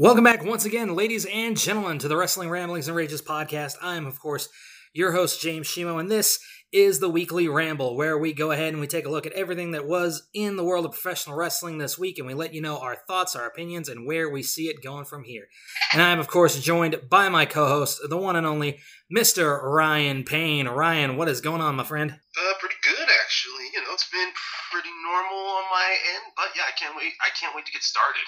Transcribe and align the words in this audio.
Welcome 0.00 0.22
back 0.22 0.44
once 0.44 0.64
again, 0.64 0.94
ladies 0.94 1.24
and 1.24 1.58
gentlemen, 1.58 1.98
to 1.98 2.06
the 2.06 2.16
Wrestling 2.16 2.50
Ramblings 2.50 2.86
and 2.86 2.96
Rages 2.96 3.20
podcast. 3.20 3.74
I'm, 3.82 4.06
of 4.06 4.20
course, 4.20 4.48
your 4.92 5.10
host, 5.10 5.42
James 5.42 5.66
Shimo, 5.66 5.98
and 5.98 6.08
this 6.08 6.38
is 6.72 7.00
the 7.00 7.08
weekly 7.08 7.48
ramble 7.48 7.96
where 7.96 8.16
we 8.16 8.32
go 8.32 8.52
ahead 8.52 8.72
and 8.72 8.80
we 8.80 8.86
take 8.86 9.06
a 9.06 9.10
look 9.10 9.26
at 9.26 9.32
everything 9.32 9.72
that 9.72 9.88
was 9.88 10.28
in 10.32 10.54
the 10.54 10.62
world 10.62 10.84
of 10.84 10.92
professional 10.92 11.36
wrestling 11.36 11.78
this 11.78 11.98
week 11.98 12.16
and 12.16 12.28
we 12.28 12.34
let 12.34 12.54
you 12.54 12.60
know 12.60 12.78
our 12.78 12.94
thoughts, 13.08 13.34
our 13.34 13.48
opinions, 13.48 13.88
and 13.88 14.06
where 14.06 14.30
we 14.30 14.40
see 14.40 14.68
it 14.68 14.84
going 14.84 15.04
from 15.04 15.24
here. 15.24 15.48
And 15.92 16.00
I'm, 16.00 16.20
of 16.20 16.28
course, 16.28 16.60
joined 16.60 17.00
by 17.10 17.28
my 17.28 17.44
co 17.44 17.66
host, 17.66 18.00
the 18.08 18.16
one 18.16 18.36
and 18.36 18.46
only 18.46 18.78
Mr. 19.12 19.60
Ryan 19.60 20.22
Payne. 20.22 20.68
Ryan, 20.68 21.16
what 21.16 21.26
is 21.26 21.40
going 21.40 21.60
on, 21.60 21.74
my 21.74 21.82
friend? 21.82 22.12
Uh, 22.12 22.52
pretty 22.60 22.76
good, 22.84 23.08
actually. 23.24 23.64
You 23.74 23.80
know, 23.80 23.94
it's 23.94 24.08
been 24.10 24.30
pretty 24.70 24.90
normal 25.04 25.38
on 25.38 25.64
my 25.72 25.96
end, 26.14 26.34
but 26.36 26.50
yeah, 26.54 26.62
I 26.68 26.78
can't 26.78 26.94
wait. 26.96 27.14
I 27.20 27.30
can't 27.36 27.56
wait 27.56 27.66
to 27.66 27.72
get 27.72 27.82
started. 27.82 28.22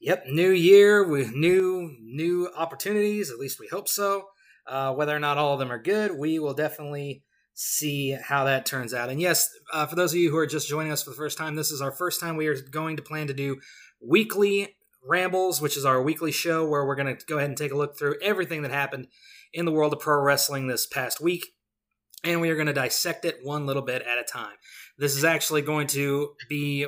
Yep, 0.00 0.24
new 0.28 0.50
year 0.50 1.06
with 1.06 1.34
new 1.34 1.96
new 2.02 2.50
opportunities. 2.56 3.30
At 3.30 3.38
least 3.38 3.58
we 3.58 3.68
hope 3.68 3.88
so. 3.88 4.26
Uh, 4.66 4.92
whether 4.92 5.14
or 5.14 5.20
not 5.20 5.38
all 5.38 5.54
of 5.54 5.58
them 5.58 5.70
are 5.72 5.82
good, 5.82 6.18
we 6.18 6.38
will 6.38 6.54
definitely 6.54 7.22
see 7.54 8.10
how 8.10 8.44
that 8.44 8.66
turns 8.66 8.92
out. 8.92 9.08
And 9.08 9.20
yes, 9.20 9.48
uh, 9.72 9.86
for 9.86 9.94
those 9.94 10.12
of 10.12 10.18
you 10.18 10.30
who 10.30 10.36
are 10.36 10.46
just 10.46 10.68
joining 10.68 10.90
us 10.90 11.02
for 11.02 11.10
the 11.10 11.16
first 11.16 11.38
time, 11.38 11.54
this 11.54 11.70
is 11.70 11.80
our 11.80 11.92
first 11.92 12.20
time 12.20 12.36
we 12.36 12.48
are 12.48 12.56
going 12.70 12.96
to 12.96 13.02
plan 13.02 13.28
to 13.28 13.34
do 13.34 13.60
weekly 14.02 14.74
rambles, 15.06 15.60
which 15.60 15.76
is 15.76 15.84
our 15.84 16.02
weekly 16.02 16.32
show 16.32 16.66
where 16.66 16.84
we're 16.84 16.96
going 16.96 17.16
to 17.16 17.26
go 17.26 17.36
ahead 17.36 17.50
and 17.50 17.56
take 17.56 17.72
a 17.72 17.76
look 17.76 17.96
through 17.96 18.16
everything 18.22 18.62
that 18.62 18.70
happened 18.70 19.06
in 19.52 19.64
the 19.64 19.72
world 19.72 19.92
of 19.92 20.00
pro 20.00 20.20
wrestling 20.20 20.66
this 20.66 20.86
past 20.86 21.20
week. 21.20 21.46
And 22.24 22.40
we 22.40 22.50
are 22.50 22.56
going 22.56 22.66
to 22.66 22.72
dissect 22.72 23.24
it 23.26 23.36
one 23.42 23.66
little 23.66 23.82
bit 23.82 24.02
at 24.02 24.18
a 24.18 24.24
time. 24.24 24.56
This 24.98 25.14
is 25.14 25.24
actually 25.24 25.62
going 25.62 25.86
to 25.88 26.30
be 26.48 26.86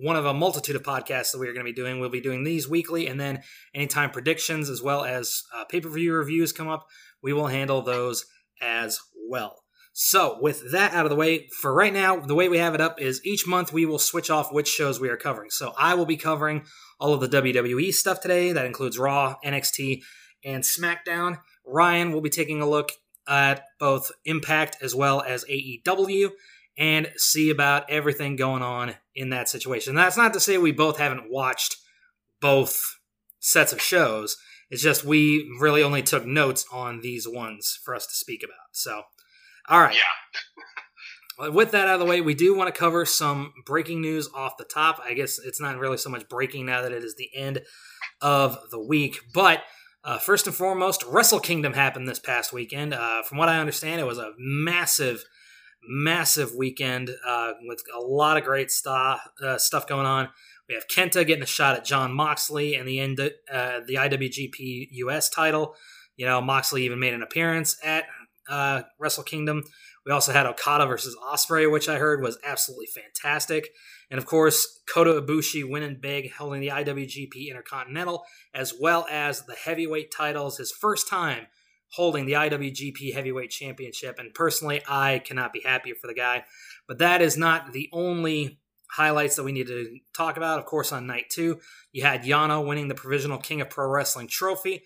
one 0.00 0.16
of 0.16 0.26
a 0.26 0.34
multitude 0.34 0.76
of 0.76 0.82
podcasts 0.82 1.32
that 1.32 1.38
we 1.38 1.48
are 1.48 1.52
going 1.52 1.64
to 1.64 1.72
be 1.72 1.74
doing. 1.74 2.00
We'll 2.00 2.08
be 2.08 2.20
doing 2.20 2.44
these 2.44 2.68
weekly, 2.68 3.06
and 3.06 3.20
then 3.20 3.42
anytime 3.74 4.10
predictions 4.10 4.70
as 4.70 4.82
well 4.82 5.04
as 5.04 5.42
uh, 5.54 5.64
pay 5.64 5.80
per 5.80 5.88
view 5.88 6.14
reviews 6.14 6.52
come 6.52 6.68
up, 6.68 6.86
we 7.22 7.32
will 7.32 7.48
handle 7.48 7.82
those 7.82 8.26
as 8.60 8.98
well. 9.28 9.62
So, 9.92 10.38
with 10.40 10.70
that 10.70 10.92
out 10.94 11.06
of 11.06 11.10
the 11.10 11.16
way, 11.16 11.48
for 11.60 11.74
right 11.74 11.92
now, 11.92 12.20
the 12.20 12.34
way 12.34 12.48
we 12.48 12.58
have 12.58 12.74
it 12.74 12.80
up 12.80 13.00
is 13.00 13.20
each 13.24 13.48
month 13.48 13.72
we 13.72 13.84
will 13.84 13.98
switch 13.98 14.30
off 14.30 14.52
which 14.52 14.68
shows 14.68 15.00
we 15.00 15.08
are 15.08 15.16
covering. 15.16 15.50
So, 15.50 15.74
I 15.76 15.94
will 15.94 16.06
be 16.06 16.16
covering 16.16 16.64
all 17.00 17.12
of 17.12 17.20
the 17.20 17.28
WWE 17.28 17.92
stuff 17.92 18.20
today. 18.20 18.52
That 18.52 18.64
includes 18.64 18.96
Raw, 18.96 19.34
NXT, 19.44 20.02
and 20.44 20.62
SmackDown. 20.62 21.40
Ryan 21.66 22.12
will 22.12 22.20
be 22.20 22.30
taking 22.30 22.62
a 22.62 22.68
look 22.68 22.92
at 23.26 23.64
both 23.80 24.12
Impact 24.24 24.76
as 24.80 24.94
well 24.94 25.20
as 25.20 25.44
AEW 25.46 26.30
and 26.78 27.10
see 27.16 27.50
about 27.50 27.90
everything 27.90 28.36
going 28.36 28.62
on 28.62 28.94
in 29.14 29.30
that 29.30 29.48
situation. 29.48 29.96
That's 29.96 30.16
not 30.16 30.32
to 30.34 30.40
say 30.40 30.56
we 30.56 30.70
both 30.70 30.96
haven't 30.98 31.30
watched 31.30 31.76
both 32.40 32.80
sets 33.40 33.72
of 33.72 33.82
shows. 33.82 34.36
It's 34.70 34.82
just 34.82 35.04
we 35.04 35.50
really 35.60 35.82
only 35.82 36.02
took 36.02 36.24
notes 36.24 36.64
on 36.72 37.00
these 37.00 37.26
ones 37.26 37.80
for 37.84 37.96
us 37.96 38.06
to 38.06 38.14
speak 38.14 38.44
about. 38.44 38.56
So, 38.72 39.02
all 39.68 39.80
right. 39.80 39.94
Yeah. 39.94 41.50
With 41.50 41.70
that 41.70 41.88
out 41.88 41.94
of 41.94 42.00
the 42.00 42.06
way, 42.06 42.20
we 42.20 42.34
do 42.34 42.56
want 42.56 42.72
to 42.72 42.78
cover 42.78 43.04
some 43.04 43.52
breaking 43.64 44.00
news 44.00 44.28
off 44.34 44.56
the 44.56 44.64
top. 44.64 45.00
I 45.04 45.14
guess 45.14 45.38
it's 45.38 45.60
not 45.60 45.78
really 45.78 45.96
so 45.96 46.10
much 46.10 46.28
breaking 46.28 46.66
now 46.66 46.82
that 46.82 46.92
it 46.92 47.04
is 47.04 47.14
the 47.16 47.30
end 47.34 47.62
of 48.20 48.58
the 48.70 48.80
week. 48.80 49.20
But 49.32 49.62
uh, 50.02 50.18
first 50.18 50.46
and 50.46 50.54
foremost, 50.54 51.04
Wrestle 51.04 51.38
Kingdom 51.38 51.74
happened 51.74 52.08
this 52.08 52.18
past 52.18 52.52
weekend. 52.52 52.92
Uh, 52.92 53.22
from 53.22 53.38
what 53.38 53.48
I 53.48 53.58
understand, 53.60 54.00
it 54.00 54.06
was 54.06 54.18
a 54.18 54.32
massive 54.36 55.24
massive 55.82 56.54
weekend 56.54 57.10
uh, 57.26 57.52
with 57.66 57.82
a 57.94 58.00
lot 58.00 58.36
of 58.36 58.44
great 58.44 58.70
stuff 58.70 59.20
uh, 59.42 59.58
stuff 59.58 59.86
going 59.86 60.06
on. 60.06 60.28
We 60.68 60.74
have 60.74 60.86
Kenta 60.86 61.26
getting 61.26 61.42
a 61.42 61.46
shot 61.46 61.76
at 61.76 61.84
Jon 61.84 62.12
Moxley 62.12 62.74
and 62.74 62.86
the 62.86 63.00
end 63.00 63.20
uh, 63.20 63.80
the 63.86 63.94
IWGP 63.94 64.88
US 64.92 65.28
title. 65.28 65.74
You 66.16 66.26
know, 66.26 66.40
Moxley 66.40 66.84
even 66.84 66.98
made 66.98 67.14
an 67.14 67.22
appearance 67.22 67.76
at 67.82 68.04
uh, 68.48 68.82
Wrestle 68.98 69.24
Kingdom. 69.24 69.64
We 70.04 70.12
also 70.12 70.32
had 70.32 70.46
Okada 70.46 70.86
versus 70.86 71.16
Ospreay, 71.22 71.70
which 71.70 71.88
I 71.88 71.98
heard 71.98 72.22
was 72.22 72.38
absolutely 72.44 72.86
fantastic. 72.86 73.68
And 74.10 74.18
of 74.18 74.26
course, 74.26 74.80
Kota 74.92 75.20
Ibushi 75.20 75.68
winning 75.68 75.98
big, 76.00 76.32
holding 76.32 76.60
the 76.60 76.68
IWGP 76.68 77.48
Intercontinental 77.48 78.24
as 78.54 78.74
well 78.78 79.06
as 79.10 79.44
the 79.44 79.54
heavyweight 79.54 80.10
titles. 80.10 80.58
His 80.58 80.72
first 80.72 81.08
time 81.08 81.46
holding 81.90 82.26
the 82.26 82.32
IWGP 82.32 83.14
Heavyweight 83.14 83.50
Championship. 83.50 84.18
And 84.18 84.34
personally, 84.34 84.82
I 84.88 85.20
cannot 85.20 85.52
be 85.52 85.62
happier 85.64 85.94
for 85.94 86.06
the 86.06 86.14
guy. 86.14 86.44
But 86.86 86.98
that 86.98 87.22
is 87.22 87.36
not 87.36 87.72
the 87.72 87.88
only 87.92 88.60
highlights 88.90 89.36
that 89.36 89.44
we 89.44 89.52
need 89.52 89.66
to 89.66 89.98
talk 90.16 90.36
about. 90.36 90.58
Of 90.58 90.66
course, 90.66 90.92
on 90.92 91.06
night 91.06 91.26
two, 91.30 91.60
you 91.92 92.02
had 92.02 92.24
Yano 92.24 92.66
winning 92.66 92.88
the 92.88 92.94
Provisional 92.94 93.38
King 93.38 93.60
of 93.60 93.70
Pro 93.70 93.88
Wrestling 93.88 94.28
trophy. 94.28 94.82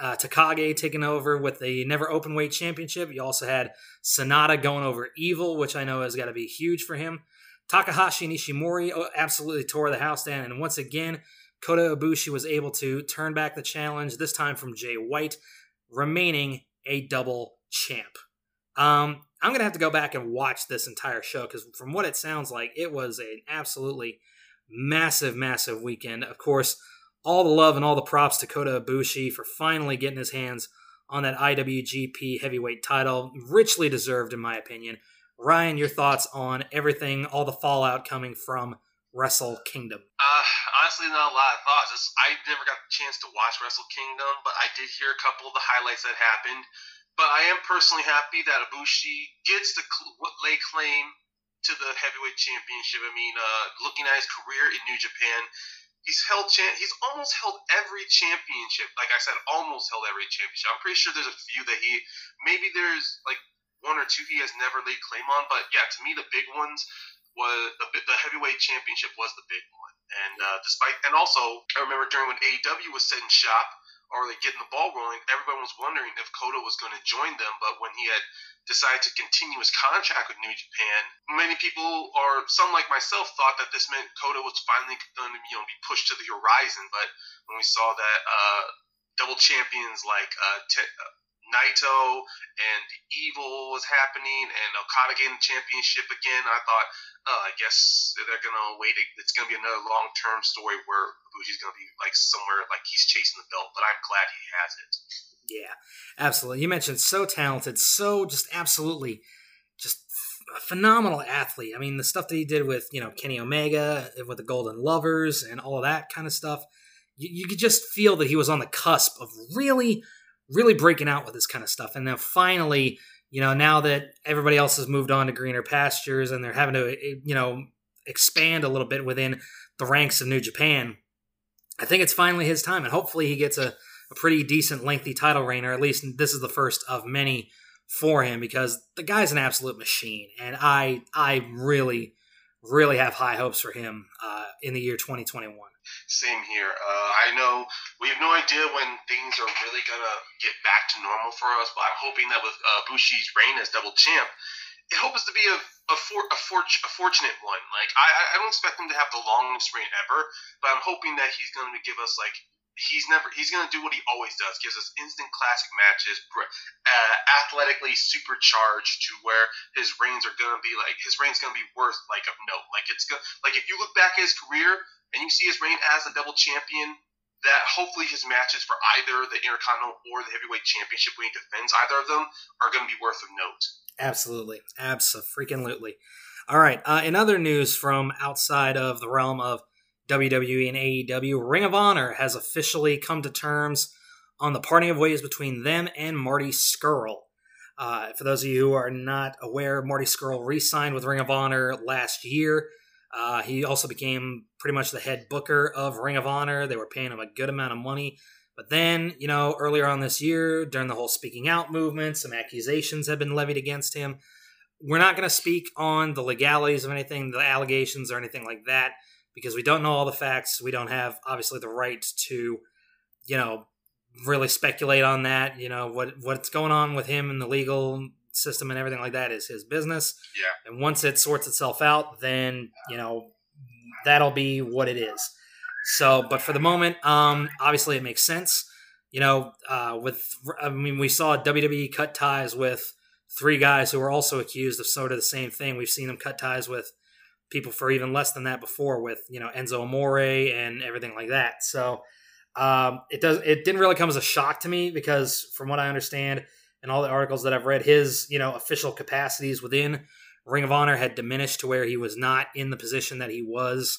Uh, 0.00 0.14
Takagi 0.14 0.76
taking 0.76 1.02
over 1.02 1.36
with 1.36 1.58
the 1.58 1.84
Never 1.84 2.08
Open 2.08 2.34
Weight 2.34 2.52
Championship. 2.52 3.12
You 3.12 3.22
also 3.22 3.46
had 3.46 3.72
Sanada 4.02 4.60
going 4.60 4.84
over 4.84 5.08
Evil, 5.16 5.56
which 5.56 5.74
I 5.74 5.84
know 5.84 6.02
has 6.02 6.14
got 6.14 6.26
to 6.26 6.32
be 6.32 6.46
huge 6.46 6.84
for 6.84 6.94
him. 6.94 7.20
Takahashi 7.68 8.24
and 8.24 8.34
Ishimori 8.34 8.92
oh, 8.94 9.08
absolutely 9.14 9.64
tore 9.64 9.90
the 9.90 9.98
house 9.98 10.24
down. 10.24 10.44
And 10.44 10.60
once 10.60 10.78
again, 10.78 11.20
Kota 11.60 11.96
Ibushi 11.96 12.28
was 12.28 12.46
able 12.46 12.70
to 12.72 13.02
turn 13.02 13.34
back 13.34 13.54
the 13.54 13.62
challenge, 13.62 14.16
this 14.16 14.32
time 14.32 14.56
from 14.56 14.74
Jay 14.74 14.94
White, 14.94 15.36
remaining 15.90 16.62
a 16.86 17.06
double 17.06 17.54
champ. 17.70 18.18
Um, 18.76 19.22
I'm 19.42 19.52
gonna 19.52 19.64
have 19.64 19.72
to 19.72 19.78
go 19.78 19.90
back 19.90 20.14
and 20.14 20.32
watch 20.32 20.68
this 20.68 20.86
entire 20.86 21.22
show 21.22 21.42
because 21.42 21.66
from 21.76 21.92
what 21.92 22.04
it 22.04 22.16
sounds 22.16 22.50
like, 22.50 22.72
it 22.76 22.92
was 22.92 23.18
an 23.18 23.40
absolutely 23.48 24.20
massive, 24.68 25.36
massive 25.36 25.82
weekend. 25.82 26.24
Of 26.24 26.38
course, 26.38 26.80
all 27.24 27.44
the 27.44 27.50
love 27.50 27.76
and 27.76 27.84
all 27.84 27.94
the 27.94 28.02
props 28.02 28.38
to 28.38 28.46
Kota 28.46 28.80
Ibushi 28.80 29.32
for 29.32 29.44
finally 29.44 29.96
getting 29.96 30.18
his 30.18 30.30
hands 30.30 30.68
on 31.10 31.22
that 31.22 31.38
IWGP 31.38 32.40
Heavyweight 32.40 32.82
title, 32.82 33.32
richly 33.48 33.88
deserved 33.88 34.32
in 34.32 34.40
my 34.40 34.56
opinion. 34.56 34.98
Ryan, 35.38 35.78
your 35.78 35.88
thoughts 35.88 36.26
on 36.34 36.64
everything, 36.72 37.24
all 37.24 37.44
the 37.44 37.52
fallout 37.52 38.06
coming 38.06 38.34
from 38.34 38.76
Wrestle 39.18 39.58
Kingdom? 39.66 39.98
Uh, 39.98 40.44
honestly, 40.78 41.10
not 41.10 41.34
a 41.34 41.34
lot 41.34 41.58
of 41.58 41.66
thoughts. 41.66 41.90
I 42.22 42.38
never 42.46 42.62
got 42.62 42.78
the 42.78 42.94
chance 42.94 43.18
to 43.26 43.34
watch 43.34 43.58
Wrestle 43.58 43.90
Kingdom, 43.90 44.46
but 44.46 44.54
I 44.54 44.70
did 44.78 44.86
hear 44.94 45.10
a 45.10 45.18
couple 45.18 45.50
of 45.50 45.58
the 45.58 45.64
highlights 45.66 46.06
that 46.06 46.14
happened. 46.14 46.62
But 47.18 47.26
I 47.26 47.50
am 47.50 47.58
personally 47.66 48.06
happy 48.06 48.46
that 48.46 48.62
Ibushi 48.70 49.42
gets 49.42 49.74
to 49.74 49.82
cl- 49.82 50.14
lay 50.46 50.54
claim 50.70 51.10
to 51.66 51.74
the 51.82 51.90
heavyweight 51.98 52.38
championship. 52.38 53.02
I 53.02 53.10
mean, 53.10 53.34
uh, 53.34 53.64
looking 53.82 54.06
at 54.06 54.14
his 54.22 54.30
career 54.30 54.70
in 54.70 54.78
New 54.86 54.98
Japan, 55.02 55.40
he's 56.06 56.22
held 56.30 56.46
cha- 56.46 56.78
he's 56.78 56.94
almost 57.10 57.34
held 57.34 57.58
every 57.74 58.06
championship. 58.06 58.86
Like 58.94 59.10
I 59.10 59.18
said, 59.18 59.34
almost 59.50 59.90
held 59.90 60.06
every 60.06 60.30
championship. 60.30 60.70
I'm 60.70 60.78
pretty 60.78 60.94
sure 60.94 61.10
there's 61.10 61.26
a 61.26 61.42
few 61.50 61.66
that 61.66 61.82
he 61.82 61.98
maybe 62.46 62.70
there's 62.70 63.18
like 63.26 63.42
one 63.82 63.98
or 63.98 64.06
two 64.06 64.22
he 64.30 64.38
has 64.38 64.54
never 64.62 64.78
laid 64.86 65.02
claim 65.10 65.26
on. 65.26 65.50
But 65.50 65.66
yeah, 65.74 65.90
to 65.90 65.98
me, 66.06 66.14
the 66.14 66.30
big 66.30 66.46
ones 66.54 66.86
was 67.38 67.58
the, 67.78 67.86
the 68.02 68.18
heavyweight 68.18 68.58
championship 68.58 69.14
was 69.14 69.30
the 69.38 69.46
big 69.46 69.62
one. 69.70 69.94
And 70.26 70.36
uh, 70.42 70.58
despite 70.66 70.98
and 71.06 71.14
also 71.14 71.62
I 71.78 71.86
remember 71.86 72.10
during 72.10 72.34
when 72.34 72.42
AEW 72.42 72.90
was 72.90 73.06
setting 73.06 73.30
shop 73.30 73.70
or 74.10 74.26
like 74.26 74.40
getting 74.42 74.58
the 74.58 74.72
ball 74.72 74.90
rolling, 74.96 75.20
everyone 75.30 75.62
was 75.62 75.76
wondering 75.78 76.10
if 76.16 76.32
Kota 76.34 76.58
was 76.64 76.80
going 76.80 76.96
to 76.96 77.02
join 77.06 77.30
them. 77.38 77.54
But 77.62 77.78
when 77.78 77.92
he 77.94 78.08
had 78.08 78.24
decided 78.66 79.04
to 79.04 79.12
continue 79.20 79.60
his 79.60 79.70
contract 79.70 80.32
with 80.32 80.40
New 80.42 80.52
Japan, 80.52 81.00
many 81.38 81.54
people 81.62 82.10
or 82.16 82.48
some 82.50 82.74
like 82.74 82.90
myself 82.90 83.30
thought 83.38 83.60
that 83.62 83.70
this 83.70 83.86
meant 83.92 84.08
Kota 84.18 84.42
was 84.42 84.58
finally 84.66 84.98
going 85.14 85.30
to 85.30 85.40
you 85.52 85.56
know 85.56 85.64
be 85.68 85.78
pushed 85.86 86.10
to 86.10 86.18
the 86.18 86.26
horizon. 86.26 86.84
But 86.90 87.08
when 87.46 87.56
we 87.60 87.66
saw 87.66 87.94
that 87.94 88.20
uh, 88.26 88.64
double 89.20 89.38
champions 89.38 90.02
like 90.02 90.30
uh, 90.40 90.58
uh, 90.64 91.12
Naito 91.48 92.22
and 92.60 92.84
Evil 93.12 93.72
was 93.72 93.84
happening 93.84 94.46
and 94.46 94.70
Okada 94.76 95.16
getting 95.16 95.36
the 95.36 95.42
championship 95.42 96.06
again. 96.12 96.44
I 96.44 96.60
thought, 96.64 96.86
oh, 97.28 97.40
I 97.44 97.52
guess 97.60 98.14
they're 98.16 98.40
gonna 98.40 98.80
wait. 98.80 98.96
It's 99.18 99.32
gonna 99.32 99.48
be 99.48 99.54
another 99.54 99.84
long 99.84 100.08
term 100.16 100.40
story 100.42 100.80
where 100.88 101.12
Ibushi's 101.28 101.60
gonna 101.60 101.76
be 101.76 101.86
like 102.00 102.16
somewhere 102.16 102.64
like 102.72 102.82
he's 102.88 103.04
chasing 103.04 103.38
the 103.44 103.48
belt. 103.52 103.70
But 103.76 103.84
I'm 103.84 104.00
glad 104.08 104.26
he 104.32 104.44
has 104.56 104.72
it. 104.80 104.92
Yeah, 105.48 105.74
absolutely. 106.18 106.62
You 106.62 106.68
mentioned 106.68 107.00
so 107.00 107.24
talented, 107.24 107.78
so 107.78 108.24
just 108.24 108.48
absolutely, 108.52 109.20
just 109.78 110.04
a 110.56 110.60
phenomenal 110.60 111.22
athlete. 111.22 111.74
I 111.76 111.78
mean, 111.78 111.96
the 111.96 112.04
stuff 112.04 112.28
that 112.28 112.36
he 112.36 112.44
did 112.44 112.66
with 112.66 112.88
you 112.92 113.00
know 113.00 113.10
Kenny 113.10 113.38
Omega 113.38 114.10
uh, 114.18 114.24
with 114.26 114.38
the 114.38 114.44
Golden 114.44 114.82
Lovers 114.82 115.42
and 115.42 115.60
all 115.60 115.82
that 115.82 116.08
kind 116.08 116.26
of 116.26 116.32
stuff. 116.32 116.64
You, 117.16 117.28
you 117.32 117.46
could 117.46 117.58
just 117.58 117.84
feel 117.84 118.16
that 118.16 118.28
he 118.28 118.36
was 118.36 118.48
on 118.48 118.60
the 118.60 118.66
cusp 118.66 119.20
of 119.20 119.30
really 119.54 120.02
really 120.48 120.74
breaking 120.74 121.08
out 121.08 121.24
with 121.24 121.34
this 121.34 121.46
kind 121.46 121.62
of 121.62 121.68
stuff. 121.68 121.94
And 121.94 122.04
now 122.04 122.16
finally, 122.16 122.98
you 123.30 123.40
know, 123.40 123.54
now 123.54 123.80
that 123.82 124.14
everybody 124.24 124.56
else 124.56 124.76
has 124.76 124.88
moved 124.88 125.10
on 125.10 125.26
to 125.26 125.32
greener 125.32 125.62
pastures 125.62 126.30
and 126.30 126.42
they're 126.42 126.52
having 126.52 126.74
to, 126.74 126.90
eh, 126.92 127.16
you 127.22 127.34
know, 127.34 127.64
expand 128.06 128.64
a 128.64 128.68
little 128.68 128.88
bit 128.88 129.04
within 129.04 129.40
the 129.78 129.86
ranks 129.86 130.20
of 130.20 130.28
New 130.28 130.40
Japan, 130.40 130.96
I 131.78 131.84
think 131.84 132.02
it's 132.02 132.12
finally 132.12 132.46
his 132.46 132.62
time. 132.62 132.84
And 132.84 132.92
hopefully 132.92 133.26
he 133.26 133.36
gets 133.36 133.58
a, 133.58 133.74
a 134.10 134.14
pretty 134.14 134.42
decent, 134.42 134.84
lengthy 134.84 135.14
title 135.14 135.44
reign, 135.44 135.64
or 135.64 135.72
at 135.72 135.80
least 135.80 136.04
this 136.16 136.32
is 136.32 136.40
the 136.40 136.48
first 136.48 136.84
of 136.88 137.04
many 137.04 137.50
for 137.86 138.24
him 138.24 138.40
because 138.40 138.82
the 138.96 139.02
guy's 139.02 139.32
an 139.32 139.38
absolute 139.38 139.78
machine. 139.78 140.28
And 140.40 140.56
I, 140.58 141.02
I 141.14 141.46
really, 141.52 142.14
really 142.62 142.96
have 142.96 143.14
high 143.14 143.36
hopes 143.36 143.60
for 143.60 143.72
him 143.72 144.06
uh, 144.24 144.44
in 144.62 144.74
the 144.74 144.80
year 144.80 144.96
2021. 144.96 145.56
Same 146.06 146.42
here. 146.44 146.70
Uh, 146.70 147.10
I 147.24 147.34
know 147.36 147.66
we 148.00 148.08
have 148.08 148.20
no 148.20 148.32
idea 148.32 148.64
when 148.72 148.88
things 149.08 149.38
are 149.40 149.50
really 149.64 149.84
gonna 149.88 150.16
get 150.40 150.54
back 150.64 150.88
to 150.94 151.02
normal 151.02 151.32
for 151.32 151.48
us, 151.60 151.70
but 151.74 151.84
I'm 151.88 152.00
hoping 152.00 152.28
that 152.30 152.42
with 152.42 152.56
uh, 152.56 152.80
Bushi's 152.88 153.28
reign 153.36 153.58
as 153.58 153.68
double 153.70 153.92
champ, 153.92 154.28
it 154.90 154.98
hopes 154.98 155.24
to 155.24 155.32
be 155.32 155.44
a 155.44 155.58
a, 155.88 155.96
for, 155.96 156.20
a, 156.20 156.36
for, 156.36 156.60
a 156.60 156.90
fortunate 157.00 157.32
one. 157.40 157.64
Like 157.72 157.88
I, 157.96 158.36
I 158.36 158.36
don't 158.36 158.52
expect 158.52 158.76
him 158.76 158.92
to 158.92 158.98
have 159.00 159.08
the 159.08 159.24
longest 159.24 159.72
reign 159.72 159.88
ever, 160.04 160.20
but 160.60 160.68
I'm 160.68 160.84
hoping 160.84 161.16
that 161.16 161.32
he's 161.32 161.48
going 161.56 161.72
to 161.72 161.80
give 161.80 161.96
us 161.96 162.20
like 162.20 162.36
he's 162.78 163.06
never 163.10 163.26
he's 163.34 163.50
going 163.50 163.66
to 163.66 163.74
do 163.74 163.82
what 163.82 163.90
he 163.90 164.02
always 164.06 164.32
does 164.38 164.54
gives 164.62 164.78
us 164.78 164.94
instant 165.02 165.26
classic 165.34 165.70
matches 165.74 166.16
uh, 166.38 167.14
athletically 167.42 167.98
supercharged 167.98 169.02
to 169.02 169.12
where 169.26 169.46
his 169.74 169.90
reigns 169.98 170.22
are 170.22 170.36
going 170.38 170.54
to 170.54 170.62
be 170.62 170.72
like 170.78 170.94
his 171.02 171.18
reign's 171.18 171.42
going 171.42 171.50
to 171.50 171.58
be 171.58 171.68
worth 171.74 171.98
like 172.06 172.24
of 172.30 172.38
note. 172.46 172.66
Like 172.70 172.86
it's 172.86 173.04
go, 173.10 173.18
like 173.42 173.58
if 173.58 173.66
you 173.66 173.74
look 173.82 173.92
back 173.98 174.14
at 174.14 174.22
his 174.22 174.38
career 174.38 174.78
and 175.14 175.18
you 175.18 175.30
see 175.30 175.50
his 175.50 175.58
reign 175.58 175.78
as 175.98 176.06
a 176.06 176.14
double 176.14 176.38
champion 176.38 176.94
that 177.46 177.62
hopefully 177.66 178.06
his 178.06 178.26
matches 178.26 178.66
for 178.66 178.74
either 178.98 179.26
the 179.30 179.38
intercontinental 179.42 179.98
or 180.10 180.22
the 180.26 180.34
heavyweight 180.34 180.66
championship 180.66 181.14
when 181.18 181.30
he 181.30 181.34
defends 181.34 181.70
either 181.86 182.02
of 182.02 182.08
them 182.10 182.26
are 182.62 182.70
going 182.74 182.82
to 182.82 182.90
be 182.90 182.98
worth 182.98 183.22
of 183.22 183.30
note. 183.38 183.62
Absolutely. 183.98 184.60
Absolutely. 184.78 185.94
All 186.48 186.58
right. 186.58 186.80
Uh, 186.84 187.02
in 187.04 187.14
other 187.14 187.38
news 187.38 187.76
from 187.76 188.12
outside 188.20 188.76
of 188.76 189.00
the 189.00 189.08
realm 189.08 189.40
of 189.40 189.62
WWE 190.08 190.68
and 190.68 190.76
AEW, 190.76 191.40
Ring 191.48 191.64
of 191.64 191.74
Honor 191.74 192.14
has 192.14 192.34
officially 192.34 192.96
come 192.98 193.22
to 193.22 193.30
terms 193.30 193.94
on 194.40 194.52
the 194.52 194.60
parting 194.60 194.90
of 194.90 194.96
ways 194.96 195.20
between 195.20 195.64
them 195.64 195.88
and 195.96 196.18
Marty 196.18 196.50
Scurll. 196.50 197.16
Uh, 197.76 198.12
for 198.14 198.24
those 198.24 198.42
of 198.42 198.48
you 198.48 198.68
who 198.68 198.72
are 198.72 198.90
not 198.90 199.36
aware, 199.42 199.82
Marty 199.82 200.04
Scurll 200.04 200.44
re 200.44 200.58
signed 200.58 200.94
with 200.94 201.04
Ring 201.04 201.20
of 201.20 201.30
Honor 201.30 201.76
last 201.76 202.24
year. 202.24 202.68
Uh, 203.14 203.42
he 203.42 203.64
also 203.64 203.86
became 203.86 204.46
pretty 204.58 204.74
much 204.74 204.90
the 204.90 205.00
head 205.00 205.26
booker 205.30 205.72
of 205.74 205.98
Ring 205.98 206.16
of 206.16 206.26
Honor. 206.26 206.66
They 206.66 206.76
were 206.76 206.88
paying 206.88 207.12
him 207.12 207.20
a 207.20 207.32
good 207.32 207.48
amount 207.48 207.72
of 207.72 207.78
money. 207.78 208.18
But 208.56 208.70
then, 208.70 209.14
you 209.18 209.28
know, 209.28 209.54
earlier 209.60 209.86
on 209.86 210.00
this 210.00 210.20
year, 210.20 210.66
during 210.66 210.88
the 210.88 210.94
whole 210.94 211.08
speaking 211.08 211.48
out 211.48 211.70
movement, 211.70 212.16
some 212.16 212.32
accusations 212.32 213.06
have 213.06 213.18
been 213.18 213.34
levied 213.34 213.56
against 213.56 213.94
him. 213.94 214.18
We're 214.80 214.98
not 214.98 215.16
going 215.16 215.28
to 215.28 215.34
speak 215.34 215.68
on 215.76 216.14
the 216.14 216.22
legalities 216.22 216.84
of 216.84 216.90
anything, 216.90 217.30
the 217.30 217.38
allegations, 217.38 218.10
or 218.10 218.18
anything 218.18 218.44
like 218.44 218.64
that 218.66 218.92
because 219.38 219.54
we 219.54 219.62
don't 219.62 219.82
know 219.82 219.92
all 219.92 220.04
the 220.04 220.12
facts. 220.12 220.60
We 220.60 220.72
don't 220.72 220.90
have 220.90 221.20
obviously 221.24 221.60
the 221.60 221.68
right 221.68 222.04
to, 222.26 222.58
you 223.26 223.36
know, 223.36 223.66
really 224.26 224.48
speculate 224.48 225.04
on 225.04 225.22
that. 225.22 225.60
You 225.60 225.68
know 225.68 225.86
what 225.86 226.14
what's 226.20 226.50
going 226.50 226.72
on 226.72 226.94
with 226.94 227.06
him 227.06 227.30
and 227.30 227.40
the 227.40 227.46
legal 227.46 228.08
system 228.32 228.70
and 228.70 228.78
everything 228.78 229.00
like 229.00 229.12
that 229.12 229.30
is 229.30 229.46
his 229.46 229.64
business. 229.64 230.18
Yeah. 230.36 230.70
And 230.70 230.80
once 230.80 231.04
it 231.04 231.18
sorts 231.18 231.46
itself 231.46 231.80
out, 231.80 232.20
then 232.20 232.70
you 232.90 232.96
know 232.96 233.28
that'll 234.04 234.32
be 234.32 234.60
what 234.60 234.88
it 234.88 234.96
is. 234.96 235.30
So, 235.96 236.24
but 236.28 236.42
for 236.42 236.52
the 236.52 236.60
moment, 236.60 236.96
um, 237.06 237.48
obviously 237.60 237.96
it 237.96 238.02
makes 238.02 238.24
sense. 238.24 238.68
You 239.10 239.20
know, 239.20 239.52
uh, 239.68 239.98
with 240.00 240.34
I 240.60 240.68
mean, 240.68 240.98
we 240.98 241.08
saw 241.08 241.42
WWE 241.42 241.92
cut 241.94 242.14
ties 242.14 242.56
with 242.56 242.92
three 243.38 243.58
guys 243.58 243.92
who 243.92 244.00
were 244.00 244.10
also 244.10 244.40
accused 244.40 244.80
of 244.80 244.86
sort 244.86 245.12
of 245.12 245.18
the 245.18 245.22
same 245.22 245.50
thing. 245.50 245.76
We've 245.76 245.88
seen 245.88 246.08
them 246.08 246.16
cut 246.16 246.38
ties 246.38 246.68
with 246.68 246.90
people 247.50 247.72
for 247.72 247.90
even 247.90 248.12
less 248.12 248.32
than 248.32 248.44
that 248.44 248.60
before 248.60 249.02
with 249.02 249.20
you 249.28 249.40
know 249.40 249.50
Enzo 249.54 249.82
Amore 249.82 250.18
and 250.18 250.82
everything 250.82 251.14
like 251.14 251.28
that. 251.28 251.62
So 251.62 252.02
um, 252.56 253.00
it 253.10 253.20
does 253.20 253.38
it 253.44 253.64
didn't 253.64 253.80
really 253.80 253.94
come 253.94 254.08
as 254.08 254.16
a 254.16 254.22
shock 254.22 254.60
to 254.60 254.68
me 254.68 254.90
because 254.90 255.46
from 255.54 255.68
what 255.68 255.78
I 255.78 255.88
understand 255.88 256.44
and 256.82 256.92
all 256.92 257.02
the 257.02 257.08
articles 257.08 257.42
that 257.42 257.52
I've 257.52 257.66
read, 257.66 257.82
his 257.82 258.26
you 258.30 258.38
know 258.38 258.54
official 258.54 258.92
capacities 258.92 259.62
within 259.62 260.02
Ring 260.46 260.64
of 260.64 260.72
Honor 260.72 260.96
had 260.96 261.14
diminished 261.14 261.60
to 261.60 261.66
where 261.66 261.84
he 261.84 261.96
was 261.96 262.16
not 262.16 262.46
in 262.54 262.70
the 262.70 262.76
position 262.76 263.18
that 263.18 263.30
he 263.30 263.42
was 263.42 263.98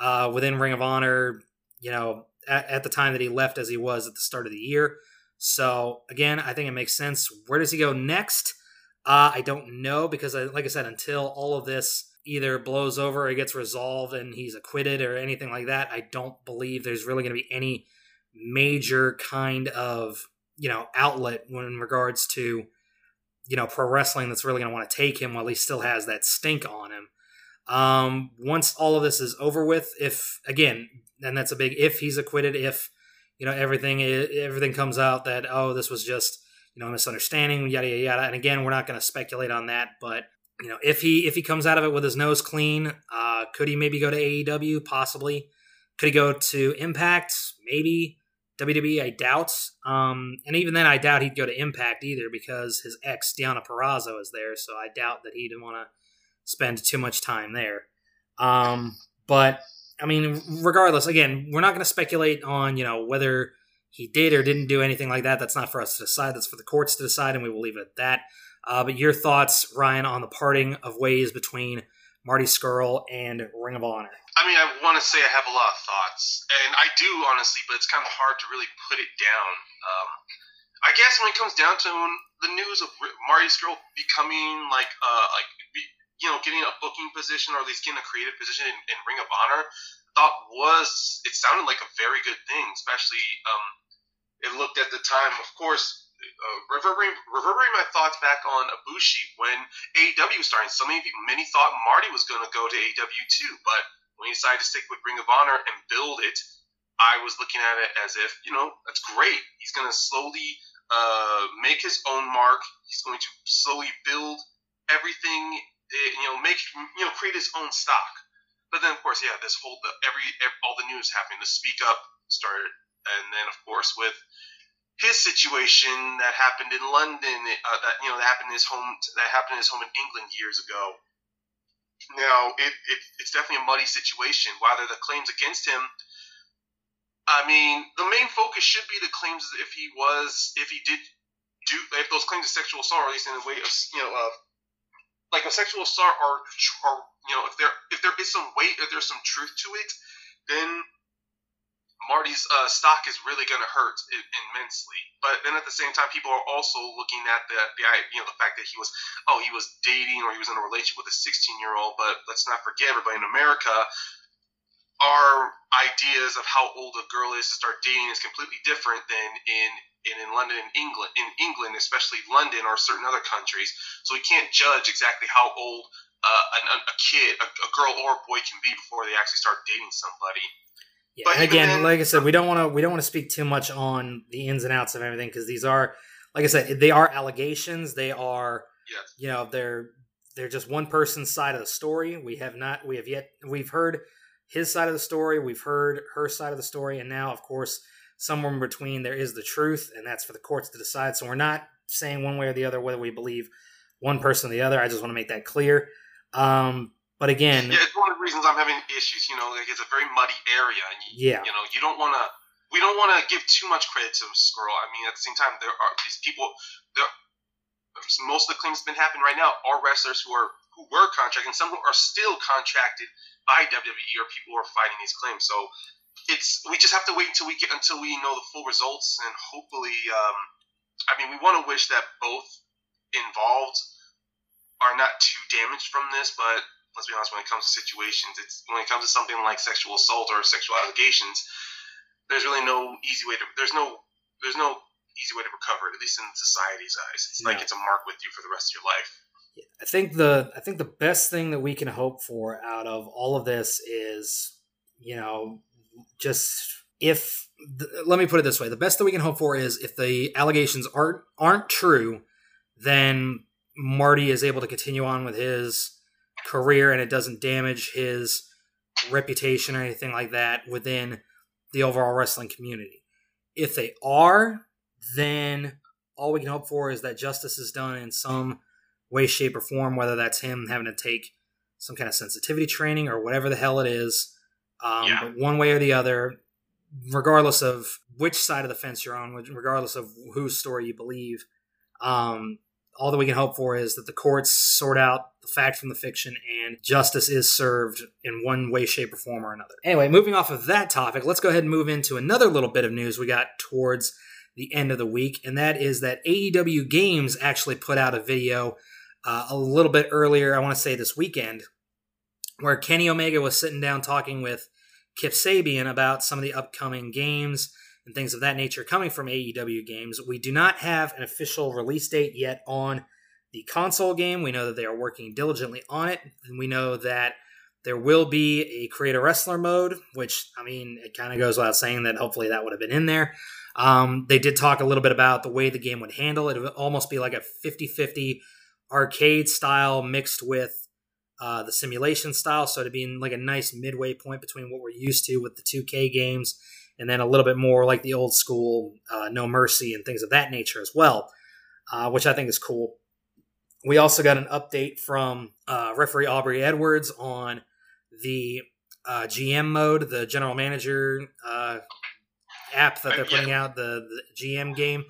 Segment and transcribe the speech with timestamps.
[0.00, 1.42] uh, within Ring of Honor.
[1.80, 4.46] You know at, at the time that he left as he was at the start
[4.46, 4.96] of the year.
[5.38, 7.28] So again, I think it makes sense.
[7.46, 8.54] Where does he go next?
[9.06, 12.98] Uh, I don't know because, I, like I said, until all of this either blows
[12.98, 17.04] over or gets resolved and he's acquitted or anything like that, I don't believe there's
[17.04, 17.86] really going to be any
[18.34, 20.26] major kind of
[20.56, 22.64] you know outlet when in regards to
[23.46, 25.80] you know pro wrestling that's really going to want to take him while he still
[25.80, 27.08] has that stink on him.
[27.66, 30.88] Um, once all of this is over with, if again,
[31.22, 32.90] and that's a big if he's acquitted, if
[33.38, 36.38] you know everything everything comes out that oh this was just
[36.74, 39.88] you know misunderstanding yada yada yada, and again we're not going to speculate on that,
[40.00, 40.24] but
[40.60, 43.44] you know, if he if he comes out of it with his nose clean, uh,
[43.54, 44.84] could he maybe go to AEW?
[44.84, 45.48] Possibly.
[45.98, 47.34] Could he go to Impact?
[47.64, 48.18] Maybe.
[48.58, 49.52] WWE, I doubt.
[49.84, 53.66] Um, and even then, I doubt he'd go to Impact either because his ex Deonna
[53.66, 55.90] Purrazzo is there, so I doubt that he didn't want to
[56.44, 57.82] spend too much time there.
[58.38, 58.96] Um,
[59.26, 59.60] but
[60.00, 63.52] I mean, regardless, again, we're not going to speculate on you know whether
[63.90, 65.38] he did or didn't do anything like that.
[65.38, 66.34] That's not for us to decide.
[66.34, 68.20] That's for the courts to decide, and we will leave it at that.
[68.66, 71.82] Uh, but your thoughts, Ryan, on the parting of ways between
[72.24, 74.12] Marty Scurll and Ring of Honor?
[74.40, 77.08] I mean, I want to say I have a lot of thoughts, and I do
[77.28, 79.50] honestly, but it's kind of hard to really put it down.
[79.84, 80.08] Um,
[80.88, 81.92] I guess when it comes down to
[82.44, 82.88] the news of
[83.28, 85.48] Marty Scurll becoming like, uh, like
[86.24, 88.96] you know, getting a booking position or at least getting a creative position in, in
[89.04, 89.68] Ring of Honor,
[90.16, 93.64] thought was it sounded like a very good thing, especially um,
[94.48, 99.24] it looked at the time, of course uh, reverberating, reverberating my thoughts back on Ibushi
[99.36, 99.58] when
[100.00, 100.72] AEW was starting.
[100.72, 103.82] So many people, many thought Marty was going to go to AEW too, but
[104.16, 106.38] when he decided to stick with Ring of Honor and build it,
[107.02, 109.40] I was looking at it as if you know that's great.
[109.58, 110.58] He's going to slowly
[110.90, 112.62] uh, make his own mark.
[112.86, 114.38] He's going to slowly build
[114.90, 115.42] everything.
[115.58, 116.58] Eh, you know, make
[116.96, 118.14] you know create his own stock.
[118.70, 121.38] But then, of course, yeah, this whole the, every, every all the news happening.
[121.38, 121.98] The Speak Up
[122.30, 122.70] started,
[123.06, 124.14] and then of course with
[125.02, 128.86] his situation that happened in London, uh, that you know that happened in his home,
[129.18, 130.94] that happened in his home in England years ago.
[132.14, 134.54] Now it, it it's definitely a muddy situation.
[134.62, 135.82] Whether the claims against him,
[137.26, 141.00] I mean, the main focus should be the claims if he was, if he did
[141.66, 144.02] do, if those claims of sexual assault, or at least in a way of you
[144.04, 144.30] know of
[145.34, 146.32] like a sexual assault, or
[146.86, 146.94] or
[147.26, 149.90] you know if there if there is some weight, if there's some truth to it,
[150.46, 150.68] then
[152.08, 155.00] Marty's uh, stock is really going to hurt immensely.
[155.24, 158.28] But then at the same time, people are also looking at the, the you know
[158.28, 158.92] the fact that he was
[159.28, 161.96] oh he was dating or he was in a relationship with a 16 year old.
[161.96, 163.72] But let's not forget, everybody in America,
[165.02, 165.52] our
[165.84, 169.70] ideas of how old a girl is to start dating is completely different than in
[170.04, 173.72] in, London and England in England, especially London or certain other countries.
[174.04, 175.88] So we can't judge exactly how old
[176.24, 179.40] uh, a, a kid, a, a girl or a boy can be before they actually
[179.40, 180.44] start dating somebody.
[181.16, 183.06] Yeah, and again, then, like I said, we don't want to we don't want to
[183.06, 185.94] speak too much on the ins and outs of everything because these are,
[186.34, 187.94] like I said, they are allegations.
[187.94, 189.14] They are, yes.
[189.18, 189.90] you know, they're
[190.36, 192.16] they're just one person's side of the story.
[192.16, 194.00] We have not, we have yet, we've heard
[194.48, 197.42] his side of the story, we've heard her side of the story, and now, of
[197.42, 197.80] course,
[198.16, 201.16] somewhere in between there is the truth, and that's for the courts to decide.
[201.16, 203.48] So we're not saying one way or the other whether we believe
[204.00, 204.80] one person or the other.
[204.80, 205.88] I just want to make that clear.
[206.32, 206.92] Um,
[207.24, 209.32] but again, yeah, it's one of the reasons I'm having issues.
[209.32, 211.96] You know, like it's a very muddy area, and you, yeah, you know, you don't
[211.96, 212.24] want to.
[212.68, 214.76] We don't want to give too much credit to Scurll.
[214.76, 216.52] I mean, at the same time, there are these people.
[216.92, 217.08] There,
[218.28, 221.48] most of the claims been happening right now are wrestlers who are who were contracted,
[221.48, 223.08] and some who are still contracted
[223.48, 225.48] by WWE, or people who are fighting these claims.
[225.48, 225.56] So
[226.28, 229.16] it's we just have to wait until we get until we know the full results,
[229.24, 230.36] and hopefully, um,
[231.08, 232.44] I mean, we want to wish that both
[233.16, 233.80] involved
[234.84, 236.60] are not too damaged from this, but
[236.96, 239.58] let's be honest, when it comes to situations, it's when it comes to something like
[239.58, 241.42] sexual assault or sexual allegations,
[242.30, 243.98] there's really no easy way to there's no
[244.42, 244.78] there's no
[245.18, 247.22] easy way to recover it, at least in society's eyes.
[247.30, 247.48] It's yeah.
[247.48, 249.10] like it's a mark with you for the rest of your life.
[249.82, 253.06] I think the I think the best thing that we can hope for out of
[253.08, 254.58] all of this is,
[254.98, 255.60] you know,
[256.18, 257.48] just if
[258.06, 259.96] let me put it this way, the best that we can hope for is if
[259.96, 262.22] the allegations aren't aren't true,
[262.76, 263.44] then
[263.76, 265.93] Marty is able to continue on with his
[266.44, 268.48] career and it doesn't damage his
[269.10, 271.20] reputation or anything like that within
[271.72, 273.02] the overall wrestling community.
[273.56, 274.62] If they are,
[275.16, 275.78] then
[276.16, 278.60] all we can hope for is that justice is done in some
[279.10, 281.34] way, shape, or form, whether that's him having to take
[281.78, 284.36] some kind of sensitivity training or whatever the hell it is.
[284.82, 285.20] Um, yeah.
[285.22, 286.34] But one way or the other,
[287.10, 287.86] regardless of
[288.16, 291.44] which side of the fence you're on, regardless of whose story you believe,
[292.00, 292.58] um,
[292.96, 295.88] all that we can hope for is that the courts sort out the fact from
[295.88, 299.74] the fiction and justice is served in one way, shape, or form or another.
[299.84, 302.84] Anyway, moving off of that topic, let's go ahead and move into another little bit
[302.84, 304.14] of news we got towards
[304.56, 308.22] the end of the week, and that is that AEW Games actually put out a
[308.22, 308.76] video
[309.24, 311.64] uh, a little bit earlier, I want to say this weekend,
[312.60, 314.68] where Kenny Omega was sitting down talking with
[315.16, 317.72] Kip Sabian about some of the upcoming games
[318.06, 320.20] and things of that nature coming from AEW games.
[320.26, 323.04] We do not have an official release date yet on
[323.52, 324.42] the console game.
[324.42, 327.34] We know that they are working diligently on it, and we know that
[327.84, 331.76] there will be a creator wrestler mode, which I mean, it kind of goes without
[331.76, 333.34] saying that hopefully that would have been in there.
[333.76, 336.56] Um, they did talk a little bit about the way the game would handle it.
[336.56, 338.40] It would almost be like a 50 50
[338.90, 340.88] arcade style mixed with
[341.40, 342.66] uh, the simulation style.
[342.66, 345.56] So to be in like a nice midway point between what we're used to with
[345.56, 346.58] the 2K games
[346.98, 350.22] and then a little bit more like the old school uh, No Mercy and things
[350.22, 351.30] of that nature as well,
[351.92, 352.94] uh, which I think is cool.
[353.86, 357.62] We also got an update from uh, referee Aubrey Edwards on
[358.22, 358.62] the
[359.06, 361.80] uh, GM mode, the general manager uh,
[362.74, 365.04] app that they're putting out, the, the GM game.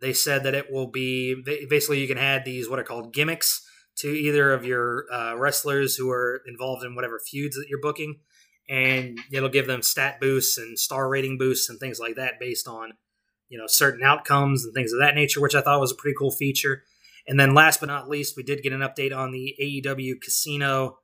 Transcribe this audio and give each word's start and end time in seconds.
They 0.00 0.12
said 0.12 0.42
that 0.44 0.54
it 0.54 0.70
will 0.70 0.88
be 0.88 1.34
basically 1.68 2.00
you 2.00 2.08
can 2.08 2.18
add 2.18 2.44
these 2.44 2.68
what 2.68 2.78
are 2.78 2.84
called 2.84 3.14
gimmicks 3.14 3.66
to 3.96 4.08
either 4.08 4.52
of 4.52 4.66
your 4.66 5.06
uh, 5.12 5.34
wrestlers 5.36 5.96
who 5.96 6.10
are 6.10 6.42
involved 6.46 6.84
in 6.84 6.94
whatever 6.94 7.18
feuds 7.18 7.56
that 7.56 7.66
you're 7.68 7.80
booking 7.80 8.20
and 8.68 9.18
it'll 9.32 9.48
give 9.48 9.66
them 9.66 9.82
stat 9.82 10.20
boosts 10.20 10.58
and 10.58 10.78
star 10.78 11.08
rating 11.08 11.38
boosts 11.38 11.68
and 11.68 11.78
things 11.78 12.00
like 12.00 12.16
that 12.16 12.40
based 12.40 12.66
on 12.66 12.92
you 13.48 13.58
know 13.58 13.66
certain 13.66 14.04
outcomes 14.04 14.64
and 14.64 14.74
things 14.74 14.92
of 14.92 15.00
that 15.00 15.14
nature, 15.14 15.40
which 15.40 15.54
I 15.54 15.60
thought 15.60 15.80
was 15.80 15.92
a 15.92 15.96
pretty 15.96 16.16
cool 16.18 16.30
feature. 16.32 16.82
And 17.28 17.40
then 17.40 17.54
last 17.54 17.80
but 17.80 17.86
not 17.86 18.08
least, 18.08 18.36
we 18.36 18.42
did 18.42 18.62
get 18.62 18.72
an 18.72 18.80
update 18.80 19.16
on 19.16 19.32
the 19.32 19.54
AEW 19.60 20.20
Casino 20.22 20.98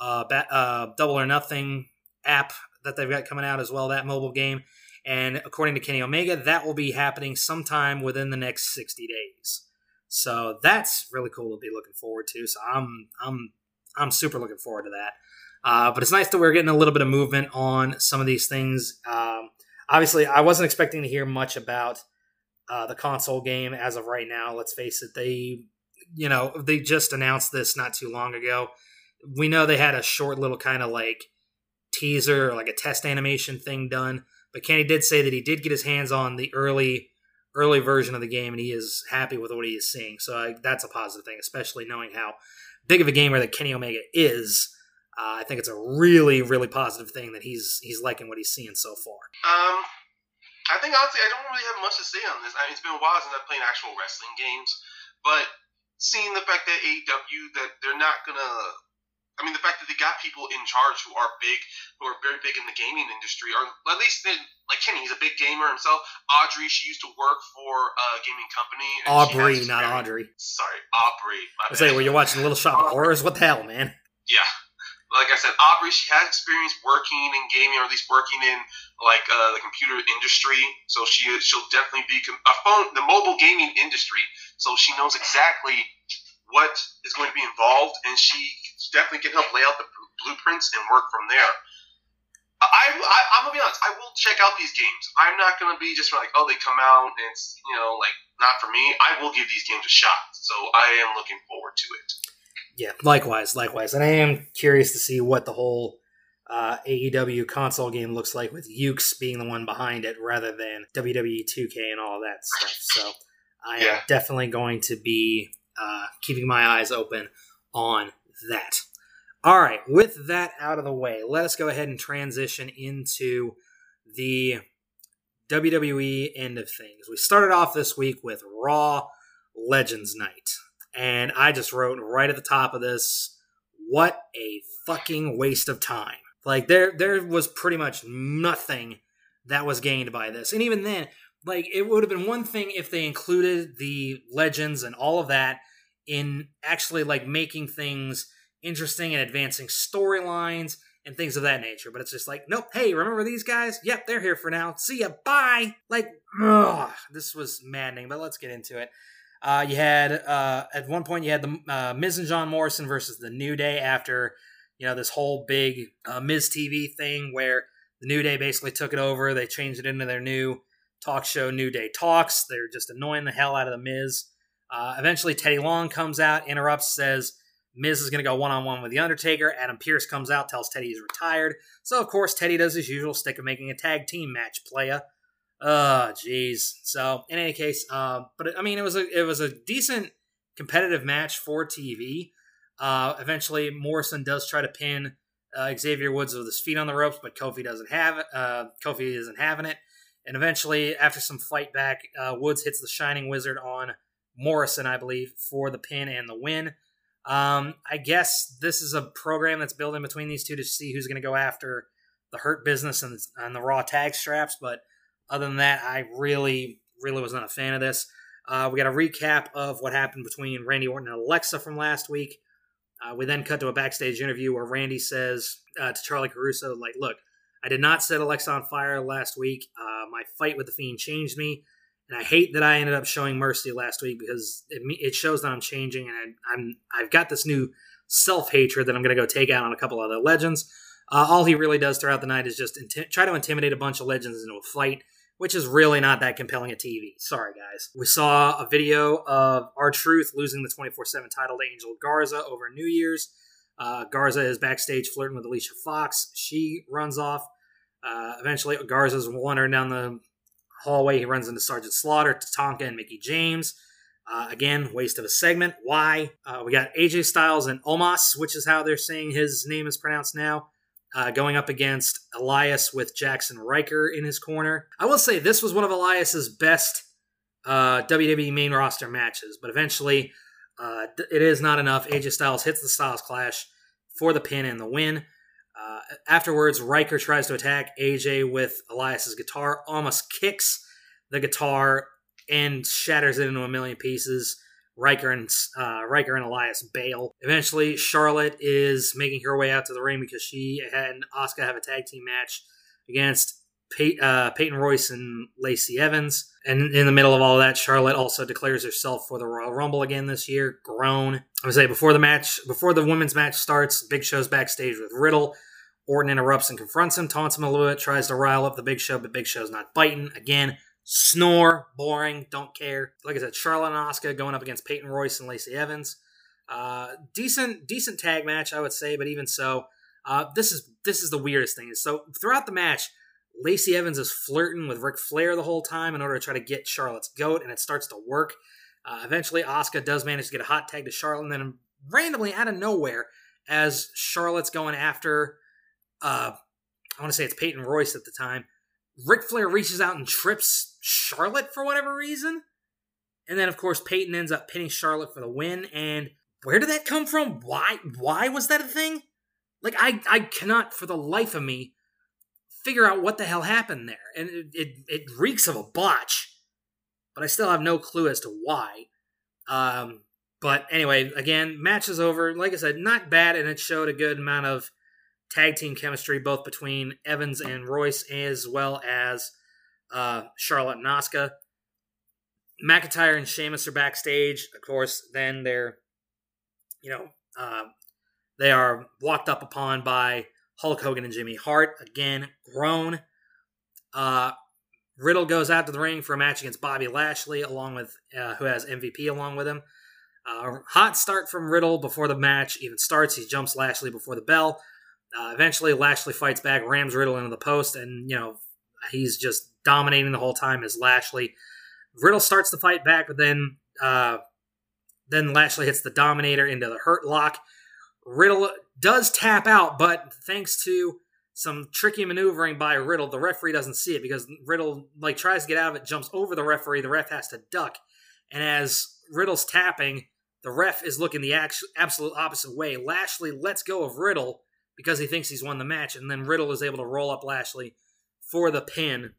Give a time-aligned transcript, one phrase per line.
[0.00, 1.86] uh, ba- uh, Double or Nothing
[2.24, 2.52] app
[2.84, 4.62] that they've got coming out as well, that mobile game.
[5.04, 9.66] And according to Kenny Omega, that will be happening sometime within the next 60 days.
[10.08, 12.46] So that's really cool to be looking forward to.
[12.46, 13.52] So I'm I'm
[13.96, 15.12] I'm super looking forward to that.
[15.66, 18.26] Uh, but it's nice that we're getting a little bit of movement on some of
[18.26, 19.00] these things.
[19.04, 19.50] Um,
[19.88, 21.98] obviously, I wasn't expecting to hear much about
[22.70, 24.54] uh, the console game as of right now.
[24.54, 25.64] Let's face it, they,
[26.14, 28.68] you know, they just announced this not too long ago.
[29.36, 31.24] We know they had a short little kind of like
[31.92, 35.64] teaser or like a test animation thing done, but Kenny did say that he did
[35.64, 37.10] get his hands on the early
[37.56, 40.18] early version of the game and he is happy with what he is seeing.
[40.20, 42.34] So I, that's a positive thing, especially knowing how
[42.86, 44.75] big of a gamer that Kenny Omega is.
[45.16, 48.52] Uh, I think it's a really, really positive thing that he's he's liking what he's
[48.52, 49.16] seeing so far.
[49.48, 49.80] Um,
[50.68, 52.52] I think honestly, I don't really have much to say on this.
[52.52, 54.68] I mean, it's been a while since I've played actual wrestling games,
[55.24, 55.48] but
[55.96, 58.52] seeing the fact that AEW that they're not gonna,
[59.40, 61.64] I mean, the fact that they got people in charge who are big,
[61.96, 64.36] who are very big in the gaming industry, or at least they,
[64.68, 66.04] like Kenny, he's a big gamer himself.
[66.44, 68.92] Audrey, she used to work for a gaming company.
[69.08, 70.28] Aubrey, not Audrey.
[70.36, 71.40] Sorry, Aubrey.
[71.56, 73.24] I say, were you watching Little Shop of Horrors?
[73.24, 73.96] What the hell, man?
[74.28, 74.44] Yeah
[75.16, 78.58] like I said, Aubrey, she has experience working in gaming, or at least working in
[79.02, 80.60] like uh, the computer industry.
[80.86, 84.22] So she she'll definitely be a phone, the mobile gaming industry.
[84.56, 85.76] So she knows exactly
[86.52, 86.72] what
[87.04, 88.38] is going to be involved, and she
[88.94, 89.88] definitely can help lay out the
[90.24, 91.52] blueprints and work from there.
[92.62, 93.80] I, I I'm gonna be honest.
[93.84, 95.04] I will check out these games.
[95.20, 98.16] I'm not gonna be just like, oh, they come out and it's you know like
[98.40, 98.96] not for me.
[99.04, 100.32] I will give these games a shot.
[100.32, 102.08] So I am looking forward to it.
[102.76, 105.98] Yeah, likewise, likewise, and I am curious to see what the whole
[106.50, 110.84] uh, AEW console game looks like with Yuke's being the one behind it rather than
[110.94, 112.76] WWE 2K and all that stuff.
[112.78, 113.12] So
[113.66, 113.94] I Yeah.
[113.96, 115.48] am definitely going to be
[115.80, 117.28] uh, keeping my eyes open
[117.74, 118.12] on
[118.50, 118.80] that.
[119.42, 123.52] All right, with that out of the way, let us go ahead and transition into
[124.14, 124.60] the
[125.50, 127.06] WWE end of things.
[127.08, 129.06] We started off this week with Raw
[129.56, 130.50] Legends Night,
[130.96, 133.36] and I just wrote right at the top of this,
[133.88, 136.16] what a fucking waste of time.
[136.44, 139.00] Like there there was pretty much nothing
[139.46, 140.52] that was gained by this.
[140.52, 141.08] And even then,
[141.44, 145.28] like it would have been one thing if they included the legends and all of
[145.28, 145.58] that
[146.06, 148.26] in actually like making things
[148.62, 151.90] interesting and advancing storylines and things of that nature.
[151.90, 153.78] But it's just like, nope, hey, remember these guys?
[153.84, 154.74] Yep, they're here for now.
[154.76, 155.76] See ya, bye.
[155.88, 156.08] Like,
[156.42, 158.90] ugh, this was maddening, but let's get into it.
[159.42, 162.86] Uh, you had uh, at one point you had the uh, Miz and John Morrison
[162.86, 164.34] versus the New Day after
[164.78, 167.64] you know this whole big uh, Miz TV thing where
[168.00, 169.34] the New Day basically took it over.
[169.34, 170.62] They changed it into their new
[171.04, 172.44] talk show, New Day Talks.
[172.48, 174.24] They're just annoying the hell out of the Miz.
[174.70, 177.34] Uh, eventually, Teddy Long comes out, interrupts, says
[177.76, 179.54] Miz is going to go one on one with The Undertaker.
[179.58, 181.54] Adam Pearce comes out, tells Teddy he's retired.
[181.82, 185.02] So, of course, Teddy does his usual stick of making a tag team match playa.
[185.60, 186.80] Oh, jeez.
[186.82, 190.12] So, in any case, uh, but I mean, it was a it was a decent
[190.56, 192.32] competitive match for TV.
[192.78, 195.16] Uh, eventually, Morrison does try to pin
[195.56, 198.26] uh, Xavier Woods with his feet on the ropes, but Kofi doesn't have it.
[198.34, 199.76] Uh, Kofi isn't having it.
[200.26, 203.92] And eventually, after some fight back, uh, Woods hits the Shining Wizard on
[204.36, 206.74] Morrison, I believe, for the pin and the win.
[207.24, 211.06] Um, I guess this is a program that's building between these two to see who's
[211.06, 211.86] going to go after
[212.32, 214.56] the Hurt Business and, and the Raw tag straps.
[214.60, 214.80] But
[215.30, 218.06] other than that, I really, really was not a fan of this.
[218.48, 222.08] Uh, we got a recap of what happened between Randy Orton and Alexa from last
[222.08, 222.38] week.
[223.04, 226.74] Uh, we then cut to a backstage interview where Randy says uh, to Charly Caruso,
[226.76, 227.16] like, look,
[227.64, 229.66] I did not set Alexa on fire last week.
[229.78, 231.64] Uh, my fight with the Fiend changed me.
[232.08, 235.42] And I hate that I ended up showing mercy last week because it, it shows
[235.42, 237.72] that I'm changing and I, I'm I've got this new
[238.06, 240.72] self hatred that I'm going to go take out on a couple other legends.
[241.10, 243.76] Uh, all he really does throughout the night is just inti- try to intimidate a
[243.76, 245.02] bunch of legends into a fight,
[245.38, 247.14] which is really not that compelling a TV.
[247.18, 247.90] Sorry, guys.
[247.94, 252.70] We saw a video of R-Truth losing the 24 7 title to Angel Garza over
[252.70, 253.30] New Year's.
[253.78, 256.30] Uh, Garza is backstage flirting with Alicia Fox.
[256.34, 257.46] She runs off.
[258.02, 260.20] Uh, eventually, Garza's wandering down the
[260.82, 261.18] hallway.
[261.18, 263.74] He runs into Sergeant Slaughter, Tatanka, and Mickie James.
[264.30, 265.74] Uh, again, waste of a segment.
[265.84, 266.30] Why?
[266.44, 269.96] Uh, we got AJ Styles and Omos, which is how they're saying his name is
[269.96, 270.68] pronounced now,
[271.16, 274.86] uh, going up against Elias with Jaxson Ryker in his corner.
[275.00, 277.02] I will say this was one of Elias's best
[277.64, 280.32] uh, WWE main roster matches, but eventually
[280.78, 282.06] uh, it is not enough.
[282.08, 283.66] AJ Styles hits the Styles Clash
[284.18, 285.24] for the pin and the win.
[285.78, 290.86] Uh, afterwards, Riker tries to attack AJ with Elias's guitar, Omos kicks
[291.30, 292.08] the guitar
[292.50, 294.60] and shatters it into a million pieces.
[294.96, 297.34] Ryker and uh, Ryker and Elias bail.
[297.40, 301.76] Eventually, Charlotte is making her way out to the ring because she and Asuka have
[301.76, 302.62] a tag team match
[303.08, 303.60] against
[303.96, 306.50] Pey- uh, Peyton Royce and Lacey Evans.
[306.64, 310.02] And in the middle of all that, Charlotte also declares herself for the Royal Rumble
[310.02, 310.78] again this year.
[310.84, 311.36] Grown.
[311.36, 315.12] I would say before the match, before the women's match starts, Big Show's backstage with
[315.12, 315.54] Riddle.
[316.08, 318.82] Orton interrupts and confronts him, taunts him a little bit, tries to rile up the
[318.82, 320.30] Big Show, but Big Show's not biting.
[320.36, 320.78] Again,
[321.08, 323.12] snore, boring, don't care.
[323.24, 326.16] Like I said, Charlotte and Asuka going up against Peyton Royce and Lacey Evans.
[326.68, 329.84] Uh, decent, decent tag match, I would say, but even so,
[330.26, 331.92] uh, this is this is the weirdest thing.
[331.94, 333.10] So throughout the match,
[333.62, 336.60] Lacey Evans is flirting with Ric Flair the whole time in order to try to
[336.60, 338.54] get Charlotte's goat, and it starts to work.
[339.04, 341.74] Uh, eventually, Asuka does manage to get a hot tag to Charlotte, and then
[342.10, 343.26] randomly out of nowhere,
[343.68, 345.58] as Charlotte's going after,
[346.20, 346.50] uh,
[347.16, 348.64] I want to say it's Peyton Royce at the time.
[349.24, 352.62] Ric Flair reaches out and trips Charlotte for whatever reason,
[353.48, 355.86] and then of course Peyton ends up pinning Charlotte for the win.
[355.86, 356.30] And
[356.64, 357.60] where did that come from?
[357.60, 357.98] Why?
[358.18, 359.22] Why was that a thing?
[359.82, 361.94] Like I, I cannot for the life of me
[362.84, 366.52] figure out what the hell happened there, and it, it, it reeks of a botch.
[367.34, 369.04] But I still have no clue as to why.
[369.68, 370.22] Um,
[370.60, 372.56] but anyway, again, match is over.
[372.56, 374.90] Like I said, not bad, and it showed a good amount of
[375.50, 379.50] tag team chemistry both between Evans and Royce, as well as
[380.12, 381.50] uh, Charlotte and Asuka.
[382.84, 384.68] McIntyre and Sheamus are backstage.
[384.74, 385.96] Of course, then they're,
[387.00, 387.28] you know,
[387.58, 387.84] uh,
[388.58, 393.20] they are walked up upon by Hulk Hogan and Jimmy Hart again groan.
[394.12, 394.52] Uh,
[395.18, 398.56] Riddle goes out to the ring for a match against Bobby Lashley, along with uh,
[398.56, 399.82] who has MVP along with him.
[400.46, 403.36] Uh, hot start from Riddle before the match even starts.
[403.36, 404.80] He jumps Lashley before the bell.
[405.38, 408.56] Uh, eventually, Lashley fights back, rams Riddle into the post, and you know
[409.10, 411.54] he's just dominating the whole time as Lashley.
[412.20, 414.38] Riddle starts to fight back, but then uh,
[415.28, 417.58] then Lashley hits the Dominator into the Hurt Lock.
[418.24, 421.20] Riddle does tap out, but thanks to
[421.52, 425.68] some tricky maneuvering by Riddle, the referee doesn't see it because Riddle like tries to
[425.68, 427.02] get out of it, jumps over the referee.
[427.02, 427.98] The ref has to duck,
[428.50, 430.26] and as Riddle's tapping,
[430.62, 431.54] the ref is looking the
[431.96, 432.96] absolute opposite way.
[432.96, 434.62] Lashley lets go of Riddle
[434.96, 437.44] because he thinks he's won the match, and then Riddle is able to roll up
[437.44, 437.94] Lashley
[438.40, 439.32] for the pin.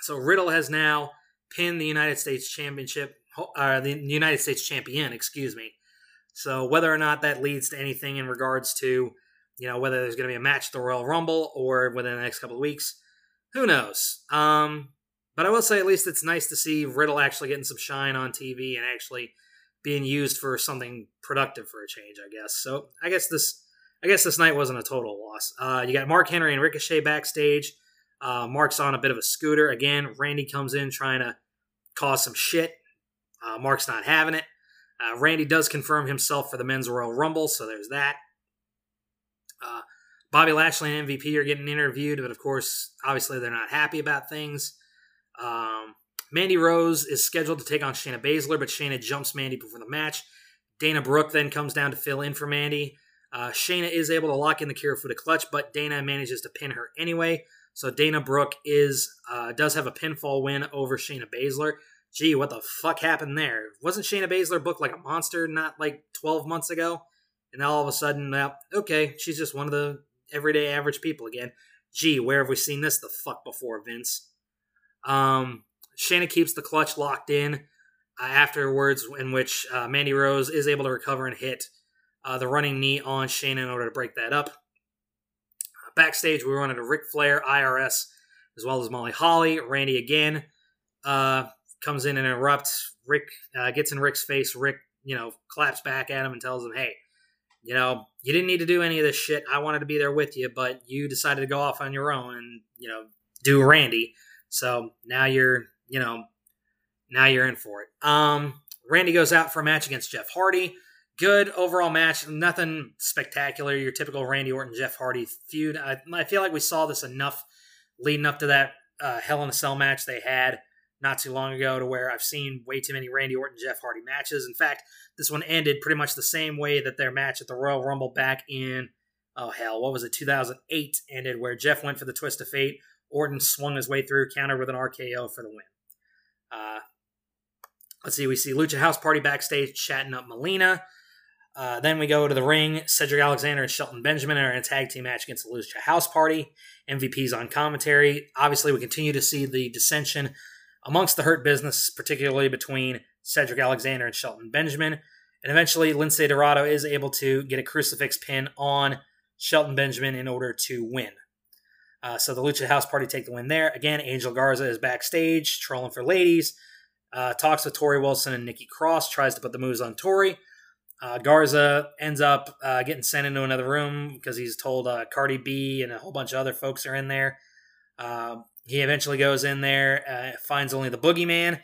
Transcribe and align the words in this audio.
So 0.00 0.16
Riddle 0.16 0.50
has 0.50 0.70
now 0.70 1.12
pinned 1.50 1.80
the 1.80 1.86
United 1.86 2.18
States 2.18 2.48
Championship, 2.48 3.16
uh, 3.56 3.80
the 3.80 3.98
United 3.98 4.40
States 4.40 4.66
Champion, 4.66 5.12
excuse 5.12 5.56
me. 5.56 5.72
So 6.34 6.66
whether 6.66 6.92
or 6.92 6.98
not 6.98 7.22
that 7.22 7.42
leads 7.42 7.68
to 7.70 7.80
anything 7.80 8.16
in 8.16 8.26
regards 8.26 8.74
to, 8.74 9.12
you 9.58 9.68
know, 9.68 9.78
whether 9.78 10.00
there's 10.00 10.16
going 10.16 10.28
to 10.28 10.32
be 10.32 10.36
a 10.36 10.40
match 10.40 10.66
at 10.66 10.72
the 10.72 10.80
Royal 10.80 11.06
Rumble 11.06 11.52
or 11.54 11.90
within 11.94 12.16
the 12.16 12.22
next 12.22 12.40
couple 12.40 12.56
of 12.56 12.60
weeks, 12.60 13.00
who 13.52 13.66
knows? 13.66 14.24
Um, 14.30 14.90
but 15.36 15.46
I 15.46 15.50
will 15.50 15.62
say 15.62 15.78
at 15.78 15.86
least 15.86 16.06
it's 16.06 16.24
nice 16.24 16.48
to 16.48 16.56
see 16.56 16.84
Riddle 16.84 17.20
actually 17.20 17.48
getting 17.48 17.64
some 17.64 17.76
shine 17.76 18.16
on 18.16 18.32
TV 18.32 18.76
and 18.76 18.84
actually 18.84 19.32
being 19.82 20.04
used 20.04 20.38
for 20.38 20.58
something 20.58 21.06
productive 21.22 21.68
for 21.68 21.82
a 21.82 21.88
change, 21.88 22.16
I 22.18 22.28
guess. 22.30 22.54
So 22.60 22.88
I 23.02 23.10
guess 23.10 23.28
this 23.28 23.63
I 24.04 24.06
guess 24.06 24.22
this 24.22 24.38
night 24.38 24.54
wasn't 24.54 24.78
a 24.78 24.82
total 24.82 25.18
loss. 25.18 25.54
Uh, 25.58 25.84
you 25.86 25.94
got 25.94 26.06
Mark 26.06 26.28
Henry 26.28 26.52
and 26.52 26.60
Ricochet 26.60 27.00
backstage. 27.00 27.72
Uh, 28.20 28.46
Mark's 28.46 28.78
on 28.78 28.94
a 28.94 28.98
bit 28.98 29.10
of 29.10 29.16
a 29.16 29.22
scooter. 29.22 29.70
Again, 29.70 30.14
Randy 30.18 30.44
comes 30.44 30.74
in 30.74 30.90
trying 30.90 31.20
to 31.20 31.36
cause 31.94 32.22
some 32.22 32.34
shit. 32.34 32.74
Uh, 33.44 33.58
Mark's 33.58 33.88
not 33.88 34.04
having 34.04 34.34
it. 34.34 34.44
Uh, 35.00 35.18
Randy 35.18 35.46
does 35.46 35.70
confirm 35.70 36.06
himself 36.06 36.50
for 36.50 36.58
the 36.58 36.64
Men's 36.64 36.88
Royal 36.88 37.14
Rumble, 37.14 37.48
so 37.48 37.66
there's 37.66 37.88
that. 37.88 38.16
Uh, 39.64 39.80
Bobby 40.30 40.52
Lashley 40.52 40.98
and 40.98 41.08
MVP 41.08 41.34
are 41.36 41.44
getting 41.44 41.68
interviewed, 41.68 42.20
but 42.20 42.30
of 42.30 42.38
course, 42.38 42.92
obviously, 43.06 43.38
they're 43.38 43.50
not 43.50 43.70
happy 43.70 44.00
about 44.00 44.28
things. 44.28 44.76
Um, 45.42 45.94
Mandy 46.30 46.58
Rose 46.58 47.06
is 47.06 47.24
scheduled 47.24 47.58
to 47.60 47.64
take 47.64 47.82
on 47.82 47.94
Shayna 47.94 48.22
Baszler, 48.22 48.58
but 48.58 48.68
Shayna 48.68 49.00
jumps 49.00 49.34
Mandy 49.34 49.56
before 49.56 49.78
the 49.78 49.88
match. 49.88 50.22
Dana 50.78 51.00
Brooke 51.00 51.32
then 51.32 51.48
comes 51.48 51.72
down 51.72 51.90
to 51.90 51.96
fill 51.96 52.20
in 52.20 52.34
for 52.34 52.46
Mandy. 52.46 52.98
Uh, 53.34 53.50
Shayna 53.50 53.90
is 53.90 54.10
able 54.10 54.28
to 54.28 54.34
lock 54.36 54.62
in 54.62 54.68
the 54.68 54.74
Kirifuda 54.74 55.16
clutch, 55.16 55.46
but 55.50 55.72
Dana 55.72 56.00
manages 56.02 56.40
to 56.42 56.48
pin 56.48 56.70
her 56.70 56.90
anyway. 56.96 57.44
So 57.72 57.90
Dana 57.90 58.20
Brooke 58.20 58.54
is 58.64 59.12
uh, 59.28 59.50
does 59.50 59.74
have 59.74 59.88
a 59.88 59.92
pinfall 59.92 60.40
win 60.40 60.66
over 60.72 60.96
Shayna 60.96 61.24
Baszler. 61.24 61.72
Gee, 62.14 62.36
what 62.36 62.50
the 62.50 62.62
fuck 62.62 63.00
happened 63.00 63.36
there? 63.36 63.64
Wasn't 63.82 64.06
Shayna 64.06 64.30
Baszler 64.30 64.62
booked 64.62 64.80
like 64.80 64.94
a 64.94 64.98
monster 64.98 65.48
not 65.48 65.80
like 65.80 66.04
12 66.12 66.46
months 66.46 66.70
ago? 66.70 67.02
And 67.52 67.60
all 67.60 67.82
of 67.82 67.88
a 67.88 67.92
sudden, 67.92 68.30
well, 68.30 68.56
okay, 68.72 69.16
she's 69.18 69.38
just 69.38 69.54
one 69.54 69.66
of 69.66 69.72
the 69.72 70.04
everyday 70.32 70.68
average 70.68 71.00
people 71.00 71.26
again. 71.26 71.50
Gee, 71.92 72.20
where 72.20 72.38
have 72.38 72.48
we 72.48 72.56
seen 72.56 72.82
this 72.82 72.98
the 72.98 73.10
fuck 73.24 73.44
before, 73.44 73.82
Vince? 73.84 74.30
Um, 75.04 75.64
Shayna 75.98 76.30
keeps 76.30 76.52
the 76.52 76.62
clutch 76.62 76.96
locked 76.96 77.30
in 77.30 77.54
uh, 78.20 78.26
afterwards, 78.26 79.04
in 79.18 79.32
which 79.32 79.66
uh, 79.72 79.88
Mandy 79.88 80.12
Rose 80.12 80.50
is 80.50 80.68
able 80.68 80.84
to 80.84 80.90
recover 80.90 81.26
and 81.26 81.36
hit 81.36 81.64
uh, 82.24 82.38
the 82.38 82.48
running 82.48 82.80
knee 82.80 83.00
on 83.00 83.28
Shane 83.28 83.58
in 83.58 83.68
order 83.68 83.84
to 83.84 83.90
break 83.90 84.14
that 84.14 84.32
up. 84.32 84.48
Uh, 84.48 85.90
backstage, 85.94 86.44
we 86.44 86.52
run 86.52 86.70
into 86.70 86.82
Ric 86.82 87.02
Flair, 87.12 87.42
IRS, 87.46 88.06
as 88.56 88.64
well 88.64 88.82
as 88.82 88.90
Molly 88.90 89.12
Holly. 89.12 89.60
Randy 89.60 89.98
again 89.98 90.44
uh, 91.04 91.44
comes 91.82 92.06
in 92.06 92.16
and 92.16 92.26
interrupts. 92.26 92.96
Rick 93.06 93.28
uh, 93.58 93.70
gets 93.70 93.92
in 93.92 94.00
Rick's 94.00 94.24
face. 94.24 94.56
Rick, 94.56 94.76
you 95.04 95.14
know, 95.14 95.32
claps 95.48 95.80
back 95.82 96.10
at 96.10 96.24
him 96.24 96.32
and 96.32 96.40
tells 96.40 96.64
him, 96.64 96.72
hey, 96.74 96.94
you 97.62 97.74
know, 97.74 98.06
you 98.22 98.32
didn't 98.32 98.46
need 98.46 98.60
to 98.60 98.66
do 98.66 98.82
any 98.82 98.98
of 98.98 99.04
this 99.04 99.16
shit. 99.16 99.44
I 99.52 99.58
wanted 99.58 99.80
to 99.80 99.86
be 99.86 99.98
there 99.98 100.12
with 100.12 100.36
you, 100.36 100.50
but 100.54 100.82
you 100.86 101.08
decided 101.08 101.42
to 101.42 101.46
go 101.46 101.60
off 101.60 101.80
on 101.80 101.92
your 101.92 102.12
own 102.12 102.34
and, 102.34 102.60
you 102.78 102.88
know, 102.88 103.04
do 103.42 103.62
Randy. 103.62 104.14
So 104.48 104.90
now 105.04 105.26
you're, 105.26 105.64
you 105.88 105.98
know, 105.98 106.24
now 107.10 107.26
you're 107.26 107.46
in 107.46 107.56
for 107.56 107.82
it. 107.82 107.88
Um, 108.06 108.60
Randy 108.88 109.12
goes 109.12 109.32
out 109.32 109.52
for 109.52 109.60
a 109.60 109.64
match 109.64 109.86
against 109.86 110.10
Jeff 110.10 110.28
Hardy 110.32 110.74
good 111.18 111.50
overall 111.50 111.90
match. 111.90 112.28
Nothing 112.28 112.92
spectacular. 112.98 113.76
Your 113.76 113.92
typical 113.92 114.26
Randy 114.26 114.52
Orton 114.52 114.74
Jeff 114.76 114.96
Hardy 114.96 115.26
feud. 115.48 115.76
I, 115.76 115.98
I 116.12 116.24
feel 116.24 116.42
like 116.42 116.52
we 116.52 116.60
saw 116.60 116.86
this 116.86 117.02
enough 117.02 117.44
leading 117.98 118.26
up 118.26 118.38
to 118.40 118.46
that 118.48 118.72
uh, 119.00 119.20
Hell 119.20 119.42
in 119.42 119.48
a 119.48 119.52
Cell 119.52 119.76
match 119.76 120.06
they 120.06 120.20
had 120.20 120.60
not 121.00 121.18
too 121.18 121.32
long 121.32 121.52
ago 121.52 121.78
to 121.78 121.86
where 121.86 122.10
I've 122.10 122.22
seen 122.22 122.64
way 122.66 122.80
too 122.80 122.94
many 122.94 123.08
Randy 123.08 123.34
Orton 123.34 123.58
Jeff 123.62 123.80
Hardy 123.80 124.00
matches. 124.04 124.46
In 124.46 124.54
fact, 124.54 124.82
this 125.18 125.30
one 125.30 125.42
ended 125.42 125.80
pretty 125.82 125.98
much 125.98 126.14
the 126.14 126.22
same 126.22 126.58
way 126.58 126.80
that 126.80 126.96
their 126.96 127.10
match 127.12 127.40
at 127.40 127.46
the 127.46 127.54
Royal 127.54 127.84
Rumble 127.84 128.12
back 128.14 128.42
in 128.48 128.88
oh 129.36 129.50
hell, 129.50 129.82
what 129.82 129.92
was 129.92 130.04
it, 130.04 130.12
2008 130.12 131.00
ended 131.10 131.40
where 131.40 131.56
Jeff 131.56 131.82
went 131.82 131.98
for 131.98 132.04
the 132.04 132.12
twist 132.12 132.40
of 132.40 132.48
fate. 132.48 132.78
Orton 133.10 133.40
swung 133.40 133.76
his 133.76 133.88
way 133.88 134.02
through, 134.02 134.30
countered 134.34 134.58
with 134.58 134.68
an 134.68 134.74
RKO 134.74 135.32
for 135.32 135.42
the 135.42 135.48
win. 135.48 135.60
Uh, 136.50 136.80
let's 138.02 138.16
see, 138.16 138.26
we 138.26 138.36
see 138.36 138.52
Lucha 138.52 138.78
House 138.78 138.98
Party 138.98 139.20
backstage 139.20 139.74
chatting 139.74 140.14
up 140.14 140.26
Melina. 140.26 140.82
Uh, 141.56 141.78
then 141.80 141.98
we 141.98 142.06
go 142.06 142.26
to 142.26 142.34
the 142.34 142.42
ring. 142.42 142.82
Cedric 142.86 143.20
Alexander 143.20 143.62
and 143.62 143.70
Shelton 143.70 144.02
Benjamin 144.02 144.36
are 144.38 144.50
in 144.50 144.58
a 144.58 144.62
tag 144.62 144.88
team 144.88 145.04
match 145.04 145.24
against 145.24 145.44
the 145.44 145.54
Lucha 145.54 145.80
House 145.82 146.08
Party. 146.08 146.50
MVP's 146.90 147.32
on 147.32 147.48
commentary. 147.48 148.28
Obviously, 148.36 148.72
we 148.72 148.80
continue 148.80 149.12
to 149.12 149.22
see 149.22 149.46
the 149.46 149.68
dissension 149.70 150.30
amongst 150.84 151.16
the 151.16 151.22
Hurt 151.22 151.44
Business, 151.44 151.90
particularly 151.90 152.48
between 152.48 153.00
Cedric 153.22 153.58
Alexander 153.58 154.06
and 154.06 154.14
Shelton 154.14 154.50
Benjamin. 154.50 154.94
And 155.44 155.50
eventually, 155.50 155.92
Lince 155.92 156.28
Dorado 156.28 156.64
is 156.64 156.84
able 156.84 157.10
to 157.10 157.44
get 157.44 157.58
a 157.58 157.62
crucifix 157.62 158.16
pin 158.16 158.48
on 158.58 158.98
Shelton 159.36 159.74
Benjamin 159.74 160.14
in 160.14 160.26
order 160.26 160.52
to 160.66 160.84
win. 160.84 161.10
Uh, 162.02 162.18
so 162.18 162.34
the 162.34 162.42
Lucha 162.42 162.66
House 162.66 162.84
Party 162.84 163.06
take 163.06 163.26
the 163.26 163.32
win 163.32 163.48
there. 163.48 163.70
Again, 163.74 164.00
Angel 164.00 164.32
Garza 164.32 164.68
is 164.68 164.78
backstage, 164.78 165.60
trolling 165.60 165.90
for 165.90 166.04
ladies. 166.04 166.54
Uh, 167.12 167.32
talks 167.32 167.64
with 167.64 167.74
Torrie 167.74 168.02
Wilson 168.02 168.34
and 168.34 168.44
Nikki 168.44 168.66
Cross, 168.66 169.10
tries 169.10 169.34
to 169.36 169.40
put 169.40 169.52
the 169.52 169.58
moves 169.58 169.80
on 169.80 169.94
Torrie. 169.94 170.36
Uh, 171.02 171.18
Garza 171.18 171.90
ends 172.00 172.20
up 172.20 172.56
uh, 172.62 172.82
getting 172.82 173.02
sent 173.02 173.26
into 173.26 173.42
another 173.42 173.68
room 173.68 174.12
because 174.14 174.36
he's 174.36 174.56
told 174.56 174.86
uh, 174.86 175.04
Cardi 175.12 175.36
B 175.36 175.82
and 175.82 175.92
a 175.92 175.98
whole 175.98 176.12
bunch 176.12 176.32
of 176.32 176.38
other 176.38 176.52
folks 176.52 176.86
are 176.86 176.94
in 176.94 177.08
there. 177.08 177.38
Uh, 177.98 178.36
he 178.66 178.80
eventually 178.80 179.18
goes 179.18 179.44
in 179.44 179.60
there, 179.60 180.04
uh, 180.08 180.38
finds 180.46 180.72
only 180.72 180.88
the 180.88 180.98
boogeyman, 180.98 181.60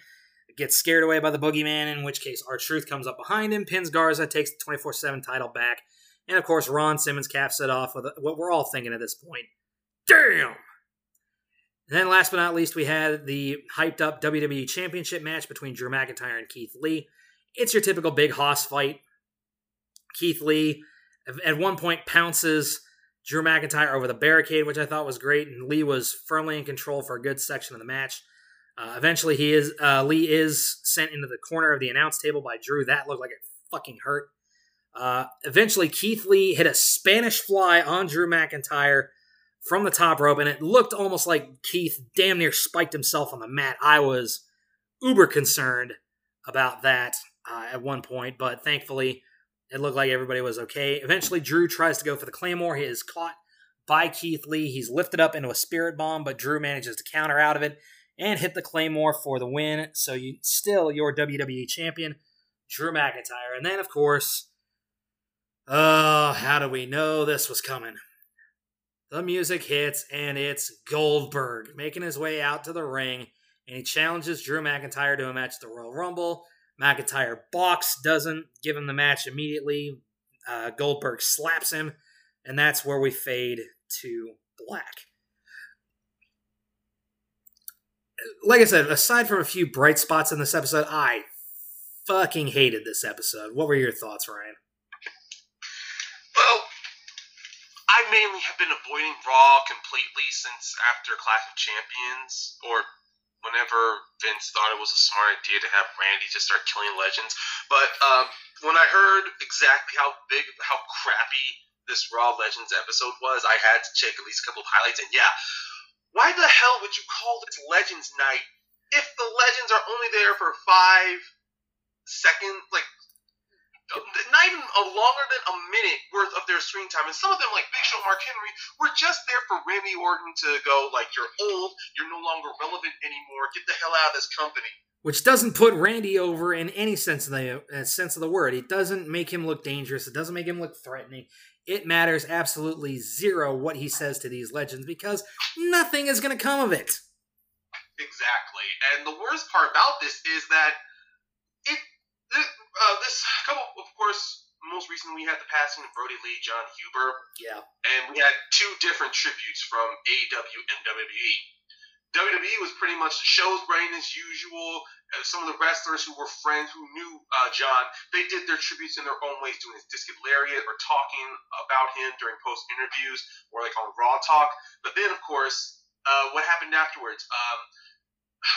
gets 0.56 0.76
scared 0.76 1.02
away 1.02 1.18
by 1.18 1.30
the 1.30 1.38
boogeyman, 1.38 1.90
in 1.90 2.02
which 2.02 2.20
case 2.20 2.42
R-Truth 2.46 2.88
comes 2.88 3.06
up 3.06 3.16
behind 3.16 3.54
him, 3.54 3.64
pins 3.64 3.88
Garza, 3.88 4.26
takes 4.26 4.50
the 4.50 4.58
24 4.62 4.92
7 4.92 5.22
title 5.22 5.48
back. 5.48 5.82
And 6.28 6.36
of 6.36 6.44
course, 6.44 6.68
Ron 6.68 6.98
Simmons 6.98 7.26
caps 7.26 7.60
it 7.60 7.70
off 7.70 7.94
with 7.94 8.06
what 8.18 8.36
we're 8.36 8.52
all 8.52 8.64
thinking 8.64 8.92
at 8.92 9.00
this 9.00 9.14
point. 9.14 9.46
Damn! 10.06 10.54
And 11.88 11.98
then 11.98 12.08
last 12.08 12.30
but 12.30 12.36
not 12.36 12.54
least, 12.54 12.76
we 12.76 12.84
had 12.84 13.26
the 13.26 13.58
hyped 13.76 14.00
up 14.00 14.20
WWE 14.20 14.68
Championship 14.68 15.22
match 15.22 15.48
between 15.48 15.74
Drew 15.74 15.90
McIntyre 15.90 16.38
and 16.38 16.48
Keith 16.48 16.76
Lee. 16.78 17.08
It's 17.54 17.74
your 17.74 17.82
typical 17.82 18.12
big 18.12 18.32
hoss 18.32 18.64
fight 18.64 19.00
Keith 20.14 20.40
Lee 20.40 20.82
at 21.44 21.58
one 21.58 21.76
point 21.76 22.06
pounces 22.06 22.80
Drew 23.26 23.42
McIntyre 23.42 23.92
over 23.92 24.06
the 24.06 24.14
barricade, 24.14 24.66
which 24.66 24.78
I 24.78 24.86
thought 24.86 25.06
was 25.06 25.18
great, 25.18 25.48
and 25.48 25.68
Lee 25.68 25.82
was 25.82 26.14
firmly 26.26 26.58
in 26.58 26.64
control 26.64 27.02
for 27.02 27.16
a 27.16 27.22
good 27.22 27.40
section 27.40 27.74
of 27.74 27.80
the 27.80 27.86
match. 27.86 28.22
Uh, 28.78 28.94
eventually, 28.96 29.36
he 29.36 29.52
is 29.52 29.74
uh, 29.80 30.02
Lee 30.04 30.28
is 30.28 30.80
sent 30.84 31.12
into 31.12 31.26
the 31.26 31.36
corner 31.36 31.72
of 31.72 31.80
the 31.80 31.90
announce 31.90 32.18
table 32.18 32.40
by 32.40 32.56
Drew. 32.62 32.84
That 32.84 33.08
looked 33.08 33.20
like 33.20 33.30
it 33.30 33.44
fucking 33.70 33.98
hurt. 34.04 34.28
Uh, 34.94 35.26
eventually, 35.44 35.88
Keith 35.88 36.24
Lee 36.26 36.54
hit 36.54 36.66
a 36.66 36.74
Spanish 36.74 37.40
fly 37.40 37.80
on 37.80 38.06
Drew 38.06 38.28
McIntyre 38.28 39.08
from 39.60 39.84
the 39.84 39.90
top 39.90 40.18
rope, 40.18 40.38
and 40.38 40.48
it 40.48 40.62
looked 40.62 40.94
almost 40.94 41.26
like 41.26 41.62
Keith 41.62 42.00
damn 42.16 42.38
near 42.38 42.52
spiked 42.52 42.92
himself 42.92 43.32
on 43.32 43.40
the 43.40 43.48
mat. 43.48 43.76
I 43.82 44.00
was 44.00 44.46
uber 45.02 45.26
concerned 45.26 45.94
about 46.48 46.82
that 46.82 47.16
uh, 47.50 47.66
at 47.72 47.82
one 47.82 48.02
point, 48.02 48.38
but 48.38 48.64
thankfully, 48.64 49.22
it 49.70 49.80
looked 49.80 49.96
like 49.96 50.10
everybody 50.10 50.40
was 50.40 50.58
okay. 50.58 50.96
Eventually, 50.96 51.40
Drew 51.40 51.68
tries 51.68 51.98
to 51.98 52.04
go 52.04 52.16
for 52.16 52.26
the 52.26 52.32
Claymore. 52.32 52.76
He 52.76 52.84
is 52.84 53.02
caught 53.02 53.36
by 53.86 54.08
Keith 54.08 54.46
Lee. 54.46 54.70
He's 54.70 54.90
lifted 54.90 55.20
up 55.20 55.34
into 55.34 55.50
a 55.50 55.54
spirit 55.54 55.96
bomb, 55.96 56.24
but 56.24 56.38
Drew 56.38 56.60
manages 56.60 56.96
to 56.96 57.04
counter 57.04 57.38
out 57.38 57.56
of 57.56 57.62
it 57.62 57.78
and 58.18 58.38
hit 58.38 58.54
the 58.54 58.62
Claymore 58.62 59.14
for 59.14 59.38
the 59.38 59.48
win. 59.48 59.88
So 59.94 60.14
you 60.14 60.36
still 60.42 60.90
your 60.90 61.14
WWE 61.14 61.68
champion, 61.68 62.16
Drew 62.68 62.92
McIntyre. 62.92 63.56
And 63.56 63.64
then, 63.64 63.78
of 63.78 63.88
course, 63.88 64.48
oh, 65.66 66.32
how 66.32 66.58
do 66.58 66.68
we 66.68 66.86
know 66.86 67.24
this 67.24 67.48
was 67.48 67.60
coming? 67.60 67.94
the 69.10 69.22
music 69.22 69.64
hits, 69.64 70.06
and 70.12 70.38
it's 70.38 70.70
Goldberg 70.88 71.70
making 71.76 72.02
his 72.02 72.18
way 72.18 72.40
out 72.40 72.64
to 72.64 72.72
the 72.72 72.84
ring, 72.84 73.26
and 73.66 73.76
he 73.76 73.82
challenges 73.82 74.42
Drew 74.42 74.62
McIntyre 74.62 75.16
to 75.18 75.28
a 75.28 75.34
match 75.34 75.54
at 75.54 75.60
the 75.60 75.68
Royal 75.68 75.92
Rumble. 75.92 76.44
McIntyre 76.80 77.40
balks, 77.52 78.00
doesn't 78.02 78.46
give 78.62 78.76
him 78.76 78.86
the 78.86 78.92
match 78.92 79.26
immediately. 79.26 80.00
Uh, 80.48 80.70
Goldberg 80.70 81.20
slaps 81.20 81.72
him, 81.72 81.92
and 82.44 82.58
that's 82.58 82.84
where 82.84 82.98
we 82.98 83.10
fade 83.10 83.60
to 84.00 84.34
black. 84.66 84.94
Like 88.44 88.60
I 88.60 88.64
said, 88.64 88.86
aside 88.86 89.28
from 89.28 89.40
a 89.40 89.44
few 89.44 89.70
bright 89.70 89.98
spots 89.98 90.32
in 90.32 90.38
this 90.38 90.54
episode, 90.54 90.86
I 90.88 91.22
fucking 92.06 92.48
hated 92.48 92.84
this 92.84 93.04
episode. 93.04 93.54
What 93.54 93.68
were 93.68 93.74
your 93.74 93.92
thoughts, 93.92 94.28
Ryan? 94.28 94.56
Well, 96.36 96.64
I 97.88 98.04
mainly 98.10 98.40
have 98.40 98.58
been 98.58 98.72
avoiding 98.72 99.14
Raw 99.26 99.60
completely 99.68 100.28
since 100.30 100.74
after 100.90 101.12
Clash 101.16 101.44
of 101.48 101.56
Champions, 101.56 102.58
or 102.66 102.82
whenever 103.44 103.78
Vince 104.20 104.52
thought 104.52 104.74
it 104.74 104.80
was 104.82 104.92
a 104.92 105.00
smart 105.00 105.40
idea 105.40 105.60
to 105.60 105.70
have 105.72 105.88
Randy 105.96 106.28
just 106.28 106.48
start 106.48 106.64
killing 106.68 106.92
legends. 106.96 107.32
But 107.72 107.90
um, 108.04 108.26
when 108.64 108.76
I 108.76 108.86
heard 108.88 109.24
exactly 109.40 109.96
how 109.96 110.12
big, 110.28 110.44
how 110.60 110.78
crappy 111.02 111.48
this 111.88 112.12
Raw 112.12 112.36
Legends 112.36 112.70
episode 112.76 113.16
was, 113.24 113.42
I 113.42 113.56
had 113.72 113.82
to 113.82 113.90
check 113.96 114.14
at 114.14 114.26
least 114.28 114.44
a 114.44 114.46
couple 114.46 114.62
of 114.62 114.70
highlights. 114.70 115.00
And 115.00 115.10
yeah, 115.10 115.32
why 116.12 116.30
the 116.30 116.46
hell 116.46 116.76
would 116.84 116.94
you 116.94 117.04
call 117.08 117.40
this 117.42 117.58
Legends 117.66 118.12
Night 118.20 118.44
if 118.90 119.06
the 119.16 119.28
legends 119.28 119.70
are 119.70 119.84
only 119.86 120.10
there 120.10 120.34
for 120.34 120.50
five 120.66 121.18
seconds, 122.06 122.58
like 122.74 122.86
not 123.96 124.44
even 124.46 124.62
a 124.62 124.84
longer 124.86 125.26
than 125.30 125.42
a 125.50 125.56
minute 125.74 126.00
worth 126.14 126.32
of 126.38 126.46
their 126.46 126.62
screen 126.62 126.86
time. 126.86 127.10
And 127.10 127.16
some 127.16 127.34
of 127.34 127.38
them, 127.42 127.50
like 127.50 127.66
Big 127.74 127.82
Show, 127.82 127.98
Mark 128.06 128.22
Henry, 128.22 128.52
were 128.78 128.92
just 128.94 129.26
there 129.26 129.42
for 129.50 129.58
Randy 129.66 129.98
Orton 129.98 130.30
to 130.46 130.50
go, 130.62 130.90
like, 130.94 131.10
you're 131.18 131.32
old, 131.42 131.74
you're 131.98 132.10
no 132.10 132.22
longer 132.22 132.54
relevant 132.62 132.94
anymore, 133.02 133.50
get 133.50 133.66
the 133.66 133.74
hell 133.82 133.94
out 133.94 134.14
of 134.14 134.18
this 134.18 134.30
company. 134.30 134.70
Which 135.02 135.24
doesn't 135.24 135.56
put 135.56 135.74
Randy 135.74 136.18
over 136.18 136.52
in 136.52 136.68
any 136.70 136.94
sense 136.94 137.26
of 137.26 137.32
the 137.32 137.64
uh, 137.72 137.84
sense 137.84 138.16
of 138.16 138.20
the 138.20 138.30
word. 138.30 138.52
It 138.52 138.68
doesn't 138.68 139.08
make 139.08 139.32
him 139.32 139.46
look 139.46 139.64
dangerous. 139.64 140.06
It 140.06 140.12
doesn't 140.12 140.34
make 140.34 140.46
him 140.46 140.60
look 140.60 140.76
threatening. 140.84 141.26
It 141.66 141.86
matters 141.86 142.26
absolutely 142.28 142.98
zero 142.98 143.56
what 143.56 143.76
he 143.76 143.88
says 143.88 144.18
to 144.20 144.28
these 144.28 144.52
legends 144.52 144.84
because 144.84 145.24
nothing 145.56 146.06
is 146.06 146.20
going 146.20 146.36
to 146.36 146.42
come 146.42 146.60
of 146.60 146.72
it. 146.72 146.92
Exactly. 148.00 148.68
And 148.92 149.06
the 149.06 149.18
worst 149.20 149.50
part 149.52 149.70
about 149.70 150.00
this 150.00 150.20
is 150.24 150.48
that 150.48 150.74
uh, 152.76 152.94
this 153.02 153.22
couple, 153.46 153.64
of 153.78 153.88
course, 153.98 154.50
most 154.68 154.92
recently 154.92 155.24
we 155.24 155.26
had 155.26 155.40
the 155.40 155.48
passing 155.48 155.82
of 155.82 155.90
Brodie 155.96 156.20
Lee, 156.22 156.36
Jon 156.44 156.64
Huber. 156.76 157.08
Yeah. 157.40 157.60
And 157.60 158.12
we 158.12 158.20
had 158.20 158.34
two 158.52 158.68
different 158.84 159.16
tributes 159.16 159.64
from 159.64 159.88
AEW 160.06 160.60
and 160.60 160.78
WWE. 160.84 161.32
WWE 162.10 162.56
was 162.58 162.74
pretty 162.74 162.98
much 162.98 163.14
the 163.22 163.28
show's 163.28 163.62
brain 163.70 163.86
as 163.94 164.18
usual. 164.18 164.82
Uh, 165.14 165.22
some 165.22 165.46
of 165.46 165.48
the 165.50 165.58
wrestlers 165.62 166.02
who 166.02 166.10
were 166.18 166.26
friends 166.42 166.66
who 166.74 166.82
knew 166.90 167.10
uh, 167.22 167.48
John, 167.54 167.86
they 168.10 168.26
did 168.26 168.50
their 168.50 168.58
tributes 168.58 168.98
in 168.98 169.06
their 169.06 169.18
own 169.22 169.38
ways, 169.42 169.58
doing 169.62 169.78
his 169.78 169.86
discus 169.86 170.18
lariat 170.26 170.66
or 170.66 170.74
talking 170.82 171.28
about 171.62 171.88
him 171.94 172.10
during 172.18 172.34
post 172.42 172.66
interviews 172.74 173.22
or 173.54 173.62
like 173.62 173.74
on 173.78 173.94
Raw 173.94 174.18
Talk. 174.26 174.50
But 174.82 174.98
then, 174.98 175.10
of 175.14 175.22
course, 175.22 175.86
uh, 176.02 176.34
what 176.34 176.42
happened 176.50 176.74
afterwards? 176.74 177.22
Um, 177.30 177.58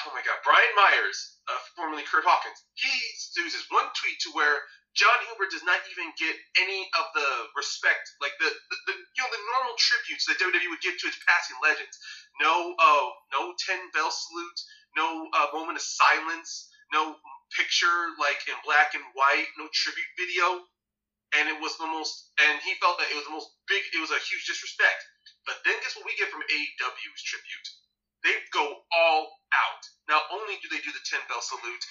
oh 0.08 0.12
my 0.16 0.24
God, 0.24 0.40
Brian 0.48 0.74
Myers, 0.80 1.40
uh, 1.48 1.60
formerly 1.76 2.04
Kurt 2.08 2.24
Hawkins, 2.24 2.64
he 2.76 2.92
uses 3.36 3.68
one 3.70 3.88
tweet 4.00 4.20
to 4.28 4.32
where 4.32 4.64
Jon 4.94 5.20
Huber 5.26 5.50
does 5.50 5.66
not 5.66 5.82
even 5.90 6.14
get 6.22 6.38
any 6.62 6.86
of 7.02 7.06
the 7.18 7.30
respect, 7.58 8.06
like 8.22 8.38
the, 8.38 8.46
the, 8.46 8.78
the 8.86 8.94
you 8.94 9.20
know 9.26 9.32
the 9.34 9.44
normal 9.58 9.74
tributes 9.82 10.30
that 10.30 10.38
WWE 10.38 10.70
would 10.70 10.86
give 10.86 10.96
to 11.02 11.10
its 11.10 11.18
passing 11.26 11.58
legends. 11.66 11.98
No, 12.38 12.78
uh, 12.78 13.06
no 13.34 13.58
ten 13.58 13.82
bell 13.90 14.14
salute, 14.14 14.60
no 14.94 15.28
uh, 15.34 15.50
moment 15.50 15.82
of 15.82 15.86
silence, 15.86 16.70
no 16.94 17.18
picture 17.58 18.14
like 18.22 18.46
in 18.46 18.54
black 18.62 18.94
and 18.94 19.04
white, 19.18 19.50
no 19.58 19.66
tribute 19.74 20.14
video, 20.14 20.62
and 21.42 21.50
it 21.50 21.58
was 21.58 21.74
the 21.82 21.90
most. 21.90 22.30
And 22.38 22.62
he 22.62 22.78
felt 22.78 23.02
that 23.02 23.10
it 23.10 23.18
was 23.18 23.26
the 23.26 23.34
most 23.34 23.50
big. 23.66 23.82
It 23.98 24.02
was 24.02 24.14
a 24.14 24.22
huge 24.30 24.46
disrespect. 24.46 25.02
But 25.50 25.58
then 25.66 25.76
guess 25.82 25.98
what 25.98 26.06
we 26.06 26.14
get 26.22 26.30
from 26.30 26.46
AEW's 26.46 27.24
tribute? 27.26 27.68
They 28.24 28.36
go 28.56 28.64
all 28.92 29.22
out. 29.52 29.84
Not 30.08 30.24
only 30.32 30.56
do 30.64 30.72
they 30.72 30.80
do 30.80 30.92
the 30.92 31.04
10 31.04 31.20
bell 31.28 31.44
salute, 31.44 31.84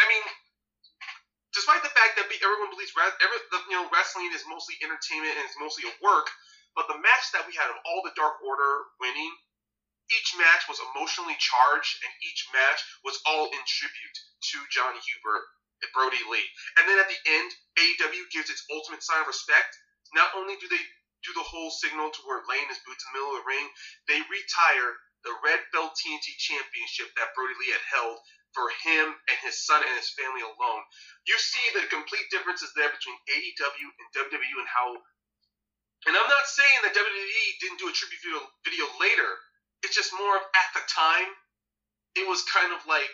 I 0.00 0.04
mean, 0.08 0.24
despite 1.56 1.82
the 1.82 1.92
fact 1.92 2.20
that 2.20 2.28
everyone 2.28 2.70
believes 2.70 2.92
you 2.92 3.76
know 3.76 3.88
wrestling 3.92 4.30
is 4.32 4.44
mostly 4.48 4.76
entertainment 4.84 5.36
and 5.36 5.44
it's 5.44 5.60
mostly 5.60 5.88
a 5.88 5.94
work, 6.04 6.28
but 6.76 6.86
the 6.88 7.00
match 7.00 7.26
that 7.32 7.48
we 7.48 7.56
had 7.56 7.72
of 7.72 7.80
all 7.88 8.04
the 8.04 8.14
Dark 8.14 8.40
Order 8.44 8.72
winning, 9.00 9.32
each 10.12 10.32
match 10.40 10.64
was 10.68 10.80
emotionally 10.92 11.36
charged, 11.36 12.00
and 12.04 12.12
each 12.24 12.48
match 12.52 12.80
was 13.04 13.20
all 13.28 13.48
in 13.52 13.62
tribute 13.68 14.18
to 14.52 14.56
Jon 14.72 14.96
Huber 14.96 15.38
and 15.84 15.92
Brodie 15.92 16.28
Lee. 16.32 16.48
And 16.80 16.88
then 16.88 16.96
at 16.96 17.10
the 17.12 17.20
end, 17.28 17.48
AEW 17.76 18.24
gives 18.32 18.48
its 18.48 18.64
ultimate 18.72 19.04
sign 19.04 19.20
of 19.20 19.28
respect. 19.28 19.76
Not 20.16 20.32
only 20.32 20.56
do 20.56 20.68
they 20.68 20.80
do 21.24 21.32
the 21.34 21.46
whole 21.46 21.70
signal 21.70 22.10
to 22.10 22.20
where 22.24 22.46
laying 22.46 22.68
his 22.70 22.82
boots 22.86 23.02
in 23.02 23.08
the 23.10 23.16
middle 23.18 23.34
of 23.34 23.42
the 23.42 23.50
ring, 23.50 23.66
they 24.06 24.20
retire 24.30 24.90
the 25.26 25.34
Red 25.42 25.60
Belt 25.74 25.94
TNT 25.98 26.38
Championship 26.38 27.10
that 27.18 27.34
Brodie 27.34 27.58
Lee 27.58 27.74
had 27.74 27.84
held 27.90 28.18
for 28.54 28.70
him 28.86 29.06
and 29.28 29.38
his 29.44 29.60
son 29.66 29.82
and 29.82 29.96
his 29.98 30.14
family 30.14 30.40
alone. 30.40 30.82
You 31.26 31.36
see 31.36 31.62
the 31.74 31.90
complete 31.90 32.26
differences 32.30 32.72
there 32.74 32.88
between 32.88 33.18
AEW 33.28 33.88
and 33.88 34.08
WWE 34.14 34.58
and 34.62 34.70
how. 34.70 34.88
And 36.06 36.14
I'm 36.14 36.30
not 36.30 36.46
saying 36.46 36.78
that 36.86 36.94
WWE 36.96 37.44
didn't 37.60 37.82
do 37.82 37.90
a 37.90 37.94
tribute 37.94 38.22
video, 38.22 38.40
video 38.64 38.86
later. 39.02 39.30
It's 39.82 39.94
just 39.98 40.14
more 40.14 40.38
of 40.38 40.44
at 40.54 40.70
the 40.74 40.84
time, 40.86 41.30
it 42.16 42.26
was 42.26 42.42
kind 42.48 42.72
of 42.72 42.82
like 42.86 43.12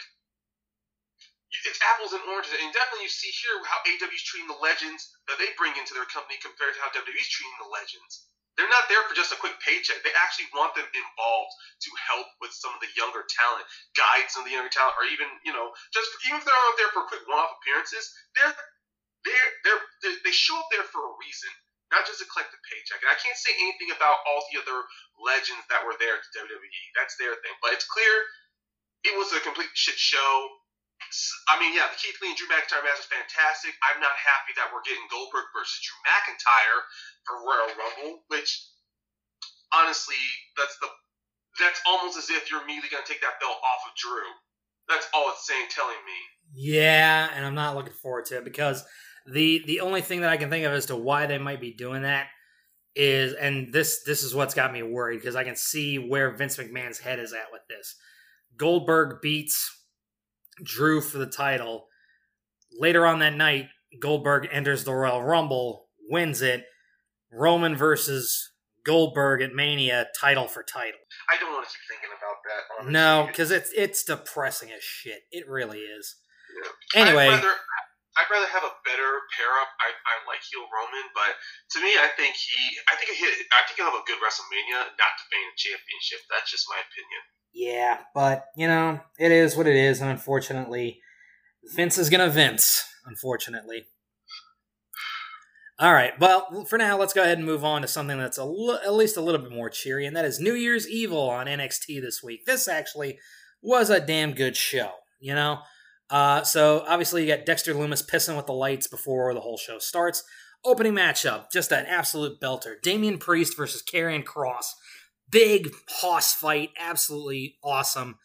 it's 1.62 1.78
apples 1.94 2.12
and 2.12 2.22
oranges. 2.26 2.54
And 2.58 2.74
definitely 2.74 3.06
you 3.06 3.14
see 3.14 3.30
here 3.30 3.62
how 3.62 3.78
AEW's 3.86 4.26
treating 4.26 4.50
the 4.50 4.58
legends 4.58 5.14
that 5.30 5.38
they 5.38 5.54
bring 5.54 5.78
into 5.78 5.94
their 5.94 6.08
company 6.10 6.38
compared 6.42 6.74
to 6.74 6.80
how 6.82 6.90
WWE's 6.90 7.30
treating 7.30 7.58
the 7.62 7.70
legends. 7.70 8.26
They're 8.54 8.70
not 8.70 8.86
there 8.86 9.02
for 9.10 9.18
just 9.18 9.34
a 9.34 9.38
quick 9.42 9.58
paycheck. 9.58 9.98
They 10.06 10.14
actually 10.14 10.46
want 10.54 10.78
them 10.78 10.86
involved 10.86 11.54
to 11.82 11.90
help 11.98 12.30
with 12.38 12.54
some 12.54 12.70
of 12.70 12.78
the 12.78 12.90
younger 12.94 13.26
talent, 13.26 13.66
guide 13.98 14.30
some 14.30 14.46
of 14.46 14.48
the 14.50 14.54
younger 14.54 14.70
talent, 14.70 14.94
or 14.94 15.10
even 15.10 15.26
you 15.42 15.50
know 15.50 15.74
just 15.90 16.06
even 16.30 16.38
if 16.38 16.46
they're 16.46 16.54
not 16.54 16.78
there 16.78 16.92
for 16.94 17.02
quick 17.10 17.26
one-off 17.26 17.58
appearances, 17.58 18.14
they're 18.38 18.54
they're 19.26 19.50
they're 19.66 19.82
they 20.22 20.30
show 20.30 20.54
up 20.54 20.70
there 20.70 20.86
for 20.86 21.02
a 21.02 21.18
reason, 21.18 21.50
not 21.90 22.06
just 22.06 22.22
to 22.22 22.30
collect 22.30 22.54
the 22.54 22.62
paycheck. 22.70 23.02
And 23.02 23.10
I 23.10 23.18
can't 23.18 23.34
say 23.34 23.50
anything 23.58 23.90
about 23.90 24.22
all 24.22 24.46
the 24.54 24.62
other 24.62 24.86
legends 25.18 25.66
that 25.74 25.82
were 25.82 25.98
there 25.98 26.14
at 26.14 26.22
WWE. 26.38 26.82
That's 26.94 27.18
their 27.18 27.34
thing, 27.42 27.58
but 27.58 27.74
it's 27.74 27.90
clear 27.90 28.14
it 29.02 29.18
was 29.18 29.34
a 29.34 29.42
complete 29.42 29.70
shit 29.74 29.98
show. 29.98 30.30
I 31.48 31.60
mean, 31.60 31.74
yeah, 31.74 31.86
the 31.90 31.98
Keith 32.00 32.18
Lee 32.22 32.32
and 32.32 32.38
Drew 32.38 32.48
McIntyre 32.50 32.82
match 32.82 33.02
is 33.02 33.10
fantastic. 33.10 33.74
I'm 33.86 34.00
not 34.00 34.14
happy 34.16 34.52
that 34.58 34.72
we're 34.72 34.84
getting 34.84 35.04
Goldberg 35.10 35.50
versus 35.54 35.78
Drew 35.84 36.00
McIntyre 36.04 36.80
for 37.26 37.34
Royal 37.44 37.70
Rumble, 37.76 38.24
which 38.28 38.50
honestly, 39.72 40.20
that's 40.56 40.76
the 40.80 40.88
that's 41.60 41.80
almost 41.86 42.18
as 42.18 42.30
if 42.30 42.50
you're 42.50 42.62
immediately 42.62 42.90
going 42.90 43.04
to 43.04 43.10
take 43.10 43.22
that 43.22 43.38
belt 43.38 43.58
off 43.62 43.86
of 43.86 43.94
Drew. 43.94 44.26
That's 44.88 45.06
all 45.14 45.30
it's 45.30 45.46
saying, 45.46 45.66
telling 45.70 46.02
me. 46.04 46.18
Yeah, 46.52 47.30
and 47.34 47.46
I'm 47.46 47.54
not 47.54 47.76
looking 47.76 47.92
forward 47.92 48.26
to 48.26 48.38
it 48.38 48.44
because 48.44 48.84
the 49.26 49.62
the 49.66 49.80
only 49.80 50.02
thing 50.02 50.20
that 50.20 50.30
I 50.30 50.36
can 50.36 50.50
think 50.50 50.66
of 50.66 50.72
as 50.72 50.86
to 50.86 50.96
why 50.96 51.26
they 51.26 51.38
might 51.38 51.60
be 51.60 51.72
doing 51.72 52.02
that 52.02 52.26
is, 52.94 53.34
and 53.34 53.72
this 53.72 54.02
this 54.04 54.22
is 54.22 54.34
what's 54.34 54.54
got 54.54 54.72
me 54.72 54.82
worried 54.82 55.18
because 55.18 55.36
I 55.36 55.44
can 55.44 55.56
see 55.56 55.98
where 55.98 56.36
Vince 56.36 56.56
McMahon's 56.56 56.98
head 56.98 57.18
is 57.18 57.32
at 57.32 57.52
with 57.52 57.62
this. 57.68 57.96
Goldberg 58.56 59.20
beats 59.22 59.83
Drew 60.62 61.00
for 61.00 61.18
the 61.18 61.26
title. 61.26 61.88
Later 62.78 63.06
on 63.06 63.20
that 63.20 63.34
night, 63.34 63.68
Goldberg 64.00 64.48
enters 64.50 64.84
the 64.84 64.92
Royal 64.92 65.22
Rumble, 65.22 65.86
wins 66.10 66.42
it. 66.42 66.64
Roman 67.32 67.76
versus 67.76 68.52
Goldberg 68.84 69.42
at 69.42 69.54
Mania, 69.54 70.08
title 70.20 70.46
for 70.46 70.62
title. 70.62 71.00
I 71.28 71.38
don't 71.40 71.52
want 71.52 71.66
to 71.66 71.70
keep 71.70 71.80
thinking 71.88 72.10
about 72.16 72.36
that. 72.44 72.62
Honestly. 72.78 72.92
No, 72.92 73.26
because 73.26 73.50
it's 73.50 73.72
it's 73.74 74.04
depressing 74.04 74.70
as 74.70 74.82
shit. 74.82 75.22
It 75.30 75.48
really 75.48 75.78
is. 75.78 76.16
Yeah. 76.94 77.02
Anyway, 77.02 77.26
I'd 77.26 77.30
rather, 77.30 77.54
I'd 78.14 78.30
rather, 78.30 78.46
have 78.46 78.62
a 78.62 78.74
better 78.86 79.10
pair 79.34 79.50
up. 79.58 79.70
I, 79.82 79.90
I 79.90 80.14
like 80.30 80.42
heel 80.46 80.62
Roman, 80.70 81.06
but 81.14 81.34
to 81.74 81.78
me, 81.82 81.98
I 81.98 82.10
think 82.14 82.38
he, 82.38 82.58
I 82.86 82.94
think 82.94 83.10
he, 83.10 83.26
I 83.26 83.66
think 83.66 83.76
he'll 83.76 83.90
have 83.90 83.98
a 83.98 84.06
good 84.06 84.22
WrestleMania, 84.22 84.94
not 84.94 85.12
defending 85.18 85.50
the 85.50 85.58
championship. 85.58 86.22
That's 86.30 86.50
just 86.50 86.70
my 86.70 86.78
opinion. 86.78 87.22
Yeah, 87.54 88.06
but 88.14 88.46
you 88.56 88.66
know, 88.66 89.00
it 89.18 89.30
is 89.30 89.56
what 89.56 89.66
it 89.66 89.76
is, 89.76 90.00
and 90.00 90.10
unfortunately, 90.10 91.00
Vince 91.74 91.98
is 91.98 92.10
gonna 92.10 92.30
Vince. 92.30 92.86
Unfortunately. 93.06 93.86
All 95.78 95.92
right. 95.92 96.18
Well, 96.20 96.64
for 96.66 96.78
now, 96.78 96.96
let's 96.96 97.12
go 97.12 97.22
ahead 97.22 97.38
and 97.38 97.46
move 97.46 97.64
on 97.64 97.82
to 97.82 97.88
something 97.88 98.16
that's 98.16 98.38
a 98.38 98.42
l- 98.42 98.80
at 98.84 98.94
least 98.94 99.16
a 99.16 99.20
little 99.20 99.40
bit 99.40 99.50
more 99.50 99.68
cheery, 99.68 100.06
and 100.06 100.16
that 100.16 100.24
is 100.24 100.38
New 100.38 100.54
Year's 100.54 100.88
Evil 100.88 101.28
on 101.28 101.46
NXT 101.46 102.00
this 102.00 102.22
week. 102.22 102.46
This 102.46 102.68
actually 102.68 103.18
was 103.60 103.90
a 103.90 103.98
damn 103.98 104.34
good 104.34 104.56
show, 104.56 104.92
you 105.18 105.34
know. 105.34 105.58
Uh, 106.10 106.42
so 106.42 106.84
obviously, 106.86 107.22
you 107.22 107.36
got 107.36 107.46
Dexter 107.46 107.74
Lumis 107.74 108.06
pissing 108.08 108.36
with 108.36 108.46
the 108.46 108.52
lights 108.52 108.86
before 108.86 109.32
the 109.34 109.40
whole 109.40 109.56
show 109.56 109.78
starts. 109.78 110.22
Opening 110.64 110.94
matchup, 110.94 111.50
just 111.52 111.72
an 111.72 111.84
absolute 111.86 112.40
belter. 112.40 112.80
Damian 112.82 113.18
Priest 113.18 113.56
versus 113.56 113.82
Karrion 113.82 114.24
Kross. 114.24 114.66
Big 115.30 115.70
hoss 115.88 116.32
fight, 116.34 116.70
absolutely 116.78 117.56
awesome. 117.62 118.16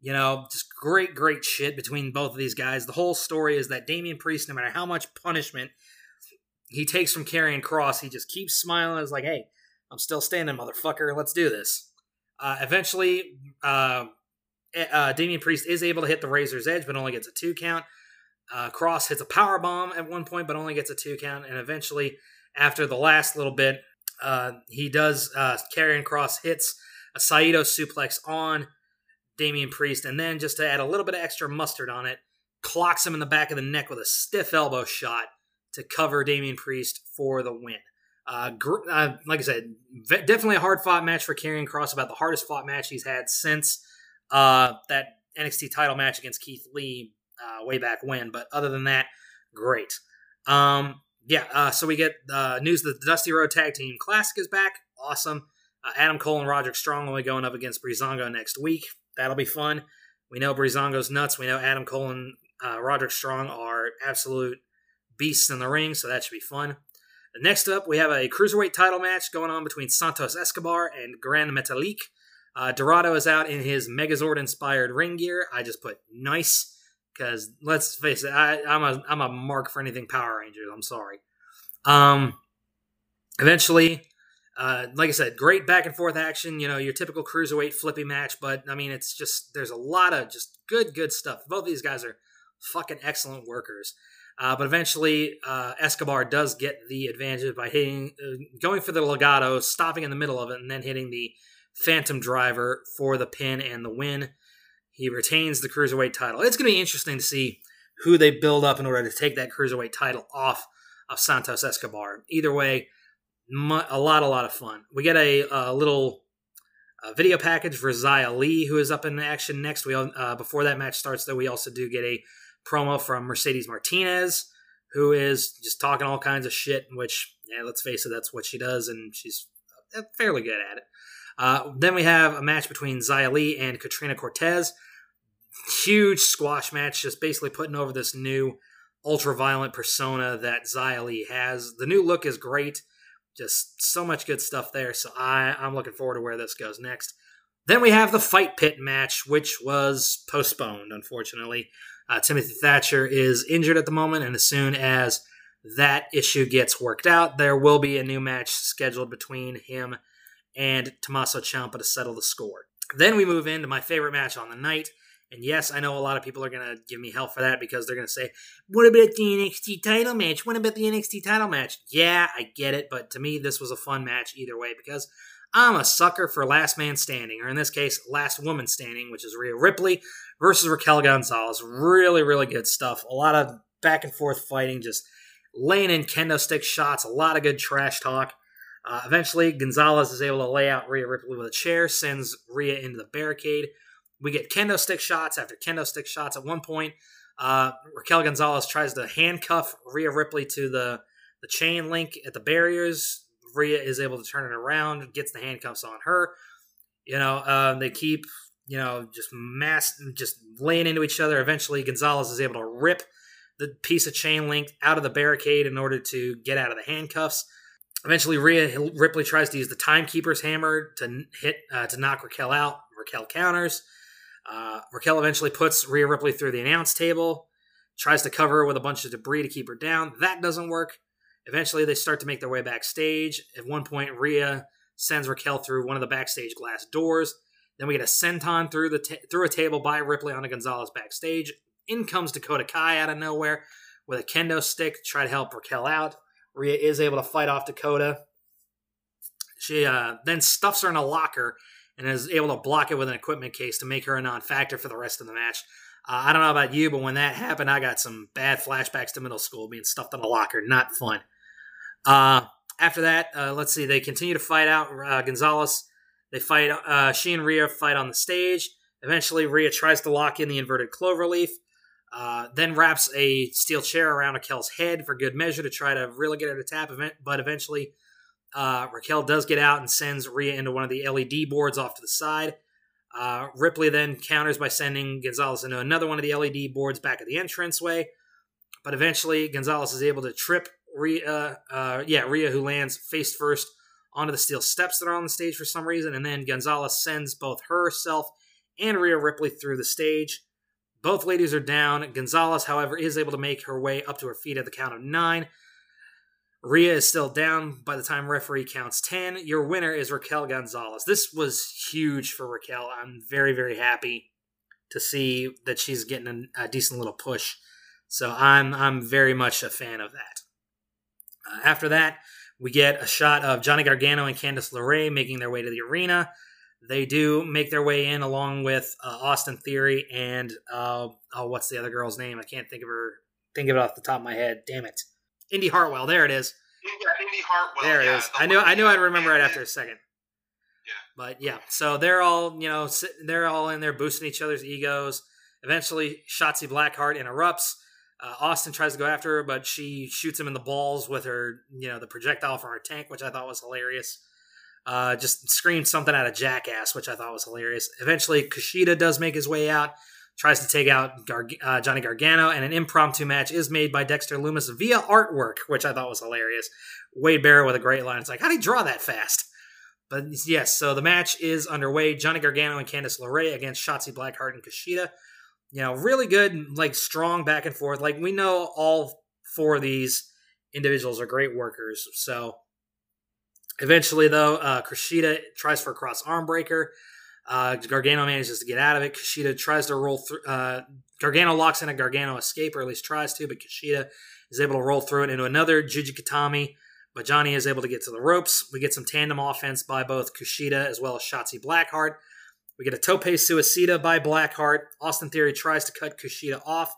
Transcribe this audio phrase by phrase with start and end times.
[0.00, 2.86] You know, just great, great shit between both of these guys.
[2.86, 5.70] The whole story is that Damian Priest, no matter how much punishment
[6.68, 9.02] he takes from Karrion Kross, he just keeps smiling.
[9.02, 9.44] It's like, hey,
[9.90, 11.14] I'm still standing, motherfucker.
[11.14, 11.90] Let's do this.
[12.40, 14.06] Uh, eventually, uh,
[14.92, 17.54] uh, Damian Priest is able to hit the Razor's Edge, but only gets a two
[17.54, 17.84] count.
[18.52, 21.46] Uh, Kross hits a power bomb at one point, but only gets a two count.
[21.46, 22.16] And eventually,
[22.56, 23.80] after the last little bit,
[24.22, 25.32] uh, he does.
[25.34, 26.74] Uh, Kross hits
[27.14, 28.66] a Saito suplex on
[29.36, 32.18] Damian Priest, and then just to add a little bit of extra mustard on it,
[32.62, 35.26] clocks him in the back of the neck with a stiff elbow shot
[35.72, 37.78] to cover Damian Priest for the win.
[38.26, 39.74] Uh, gr- uh, like I said,
[40.08, 43.28] definitely a hard fought match for Karrion Kross, about the hardest fought match he's had
[43.28, 43.84] since
[44.32, 48.30] uh, that NXT title match against Keith Lee uh, way back when.
[48.30, 49.06] But other than that,
[49.54, 49.92] great.
[50.46, 54.36] Um, yeah, uh, so we get uh, news that the Dusty Rhodes Tag Team Classic
[54.38, 54.72] is back.
[54.98, 55.46] Awesome.
[55.96, 58.84] Adam Cole and Roderick Strong will be going up against Breezango next week.
[59.16, 59.82] That'll be fun.
[60.30, 61.38] We know Breezango's nuts.
[61.38, 62.34] We know Adam Cole and
[62.80, 64.58] Roderick Strong are absolute
[65.18, 66.76] beasts in the ring, so that should be fun.
[67.40, 71.50] Next up, we have a cruiserweight title match going on between Santos Escobar and Gran
[71.50, 71.98] Metalik.
[72.54, 75.46] Uh, Dorado is out in his Megazord inspired ring gear.
[75.52, 76.76] I just put nice
[77.16, 80.68] because let's face it, I, am a I'm a mark for anything Power Rangers.
[80.72, 81.18] I'm sorry.
[81.84, 82.34] Um,
[83.40, 84.02] eventually,
[84.56, 86.60] uh, like I said, great back and forth action.
[86.60, 90.12] You know, your typical cruiserweight flippy match, but I mean, it's just there's a lot
[90.12, 91.40] of just good good stuff.
[91.48, 92.16] Both these guys are
[92.60, 93.94] fucking excellent workers.
[94.38, 99.02] Uh, but eventually, uh, Escobar does get the advantage by hitting, uh, going for the
[99.02, 101.32] legato, stopping in the middle of it, and then hitting the
[101.74, 104.30] Phantom Driver for the pin and the win.
[104.90, 106.42] He retains the cruiserweight title.
[106.42, 107.60] It's going to be interesting to see
[108.04, 110.66] who they build up in order to take that cruiserweight title off
[111.08, 112.24] of Santos Escobar.
[112.30, 112.88] Either way,
[113.50, 114.84] a lot, a lot of fun.
[114.94, 116.22] We get a, a little
[117.02, 119.86] uh, video package for Xia Li, who is up in action next.
[119.86, 122.22] We uh, before that match starts, though, we also do get a
[122.66, 124.46] promo from Mercedes Martinez,
[124.92, 128.44] who is just talking all kinds of shit, which, yeah, let's face it, that's what
[128.44, 129.46] she does, and she's
[129.96, 130.84] uh, fairly good at it.
[131.38, 134.72] Uh, then we have a match between Xia and Katrina Cortez.
[135.84, 138.58] Huge squash match, just basically putting over this new
[139.04, 141.74] ultra violent persona that Xia has.
[141.78, 142.82] The new look is great.
[143.36, 144.92] Just so much good stuff there.
[144.92, 147.14] So I, I'm looking forward to where this goes next.
[147.66, 151.70] Then we have the Fight Pit match, which was postponed, unfortunately.
[152.08, 155.20] Uh, Timothy Thatcher is injured at the moment, and as soon as
[155.76, 159.96] that issue gets worked out, there will be a new match scheduled between him
[160.56, 162.66] and Tommaso Ciampa to settle the score.
[162.96, 164.90] Then we move into my favorite match on the night.
[165.30, 167.40] And yes, I know a lot of people are going to give me hell for
[167.40, 168.30] that because they're going to say,
[168.68, 170.44] What about the NXT title match?
[170.44, 171.78] What about the NXT title match?
[171.90, 175.08] Yeah, I get it, but to me, this was a fun match either way because
[175.54, 179.24] I'm a sucker for last man standing, or in this case, last woman standing, which
[179.24, 180.02] is Rhea Ripley
[180.40, 181.62] versus Raquel Gonzalez.
[181.62, 183.04] Really, really good stuff.
[183.08, 185.04] A lot of back and forth fighting, just
[185.54, 188.34] laying in kendo stick shots, a lot of good trash talk.
[188.84, 192.78] Uh, eventually, Gonzalez is able to lay out Rhea Ripley with a chair, sends Rhea
[192.80, 193.68] into the barricade.
[194.20, 196.36] We get kendo stick shots after kendo stick shots.
[196.36, 196.94] At one point,
[197.38, 201.00] uh, Raquel Gonzalez tries to handcuff Rhea Ripley to the,
[201.42, 203.24] the chain link at the barriers.
[203.54, 206.30] Rhea is able to turn it around, gets the handcuffs on her.
[207.04, 208.24] You know, uh, they keep,
[208.66, 211.40] you know, just mass, just laying into each other.
[211.40, 213.02] Eventually, Gonzalez is able to rip
[213.58, 216.76] the piece of chain link out of the barricade in order to get out of
[216.76, 217.44] the handcuffs.
[218.04, 222.50] Eventually, Rhea Ripley tries to use the Timekeeper's hammer to hit uh, to knock Raquel
[222.50, 222.80] out.
[222.98, 223.82] Raquel counters.
[224.50, 227.46] Uh, Raquel eventually puts Rhea Ripley through the announce table,
[227.98, 230.12] tries to cover her with a bunch of debris to keep her down.
[230.20, 230.98] That doesn't work.
[231.46, 233.42] Eventually, they start to make their way backstage.
[233.56, 237.34] At one point, Rhea sends Raquel through one of the backstage glass doors.
[237.78, 241.52] Then we get a senton through the through a table by Ripley onto Gonzalez backstage.
[241.88, 243.64] In comes Dakota Kai out of nowhere
[244.06, 246.16] with a kendo stick to try to help Raquel out.
[246.54, 248.20] Rhea is able to fight off Dakota.
[249.58, 251.56] She uh, then stuffs her in a locker
[251.96, 254.78] and is able to block it with an equipment case to make her a non-factor
[254.78, 255.62] for the rest of the match.
[256.08, 259.12] Uh, I don't know about you, but when that happened, I got some bad flashbacks
[259.12, 260.60] to middle school being stuffed in a locker.
[260.66, 261.20] Not fun.
[262.04, 262.46] Uh,
[262.78, 263.86] after that, uh, let's see.
[263.86, 265.84] They continue to fight out uh, Gonzalez.
[266.32, 266.70] They fight.
[266.70, 268.70] Uh, she and Rhea fight on the stage.
[269.02, 271.50] Eventually, Rhea tries to lock in the inverted cloverleaf.
[272.12, 276.10] Uh, then wraps a steel chair around Raquel's head for good measure to try to
[276.14, 276.90] really get her to tap.
[276.90, 277.92] Event, but eventually,
[278.54, 281.94] uh, Raquel does get out and sends Rhea into one of the LED boards off
[281.94, 282.56] to the side.
[283.18, 287.20] Uh, Ripley then counters by sending Gonzalez into another one of the LED boards back
[287.20, 288.08] at the entranceway.
[288.84, 293.68] But eventually, Gonzalez is able to trip Rhea, uh, yeah, Rhea who lands face first
[294.14, 297.02] onto the steel steps that are on the stage for some reason, and then Gonzalez
[297.02, 298.28] sends both herself
[298.78, 300.42] and Rhea Ripley through the stage.
[301.02, 302.12] Both ladies are down.
[302.12, 304.94] Gonzalez, however, is able to make her way up to her feet at the count
[304.94, 305.48] of nine.
[306.62, 309.44] Rhea is still down by the time referee counts 10.
[309.44, 311.04] Your winner is Raquel Gonzalez.
[311.04, 312.88] This was huge for Raquel.
[312.96, 314.30] I'm very, very happy
[314.90, 317.56] to see that she's getting a, a decent little push.
[318.06, 320.42] So I'm I'm very much a fan of that.
[321.50, 322.18] Uh, after that,
[322.60, 325.80] we get a shot of Johnny Gargano and Candice LeRae making their way to the
[325.80, 326.30] arena.
[326.88, 331.68] They do make their way in along with uh, Austin Theory and uh, oh, what's
[331.68, 332.38] the other girl's name?
[332.38, 333.12] I can't think of her.
[333.54, 334.62] Think of it off the top of my head.
[334.66, 335.00] Damn it,
[335.50, 336.06] Indi Hartwell.
[336.06, 336.54] There it is.
[336.84, 337.84] Yeah, Indi Hartwell.
[337.84, 338.28] There it yeah, is.
[338.28, 338.58] the I knew.
[338.58, 339.44] I knew I'd remember it yeah.
[339.44, 339.98] after a second.
[340.86, 340.92] Yeah.
[341.16, 342.88] But yeah, so they're all you know
[343.26, 345.22] they're all in there boosting each other's egos.
[345.62, 347.76] Eventually, Shotzi Blackheart interrupts.
[348.20, 351.24] Uh, Austin tries to go after her, but she shoots him in the balls with
[351.24, 354.20] her, you know, the projectile from her tank, which I thought was hilarious.
[354.84, 357.88] Uh, just screamed something out of Jackass, which I thought was hilarious.
[358.00, 359.90] Eventually, Kushida does make his way out,
[360.38, 364.02] tries to take out Gar- uh, Johnny Gargano, and an impromptu match is made by
[364.02, 366.68] Dexter Lumis via artwork, which I thought was hilarious.
[367.14, 368.18] Wade Barrett with a great line.
[368.18, 369.44] It's like, how do you draw that fast?
[370.10, 372.16] But yes, so the match is underway.
[372.16, 375.10] Johnny Gargano and Candice LeRae against Shotzi Blackheart and Kushida.
[375.70, 378.00] You know, really good, like strong back and forth.
[378.00, 379.22] Like we know all
[379.56, 380.30] four of these
[380.74, 382.06] individuals are great workers.
[382.12, 382.56] So
[383.80, 386.92] eventually, though, uh, Kushida tries for a cross arm breaker.
[387.48, 389.14] Uh, Gargano manages to get out of it.
[389.14, 390.42] Kushida tries to roll through.
[390.46, 390.82] Uh,
[391.20, 394.08] Gargano locks in a Gargano escape, or at least tries to, but Kushida
[394.50, 396.74] is able to roll through it into another Juji Gatame.
[397.14, 398.70] But Johnny is able to get to the ropes.
[398.72, 402.14] We get some tandem offense by both Kushida as well as Shotzi Blackheart.
[402.78, 404.84] We get a tope suicida by Blackheart.
[405.00, 406.94] Austin Theory tries to cut Kushida off,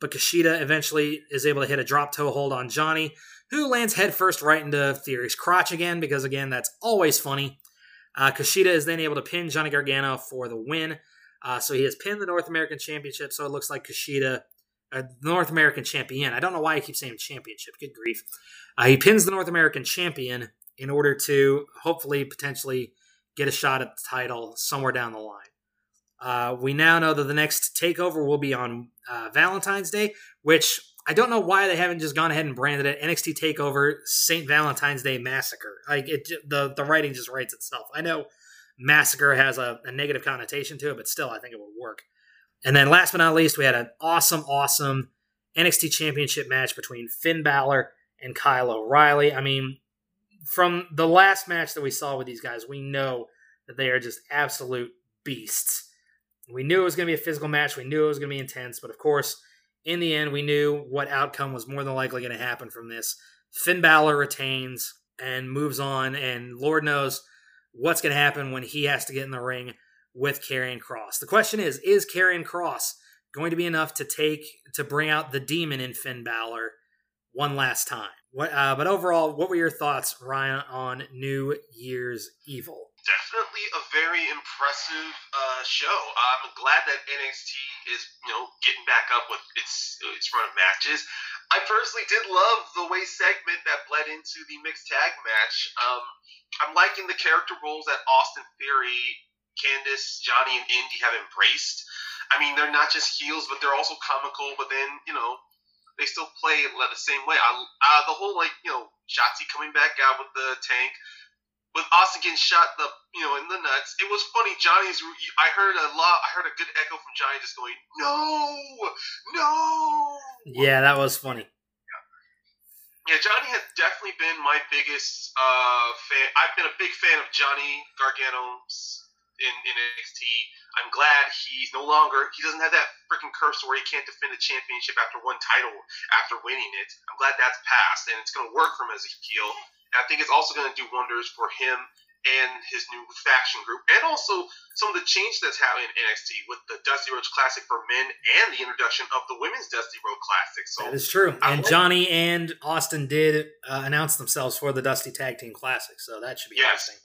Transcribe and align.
but 0.00 0.10
Kushida 0.10 0.60
eventually 0.60 1.22
is 1.30 1.44
able 1.44 1.62
to 1.62 1.68
hit 1.68 1.78
a 1.78 1.84
drop 1.84 2.12
toe 2.12 2.30
hold 2.30 2.52
on 2.52 2.70
Johnny, 2.70 3.14
who 3.50 3.68
lands 3.68 3.94
headfirst 3.94 4.42
right 4.42 4.62
into 4.62 4.94
Theory's 4.94 5.34
crotch 5.34 5.72
again, 5.72 6.00
because 6.00 6.24
again, 6.24 6.50
that's 6.50 6.70
always 6.82 7.18
funny. 7.18 7.58
Uh, 8.16 8.30
Kushida 8.30 8.66
is 8.66 8.84
then 8.84 9.00
able 9.00 9.14
to 9.14 9.22
pin 9.22 9.48
Johnny 9.48 9.70
Gargano 9.70 10.16
for 10.16 10.48
the 10.48 10.56
win. 10.56 10.98
Uh, 11.42 11.60
so 11.60 11.74
he 11.74 11.84
has 11.84 11.94
pinned 11.94 12.20
the 12.20 12.26
North 12.26 12.48
American 12.48 12.78
Championship, 12.78 13.32
so 13.32 13.46
it 13.46 13.52
looks 13.52 13.70
like 13.70 13.86
Kushida, 13.86 14.40
uh, 14.92 15.02
North 15.22 15.50
American 15.50 15.84
Champion. 15.84 16.32
I 16.32 16.40
don't 16.40 16.52
know 16.52 16.60
why 16.60 16.74
I 16.74 16.80
keep 16.80 16.96
saying 16.96 17.16
championship. 17.18 17.74
Good 17.78 17.92
grief. 17.94 18.22
Uh, 18.76 18.86
he 18.86 18.96
pins 18.96 19.24
the 19.24 19.30
North 19.30 19.48
American 19.48 19.84
Champion 19.84 20.48
in 20.76 20.90
order 20.90 21.14
to 21.14 21.66
hopefully, 21.82 22.24
potentially 22.24 22.92
get 23.36 23.48
a 23.48 23.52
shot 23.52 23.82
at 23.82 23.96
the 23.96 24.02
title 24.08 24.54
somewhere 24.56 24.92
down 24.92 25.12
the 25.12 25.18
line. 25.18 25.38
Uh, 26.20 26.56
we 26.60 26.74
now 26.74 26.98
know 26.98 27.14
that 27.14 27.24
the 27.24 27.34
next 27.34 27.76
takeover 27.80 28.26
will 28.26 28.38
be 28.38 28.52
on 28.52 28.88
uh, 29.08 29.28
Valentine's 29.32 29.90
Day, 29.90 30.14
which 30.42 30.80
I 31.08 31.14
don't 31.14 31.30
know 31.30 31.40
why 31.40 31.68
they 31.68 31.76
haven't 31.76 32.00
just 32.00 32.14
gone 32.14 32.30
ahead 32.30 32.44
and 32.44 32.54
branded 32.54 32.84
it 32.84 33.00
NXT 33.00 33.34
Takeover 33.34 33.94
St. 34.04 34.46
Valentine's 34.46 35.02
Day 35.02 35.16
Massacre. 35.16 35.78
Like 35.88 36.06
it, 36.06 36.28
the 36.46 36.74
the 36.76 36.84
writing 36.84 37.14
just 37.14 37.30
writes 37.30 37.54
itself. 37.54 37.88
I 37.94 38.02
know 38.02 38.26
massacre 38.78 39.34
has 39.34 39.56
a, 39.56 39.80
a 39.84 39.90
negative 39.90 40.22
connotation 40.22 40.76
to 40.78 40.90
it, 40.90 40.98
but 40.98 41.08
still, 41.08 41.30
I 41.30 41.38
think 41.38 41.54
it 41.54 41.60
would 41.60 41.80
work. 41.80 42.02
And 42.62 42.76
then, 42.76 42.90
last 42.90 43.12
but 43.12 43.18
not 43.18 43.34
least, 43.34 43.56
we 43.56 43.64
had 43.64 43.74
an 43.74 43.88
awesome, 44.02 44.40
awesome 44.42 45.08
NXT 45.56 45.90
Championship 45.92 46.46
match 46.46 46.76
between 46.76 47.08
Finn 47.08 47.42
Balor 47.42 47.90
and 48.20 48.34
Kyle 48.34 48.70
O'Reilly. 48.70 49.32
I 49.32 49.40
mean, 49.40 49.78
from 50.44 50.88
the 50.92 51.08
last 51.08 51.48
match 51.48 51.72
that 51.72 51.82
we 51.82 51.90
saw 51.90 52.18
with 52.18 52.26
these 52.26 52.42
guys, 52.42 52.66
we 52.68 52.82
know 52.82 53.26
that 53.66 53.78
they 53.78 53.88
are 53.88 54.00
just 54.00 54.20
absolute 54.30 54.90
beasts. 55.24 55.88
We 56.52 56.64
knew 56.64 56.82
it 56.82 56.84
was 56.84 56.96
going 56.96 57.06
to 57.06 57.10
be 57.10 57.20
a 57.20 57.22
physical 57.22 57.48
match. 57.48 57.76
We 57.76 57.84
knew 57.84 58.04
it 58.04 58.08
was 58.08 58.18
going 58.18 58.30
to 58.30 58.34
be 58.34 58.40
intense. 58.40 58.80
But 58.80 58.90
of 58.90 58.98
course, 58.98 59.40
in 59.84 60.00
the 60.00 60.14
end, 60.14 60.32
we 60.32 60.42
knew 60.42 60.84
what 60.88 61.08
outcome 61.08 61.52
was 61.52 61.68
more 61.68 61.84
than 61.84 61.94
likely 61.94 62.20
going 62.20 62.36
to 62.36 62.42
happen 62.42 62.70
from 62.70 62.88
this. 62.88 63.16
Finn 63.52 63.80
Balor 63.80 64.16
retains 64.16 64.92
and 65.22 65.50
moves 65.50 65.80
on, 65.80 66.14
and 66.14 66.56
Lord 66.56 66.84
knows 66.84 67.22
what's 67.72 68.00
going 68.00 68.12
to 68.12 68.20
happen 68.20 68.52
when 68.52 68.62
he 68.62 68.84
has 68.84 69.04
to 69.06 69.12
get 69.12 69.24
in 69.24 69.30
the 69.30 69.40
ring 69.40 69.74
with 70.14 70.46
Karrion 70.46 70.80
Kross. 70.80 71.18
The 71.20 71.26
question 71.26 71.60
is: 71.60 71.78
Is 71.78 72.06
Karrion 72.06 72.44
Kross 72.44 72.94
going 73.34 73.50
to 73.50 73.56
be 73.56 73.66
enough 73.66 73.94
to 73.94 74.04
take 74.04 74.44
to 74.74 74.84
bring 74.84 75.08
out 75.08 75.32
the 75.32 75.40
demon 75.40 75.80
in 75.80 75.94
Finn 75.94 76.24
Balor 76.24 76.72
one 77.32 77.56
last 77.56 77.88
time? 77.88 78.10
What? 78.30 78.52
Uh, 78.52 78.74
but 78.76 78.86
overall, 78.86 79.34
what 79.34 79.48
were 79.48 79.56
your 79.56 79.70
thoughts, 79.70 80.16
Ryan, 80.20 80.62
on 80.70 81.04
New 81.12 81.56
Year's 81.74 82.30
Evil? 82.46 82.87
Definitely 83.06 83.64
a 83.78 83.82
very 83.94 84.24
impressive 84.26 85.14
uh, 85.30 85.62
show. 85.62 85.98
I'm 86.18 86.50
glad 86.58 86.82
that 86.90 87.06
NXT 87.06 87.52
is, 87.94 88.02
you 88.26 88.32
know, 88.34 88.50
getting 88.66 88.82
back 88.90 89.06
up 89.14 89.30
with 89.30 89.40
its 89.54 89.96
its 90.18 90.28
run 90.34 90.50
of 90.50 90.54
matches. 90.58 91.06
I 91.54 91.62
personally 91.64 92.04
did 92.10 92.26
love 92.26 92.60
the 92.74 92.90
way 92.90 93.06
segment 93.06 93.62
that 93.64 93.86
bled 93.86 94.10
into 94.10 94.42
the 94.50 94.58
mixed 94.66 94.90
tag 94.90 95.14
match. 95.24 95.56
Um, 95.78 96.02
I'm 96.66 96.72
liking 96.74 97.06
the 97.06 97.16
character 97.16 97.54
roles 97.62 97.86
that 97.86 98.02
Austin 98.04 98.44
Theory, 98.58 99.04
Candice, 99.56 100.20
Johnny, 100.20 100.58
and 100.58 100.66
Indi 100.66 100.98
have 101.00 101.14
embraced. 101.16 101.86
I 102.34 102.42
mean, 102.42 102.58
they're 102.58 102.74
not 102.74 102.92
just 102.92 103.16
heels, 103.16 103.46
but 103.48 103.62
they're 103.62 103.78
also 103.78 103.96
comical. 104.04 104.58
But 104.58 104.68
then, 104.68 104.90
you 105.06 105.14
know, 105.14 105.38
they 105.96 106.04
still 106.04 106.28
play 106.42 106.66
the 106.66 106.98
same 106.98 107.22
way. 107.24 107.38
I, 107.38 107.50
uh, 107.56 108.02
the 108.10 108.18
whole 108.18 108.34
like, 108.36 108.52
you 108.66 108.74
know, 108.74 108.90
Shotzi 109.08 109.48
coming 109.48 109.72
back 109.72 109.96
out 110.02 110.20
with 110.20 110.28
the 110.34 110.58
tank 110.60 110.92
with 111.74 111.84
Austin 111.92 112.24
getting 112.24 112.40
shot 112.40 112.74
the 112.80 112.88
you 113.14 113.22
know 113.22 113.36
in 113.36 113.46
the 113.48 113.60
nuts. 113.60 113.96
It 114.00 114.08
was 114.08 114.22
funny. 114.32 114.56
Johnny's. 114.60 115.00
I 115.38 115.48
heard 115.52 115.76
a 115.76 115.88
lot. 115.96 116.16
I 116.24 116.28
heard 116.36 116.48
a 116.48 116.54
good 116.56 116.70
echo 116.80 116.96
from 116.96 117.12
Johnny 117.16 117.38
just 117.40 117.56
going, 117.56 117.76
"No, 117.98 118.12
no." 119.34 119.50
Yeah, 120.46 120.80
that 120.80 120.96
was 120.96 121.16
funny. 121.16 121.46
Yeah, 123.08 123.16
Johnny 123.24 123.48
has 123.56 123.64
definitely 123.72 124.20
been 124.20 124.36
my 124.44 124.60
biggest 124.68 125.32
uh, 125.32 125.88
fan. 126.12 126.28
I've 126.44 126.52
been 126.60 126.68
a 126.68 126.76
big 126.76 126.92
fan 126.92 127.16
of 127.16 127.24
Johnny 127.32 127.80
Gargano's 127.96 129.00
in, 129.40 129.48
in 129.48 129.74
NXT. 129.96 130.20
I'm 130.76 130.92
glad 130.92 131.32
he's 131.32 131.72
no 131.72 131.88
longer. 131.88 132.28
He 132.36 132.44
doesn't 132.44 132.60
have 132.60 132.74
that 132.76 132.92
freaking 133.08 133.32
curse 133.32 133.64
where 133.64 133.80
he 133.80 133.84
can't 133.88 134.04
defend 134.04 134.36
the 134.36 134.42
championship 134.44 135.00
after 135.00 135.24
one 135.24 135.40
title 135.40 135.72
after 136.20 136.36
winning 136.44 136.68
it. 136.84 136.90
I'm 137.08 137.16
glad 137.16 137.32
that's 137.40 137.56
passed, 137.64 138.12
and 138.12 138.20
it's 138.20 138.34
going 138.36 138.44
to 138.44 138.52
work 138.52 138.76
for 138.76 138.84
him 138.84 138.92
as 138.92 139.08
a 139.08 139.12
heel. 139.24 139.48
I 139.96 140.04
think 140.08 140.20
it's 140.20 140.30
also 140.32 140.54
going 140.54 140.68
to 140.68 140.76
do 140.76 140.86
wonders 140.92 141.28
for 141.32 141.48
him 141.58 141.78
and 142.26 142.50
his 142.68 142.82
new 142.92 143.00
faction 143.24 143.62
group, 143.64 143.78
and 143.94 144.02
also 144.04 144.34
some 144.74 144.90
of 144.90 144.98
the 144.98 145.06
change 145.06 145.38
that's 145.40 145.56
happening 145.56 145.86
in 145.86 146.02
NXT 146.02 146.44
with 146.50 146.58
the 146.68 146.76
Dusty 146.84 147.14
Rhodes 147.14 147.30
Classic 147.30 147.62
for 147.70 147.78
men 147.88 148.06
and 148.10 148.46
the 148.52 148.60
introduction 148.60 149.06
of 149.14 149.22
the 149.30 149.38
Women's 149.38 149.70
Dusty 149.70 150.02
Rhodes 150.02 150.20
Classic. 150.26 150.64
So 150.66 150.78
That 150.90 150.94
is 150.98 151.06
true. 151.08 151.38
I 151.40 151.54
And 151.54 151.62
like- 151.62 151.70
Johnny 151.70 152.04
and 152.10 152.52
Austin 152.60 153.06
did 153.06 153.46
uh, 153.64 153.86
announce 153.86 154.16
themselves 154.18 154.58
for 154.58 154.74
the 154.74 154.82
Dusty 154.82 155.14
Tag 155.14 155.38
Team 155.38 155.54
Classic, 155.54 155.96
so 156.02 156.20
that 156.20 156.38
should 156.42 156.50
be 156.50 156.58
Yes. 156.58 156.90
interesting. 156.90 157.00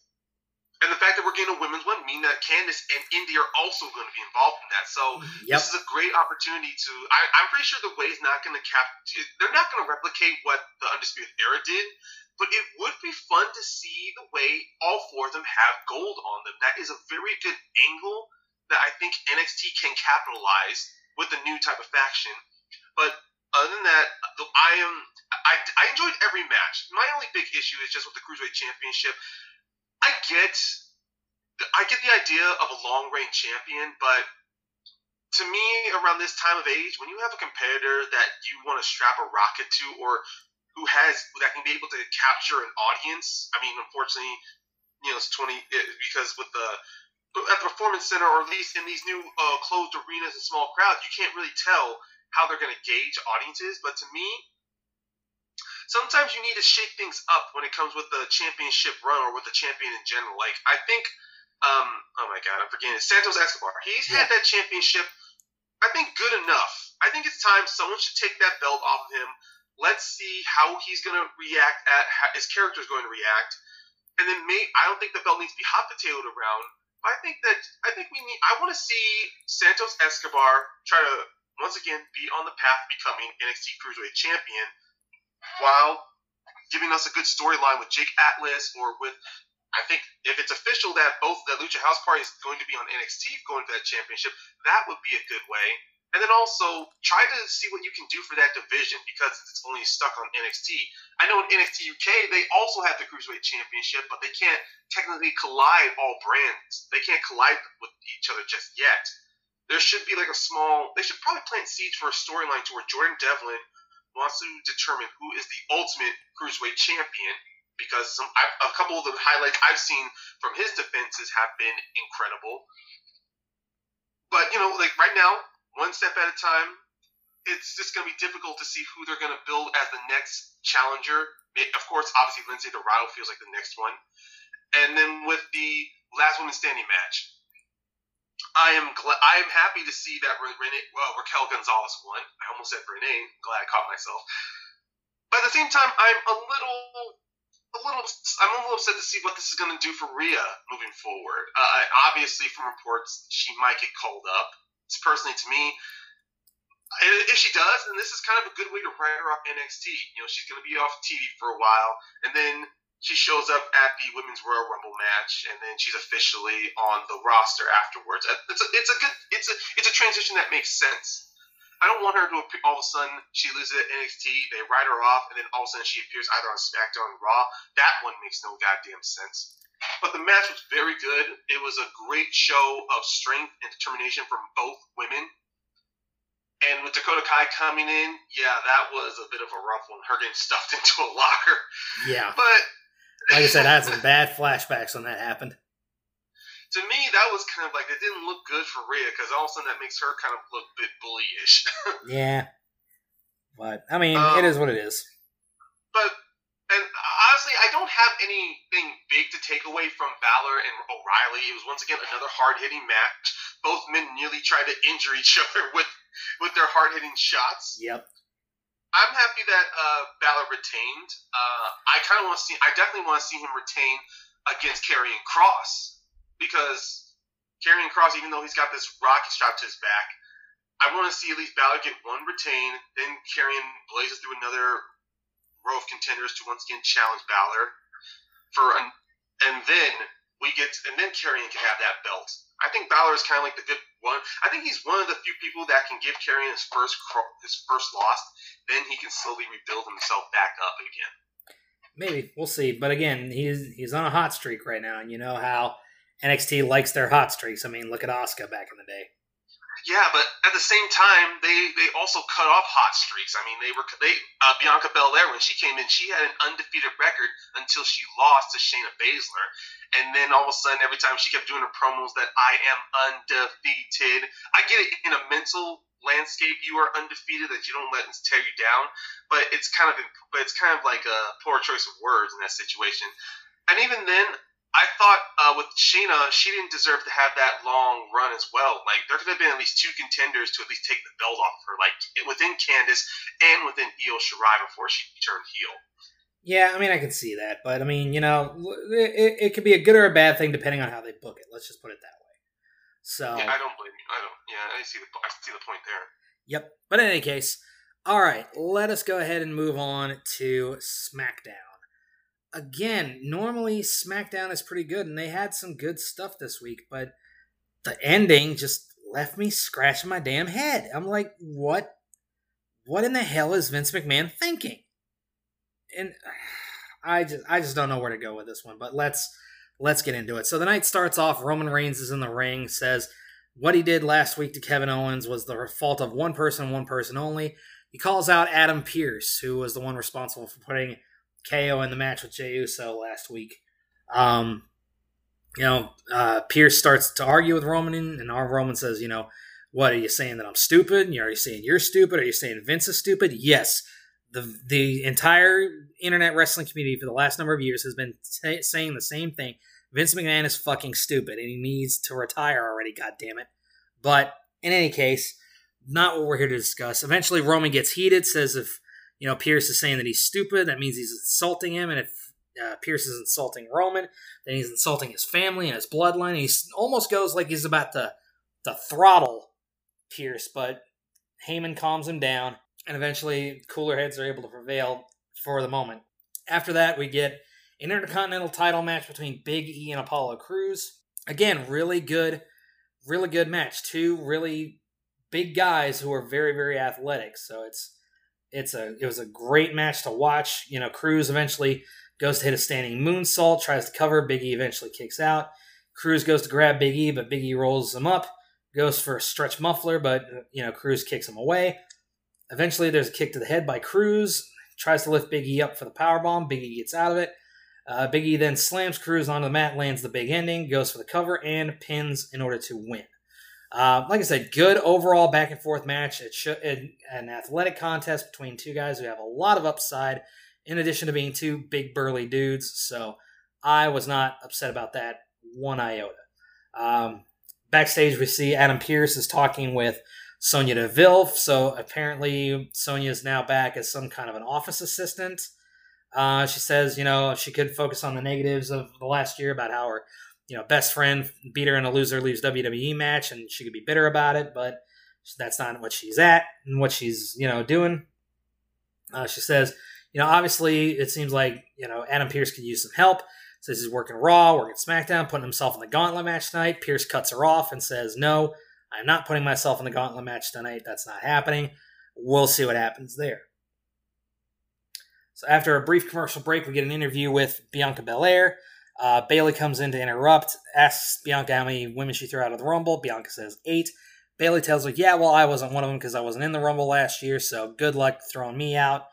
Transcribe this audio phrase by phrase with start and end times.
[0.83, 3.47] And the fact that we're getting a women's one mean that Candice and Indi are
[3.63, 4.83] also going to be involved in that.
[4.91, 5.03] So
[5.47, 5.55] Yep.
[5.61, 6.91] this is a great opportunity to.
[7.07, 8.83] I, I'm pretty sure the way's not going to cap.
[9.39, 11.85] They're not going to replicate what the Undisputed Era did,
[12.39, 16.17] but it would be fun to see the way all four of them have gold
[16.17, 16.57] on them.
[16.61, 17.57] That is a very good
[17.89, 18.29] angle
[18.73, 20.81] that I think NXT can capitalize
[21.17, 22.33] with a new type of faction.
[22.97, 23.13] But
[23.53, 24.07] other than that,
[24.41, 24.93] I am
[25.45, 26.89] I, I enjoyed every match.
[26.89, 29.13] My only big issue is just with the cruiserweight championship.
[30.01, 30.57] I get
[31.77, 34.25] I get the idea of a long reign champion, but
[35.37, 35.65] to me,
[35.97, 39.17] around this time of age, when you have a competitor that you want to strap
[39.17, 40.21] a rocket to, or
[40.75, 44.33] who has that can be able to capture an audience, I mean, unfortunately,
[45.05, 46.67] you know, it's twenty because with the
[47.49, 50.69] at the performance center, or at least in these new uh, closed arenas and small
[50.77, 51.97] crowds, you can't really tell
[52.33, 53.81] how they're going to gauge audiences.
[53.81, 54.25] But to me,
[55.89, 59.33] sometimes you need to shake things up when it comes with the championship run or
[59.33, 60.37] with the champion in general.
[60.37, 61.05] Like I think,
[61.65, 61.89] um,
[62.21, 63.05] oh my god, I'm forgetting it.
[63.05, 63.73] Santos Escobar.
[63.81, 64.21] He's yeah.
[64.21, 65.05] had that championship.
[65.81, 66.73] I think good enough.
[67.03, 69.29] I think it's time someone should take that belt off of him.
[69.81, 73.51] Let's see how he's going to react at how his character is going to react,
[74.21, 76.65] and then may I don't think the belt needs to be hot potatoed around.
[77.01, 78.39] But I think that I think we need.
[78.45, 79.05] I want to see
[79.49, 80.51] Santos Escobar
[80.85, 81.15] try to
[81.59, 84.67] once again be on the path to becoming NXT Cruiserweight Champion
[85.59, 86.01] while
[86.71, 89.13] giving us a good storyline with Jake Atlas or with
[89.73, 92.77] I think if it's official that both the Lucha House Party is going to be
[92.77, 94.31] on NXT going for that championship,
[94.69, 95.67] that would be a good way.
[96.13, 99.65] And then also try to see what you can do for that division because it's
[99.65, 100.77] only stuck on NXT.
[101.17, 104.61] I know in NXT UK they also have the Cruiserweight Championship, but they can't
[104.93, 106.85] technically collide all brands.
[106.93, 109.01] They can't collide with each other just yet.
[109.73, 110.93] There should be like a small.
[110.93, 113.63] They should probably plant seeds for a storyline to where Jordan Devlin
[114.13, 117.35] wants to determine who is the ultimate cruiserweight champion
[117.81, 120.05] because some a couple of the highlights I've seen
[120.37, 122.69] from his defenses have been incredible.
[124.29, 125.41] But you know, like right now,
[125.75, 126.69] one step at a time.
[127.43, 129.99] It's just going to be difficult to see who they're going to build as the
[130.07, 131.27] next challenger.
[131.75, 133.93] Of course, obviously Lince Dorado feels like the next one,
[134.79, 135.69] and then with the
[136.17, 137.29] last woman standing match,
[138.55, 139.17] I am glad.
[139.21, 142.21] I am happy to see that Renee, well, Raquel Gonzalez won.
[142.21, 143.21] I almost said Renee.
[143.41, 144.21] Glad I caught myself.
[145.33, 146.81] But at the same time, I'm a little,
[147.73, 150.05] a little, I'm a little upset to see what this is going to do for
[150.13, 151.45] Rhea moving forward.
[151.57, 154.49] Uh, obviously, from reports, she might get called up.
[155.01, 155.73] Personally to me,
[157.31, 159.41] if she does, then this is kind of a good way to write her off
[159.49, 159.89] NXT.
[160.13, 161.93] You know, she's going to be off TV for a while,
[162.27, 162.69] and then
[163.01, 167.19] she shows up at the Women's Royal Rumble match, and then she's officially on the
[167.25, 168.23] roster afterwards.
[168.23, 171.33] Uh, it's a, it's a good it's a it's a transition that makes sense.
[171.83, 174.23] I don't want her to all of a sudden she loses at NXT,
[174.55, 177.11] they write her off, and then all of a sudden she appears either on SmackDown
[177.11, 177.43] or Raw.
[177.75, 179.59] That one makes no goddamn sense.
[180.01, 181.25] But the match was very good.
[181.47, 185.23] It was a great show of strength and determination from both women.
[186.63, 189.99] And with Dakota Kai coming in, yeah, that was a bit of a rough one.
[190.07, 191.57] Her getting stuffed into a locker.
[192.07, 192.31] Yeah.
[192.35, 192.61] But
[193.31, 195.55] like I said, I had some bad flashbacks when that happened.
[196.73, 199.45] To me, that was kind of like it didn't look good for Rhea because all
[199.45, 201.55] of a sudden that makes her kind of look a bit bullyish.
[202.09, 202.47] yeah,
[203.55, 205.05] but I mean, um, it is what it is.
[205.93, 206.11] But
[206.71, 211.43] and honestly, I don't have anything big to take away from Balor and O'Reilly.
[211.51, 213.25] It was once again another hard hitting match.
[213.63, 215.89] Both men nearly tried to injure each other with
[216.39, 217.77] with their hard hitting shots.
[217.81, 218.07] Yep.
[218.93, 221.09] I'm happy that uh, Balor retained.
[221.33, 222.55] Uh, I kind of want to see.
[222.61, 223.97] I definitely want to see him retain
[224.53, 225.97] against Karrion Kross
[226.37, 227.11] because
[227.65, 230.07] Karrion Kross, even though he's got this rocket strapped to his back,
[230.83, 232.77] I want to see at least Balor get one retain.
[232.93, 234.83] Then Karrion blazes through another
[235.63, 237.65] row of contenders to once again challenge Balor
[238.53, 238.87] for an,
[239.49, 239.93] and then
[240.43, 242.27] we get and then Karrion can have that belt.
[242.63, 244.19] I think Balor is kind of like the good one.
[244.43, 246.95] I think he's one of the few people that can give Karrion his first
[247.41, 248.21] his first loss,
[248.67, 251.13] then he can slowly rebuild himself back up again.
[251.95, 255.17] Maybe we'll see, but again, he's he's on a hot streak right now, and you
[255.17, 255.75] know how
[256.23, 257.65] NXT likes their hot streaks.
[257.65, 259.09] I mean, look at Asuka back in the day.
[259.83, 263.35] Yeah, but at the same time, they they also cut off hot streaks.
[263.35, 266.35] I mean, they were they uh, Bianca Belair when she came in, she had an
[266.47, 267.27] undefeated record
[267.59, 269.47] until she lost to Shayna Baszler,
[269.99, 272.53] and then all of a sudden, every time she kept doing her promos that I
[272.71, 272.79] am
[273.11, 274.23] undefeated.
[274.55, 278.15] I get it in a mental landscape, you are undefeated that you don't let it
[278.23, 278.83] tear you down,
[279.31, 279.99] but it's kind of
[280.31, 283.07] but it's kind of like a poor choice of words in that situation.
[283.71, 284.27] And even then,
[284.73, 288.81] I thought uh, with Shayna, she didn't deserve to have that long run as well.
[288.89, 291.37] Like there could have been at least two contenders to at least take the belt
[291.37, 291.93] off her, like
[292.25, 293.05] within Candice
[293.37, 295.73] and within Io Shirai before she turned heel.
[296.43, 298.51] Yeah, I mean, I can see that, but I mean, you know,
[298.91, 301.37] it, it could be a good or a bad thing depending on how they book
[301.39, 301.47] it.
[301.53, 302.35] Let's just put it that way.
[303.03, 304.07] So yeah, I don't blame you.
[304.09, 304.39] I don't.
[304.49, 306.03] Yeah, I see the I see the point there.
[306.47, 306.71] Yep.
[306.89, 307.61] But in any case,
[308.05, 311.72] all right, let us go ahead and move on to SmackDown
[312.53, 317.13] again, normally SmackDown is pretty good, and they had some good stuff this week, but
[317.83, 320.89] the ending just left me scratching my damn head.
[320.93, 321.95] I'm like, what?
[322.85, 324.79] what in the hell is Vince McMahon thinking?
[325.97, 326.13] And
[327.03, 329.29] I just I just don't know where to go with this one, but let's
[329.79, 330.47] let's get into it.
[330.47, 333.09] So the night starts off Roman Reigns is in the ring, says
[333.55, 336.85] what he did last week to Kevin Owens was the fault of one person, one
[336.85, 337.55] person only.
[337.91, 340.97] He calls out Adam Pearce, who was the one responsible for putting
[341.49, 343.57] KO in the match with Jey Uso last week.
[344.13, 344.63] Um,
[345.57, 349.27] you know, uh, Pearce starts to argue with Roman, and Roman says, you know,
[349.71, 351.07] what are you saying that I'm stupid?
[351.07, 352.19] And are you saying you're stupid?
[352.19, 353.33] Are you saying Vince is stupid?
[353.33, 353.81] Yes.
[354.31, 355.67] The the entire
[356.01, 358.13] internet wrestling community for the last number of years has been
[358.43, 359.55] t- saying the same thing.
[359.91, 363.47] Vince McMahon is fucking stupid and he needs to retire already, god damn it.
[364.01, 365.37] But in any case,
[365.87, 367.03] not what we're here to discuss.
[367.03, 368.79] Eventually Roman gets heated, says if
[369.23, 372.33] you know Pearce is saying that he's stupid, that means he's insulting him, and if
[372.61, 374.09] uh, Pearce is insulting Roman,
[374.45, 376.35] then he's insulting his family and his bloodline.
[376.35, 378.11] He almost goes like he's about to
[378.65, 379.51] to throttle
[380.13, 380.81] Pearce, but
[381.47, 385.05] Heyman calms him down, and eventually cooler heads are able to prevail
[385.41, 386.01] for the moment.
[386.49, 387.39] After that, we get
[387.79, 390.99] an intercontinental title match between Big E and Apollo Crews.
[391.27, 392.41] Again, really good,
[393.07, 393.83] really good match.
[393.83, 394.81] Two really
[395.31, 397.37] big guys who are very, very athletic.
[397.37, 397.92] So it's
[398.53, 400.65] it's a it was a great match to watch.
[400.69, 401.83] You know, Crews eventually
[402.19, 404.21] goes to hit a standing moonsault, tries to cover.
[404.21, 405.47] Big E eventually kicks out.
[405.95, 408.27] Crews goes to grab Big E, but Big E rolls him up
[408.75, 411.77] goes for a stretch muffler, but you know Crews kicks him away.
[412.51, 414.49] Eventually, there's a kick to the head by Crews.
[414.77, 416.47] Tries to lift Big E up for the power bomb.
[416.47, 417.31] Big E gets out of it.
[417.87, 420.97] Uh, Big E then slams Crews onto the mat, lands the big ending, goes for
[420.97, 423.03] the cover, and pins in order to win.
[423.73, 426.21] Uh, like I said, good overall back and forth match.
[426.21, 430.21] It should an athletic contest between two guys who have a lot of upside,
[430.65, 432.71] in addition to being two big burly dudes.
[432.75, 433.15] So
[433.63, 435.21] I was not upset about that
[435.55, 436.13] one iota.
[436.77, 437.23] Um,
[437.71, 439.99] Backstage, we see Adam Pearce is talking with
[440.39, 441.25] Sonya Deville.
[441.25, 445.41] So apparently, Sonya is now back as some kind of an office assistant.
[446.15, 449.51] Uh, she says, you know, she could focus on the negatives of the last year
[449.51, 450.03] about how her,
[450.47, 453.73] you know, best friend beat her in a loser leaves WWE match, and she could
[453.73, 454.79] be bitter about it, but
[455.37, 458.05] that's not what she's at and what she's, you know, doing.
[459.13, 459.73] Uh, she says,
[460.13, 463.21] you know, obviously it seems like you know Adam Pearce could use some help.
[463.61, 466.81] Says he's working Raw, working SmackDown, putting himself in the gauntlet match tonight.
[466.81, 468.53] Pearce cuts her off and says, No,
[468.91, 470.81] I'm not putting myself in the gauntlet match tonight.
[470.85, 471.71] That's not happening.
[472.15, 473.41] We'll see what happens there.
[475.33, 478.57] So after a brief commercial break, we get an interview with Bianca Belair.
[478.99, 482.59] Uh, Bayley comes in to interrupt, asks Bianca how many women she threw out of
[482.59, 482.99] the Rumble.
[483.01, 483.89] Bianca says eight.
[484.37, 486.59] Bayley tells her, Yeah, well, I wasn't one of them because I wasn't in the
[486.59, 489.03] Rumble last year, so good luck throwing me out.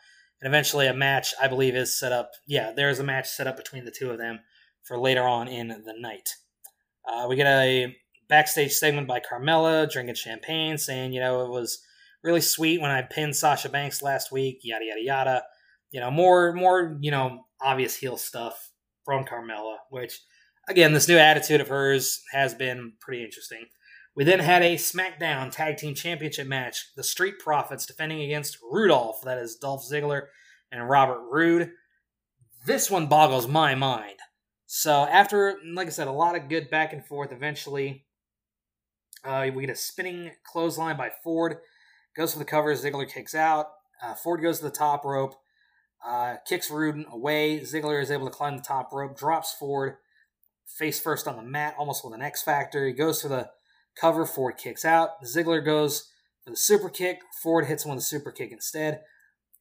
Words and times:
And 0.41 0.49
eventually, 0.49 0.87
a 0.87 0.95
match, 0.95 1.35
I 1.41 1.49
believe, 1.49 1.75
is 1.75 1.99
set 1.99 2.13
up. 2.13 2.31
Yeah, 2.47 2.73
there's 2.75 2.99
a 2.99 3.05
match 3.05 3.29
set 3.29 3.47
up 3.47 3.57
between 3.57 3.85
the 3.85 3.91
two 3.91 4.11
of 4.11 4.19
them 4.19 4.41
for 4.85 4.99
later 4.99 5.23
on 5.23 5.49
in 5.49 5.69
the 5.69 5.95
night. 5.99 6.31
Uh, 7.07 7.27
we 7.29 7.37
get 7.37 7.47
a 7.47 7.95
backstage 8.29 8.73
segment 8.73 9.09
by 9.09 9.21
Carmella 9.21 9.91
drinking 9.91 10.15
champagne, 10.15 10.79
saying, 10.79 11.13
you 11.13 11.21
know, 11.21 11.45
it 11.45 11.51
was 11.51 11.83
really 12.23 12.41
sweet 12.41 12.81
when 12.81 12.91
I 12.91 13.03
pinned 13.03 13.37
Sasha 13.37 13.69
Banks 13.69 14.03
last 14.03 14.33
week, 14.33 14.61
yada, 14.63 14.85
yada, 14.85 15.03
yada. 15.03 15.43
You 15.91 16.01
know, 16.01 16.11
more, 16.11 16.53
more, 16.55 16.97
you 17.01 17.11
know, 17.11 17.45
obvious 17.61 17.97
heel 17.97 18.17
stuff 18.17 18.70
from 19.05 19.25
Carmella, 19.25 19.77
which, 19.91 20.21
again, 20.69 20.93
this 20.93 21.09
new 21.09 21.19
attitude 21.19 21.61
of 21.61 21.69
hers 21.69 22.23
has 22.33 22.55
been 22.55 22.95
pretty 23.01 23.25
interesting. 23.25 23.67
We 24.15 24.25
then 24.25 24.41
had 24.41 24.63
a 24.63 24.75
SmackDown 24.75 25.53
Tag 25.53 25.77
Team 25.77 25.95
Championship 25.95 26.47
match. 26.47 26.91
The 26.97 27.05
Street 27.05 27.39
Profits 27.39 27.87
defending 27.87 28.21
against 28.21 28.59
Rudolph, 28.71 29.23
that 29.23 29.39
is 29.39 29.57
Dolph 29.57 29.85
Ziggler 29.89 30.23
and 30.73 30.89
Robert 30.89 31.23
Roode. 31.31 31.71
This 32.67 32.91
one 32.91 33.07
boggles 33.07 33.49
my 33.49 33.75
mind. 33.75 34.19
So 34.67 35.07
after, 35.07 35.57
like 35.75 35.87
I 35.87 35.91
said, 35.91 36.09
a 36.09 36.13
lot 36.13 36.37
of 36.37 36.49
good 36.49 36.71
back 36.71 36.93
and 36.93 37.05
forth, 37.05 37.33
eventually 37.33 38.05
uh, 39.25 39.49
we 39.55 39.63
get 39.63 39.73
a 39.73 39.77
spinning 39.77 40.33
clothesline 40.45 40.97
by 40.97 41.11
Ford. 41.25 41.57
Goes 42.17 42.33
for 42.33 42.39
the 42.39 42.45
cover. 42.45 42.75
Ziggler 42.75 43.11
kicks 43.11 43.35
out. 43.35 43.67
Uh, 44.03 44.15
Ford 44.15 44.43
goes 44.43 44.59
to 44.59 44.65
the 44.65 44.71
top 44.71 45.05
rope. 45.05 45.35
Uh, 46.07 46.37
kicks 46.47 46.71
Roode 46.71 47.05
away. 47.11 47.61
Ziggler 47.61 48.03
is 48.03 48.11
able 48.11 48.27
to 48.27 48.33
climb 48.33 48.57
the 48.57 48.63
top 48.63 48.93
rope. 48.93 49.19
Drops 49.19 49.55
Ford 49.59 49.97
face 50.67 51.01
first 51.01 51.27
on 51.29 51.37
the 51.37 51.43
mat, 51.43 51.75
almost 51.79 52.05
with 52.05 52.15
an 52.15 52.23
X 52.23 52.43
Factor. 52.43 52.87
He 52.87 52.93
goes 52.93 53.23
for 53.23 53.29
the 53.29 53.51
cover. 54.01 54.25
Ford 54.25 54.57
kicks 54.57 54.85
out. 54.85 55.23
Ziggler 55.25 55.65
goes 55.65 56.11
for 56.45 56.51
the 56.51 56.57
super 56.57 56.89
kick. 56.89 57.19
Ford 57.43 57.67
hits 57.67 57.85
him 57.85 57.91
with 57.91 58.01
a 58.01 58.03
super 58.03 58.31
kick 58.31 58.53
instead. 58.53 59.03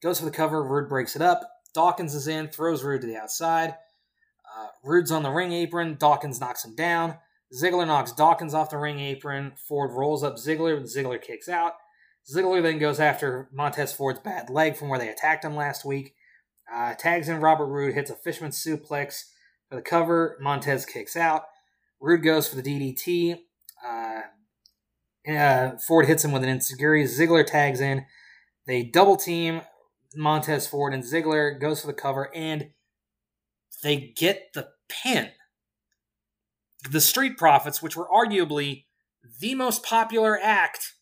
Goes 0.02 0.18
for 0.18 0.24
the 0.24 0.30
cover. 0.30 0.62
Roode 0.62 0.88
breaks 0.88 1.14
it 1.14 1.22
up. 1.22 1.42
Dawkins 1.74 2.14
is 2.14 2.26
in, 2.26 2.48
throws 2.48 2.82
Roode 2.82 3.02
to 3.02 3.06
the 3.06 3.16
outside. 3.16 3.74
Uh, 4.56 4.68
Roode's 4.82 5.12
on 5.12 5.22
the 5.22 5.30
ring 5.30 5.52
apron. 5.52 5.96
Dawkins 5.98 6.40
knocks 6.40 6.64
him 6.64 6.74
down. 6.74 7.16
Ziggler 7.54 7.86
knocks 7.86 8.12
Dawkins 8.12 8.54
off 8.54 8.70
the 8.70 8.78
ring 8.78 8.98
apron. 8.98 9.52
Ford 9.68 9.90
rolls 9.92 10.24
up 10.24 10.36
Ziggler. 10.36 10.80
Ziggler 10.82 11.20
kicks 11.20 11.48
out. 11.48 11.74
Ziggler 12.32 12.62
then 12.62 12.78
goes 12.78 13.00
after 13.00 13.48
Montez 13.52 13.92
Ford's 13.92 14.20
bad 14.20 14.50
leg 14.50 14.76
from 14.76 14.88
where 14.88 14.98
they 14.98 15.08
attacked 15.08 15.44
him 15.44 15.56
last 15.56 15.84
week. 15.84 16.14
Uh, 16.72 16.94
tags 16.94 17.28
in 17.28 17.40
Robert 17.40 17.66
Roode, 17.66 17.94
hits 17.94 18.10
a 18.10 18.14
fisherman 18.14 18.52
suplex 18.52 19.24
for 19.68 19.76
the 19.76 19.82
cover. 19.82 20.36
Montez 20.40 20.86
kicks 20.86 21.16
out. 21.16 21.44
Roode 22.00 22.22
goes 22.22 22.48
for 22.48 22.56
the 22.56 22.62
DDT. 22.62 23.40
Uh, 23.86 24.20
uh, 25.30 25.78
Ford 25.86 26.06
hits 26.06 26.24
him 26.24 26.32
with 26.32 26.44
an 26.44 26.58
enzuigiri. 26.58 27.04
Ziggler 27.04 27.46
tags 27.46 27.80
in. 27.80 28.06
They 28.66 28.82
double 28.82 29.16
team 29.16 29.62
Montez 30.14 30.66
Ford 30.66 30.92
and 30.92 31.04
Ziggler 31.04 31.58
goes 31.58 31.80
for 31.80 31.86
the 31.86 31.92
cover 31.92 32.34
and 32.34 32.70
they 33.82 34.12
get 34.16 34.52
the 34.54 34.68
pin. 34.88 35.30
The 36.90 37.00
Street 37.00 37.36
Profits, 37.36 37.82
which 37.82 37.96
were 37.96 38.08
arguably 38.08 38.84
the 39.40 39.54
most 39.54 39.82
popular 39.82 40.38
act, 40.40 40.94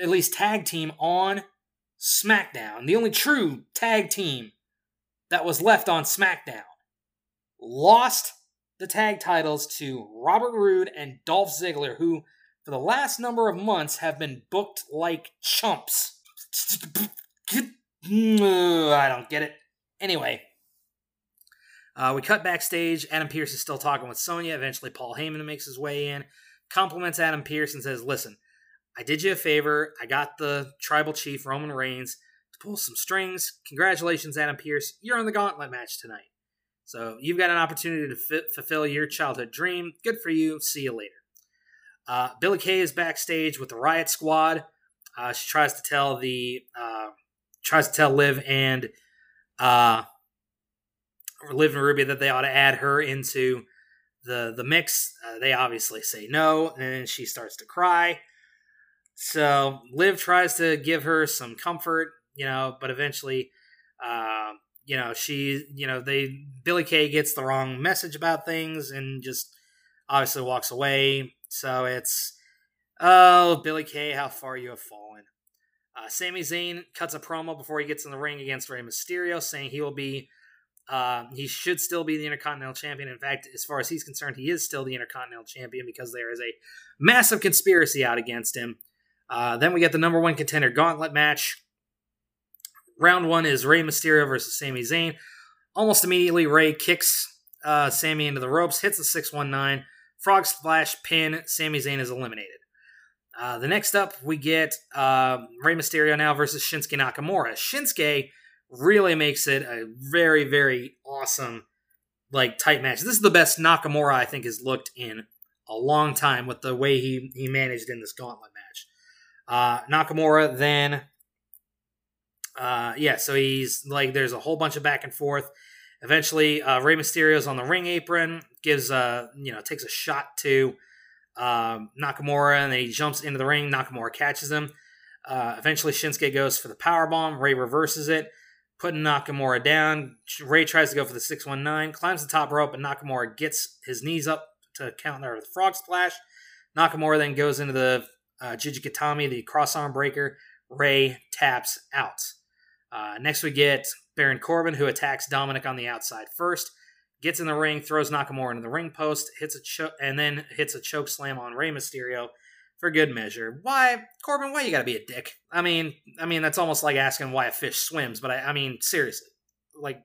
at 0.00 0.08
least 0.08 0.34
tag 0.34 0.64
team 0.64 0.92
on 0.98 1.42
SmackDown, 1.98 2.86
the 2.86 2.96
only 2.96 3.10
true 3.10 3.62
tag 3.74 4.10
team 4.10 4.52
that 5.30 5.44
was 5.44 5.62
left 5.62 5.88
on 5.88 6.04
SmackDown, 6.04 6.62
lost 7.60 8.32
the 8.78 8.86
tag 8.86 9.20
titles 9.20 9.66
to 9.78 10.08
Robert 10.14 10.52
Roode 10.52 10.90
and 10.96 11.18
Dolph 11.24 11.50
Ziggler, 11.50 11.96
who 11.96 12.24
for 12.64 12.70
the 12.70 12.78
last 12.78 13.20
number 13.20 13.48
of 13.48 13.56
months 13.56 13.98
have 13.98 14.18
been 14.18 14.42
booked 14.50 14.84
like 14.92 15.32
chumps. 15.40 16.20
I 17.52 19.08
don't 19.08 19.28
get 19.28 19.42
it. 19.42 19.52
Anyway, 20.00 20.42
uh, 21.94 22.12
we 22.14 22.22
cut 22.22 22.42
backstage. 22.42 23.06
Adam 23.10 23.28
Pearce 23.28 23.52
is 23.52 23.60
still 23.60 23.78
talking 23.78 24.08
with 24.08 24.18
Sonya. 24.18 24.54
Eventually, 24.54 24.90
Paul 24.90 25.16
Heyman 25.16 25.44
makes 25.44 25.66
his 25.66 25.78
way 25.78 26.08
in, 26.08 26.24
compliments 26.70 27.18
Adam 27.18 27.42
Pearce, 27.42 27.74
and 27.74 27.82
says, 27.82 28.02
Listen, 28.02 28.38
I 28.96 29.02
did 29.02 29.22
you 29.22 29.32
a 29.32 29.36
favor. 29.36 29.92
I 30.00 30.06
got 30.06 30.38
the 30.38 30.72
tribal 30.80 31.12
chief, 31.12 31.44
Roman 31.44 31.72
Reigns, 31.72 32.16
pull 32.60 32.76
some 32.76 32.94
strings. 32.94 33.60
Congratulations, 33.66 34.36
Adam 34.36 34.56
Pearce. 34.56 34.94
You're 35.00 35.18
on 35.18 35.26
the 35.26 35.32
gauntlet 35.32 35.70
match 35.70 36.00
tonight. 36.00 36.30
So 36.84 37.16
you've 37.20 37.38
got 37.38 37.50
an 37.50 37.56
opportunity 37.56 38.08
to 38.08 38.16
fit, 38.16 38.46
fulfill 38.54 38.86
your 38.86 39.06
childhood 39.06 39.50
dream. 39.52 39.92
Good 40.04 40.20
for 40.22 40.30
you. 40.30 40.60
See 40.60 40.82
you 40.82 40.96
later. 40.96 41.14
Uh, 42.08 42.30
Billie 42.40 42.58
Kay 42.58 42.80
is 42.80 42.92
backstage 42.92 43.60
with 43.60 43.68
the 43.68 43.76
Riot 43.76 44.08
Squad. 44.08 44.64
Uh, 45.16 45.32
she 45.32 45.48
tries 45.48 45.74
to 45.74 45.82
tell 45.82 46.16
the 46.16 46.62
uh, 46.78 47.08
tries 47.64 47.88
to 47.88 47.94
tell 47.94 48.10
Liv 48.10 48.42
and 48.46 48.88
uh, 49.58 50.02
Liv 51.52 51.74
and 51.74 51.82
Ruby 51.82 52.04
that 52.04 52.18
they 52.18 52.28
ought 52.28 52.42
to 52.42 52.48
add 52.48 52.76
her 52.76 53.00
into 53.00 53.64
the 54.24 54.52
the 54.56 54.64
mix. 54.64 55.14
Uh, 55.24 55.38
they 55.38 55.52
obviously 55.52 56.02
say 56.02 56.26
no, 56.28 56.70
and 56.70 57.08
she 57.08 57.24
starts 57.24 57.56
to 57.56 57.64
cry. 57.64 58.20
So 59.14 59.80
Liv 59.92 60.18
tries 60.18 60.54
to 60.56 60.76
give 60.76 61.02
her 61.02 61.26
some 61.26 61.54
comfort, 61.54 62.12
you 62.34 62.44
know, 62.44 62.76
but 62.80 62.90
eventually, 62.90 63.50
uh, 64.04 64.52
you 64.84 64.96
know, 64.96 65.12
she, 65.12 65.64
you 65.74 65.86
know, 65.86 66.00
they 66.00 66.44
Billie 66.64 66.84
Kay 66.84 67.08
gets 67.08 67.34
the 67.34 67.44
wrong 67.44 67.80
message 67.80 68.16
about 68.16 68.44
things 68.44 68.90
and 68.90 69.22
just 69.22 69.54
obviously 70.08 70.42
walks 70.42 70.70
away. 70.70 71.34
So 71.48 71.84
it's 71.84 72.36
oh 73.00 73.60
Billie 73.62 73.84
Kay, 73.84 74.12
how 74.12 74.28
far 74.28 74.56
you 74.56 74.70
have 74.70 74.80
fallen. 74.80 75.24
Uh, 75.96 76.08
Sami 76.08 76.40
Zayn 76.40 76.84
cuts 76.94 77.14
a 77.14 77.18
promo 77.18 77.56
before 77.56 77.80
he 77.80 77.86
gets 77.86 78.04
in 78.04 78.10
the 78.10 78.18
ring 78.18 78.40
against 78.40 78.70
Rey 78.70 78.80
Mysterio, 78.80 79.42
saying 79.42 79.70
he 79.70 79.80
will 79.80 79.94
be, 79.94 80.28
uh, 80.88 81.24
he 81.34 81.46
should 81.46 81.80
still 81.80 82.04
be 82.04 82.16
the 82.16 82.26
Intercontinental 82.26 82.74
Champion. 82.74 83.08
In 83.08 83.18
fact, 83.18 83.48
as 83.52 83.64
far 83.64 83.80
as 83.80 83.88
he's 83.88 84.04
concerned, 84.04 84.36
he 84.36 84.50
is 84.50 84.64
still 84.64 84.84
the 84.84 84.94
Intercontinental 84.94 85.44
Champion 85.44 85.84
because 85.86 86.12
there 86.12 86.32
is 86.32 86.40
a 86.40 86.54
massive 86.98 87.40
conspiracy 87.40 88.04
out 88.04 88.18
against 88.18 88.56
him. 88.56 88.78
Uh, 89.28 89.56
then 89.56 89.72
we 89.72 89.80
get 89.80 89.92
the 89.92 89.98
number 89.98 90.20
one 90.20 90.34
contender 90.34 90.70
gauntlet 90.70 91.12
match. 91.12 91.62
Round 93.00 93.28
one 93.28 93.46
is 93.46 93.64
Rey 93.64 93.82
Mysterio 93.82 94.28
versus 94.28 94.58
Sami 94.58 94.82
Zayn. 94.82 95.16
Almost 95.74 96.04
immediately, 96.04 96.46
Rey 96.46 96.74
kicks 96.74 97.26
uh, 97.64 97.88
Sami 97.88 98.26
into 98.26 98.40
the 98.40 98.48
ropes, 98.50 98.82
hits 98.82 98.98
the 98.98 99.04
619, 99.04 99.86
frog 100.18 100.44
splash 100.44 101.02
pin. 101.02 101.40
Sami 101.46 101.78
Zayn 101.78 101.98
is 101.98 102.10
eliminated. 102.10 102.58
Uh, 103.38 103.58
the 103.58 103.68
next 103.68 103.94
up, 103.94 104.12
we 104.22 104.36
get 104.36 104.74
uh, 104.94 105.38
Rey 105.62 105.74
Mysterio 105.74 106.16
now 106.18 106.34
versus 106.34 106.62
Shinsuke 106.62 106.98
Nakamura. 106.98 107.54
Shinsuke 107.54 108.28
really 108.70 109.14
makes 109.14 109.46
it 109.46 109.62
a 109.62 109.86
very, 109.96 110.44
very 110.44 110.96
awesome, 111.06 111.64
like 112.30 112.58
tight 112.58 112.82
match. 112.82 113.00
This 113.00 113.14
is 113.14 113.22
the 113.22 113.30
best 113.30 113.58
Nakamura 113.58 114.12
I 114.12 114.26
think 114.26 114.44
has 114.44 114.60
looked 114.62 114.90
in 114.94 115.24
a 115.66 115.74
long 115.74 116.12
time 116.12 116.46
with 116.46 116.60
the 116.60 116.74
way 116.74 117.00
he 117.00 117.30
he 117.34 117.48
managed 117.48 117.88
in 117.88 118.00
this 118.00 118.12
gauntlet 118.12 118.50
match. 118.54 118.86
Uh, 119.48 119.80
Nakamura 119.90 120.54
then 120.58 121.02
uh, 122.58 122.94
yeah, 122.96 123.16
so 123.16 123.34
he's 123.34 123.84
like, 123.86 124.12
there's 124.12 124.32
a 124.32 124.40
whole 124.40 124.56
bunch 124.56 124.76
of 124.76 124.82
back 124.82 125.04
and 125.04 125.14
forth. 125.14 125.50
Eventually, 126.02 126.62
uh, 126.62 126.80
Rey 126.80 126.96
Mysterio's 126.96 127.46
on 127.46 127.56
the 127.56 127.64
ring 127.64 127.86
apron, 127.86 128.42
gives 128.62 128.90
a, 128.90 129.30
you 129.36 129.52
know, 129.52 129.60
takes 129.60 129.84
a 129.84 129.88
shot 129.88 130.36
to 130.38 130.74
um, 131.36 131.90
Nakamura, 132.00 132.58
and 132.58 132.72
then 132.72 132.80
he 132.80 132.88
jumps 132.88 133.22
into 133.22 133.38
the 133.38 133.46
ring. 133.46 133.70
Nakamura 133.70 134.12
catches 134.12 134.50
him. 134.50 134.72
Uh, 135.28 135.56
eventually, 135.58 135.92
Shinsuke 135.92 136.32
goes 136.32 136.58
for 136.58 136.68
the 136.68 136.74
power 136.74 137.06
bomb. 137.06 137.38
Rey 137.38 137.54
reverses 137.54 138.08
it, 138.08 138.30
putting 138.78 139.02
Nakamura 139.02 139.62
down. 139.62 140.16
Rey 140.42 140.64
tries 140.64 140.90
to 140.90 140.96
go 140.96 141.04
for 141.04 141.12
the 141.12 141.20
619, 141.20 141.92
climbs 141.92 142.22
the 142.22 142.30
top 142.30 142.50
rope, 142.50 142.72
and 142.72 142.84
Nakamura 142.84 143.36
gets 143.36 143.78
his 143.84 144.02
knees 144.02 144.26
up 144.26 144.46
to 144.74 144.92
counter 144.92 145.38
the 145.38 145.46
frog 145.52 145.74
splash. 145.74 146.12
Nakamura 146.76 147.18
then 147.18 147.34
goes 147.34 147.60
into 147.60 147.72
the 147.72 148.06
uh, 148.40 148.56
the 148.56 149.44
cross 149.46 149.76
arm 149.76 149.92
breaker. 149.92 150.38
Rey 150.70 151.18
taps 151.32 151.78
out. 151.92 152.20
Uh, 152.92 153.14
next, 153.20 153.42
we 153.42 153.50
get 153.50 153.86
Baron 154.16 154.38
Corbin, 154.38 154.74
who 154.74 154.86
attacks 154.86 155.28
Dominic 155.28 155.66
on 155.66 155.76
the 155.76 155.88
outside 155.88 156.26
first, 156.36 156.72
gets 157.22 157.40
in 157.40 157.46
the 157.46 157.54
ring, 157.54 157.80
throws 157.80 158.10
Nakamura 158.10 158.50
into 158.50 158.62
the 158.62 158.68
ring 158.68 158.90
post, 158.90 159.30
hits 159.38 159.54
a 159.54 159.62
choke, 159.62 159.92
and 160.00 160.18
then 160.18 160.44
hits 160.56 160.74
a 160.74 160.80
choke 160.80 161.08
slam 161.08 161.38
on 161.38 161.54
Rey 161.54 161.70
Mysterio 161.70 162.28
for 162.78 162.90
good 162.90 163.14
measure. 163.14 163.60
Why, 163.62 164.04
Corbin? 164.24 164.52
Why 164.52 164.62
you 164.62 164.70
gotta 164.70 164.84
be 164.84 164.96
a 164.96 165.04
dick? 165.04 165.32
I 165.52 165.62
mean, 165.62 165.94
I 166.18 166.26
mean 166.26 166.42
that's 166.42 166.58
almost 166.58 166.82
like 166.82 166.96
asking 166.96 167.32
why 167.32 167.46
a 167.46 167.52
fish 167.52 167.78
swims. 167.78 168.20
But 168.20 168.30
I, 168.30 168.38
I 168.40 168.52
mean, 168.52 168.78
seriously, 168.80 169.28
like, 169.80 170.02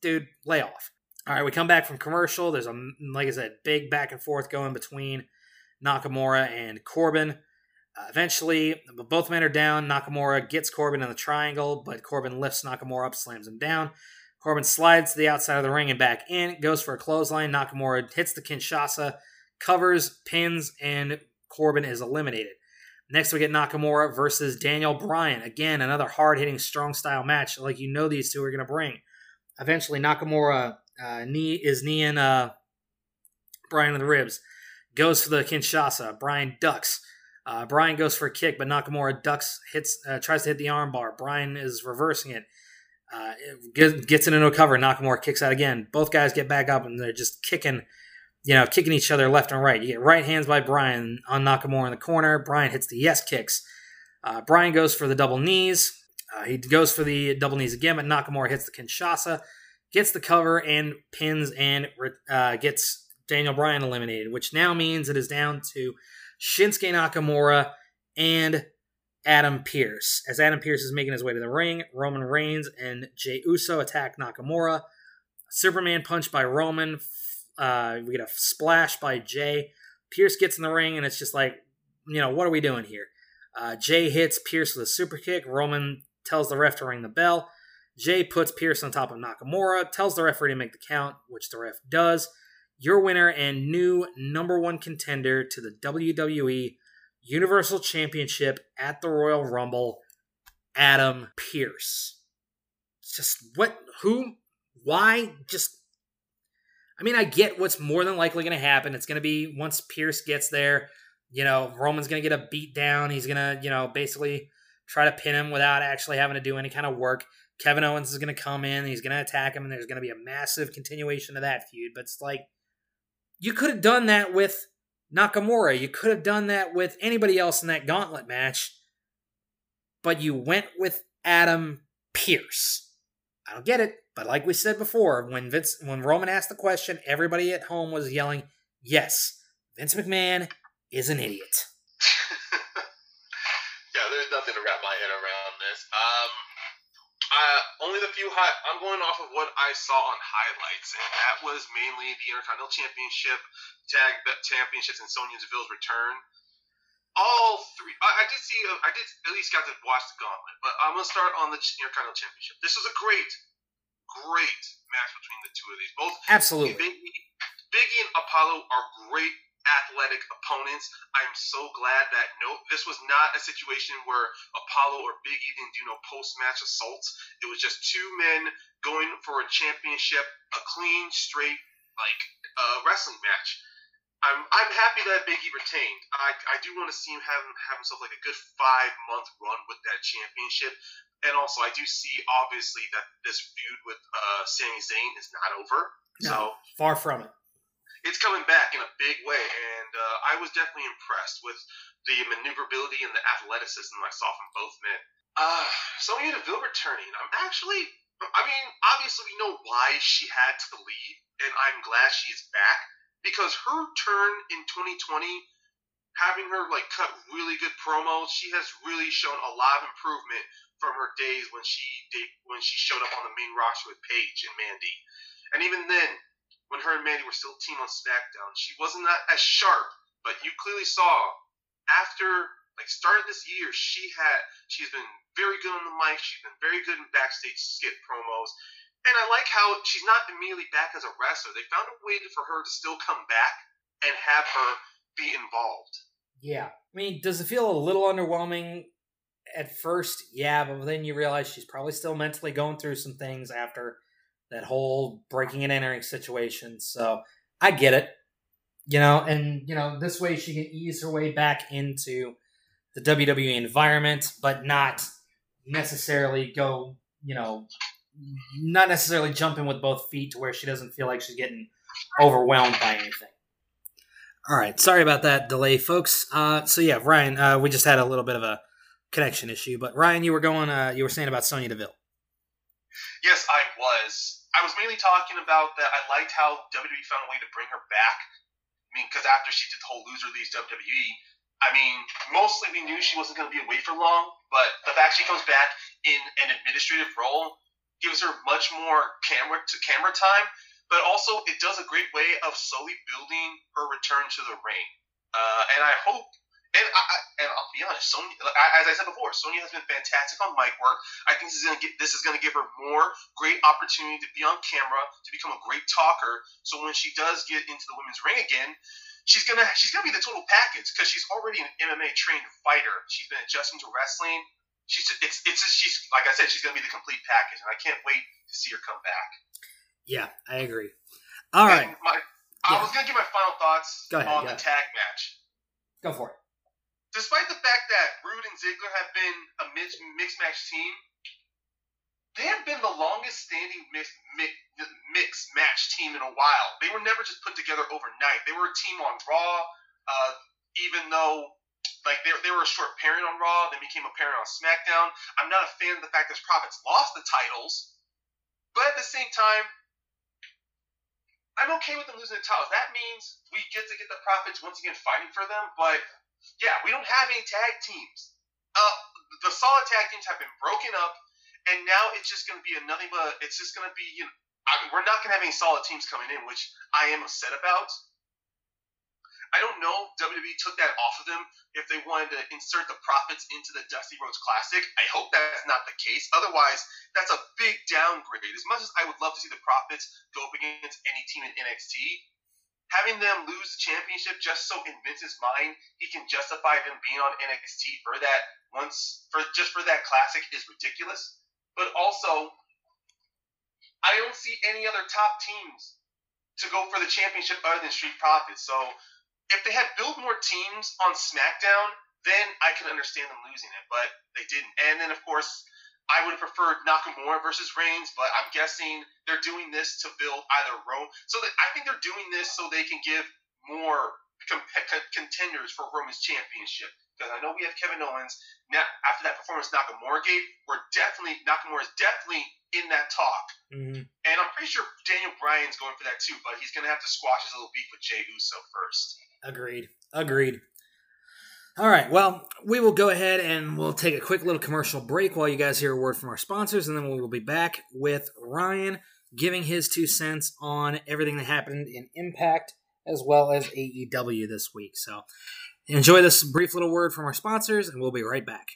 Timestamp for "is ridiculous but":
400.52-401.92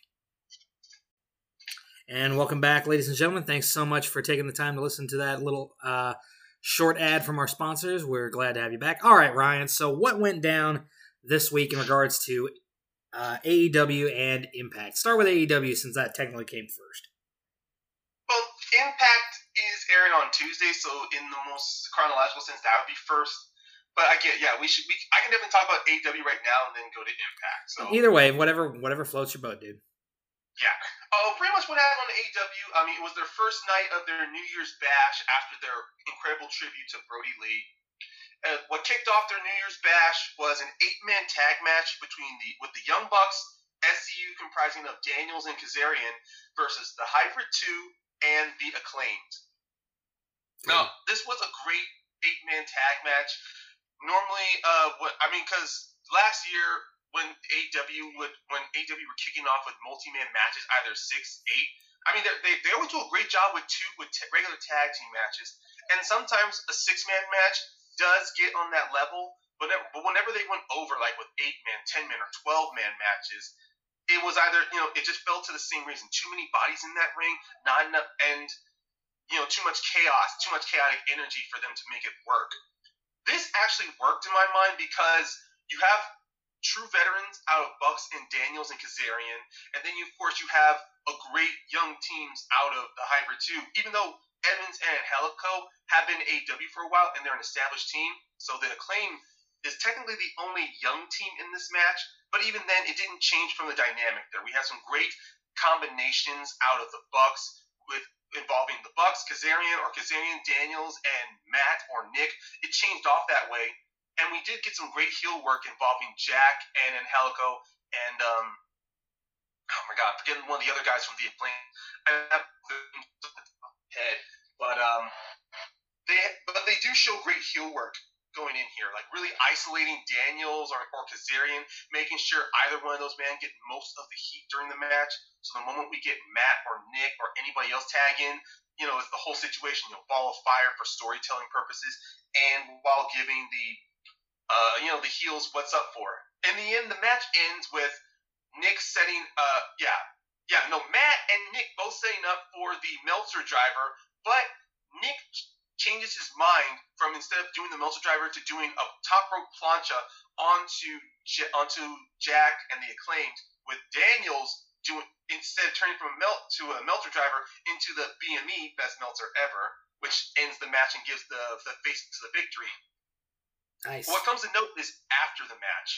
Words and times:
And 2.08 2.38
welcome 2.38 2.58
back, 2.58 2.86
ladies 2.86 3.06
and 3.06 3.14
gentlemen. 3.14 3.44
Thanks 3.44 3.68
so 3.68 3.84
much 3.84 4.08
for 4.08 4.22
taking 4.22 4.46
the 4.46 4.52
time 4.52 4.76
to 4.76 4.80
listen 4.80 5.06
to 5.08 5.18
that 5.18 5.42
little 5.42 5.76
uh, 5.84 6.14
short 6.62 6.96
ad 6.98 7.26
from 7.26 7.38
our 7.38 7.46
sponsors. 7.46 8.02
We're 8.02 8.30
glad 8.30 8.54
to 8.54 8.62
have 8.62 8.72
you 8.72 8.78
back. 8.78 9.04
All 9.04 9.14
right, 9.14 9.34
Ryan. 9.34 9.68
So, 9.68 9.90
what 9.90 10.20
went 10.20 10.40
down 10.40 10.84
this 11.22 11.52
week 11.52 11.74
in 11.74 11.80
regards 11.80 12.24
to 12.24 12.48
uh, 13.12 13.38
AEW 13.44 14.10
and 14.16 14.48
Impact? 14.54 14.96
Start 14.96 15.18
with 15.18 15.28
AEW 15.28 15.76
since 15.76 15.94
that 15.94 16.14
technically 16.14 16.44
came 16.44 16.66
first. 16.66 17.08
Well, 18.28 18.44
Impact 18.72 19.32
is 19.52 19.78
airing 19.92 20.16
on 20.16 20.32
Tuesday, 20.32 20.72
so 20.72 20.88
in 21.12 21.24
the 21.28 21.42
most 21.52 21.88
chronological 21.92 22.40
sense, 22.40 22.64
that 22.64 22.72
would 22.80 22.88
be 22.88 22.98
first. 23.04 23.36
But 23.92 24.08
I 24.08 24.16
get, 24.24 24.40
yeah, 24.40 24.56
we 24.56 24.64
should. 24.64 24.88
We, 24.88 24.96
I 25.12 25.20
can 25.20 25.28
definitely 25.28 25.52
talk 25.52 25.68
about 25.68 25.84
AEW 25.84 26.24
right 26.24 26.40
now 26.48 26.60
and 26.68 26.74
then 26.80 26.88
go 26.96 27.04
to 27.04 27.12
Impact. 27.12 27.64
So 27.68 27.80
either 27.92 28.08
way, 28.08 28.32
whatever, 28.32 28.72
whatever 28.72 29.04
floats 29.04 29.36
your 29.36 29.44
boat, 29.44 29.60
dude. 29.60 29.76
Yeah. 30.60 30.72
Oh, 31.12 31.36
pretty 31.36 31.52
much 31.52 31.68
what 31.68 31.76
happened 31.76 32.08
on 32.08 32.12
AEW. 32.12 32.64
I 32.76 32.80
mean, 32.88 32.96
it 32.96 33.04
was 33.04 33.12
their 33.16 33.28
first 33.28 33.60
night 33.68 33.88
of 33.92 34.08
their 34.08 34.24
New 34.32 34.46
Year's 34.56 34.72
Bash 34.80 35.18
after 35.28 35.60
their 35.60 35.76
incredible 36.08 36.48
tribute 36.48 36.88
to 36.96 37.04
Brodie 37.08 37.36
Lee. 37.40 37.60
Uh, 38.42 38.58
what 38.74 38.82
kicked 38.82 39.06
off 39.06 39.30
their 39.30 39.38
New 39.38 39.56
Year's 39.62 39.78
Bash 39.86 40.34
was 40.34 40.58
an 40.58 40.70
eight-man 40.82 41.24
tag 41.30 41.62
match 41.62 41.94
between 42.02 42.32
the 42.42 42.50
with 42.58 42.74
the 42.74 42.82
Young 42.90 43.06
Bucks, 43.06 43.38
SCU 43.86 44.34
comprising 44.38 44.82
of 44.90 44.98
Daniels 45.06 45.46
and 45.46 45.54
Kazarian 45.54 46.14
versus 46.58 46.90
the 46.98 47.06
Hybrid 47.06 47.46
Two 47.54 47.80
and 48.22 48.50
the 48.58 48.74
Acclaimed. 48.74 49.34
Now, 50.66 50.90
this 51.10 51.22
was 51.26 51.38
a 51.42 51.50
great 51.66 51.88
eight-man 52.22 52.66
tag 52.66 52.96
match. 53.06 53.30
Normally, 54.02 54.50
uh, 54.66 54.98
what 54.98 55.14
I 55.22 55.30
mean, 55.30 55.46
because 55.46 55.94
last 56.10 56.46
year 56.50 56.66
when 57.14 57.28
AW 57.28 58.04
would 58.18 58.34
when 58.50 58.62
AW 58.62 59.06
were 59.06 59.20
kicking 59.22 59.46
off 59.46 59.62
with 59.68 59.78
multi-man 59.86 60.26
matches, 60.34 60.64
either 60.82 60.98
six, 60.98 61.46
eight. 61.46 61.70
I 62.10 62.18
mean, 62.18 62.26
they 62.26 62.58
they 62.66 62.74
always 62.74 62.90
do 62.90 62.98
a 62.98 63.12
great 63.14 63.30
job 63.30 63.54
with 63.54 63.62
two 63.70 63.86
with 64.02 64.10
t- 64.10 64.26
regular 64.34 64.58
tag 64.58 64.90
team 64.98 65.10
matches, 65.14 65.54
and 65.94 66.02
sometimes 66.02 66.58
a 66.66 66.74
six-man 66.74 67.24
match 67.30 67.58
does 67.98 68.32
get 68.38 68.54
on 68.56 68.70
that 68.72 68.92
level. 68.94 69.36
But 69.60 69.70
but 69.94 70.02
whenever 70.02 70.34
they 70.34 70.46
went 70.50 70.64
over, 70.74 70.98
like 70.98 71.14
with 71.20 71.30
eight-man, 71.38 71.80
ten-man, 71.86 72.18
or 72.18 72.30
twelve-man 72.42 72.92
matches, 72.98 73.54
it 74.10 74.18
was 74.26 74.34
either 74.34 74.58
you 74.74 74.78
know 74.82 74.90
it 74.98 75.06
just 75.06 75.22
fell 75.22 75.38
to 75.44 75.54
the 75.54 75.62
same 75.62 75.86
reason: 75.86 76.10
too 76.10 76.30
many 76.34 76.50
bodies 76.50 76.82
in 76.82 76.92
that 76.98 77.14
ring, 77.14 77.34
not 77.62 77.86
enough, 77.86 78.08
and 78.34 78.48
you 79.30 79.38
know 79.38 79.46
too 79.46 79.62
much 79.62 79.78
chaos, 79.86 80.30
too 80.42 80.50
much 80.50 80.66
chaotic 80.66 80.98
energy 81.14 81.46
for 81.52 81.62
them 81.62 81.70
to 81.70 81.84
make 81.94 82.02
it 82.02 82.16
work. 82.26 82.50
This 83.30 83.46
actually 83.62 83.94
worked 84.02 84.26
in 84.26 84.34
my 84.34 84.48
mind 84.50 84.82
because 84.82 85.30
you 85.70 85.78
have 85.78 86.02
true 86.66 86.86
veterans 86.90 87.38
out 87.50 87.62
of 87.66 87.78
Bucks 87.78 88.06
and 88.14 88.22
Daniels 88.34 88.74
and 88.74 88.78
Kazarian, 88.82 89.40
and 89.78 89.82
then 89.86 89.94
you, 89.94 90.06
of 90.06 90.14
course 90.18 90.42
you 90.42 90.46
have 90.50 90.78
a 91.06 91.14
great 91.30 91.54
young 91.70 91.94
teams 92.02 92.38
out 92.62 92.74
of 92.74 92.90
the 92.98 93.06
Hybrid 93.06 93.38
Two. 93.38 93.62
Even 93.78 93.94
though 93.94 94.18
Evans 94.46 94.78
and 94.82 94.92
Angelico 94.92 95.70
have 95.94 96.06
been 96.10 96.18
AW 96.18 96.68
for 96.74 96.86
a 96.86 96.90
while 96.90 97.10
and 97.14 97.22
they're 97.22 97.36
an 97.36 97.42
established 97.42 97.90
team, 97.90 98.10
so 98.38 98.58
the 98.58 98.70
Acclaim 98.74 99.18
is 99.62 99.78
technically 99.78 100.18
the 100.18 100.32
only 100.42 100.66
young 100.82 101.06
team 101.14 101.32
in 101.38 101.48
this 101.54 101.70
match. 101.70 102.00
But 102.34 102.42
even 102.42 102.64
then, 102.66 102.82
it 102.90 102.98
didn't 102.98 103.22
change 103.22 103.54
from 103.54 103.70
the 103.70 103.78
dynamic 103.78 104.26
there. 104.32 104.42
We 104.42 104.56
have 104.56 104.66
some 104.66 104.80
great 104.88 105.12
combinations 105.54 106.50
out 106.72 106.82
of 106.82 106.88
the 106.90 107.02
Bucks 107.14 107.62
with 107.86 108.02
involving 108.34 108.80
the 108.82 108.94
Bucks, 108.96 109.22
Kazarian 109.28 109.78
or 109.84 109.92
Kazarian, 109.92 110.40
Daniels, 110.48 110.96
and 110.96 111.28
Matt 111.46 111.84
or 111.92 112.08
Nick. 112.16 112.32
It 112.64 112.72
changed 112.72 113.04
off 113.06 113.28
that 113.28 113.52
way 113.52 113.70
and 114.20 114.28
we 114.28 114.44
did 114.44 114.60
get 114.60 114.76
some 114.76 114.92
great 114.92 115.08
heel 115.08 115.40
work 115.40 115.64
involving 115.64 116.12
Jack 116.20 116.60
and 116.84 117.00
Angelico 117.00 117.64
and 117.92 118.18
um, 118.20 118.46
oh 119.72 119.84
my 119.88 119.96
god, 119.96 120.12
forgetting 120.20 120.44
one 120.48 120.60
of 120.60 120.64
the 120.64 120.72
other 120.72 120.84
guys 120.84 121.04
from 121.04 121.16
the 121.16 121.28
Acclaim. 121.32 121.64
I 122.08 122.10
have 122.36 122.44
head, 123.94 124.16
but 124.58 124.76
um, 124.80 125.04
they 126.08 126.18
but 126.48 126.64
they 126.66 126.76
do 126.80 126.90
show 126.92 127.14
great 127.22 127.40
heel 127.54 127.70
work 127.72 127.94
going 128.32 128.56
in 128.56 128.68
here, 128.80 128.88
like 128.96 129.04
really 129.12 129.28
isolating 129.52 130.00
Daniels 130.08 130.72
or, 130.72 130.80
or 130.96 131.04
Kazarian, 131.04 131.60
making 131.92 132.16
sure 132.16 132.40
either 132.64 132.80
one 132.80 132.96
of 132.96 133.02
those 133.04 133.16
men 133.20 133.36
get 133.44 133.52
most 133.68 133.92
of 134.00 134.08
the 134.08 134.16
heat 134.16 134.48
during 134.48 134.72
the 134.72 134.80
match. 134.80 135.12
So 135.44 135.60
the 135.60 135.68
moment 135.68 135.92
we 135.92 136.00
get 136.00 136.16
Matt 136.32 136.58
or 136.64 136.80
Nick 136.96 137.12
or 137.20 137.28
anybody 137.36 137.68
else 137.76 137.84
tag 137.92 138.24
in, 138.24 138.40
you 138.80 138.88
know, 138.88 138.96
it's 138.96 139.12
the 139.12 139.20
whole 139.20 139.36
situation, 139.36 139.92
you 139.92 140.00
know, 140.00 140.04
ball 140.08 140.32
of 140.32 140.38
fire 140.48 140.72
for 140.80 140.88
storytelling 140.88 141.48
purposes, 141.52 141.92
and 142.32 142.80
while 142.80 143.12
giving 143.12 143.44
the 143.52 143.68
uh, 144.52 144.74
you 144.84 144.88
know, 144.92 145.00
the 145.00 145.08
heels 145.08 145.48
what's 145.52 145.72
up 145.72 145.88
for. 145.96 146.08
In 146.44 146.54
the 146.60 146.68
end, 146.76 146.92
the 146.92 147.00
match 147.00 147.24
ends 147.52 147.68
with 147.72 147.92
Nick 148.60 148.76
setting, 148.80 149.22
uh, 149.38 149.60
yeah, 149.80 149.96
yeah, 150.50 150.62
no, 150.70 150.82
Matt 150.90 151.18
and 151.30 151.42
Nick 151.54 151.68
both 151.78 151.94
setting 151.94 152.24
up 152.26 152.50
for 152.50 152.74
the 152.80 152.94
Meltzer 153.06 153.44
driver, 153.46 153.86
but 154.26 154.42
Nick 155.02 155.18
changes 155.78 156.14
his 156.14 156.30
mind 156.38 156.78
from 156.94 157.14
instead 157.18 157.42
of 157.42 157.50
doing 157.54 157.70
the 157.70 157.80
Meltzer 157.80 158.02
driver 158.06 158.30
to 158.30 158.40
doing 158.46 158.70
a 158.70 158.84
top 159.02 159.26
rope 159.34 159.50
plancha 159.58 159.98
onto 160.38 160.92
onto 161.54 161.82
Jack 162.18 162.54
and 162.74 162.82
the 162.82 162.90
acclaimed, 162.90 163.38
with 163.66 163.78
Daniels 163.94 164.50
doing 164.86 165.06
instead 165.30 165.66
of 165.66 165.74
turning 165.74 165.98
from 165.98 166.14
a 166.14 166.18
melt 166.18 166.42
to 166.58 166.70
a 166.74 166.84
Meltzer 166.86 167.10
driver 167.14 167.40
into 167.70 167.94
the 167.94 168.10
BME 168.22 168.74
best 168.78 168.98
Meltzer 168.98 169.30
ever, 169.42 169.62
which 170.02 170.34
ends 170.38 170.58
the 170.58 170.70
match 170.70 170.94
and 170.94 171.02
gives 171.06 171.22
the 171.30 171.42
the 171.66 171.74
face 171.86 172.02
to 172.02 172.20
the 172.26 172.34
victory. 172.34 172.72
Nice. 173.86 174.06
What 174.06 174.22
comes 174.22 174.46
to 174.46 174.50
note 174.54 174.70
is 174.78 174.94
after 175.26 175.42
the 175.50 175.58
match. 175.58 175.90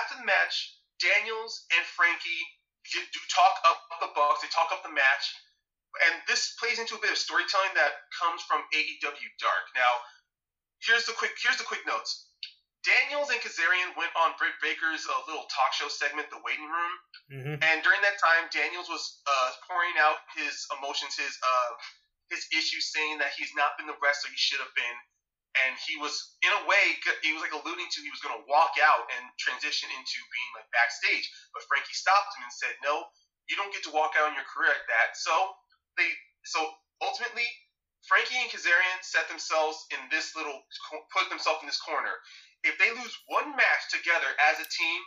After 0.00 0.16
the 0.16 0.24
match, 0.24 0.80
Daniels 0.96 1.68
and 1.76 1.84
Frankie 1.84 2.44
do 2.90 3.20
talk 3.30 3.54
up 3.64 3.78
the 4.02 4.10
Bucks. 4.14 4.42
They 4.42 4.50
talk 4.50 4.70
up 4.74 4.82
the 4.82 4.92
match, 4.92 5.24
and 6.08 6.20
this 6.26 6.54
plays 6.58 6.78
into 6.78 6.98
a 6.98 7.02
bit 7.02 7.14
of 7.14 7.18
storytelling 7.18 7.74
that 7.78 8.10
comes 8.14 8.42
from 8.42 8.64
AEW 8.74 9.28
Dark. 9.38 9.64
Now, 9.76 9.92
here's 10.82 11.06
the 11.06 11.14
quick 11.14 11.32
here's 11.38 11.58
the 11.58 11.68
quick 11.68 11.86
notes. 11.86 12.32
Daniels 12.82 13.30
and 13.30 13.38
Kazarian 13.38 13.94
went 13.94 14.10
on 14.18 14.34
Britt 14.42 14.58
Baker's 14.58 15.06
uh, 15.06 15.14
little 15.30 15.46
talk 15.46 15.70
show 15.70 15.86
segment, 15.86 16.26
The 16.34 16.42
Waiting 16.42 16.66
Room, 16.66 16.94
mm-hmm. 17.30 17.56
and 17.62 17.76
during 17.86 18.02
that 18.02 18.18
time, 18.18 18.50
Daniels 18.50 18.90
was 18.90 19.22
uh, 19.22 19.48
pouring 19.70 19.94
out 20.02 20.18
his 20.34 20.66
emotions, 20.74 21.14
his 21.14 21.30
uh, 21.30 21.70
his 22.34 22.42
issues, 22.50 22.90
saying 22.90 23.22
that 23.22 23.38
he's 23.38 23.54
not 23.54 23.78
been 23.78 23.86
the 23.86 23.94
wrestler 24.02 24.34
he 24.34 24.40
should 24.40 24.58
have 24.58 24.74
been, 24.74 24.96
and 25.60 25.76
he 25.84 26.00
was 26.00 26.16
in 26.40 26.52
a 26.52 26.62
way 26.64 26.96
he 27.20 27.36
was 27.36 27.44
like 27.44 27.52
alluding 27.52 27.88
to 27.92 28.00
he 28.00 28.12
was 28.12 28.24
going 28.24 28.32
to 28.32 28.44
walk 28.48 28.76
out 28.80 29.04
and 29.12 29.22
transition 29.36 29.92
into 29.92 30.18
being 30.32 30.50
like 30.56 30.68
backstage. 30.72 31.28
But 31.52 31.64
frankie 31.68 31.96
stopped 31.96 32.32
him 32.36 32.48
and 32.48 32.54
said 32.54 32.74
no 32.80 33.04
you 33.50 33.58
don't 33.58 33.72
get 33.74 33.84
to 33.84 33.92
walk 33.92 34.14
out 34.16 34.30
in 34.30 34.38
your 34.38 34.46
career 34.48 34.72
like 34.72 34.88
that. 34.88 35.18
So 35.18 35.32
they 36.00 36.08
so 36.46 36.62
ultimately 37.04 37.46
frankie 38.06 38.38
and 38.40 38.48
kazarian 38.48 38.98
set 39.04 39.28
themselves 39.28 39.76
in 39.92 40.00
this 40.08 40.32
little 40.34 40.56
put 41.12 41.28
themselves 41.28 41.60
in 41.60 41.68
this 41.68 41.80
corner. 41.82 42.16
If 42.64 42.78
they 42.78 42.94
lose 42.94 43.14
one 43.26 43.52
match 43.58 43.84
together 43.92 44.30
as 44.50 44.56
a 44.62 44.68
team 44.68 45.00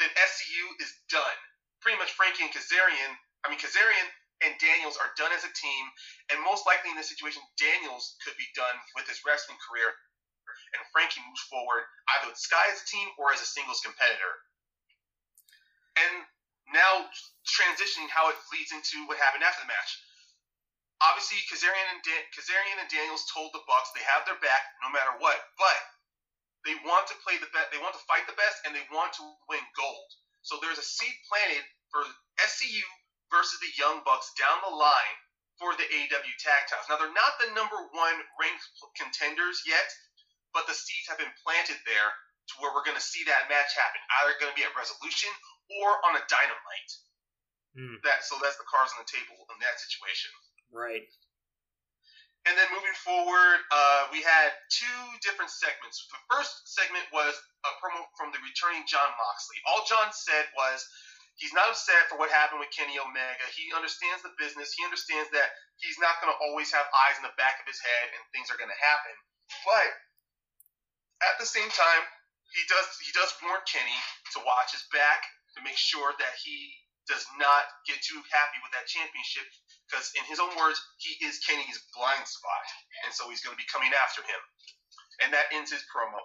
then 0.00 0.10
scu 0.14 0.62
is 0.80 0.90
done. 1.10 1.38
Pretty 1.82 1.98
much 1.98 2.14
frankie 2.14 2.46
and 2.46 2.54
kazarian 2.54 3.12
i 3.42 3.50
mean 3.50 3.58
kazarian 3.58 4.08
and 4.42 4.58
Daniels 4.58 4.98
are 4.98 5.14
done 5.14 5.30
as 5.30 5.46
a 5.46 5.52
team, 5.54 5.84
and 6.34 6.42
most 6.42 6.66
likely 6.66 6.90
in 6.90 6.98
this 6.98 7.10
situation, 7.10 7.42
Daniels 7.54 8.18
could 8.22 8.34
be 8.36 8.48
done 8.58 8.74
with 8.98 9.06
his 9.06 9.22
wrestling 9.22 9.58
career, 9.62 9.90
and 10.74 10.82
Frankie 10.90 11.22
moves 11.22 11.44
forward 11.46 11.86
either 12.18 12.32
with 12.32 12.40
Sky 12.40 12.62
as 12.70 12.82
a 12.82 12.88
team 12.90 13.06
or 13.20 13.30
as 13.30 13.40
a 13.40 13.48
singles 13.48 13.80
competitor. 13.84 14.34
And 15.96 16.24
now 16.72 17.06
transitioning 17.44 18.08
how 18.08 18.30
it 18.32 18.38
leads 18.54 18.72
into 18.72 19.04
what 19.06 19.20
happened 19.20 19.44
after 19.44 19.62
the 19.62 19.70
match. 19.70 19.92
Obviously, 21.02 21.42
Kazarian 21.50 21.88
and, 21.90 22.02
da- 22.06 22.28
Kazarian 22.30 22.78
and 22.78 22.86
Daniels 22.86 23.26
told 23.26 23.50
the 23.50 23.66
Bucks 23.66 23.90
they 23.90 24.06
have 24.06 24.22
their 24.22 24.38
back 24.38 24.62
no 24.80 24.88
matter 24.94 25.18
what, 25.18 25.34
but 25.58 25.78
they 26.62 26.78
want 26.86 27.10
to 27.10 27.18
play 27.26 27.42
the 27.42 27.50
best, 27.50 27.74
they 27.74 27.82
want 27.82 27.98
to 27.98 28.06
fight 28.06 28.22
the 28.30 28.38
best, 28.38 28.62
and 28.62 28.70
they 28.70 28.86
want 28.94 29.10
to 29.18 29.24
win 29.50 29.62
gold. 29.74 30.10
So 30.46 30.62
there's 30.62 30.78
a 30.78 30.86
seed 30.86 31.14
planted 31.26 31.66
for 31.90 32.06
SCU 32.38 32.86
versus 33.32 33.58
the 33.64 33.72
Young 33.80 34.04
Bucks 34.04 34.30
down 34.36 34.60
the 34.62 34.76
line 34.76 35.18
for 35.56 35.72
the 35.80 35.88
AEW 35.88 36.34
tag 36.38 36.68
titles. 36.68 36.86
Now 36.92 37.00
they're 37.00 37.16
not 37.16 37.40
the 37.40 37.50
number 37.56 37.80
one 37.96 38.16
ranked 38.36 38.68
contenders 38.94 39.64
yet, 39.64 39.88
but 40.52 40.68
the 40.68 40.76
seeds 40.76 41.08
have 41.08 41.18
been 41.18 41.32
planted 41.40 41.80
there 41.88 42.10
to 42.52 42.54
where 42.60 42.74
we're 42.76 42.84
going 42.84 42.98
to 42.98 43.02
see 43.02 43.24
that 43.24 43.48
match 43.48 43.72
happen. 43.72 44.00
Either 44.22 44.36
going 44.36 44.52
to 44.52 44.58
be 44.58 44.66
at 44.66 44.74
Resolution 44.76 45.32
or 45.80 45.88
on 46.04 46.18
a 46.20 46.22
Dynamite. 46.28 46.92
Mm. 47.72 47.96
That 48.04 48.20
so 48.20 48.36
that's 48.44 48.60
the 48.60 48.68
cards 48.68 48.92
on 48.92 49.00
the 49.00 49.08
table 49.08 49.48
in 49.48 49.56
that 49.64 49.80
situation. 49.80 50.28
Right. 50.68 51.08
And 52.44 52.58
then 52.58 52.66
moving 52.74 52.96
forward, 52.98 53.62
uh, 53.70 54.10
we 54.10 54.18
had 54.18 54.50
two 54.66 55.00
different 55.22 55.48
segments. 55.48 56.10
The 56.10 56.18
first 56.26 56.66
segment 56.66 57.06
was 57.14 57.38
a 57.62 57.70
promo 57.78 58.02
from 58.18 58.34
the 58.34 58.42
returning 58.42 58.82
Jon 58.90 59.06
Moxley. 59.14 59.62
All 59.70 59.86
Jon 59.86 60.10
said 60.10 60.50
was 60.58 60.82
He's 61.40 61.54
not 61.56 61.72
upset 61.72 62.06
for 62.12 62.20
what 62.20 62.30
happened 62.30 62.60
with 62.60 62.70
Kenny 62.70 63.00
Omega. 63.00 63.46
He 63.56 63.72
understands 63.74 64.22
the 64.22 64.32
business. 64.38 64.76
He 64.76 64.84
understands 64.84 65.32
that 65.32 65.48
he's 65.80 65.98
not 65.98 66.20
going 66.22 66.30
to 66.30 66.38
always 66.44 66.70
have 66.70 66.86
eyes 67.08 67.18
in 67.18 67.24
the 67.26 67.34
back 67.40 67.58
of 67.58 67.66
his 67.66 67.80
head 67.80 68.06
and 68.14 68.22
things 68.30 68.52
are 68.52 68.60
going 68.60 68.70
to 68.70 68.82
happen. 68.84 69.14
But 69.66 69.88
at 71.26 71.34
the 71.40 71.48
same 71.48 71.68
time, 71.72 72.04
he 72.52 72.62
does 72.68 72.88
he 73.00 73.10
does 73.16 73.32
warn 73.40 73.64
Kenny 73.64 73.98
to 74.36 74.44
watch 74.44 74.76
his 74.76 74.84
back 74.92 75.24
to 75.56 75.64
make 75.64 75.76
sure 75.76 76.12
that 76.20 76.34
he 76.36 76.76
does 77.08 77.24
not 77.40 77.64
get 77.88 77.98
too 78.04 78.20
happy 78.30 78.60
with 78.62 78.70
that 78.76 78.86
championship 78.86 79.48
because 79.88 80.12
in 80.14 80.24
his 80.28 80.38
own 80.38 80.52
words 80.54 80.78
he 81.02 81.18
is 81.24 81.42
Kenny's 81.42 81.80
blind 81.96 82.28
spot 82.28 82.66
and 83.04 83.10
so 83.10 83.26
he's 83.26 83.42
going 83.42 83.56
to 83.56 83.60
be 83.60 83.66
coming 83.66 83.90
after 83.90 84.22
him 84.22 84.38
and 85.24 85.34
that 85.34 85.50
ends 85.50 85.74
his 85.74 85.82
promo 85.90 86.22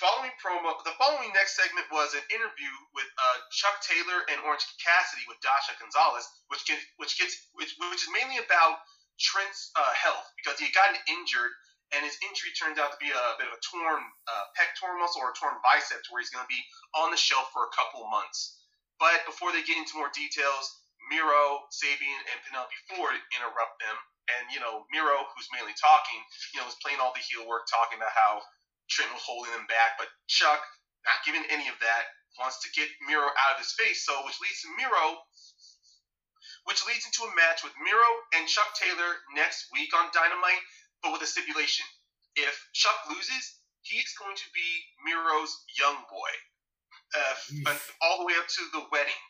following 0.00 0.32
promo 0.40 0.72
the 0.88 0.96
following 0.96 1.28
next 1.36 1.60
segment 1.60 1.84
was 1.92 2.16
an 2.16 2.24
interview 2.32 2.72
with 2.96 3.04
uh, 3.20 3.36
Chuck 3.52 3.84
Taylor 3.84 4.24
and 4.32 4.40
Orange 4.48 4.64
Cassidy 4.80 5.28
with 5.28 5.36
Dasha 5.44 5.76
Gonzalez 5.76 6.24
which 6.48 6.64
gets 6.64 6.80
which 6.96 7.20
gets 7.20 7.36
which, 7.52 7.76
which 7.76 8.02
is 8.02 8.12
mainly 8.16 8.40
about 8.40 8.80
Trent's 9.20 9.68
uh, 9.76 9.92
health 9.92 10.24
because 10.40 10.56
he 10.56 10.72
had 10.72 10.74
gotten 10.74 10.96
injured 11.04 11.52
and 11.92 12.06
his 12.06 12.16
injury 12.22 12.54
turned 12.54 12.78
out 12.78 12.94
to 12.94 13.00
be 13.02 13.10
a 13.10 13.34
bit 13.36 13.50
of 13.50 13.54
a 13.54 13.62
torn 13.66 14.00
uh, 14.00 14.44
pectoral 14.54 14.94
muscle 15.02 15.26
or 15.26 15.34
a 15.34 15.36
torn 15.36 15.58
bicep, 15.58 15.98
where 16.10 16.22
he's 16.22 16.30
going 16.30 16.46
to 16.46 16.52
be 16.52 16.62
on 16.94 17.10
the 17.10 17.18
shelf 17.18 17.50
for 17.50 17.66
a 17.66 17.74
couple 17.74 18.06
months. 18.06 18.62
But 19.02 19.26
before 19.26 19.50
they 19.50 19.66
get 19.66 19.74
into 19.74 19.98
more 19.98 20.12
details, 20.14 20.70
Miro, 21.10 21.66
Sabian, 21.74 22.20
and 22.30 22.38
Penelope 22.46 22.78
Ford 22.86 23.18
interrupt 23.34 23.74
them, 23.82 23.96
and 24.38 24.46
you 24.54 24.62
know 24.62 24.86
Miro, 24.94 25.26
who's 25.34 25.50
mainly 25.50 25.74
talking, 25.74 26.20
you 26.54 26.62
know, 26.62 26.68
is 26.70 26.78
playing 26.78 27.02
all 27.02 27.10
the 27.10 27.24
heel 27.24 27.42
work, 27.48 27.66
talking 27.66 27.98
about 27.98 28.14
how 28.14 28.38
Trent 28.90 29.14
was 29.14 29.22
holding 29.22 29.54
them 29.54 29.70
back, 29.70 29.96
but 29.96 30.10
Chuck, 30.26 30.60
not 31.06 31.22
giving 31.24 31.46
any 31.48 31.70
of 31.70 31.78
that, 31.80 32.04
wants 32.38 32.60
to 32.62 32.68
get 32.74 32.90
Miro 33.06 33.26
out 33.26 33.54
of 33.56 33.62
his 33.62 33.72
face. 33.72 34.04
So, 34.04 34.12
which 34.26 34.38
leads 34.42 34.60
to 34.66 34.70
Miro, 34.76 35.22
which 36.66 36.82
leads 36.86 37.06
into 37.06 37.24
a 37.24 37.32
match 37.38 37.62
with 37.62 37.72
Miro 37.80 38.10
and 38.34 38.50
Chuck 38.50 38.74
Taylor 38.76 39.22
next 39.34 39.70
week 39.72 39.94
on 39.94 40.10
Dynamite 40.12 40.64
but 41.02 41.12
with 41.12 41.22
a 41.24 41.26
stipulation. 41.26 41.84
If 42.36 42.54
Chuck 42.72 43.08
loses, 43.08 43.60
he's 43.82 44.12
going 44.16 44.36
to 44.36 44.48
be 44.54 44.68
Miro's 45.04 45.52
young 45.80 45.96
boy, 46.08 46.32
uh, 47.16 47.74
all 48.00 48.20
the 48.20 48.26
way 48.28 48.36
up 48.38 48.46
to 48.46 48.62
the 48.72 48.84
wedding. 48.92 49.20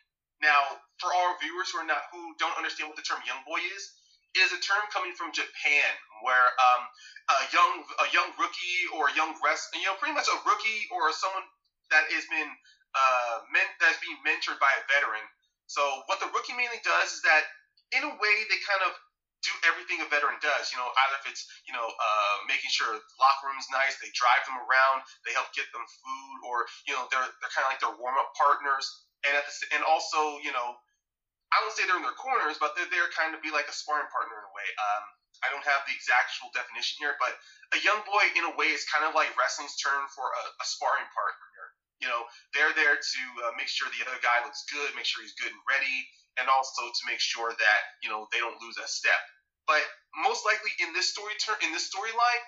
Now, 0.43 0.81
for 0.99 1.13
our 1.13 1.37
viewers 1.41 1.71
who 1.71 1.79
are 1.79 1.87
not 1.87 2.09
who 2.13 2.35
don't 2.39 2.57
understand 2.57 2.89
what 2.89 2.97
the 2.97 3.07
term 3.07 3.21
young 3.27 3.41
boy 3.47 3.61
is, 3.77 3.93
is 4.39 4.55
a 4.55 4.61
term 4.63 4.83
coming 4.95 5.15
from 5.19 5.35
Japan, 5.35 5.91
where 6.23 6.47
um, 6.55 6.83
a 7.31 7.47
young 7.51 7.73
a 8.05 8.07
young 8.15 8.31
rookie 8.39 8.81
or 8.95 9.11
a 9.11 9.15
young 9.19 9.35
wrestler, 9.43 9.83
you 9.83 9.87
know, 9.91 9.99
pretty 9.99 10.15
much 10.15 10.31
a 10.31 10.39
rookie 10.47 10.87
or 10.95 11.11
someone 11.11 11.47
that 11.91 12.07
has 12.15 12.27
been 12.31 12.51
uh, 12.95 13.35
meant 13.51 13.71
that's 13.83 13.99
being 13.99 14.19
mentored 14.23 14.59
by 14.63 14.71
a 14.79 14.83
veteran. 14.87 15.25
So 15.67 15.83
what 16.11 16.19
the 16.19 16.31
rookie 16.35 16.55
mainly 16.55 16.83
does 16.83 17.15
is 17.15 17.23
that, 17.23 17.47
in 17.95 18.03
a 18.03 18.13
way, 18.19 18.35
they 18.51 18.59
kind 18.67 18.83
of 18.87 18.95
do 19.43 19.53
everything 19.65 20.03
a 20.05 20.09
veteran 20.09 20.37
does. 20.45 20.71
You 20.71 20.79
know, 20.79 20.87
either 20.87 21.17
if 21.23 21.27
it's 21.31 21.43
you 21.67 21.75
know 21.75 21.87
uh, 21.87 22.37
making 22.47 22.71
sure 22.71 22.91
the 22.93 23.17
locker 23.19 23.51
room's 23.51 23.67
nice, 23.73 23.97
they 23.99 24.11
drive 24.13 24.45
them 24.47 24.59
around, 24.59 25.07
they 25.27 25.35
help 25.35 25.51
get 25.57 25.67
them 25.75 25.83
food, 25.83 26.37
or 26.47 26.69
you 26.87 26.95
know 26.95 27.09
they're 27.11 27.25
they're 27.43 27.55
kind 27.55 27.67
of 27.67 27.71
like 27.75 27.83
their 27.83 27.95
warm 27.99 28.15
up 28.21 28.31
partners, 28.37 28.87
and 29.27 29.33
at 29.35 29.45
the 29.47 29.55
and 29.75 29.83
also 29.87 30.39
you 30.45 30.53
know 30.53 30.77
I 31.51 31.63
wouldn't 31.63 31.75
say 31.75 31.85
they're 31.87 31.99
in 31.99 32.07
their 32.07 32.15
corners, 32.15 32.63
but 32.63 32.79
they're 32.79 32.91
there 32.95 33.11
kind 33.11 33.35
of 33.35 33.43
be 33.43 33.51
like 33.51 33.67
a 33.67 33.75
sparring 33.75 34.07
partner 34.11 34.39
in 34.39 34.47
a 34.47 34.55
way. 34.55 34.69
Um, 34.79 35.05
I 35.43 35.49
don't 35.51 35.65
have 35.65 35.83
the 35.89 35.95
exact 35.97 36.37
definition 36.53 37.01
here, 37.01 37.17
but 37.17 37.33
a 37.75 37.81
young 37.81 38.05
boy 38.05 38.25
in 38.37 38.45
a 38.45 38.55
way 38.55 38.71
is 38.71 38.85
kind 38.87 39.09
of 39.09 39.17
like 39.17 39.33
wrestling's 39.35 39.75
term 39.81 40.05
for 40.13 40.27
a, 40.29 40.43
a 40.61 40.67
sparring 40.67 41.09
partner. 41.11 41.63
You 42.01 42.09
know, 42.09 42.25
they're 42.57 42.73
there 42.77 42.97
to 42.97 43.23
uh, 43.45 43.53
make 43.61 43.69
sure 43.69 43.89
the 43.93 44.05
other 44.05 44.17
guy 44.25 44.41
looks 44.45 44.65
good, 44.73 44.89
make 44.97 45.05
sure 45.05 45.21
he's 45.21 45.37
good 45.37 45.53
and 45.53 45.65
ready, 45.69 45.97
and 46.41 46.49
also 46.49 46.89
to 46.89 47.03
make 47.05 47.21
sure 47.21 47.53
that 47.53 47.81
you 48.01 48.09
know 48.09 48.29
they 48.33 48.41
don't 48.41 48.57
lose 48.61 48.77
a 48.81 48.89
step. 48.89 49.21
But 49.69 49.85
most 50.17 50.45
likely 50.49 50.73
in 50.81 50.93
this 50.97 51.13
story 51.13 51.37
turn 51.41 51.61
in 51.61 51.73
this 51.73 51.93
storyline, 51.93 52.45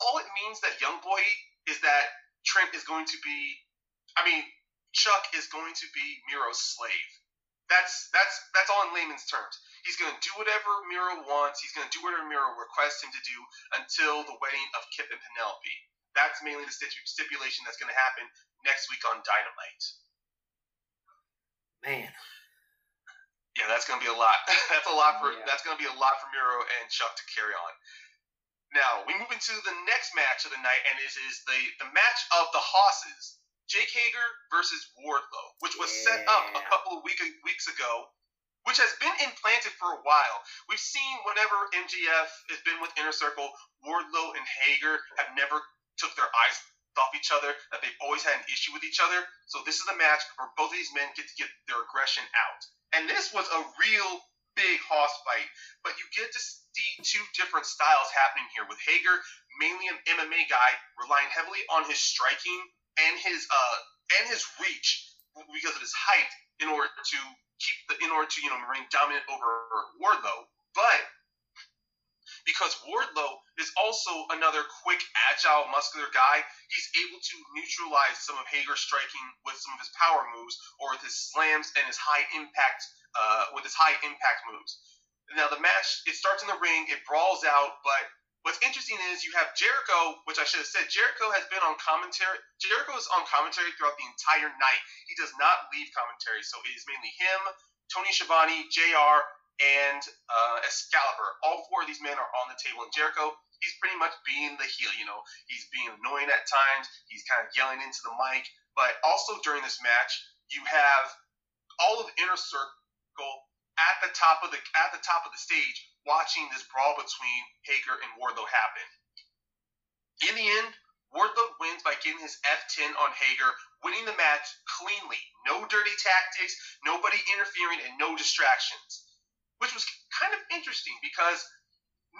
all 0.00 0.20
it 0.20 0.28
means 0.44 0.60
that 0.60 0.80
young 0.80 1.00
boy 1.00 1.22
is 1.66 1.80
that 1.80 2.04
Trent 2.44 2.76
is 2.76 2.84
going 2.84 3.08
to 3.08 3.18
be, 3.24 3.38
I 4.16 4.24
mean, 4.28 4.44
Chuck 4.92 5.32
is 5.34 5.48
going 5.48 5.72
to 5.72 5.86
be 5.96 6.06
Miro's 6.28 6.60
slave. 6.60 7.10
That's 7.72 8.12
that's 8.12 8.36
that's 8.52 8.68
all 8.68 8.84
in 8.88 8.92
layman's 8.92 9.24
terms. 9.24 9.56
He's 9.88 9.96
going 9.96 10.12
to 10.12 10.20
do 10.20 10.32
whatever 10.36 10.68
Miro 10.88 11.24
wants. 11.28 11.60
He's 11.60 11.72
going 11.72 11.84
to 11.84 11.92
do 11.92 12.00
whatever 12.04 12.24
Miro 12.28 12.56
requests 12.56 13.04
him 13.04 13.12
to 13.12 13.22
do 13.24 13.36
until 13.80 14.24
the 14.24 14.36
wedding 14.40 14.68
of 14.76 14.84
Kip 14.92 15.08
and 15.08 15.20
Penelope. 15.20 15.76
That's 16.16 16.40
mainly 16.44 16.64
the 16.64 16.72
stipulation 17.04 17.64
that's 17.64 17.80
going 17.80 17.92
to 17.92 18.00
happen 18.00 18.24
next 18.64 18.88
week 18.88 19.02
on 19.08 19.20
Dynamite. 19.24 19.84
Man. 21.84 22.12
Yeah, 23.60 23.70
that's 23.70 23.86
going 23.86 24.00
to 24.00 24.04
be 24.04 24.10
a 24.10 24.16
lot. 24.16 24.40
that's 24.72 24.88
a 24.88 24.96
lot 24.96 25.20
for 25.20 25.30
yeah. 25.30 25.44
that's 25.46 25.62
going 25.62 25.76
to 25.76 25.82
be 25.82 25.88
a 25.88 25.98
lot 26.00 26.16
for 26.20 26.28
Miro 26.32 26.64
and 26.64 26.84
Chuck 26.90 27.12
to 27.16 27.24
carry 27.32 27.54
on. 27.54 27.72
Now 28.74 29.06
we 29.06 29.14
move 29.14 29.30
into 29.30 29.54
the 29.62 29.76
next 29.86 30.16
match 30.18 30.42
of 30.44 30.50
the 30.50 30.58
night, 30.58 30.82
and 30.90 30.96
this 30.98 31.14
is 31.14 31.44
the 31.46 31.60
the 31.84 31.88
match 31.94 32.20
of 32.40 32.50
the 32.50 32.60
Hosses. 32.60 33.38
Jake 33.68 33.88
Hager 33.88 34.28
versus 34.52 34.92
Wardlow, 35.00 35.46
which 35.60 35.76
was 35.80 35.88
yeah. 35.88 36.04
set 36.04 36.20
up 36.28 36.44
a 36.52 36.64
couple 36.68 36.98
of 36.98 37.04
week, 37.04 37.20
weeks 37.44 37.66
ago, 37.66 38.08
which 38.64 38.76
has 38.76 38.92
been 39.00 39.12
implanted 39.24 39.72
for 39.80 39.92
a 39.92 40.02
while. 40.04 40.38
We've 40.68 40.80
seen 40.80 41.16
whenever 41.24 41.56
MJF 41.72 42.30
has 42.52 42.60
been 42.64 42.80
with 42.80 42.92
Inner 43.00 43.12
Circle, 43.12 43.48
Wardlow 43.84 44.36
and 44.36 44.44
Hager 44.44 45.00
have 45.16 45.32
never 45.36 45.60
took 45.96 46.12
their 46.16 46.28
eyes 46.28 46.56
off 46.98 47.10
each 47.16 47.34
other, 47.34 47.50
that 47.72 47.82
they've 47.82 48.00
always 48.00 48.22
had 48.22 48.38
an 48.38 48.46
issue 48.46 48.70
with 48.72 48.84
each 48.84 49.02
other. 49.02 49.18
So 49.50 49.60
this 49.66 49.82
is 49.82 49.88
a 49.90 49.98
match 49.98 50.22
where 50.38 50.50
both 50.54 50.70
of 50.70 50.78
these 50.78 50.94
men 50.94 51.10
get 51.18 51.26
to 51.26 51.36
get 51.40 51.50
their 51.66 51.82
aggression 51.82 52.22
out. 52.22 52.62
And 52.94 53.10
this 53.10 53.34
was 53.34 53.48
a 53.50 53.66
real 53.82 54.22
big 54.54 54.78
hoss 54.86 55.10
fight, 55.26 55.50
but 55.82 55.98
you 55.98 56.06
get 56.14 56.30
to 56.30 56.38
see 56.38 56.90
two 57.02 57.22
different 57.34 57.66
styles 57.66 58.06
happening 58.14 58.46
here 58.54 58.66
with 58.70 58.78
Hager, 58.86 59.18
mainly 59.58 59.90
an 59.90 59.98
MMA 60.06 60.46
guy, 60.46 60.70
relying 61.02 61.26
heavily 61.34 61.66
on 61.74 61.82
his 61.90 61.98
striking 61.98 62.62
and 63.00 63.14
his 63.20 63.46
uh 63.50 63.76
and 64.20 64.30
his 64.30 64.44
reach 64.62 65.10
because 65.34 65.74
of 65.74 65.82
his 65.82 65.94
height 65.94 66.30
in 66.62 66.68
order 66.70 66.86
to 66.86 67.18
keep 67.58 67.78
the 67.90 67.96
in 68.04 68.10
order 68.14 68.28
to 68.28 68.38
you 68.42 68.50
know 68.50 68.60
remain 68.62 68.86
dominant 68.90 69.24
over 69.30 69.48
Wardlow. 69.98 70.46
But 70.74 71.02
because 72.44 72.76
Wardlow 72.84 73.40
is 73.56 73.72
also 73.80 74.12
another 74.36 74.64
quick, 74.84 75.00
agile, 75.32 75.64
muscular 75.72 76.08
guy. 76.12 76.44
He's 76.68 76.88
able 77.04 77.20
to 77.20 77.36
neutralize 77.56 78.20
some 78.20 78.36
of 78.36 78.44
Hager's 78.48 78.84
striking 78.84 79.26
with 79.48 79.56
some 79.56 79.72
of 79.72 79.80
his 79.80 79.92
power 79.96 80.24
moves 80.36 80.56
or 80.80 80.92
with 80.92 81.04
his 81.04 81.16
slams 81.16 81.72
and 81.76 81.84
his 81.88 81.96
high 81.96 82.24
impact 82.36 82.80
uh, 83.16 83.56
with 83.56 83.64
his 83.64 83.76
high 83.76 83.96
impact 84.04 84.40
moves. 84.52 84.76
Now 85.32 85.48
the 85.48 85.60
match 85.60 86.04
it 86.04 86.16
starts 86.16 86.44
in 86.44 86.48
the 86.52 86.60
ring, 86.60 86.84
it 86.92 87.00
brawls 87.08 87.44
out, 87.48 87.80
but 87.80 88.04
what's 88.44 88.60
interesting 88.60 89.00
is 89.10 89.24
you 89.24 89.32
have 89.34 89.56
Jericho, 89.56 90.20
which 90.28 90.36
I 90.36 90.44
should 90.44 90.60
have 90.60 90.68
said, 90.68 90.86
Jericho 90.92 91.32
has 91.32 91.48
been 91.48 91.64
on 91.64 91.80
commentary. 91.80 92.36
Jericho 92.60 92.92
is 93.00 93.08
on 93.16 93.24
commentary 93.24 93.72
throughout 93.74 93.96
the 93.96 94.04
entire 94.04 94.52
night. 94.52 94.82
He 95.08 95.16
does 95.16 95.32
not 95.40 95.72
leave 95.72 95.88
commentary, 95.96 96.44
so 96.44 96.60
it 96.68 96.76
is 96.76 96.84
mainly 96.84 97.12
him, 97.16 97.40
Tony 97.88 98.12
Schiavone, 98.12 98.68
JR, 98.68 99.16
and 99.60 100.02
uh, 100.28 100.56
Excalibur. 100.66 101.28
All 101.46 101.64
four 101.72 101.82
of 101.82 101.88
these 101.88 102.04
men 102.04 102.20
are 102.20 102.32
on 102.44 102.52
the 102.52 102.58
table. 102.60 102.84
And 102.84 102.92
Jericho, 102.92 103.32
he's 103.64 103.76
pretty 103.80 103.96
much 103.96 104.12
being 104.28 104.58
the 104.60 104.68
heel. 104.68 104.92
You 104.98 105.06
know, 105.08 105.24
he's 105.48 105.64
being 105.72 105.88
annoying 105.88 106.28
at 106.28 106.44
times. 106.44 106.90
He's 107.08 107.24
kind 107.24 107.40
of 107.40 107.48
yelling 107.56 107.80
into 107.80 108.02
the 108.04 108.12
mic. 108.18 108.44
But 108.76 108.98
also 109.06 109.38
during 109.46 109.62
this 109.62 109.78
match, 109.80 110.12
you 110.50 110.60
have 110.66 111.04
all 111.78 112.02
of 112.02 112.10
Inner 112.18 112.36
Circle 112.36 113.34
at 113.78 113.96
the 114.02 114.10
top 114.14 114.42
of 114.42 114.50
the 114.50 114.58
at 114.78 114.90
the 114.94 115.02
top 115.02 115.26
of 115.26 115.30
the 115.34 115.38
stage, 115.40 115.78
watching 116.06 116.46
this 116.52 116.64
brawl 116.68 116.94
between 116.96 117.42
Hager 117.64 117.96
and 117.98 118.10
Wardlow 118.20 118.46
happen. 118.48 118.86
In 120.30 120.34
the 120.36 120.48
end, 120.64 120.70
Wardlow 121.12 121.56
wins 121.60 121.82
by 121.82 121.94
getting 122.02 122.20
his 122.20 122.38
F10 122.44 122.90
on 122.98 123.10
Hager, 123.14 123.50
winning 123.82 124.04
the 124.04 124.16
match 124.18 124.46
cleanly. 124.66 125.20
No 125.46 125.64
dirty 125.66 125.94
tactics, 126.00 126.54
nobody 126.84 127.18
interfering, 127.32 127.80
and 127.86 127.98
no 127.98 128.16
distractions 128.16 129.04
which 129.58 129.74
was 129.74 129.86
kind 130.12 130.34
of 130.34 130.40
interesting 130.52 130.94
because 131.02 131.40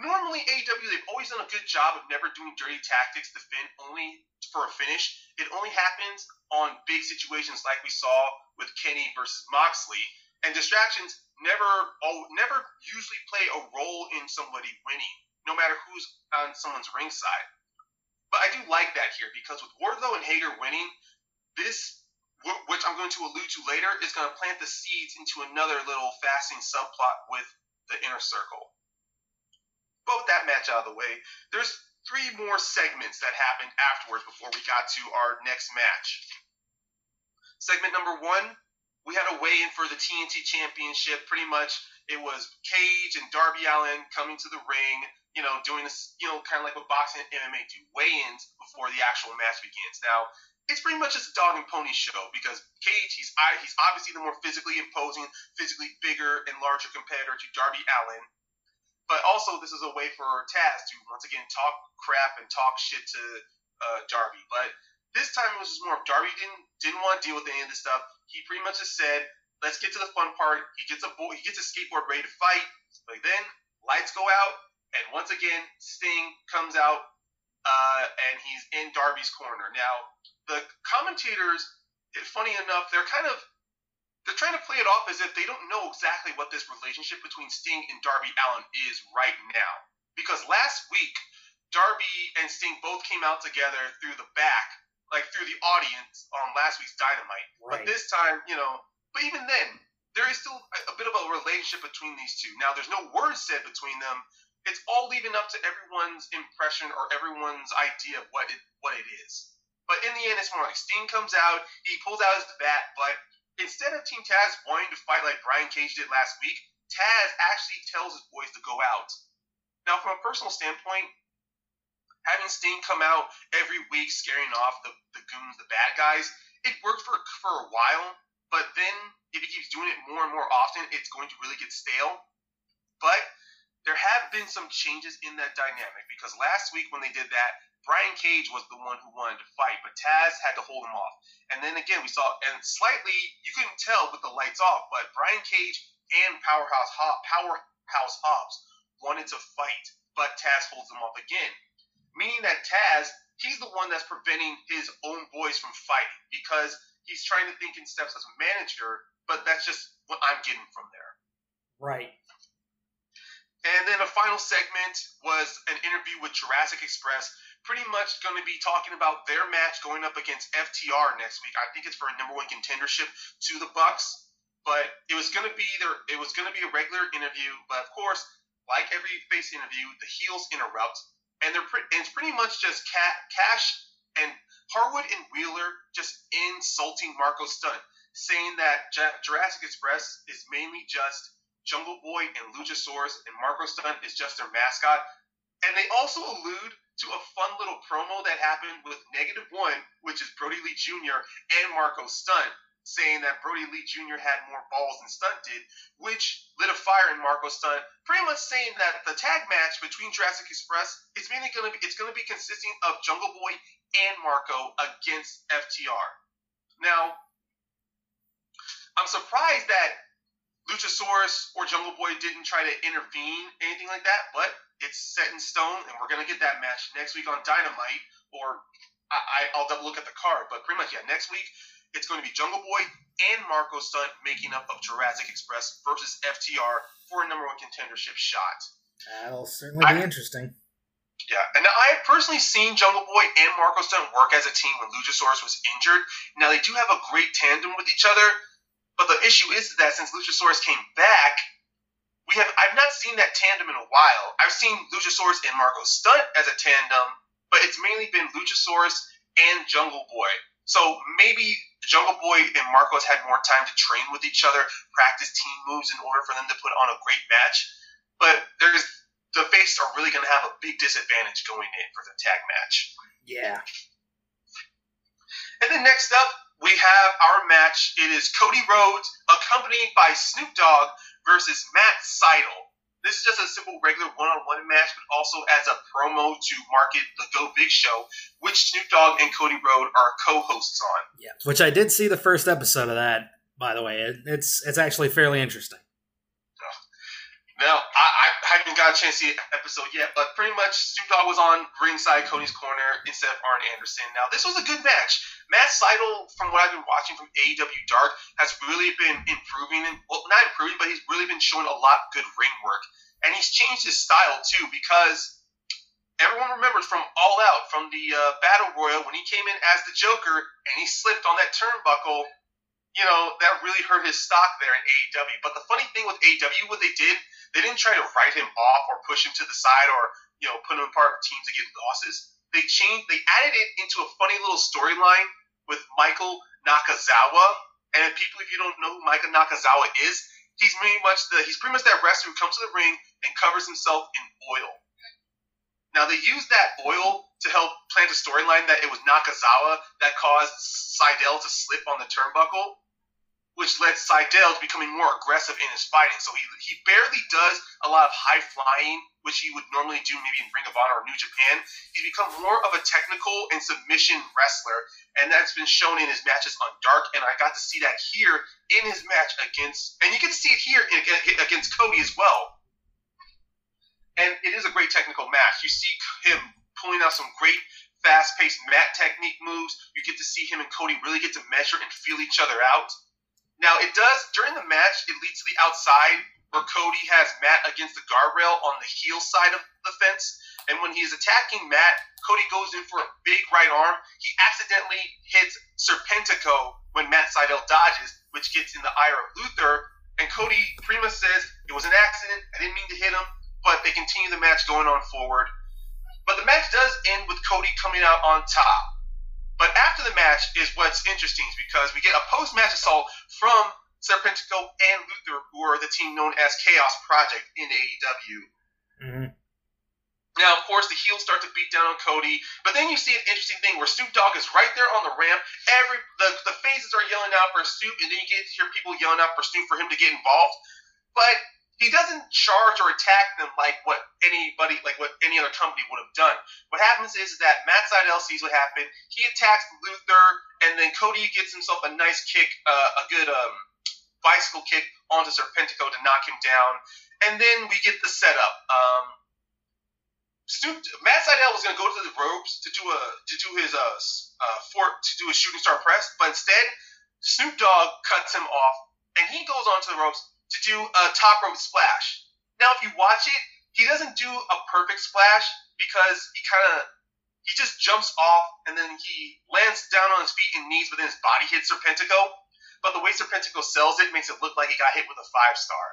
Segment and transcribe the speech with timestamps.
[0.01, 3.67] normally AEW they've always done a good job of never doing dirty tactics to fin
[3.91, 5.13] only for a finish.
[5.39, 8.17] It only happens on big situations like we saw
[8.59, 10.03] with Kenny versus Moxley,
[10.47, 11.13] and distractions
[11.43, 11.71] never
[12.05, 12.57] oh, never
[12.95, 15.17] usually play a role in somebody winning,
[15.47, 16.07] no matter who's
[16.37, 17.47] on someone's ringside.
[18.31, 20.87] But I do like that here because with Wardlow and Hager winning,
[21.57, 22.03] this
[22.69, 25.81] which I'm going to allude to later, is going to plant the seeds into another
[25.89, 27.49] little fascinating subplot with
[27.89, 28.69] the inner circle.
[30.05, 31.25] But with that match out of the way,
[31.57, 31.73] there's
[32.05, 36.09] three more segments that happened afterwards before we got to our next match.
[37.65, 38.53] Segment number one,
[39.07, 41.25] we had a weigh in for the TNT Championship.
[41.29, 41.77] Pretty much,
[42.09, 44.99] it was Cage and Darby Allin coming to the ring.
[45.37, 48.51] you know, doing this, you know, kind of like what boxing and MMA do, weigh-ins
[48.63, 49.99] before the actual match begins.
[50.03, 50.31] Now,
[50.71, 54.23] it's pretty much just a dog and pony show because Cage, he's he's obviously the
[54.23, 55.27] more physically imposing,
[55.59, 58.25] physically bigger and larger competitor to Darby Allin.
[59.11, 62.81] But also, this is a way for Taz to once again talk crap and talk
[62.81, 63.23] shit to
[63.85, 64.41] uh, Darby.
[64.49, 64.73] But
[65.13, 67.61] this time it was just more of Darby didn't didn't want to deal with any
[67.61, 68.01] of this stuff.
[68.27, 69.27] He pretty much just said,
[69.63, 72.23] "Let's get to the fun part." He gets a boy, he gets a skateboard ready
[72.23, 72.67] to fight.
[73.07, 73.43] But then
[73.87, 74.55] lights go out,
[74.97, 77.03] and once again Sting comes out,
[77.65, 79.71] uh, and he's in Darby's corner.
[79.75, 79.95] Now
[80.49, 81.65] the commentators,
[82.37, 83.37] funny enough, they're kind of
[84.25, 87.21] they're trying to play it off as if they don't know exactly what this relationship
[87.21, 89.73] between Sting and Darby Allin is right now.
[90.17, 91.13] Because last week,
[91.77, 94.69] Darby and Sting both came out together through the back,
[95.13, 97.49] like through the audience on last week's Dynamite.
[97.61, 97.71] Right.
[97.73, 98.81] But this time, you know,
[99.13, 99.69] but even then,
[100.15, 102.51] there is still a, a bit of a relationship between these two.
[102.63, 104.19] Now, there's no words said between them.
[104.65, 109.05] It's all leaving up to everyone's impression or everyone's idea of what it what it
[109.27, 109.55] is.
[109.85, 112.97] But in the end, it's more like Sting comes out, he pulls out his bat,
[112.97, 113.13] but
[113.61, 116.57] instead of Team Taz wanting to fight like Brian Cage did last week,
[116.89, 119.11] Taz actually tells his boys to go out.
[119.85, 121.05] Now, from a personal standpoint,
[122.25, 126.29] having Sting come out every week scaring off the, the goons, the bad guys,
[126.65, 128.09] it worked for, for a while,
[128.49, 128.97] but then
[129.37, 132.21] if he keeps doing it more and more often, it's going to really get stale.
[133.01, 133.21] But
[133.85, 137.53] there have been some changes in that dynamic because last week when they did that,
[137.85, 140.97] Brian Cage was the one who wanted to fight, but Taz had to hold him
[140.97, 141.15] off.
[141.53, 145.13] And then again, we saw, and slightly, you couldn't tell with the lights off, but
[145.13, 145.77] Brian Cage
[146.25, 148.57] and Powerhouse Hobbs, Powerhouse Hobbs
[149.05, 149.87] wanted to fight,
[150.17, 151.53] but Taz holds them off again.
[152.15, 153.11] Meaning that Taz,
[153.43, 156.75] he's the one that's preventing his own boys from fighting because
[157.05, 160.65] he's trying to think in steps as a manager, but that's just what I'm getting
[160.71, 161.13] from there.
[161.83, 162.13] Right.
[163.65, 167.33] And then a final segment was an interview with Jurassic Express
[167.65, 171.57] pretty much going to be talking about their match going up against FTR next week.
[171.57, 174.05] I think it's for a number one contendership to the Bucks.
[174.69, 175.93] But it was going to be there.
[176.13, 177.53] It was going to be a regular interview.
[177.69, 178.21] But of course,
[178.69, 180.97] like every face interview, the heels interrupt,
[181.43, 183.67] and they're pre- and it's pretty much just Cat, Cash
[184.23, 184.31] and
[184.71, 186.15] Harwood and Wheeler just
[186.55, 187.81] insulting Marko Stunt,
[188.15, 191.35] saying that J- Jurassic Express is mainly just
[191.67, 195.01] Jungle Boy and Luchasaurus, and Marko Stunt is just their mascot.
[195.65, 200.21] And they also allude to a fun little promo that happened with Negative One, which
[200.23, 201.19] is Brodie Lee Jr.
[201.65, 202.53] and Marco Stunt,
[202.85, 204.21] saying that Brodie Lee Jr.
[204.21, 205.61] had more balls than Stunt did,
[205.97, 210.13] which lit a fire in Marko Stunt, pretty much saying that the tag match between
[210.13, 213.53] Jurassic Express is mainly going to be it's to be consisting of Jungle Boy
[214.05, 216.09] and Marko against FTR.
[216.85, 217.17] Now,
[219.01, 219.91] I'm surprised that
[220.69, 224.49] Luchasaurus or Jungle Boy didn't try to intervene, anything like that, but
[224.85, 228.05] it's set in stone, and we're gonna get that match next week on Dynamite.
[228.35, 228.61] Or
[229.15, 231.47] I, will double look at the card, but pretty much yeah, next week
[231.95, 232.83] it's going to be Jungle Boy
[233.33, 238.19] and Marko Stunt making up of Jurassic Express versus FTR for a number one contendership
[238.19, 238.59] shot.
[239.23, 240.55] That'll certainly be I, interesting.
[241.31, 244.75] Yeah, and I have personally seen Jungle Boy and Marko Stunt work as a team
[244.83, 246.03] when Luchasaurus was injured.
[246.37, 248.27] Now they do have a great tandem with each other,
[248.99, 251.35] but the issue is that since Luchasaurus came back,
[252.29, 254.27] we have I've not seen that tandem in a while.
[254.43, 257.07] I've seen Luchasaurus and Marko Stunt as a tandem,
[257.51, 258.99] but it's mainly been Luchasaurus
[259.39, 260.33] and Jungle Boy.
[260.65, 260.81] So
[261.21, 264.65] maybe Jungle Boy and Marcos had more time to train with each other,
[264.97, 267.57] practice team moves in order for them to put on a great match.
[268.17, 268.85] But there's
[269.35, 272.41] the face are really going to have a big disadvantage going in for the tag
[272.47, 272.95] match.
[273.27, 273.59] Yeah.
[275.61, 276.31] And then next up,
[276.63, 277.99] we have our match.
[277.99, 280.89] It is Cody Rhodes accompanied by Snoop Dogg
[281.27, 282.64] versus Matt Sydal.
[283.05, 287.03] This is just a simple regular one-on-one match, but also as a promo to market
[287.19, 288.07] the Go Big Show,
[288.41, 291.21] which Snoop Dogg and Cody Rhodes are co-hosts on.
[291.21, 293.29] Yeah, which I did see the first episode of that.
[293.59, 295.79] By the way, it's it's actually fairly interesting.
[297.63, 298.27] Now, I, I
[298.59, 301.39] haven't got a chance to see the episode yet, but pretty much Snoop Dogg was
[301.39, 304.11] on ringside Cody's corner instead of Arn Anderson.
[304.11, 305.23] Now, this was a good match.
[305.55, 308.11] Matt Sydal, from what I've been watching from AEW Dark,
[308.43, 309.87] has really been improving.
[309.87, 312.83] And, well, not improving, but he's really been showing a lot of good ring work.
[313.23, 315.39] And he's changed his style, too, because
[316.19, 319.79] everyone remembers from All Out, from the uh, Battle Royal, when he came in as
[319.87, 322.27] the Joker and he slipped on that turnbuckle
[322.95, 325.43] you know, that really hurt his stock there in AEW.
[325.43, 327.19] But the funny thing with AEW, what they did,
[327.55, 330.03] they didn't try to write him off or push him to the side or
[330.43, 332.35] you know put him apart teams to get losses.
[332.51, 333.07] They changed.
[333.11, 335.29] They added it into a funny little storyline
[335.67, 337.47] with Michael Nakazawa.
[337.95, 340.19] And people, if you don't know who Michael Nakazawa is,
[340.59, 342.95] he's pretty much the he's pretty much that wrestler who comes to the ring
[343.27, 344.71] and covers himself in oil.
[345.95, 350.19] Now they used that oil to help plant a storyline that it was Nakazawa that
[350.19, 352.75] caused Sydal to slip on the turnbuckle,
[353.55, 356.19] which led Sydal to becoming more aggressive in his fighting.
[356.19, 357.57] So he, he barely does
[357.87, 360.99] a lot of high flying, which he would normally do maybe in Ring of Honor
[360.99, 361.63] or New Japan.
[361.95, 364.81] He's become more of a technical and submission wrestler,
[365.23, 367.15] and that's been shown in his matches on Dark.
[367.15, 368.43] And I got to see that here
[368.75, 370.83] in his match against, and you can see it here
[371.39, 372.59] against Cody as well.
[374.19, 375.63] And it is a great technical match.
[375.63, 375.91] You see
[376.27, 376.39] him
[376.79, 377.59] pulling out some great
[378.03, 379.75] fast-paced mat technique moves.
[379.97, 382.59] You get to see him and Cody really get to measure and feel each other
[382.75, 382.91] out.
[383.65, 385.09] Now it does during the match.
[385.09, 386.21] It leads to the outside
[386.53, 390.39] where Cody has Matt against the guardrail on the heel side of the fence,
[390.71, 393.99] and when he's attacking Matt, Cody goes in for a big right arm.
[394.23, 399.91] He accidentally hits Serpentico when Matt Sydal dodges, which gets in the ire of Luther.
[400.23, 402.41] And Cody Prima says it was an accident.
[402.55, 403.27] I didn't mean to hit him,
[403.67, 405.51] but they continue the match going on forward.
[406.23, 408.94] But the match does end with Cody coming out on top.
[409.59, 413.07] But after the match is what's interesting because we get a post-match assault
[413.39, 413.71] from
[414.03, 418.41] Serpentico and Luther, who are the team known as Chaos Project in AEW.
[419.01, 419.29] Mm-hmm.
[420.35, 423.15] Now, of course, the heels start to beat down on Cody, but then you see
[423.15, 425.41] an interesting thing where Snoop Dogg is right there on the ramp.
[425.71, 428.67] Every the, the faces are yelling out for Snoop, and then you get to hear
[428.75, 430.59] people yelling out for Snoop for him to get involved.
[431.15, 431.39] But
[431.83, 435.99] he doesn't charge or attack them like what anybody, like what any other company would
[435.99, 436.37] have done.
[436.71, 438.87] What happens is, that Matt Sydal sees what happened.
[439.11, 440.25] He attacks Luther,
[440.63, 443.55] and then Cody gets himself a nice kick, uh, a good um,
[444.23, 446.73] bicycle kick onto Serpentico to knock him down.
[447.27, 448.55] And then we get the setup.
[448.71, 449.05] Um,
[451.03, 453.73] Matt Sydal was going to go to the ropes to do a to do his
[453.73, 453.97] uh,
[454.45, 456.65] uh to do a shooting star press, but instead
[457.25, 458.77] Snoop Dogg cuts him off,
[459.19, 460.21] and he goes onto the ropes
[460.55, 462.25] to do a top rope splash.
[462.61, 463.43] Now, if you watch it,
[463.75, 465.47] he doesn't do a perfect splash
[465.79, 466.87] because he kind of
[467.45, 470.97] he just jumps off and then he lands down on his feet and knees, but
[470.97, 472.17] then his body hits Serpentico.
[472.81, 475.29] But the way Serpentico sells it makes it look like he got hit with a
[475.29, 475.85] five star.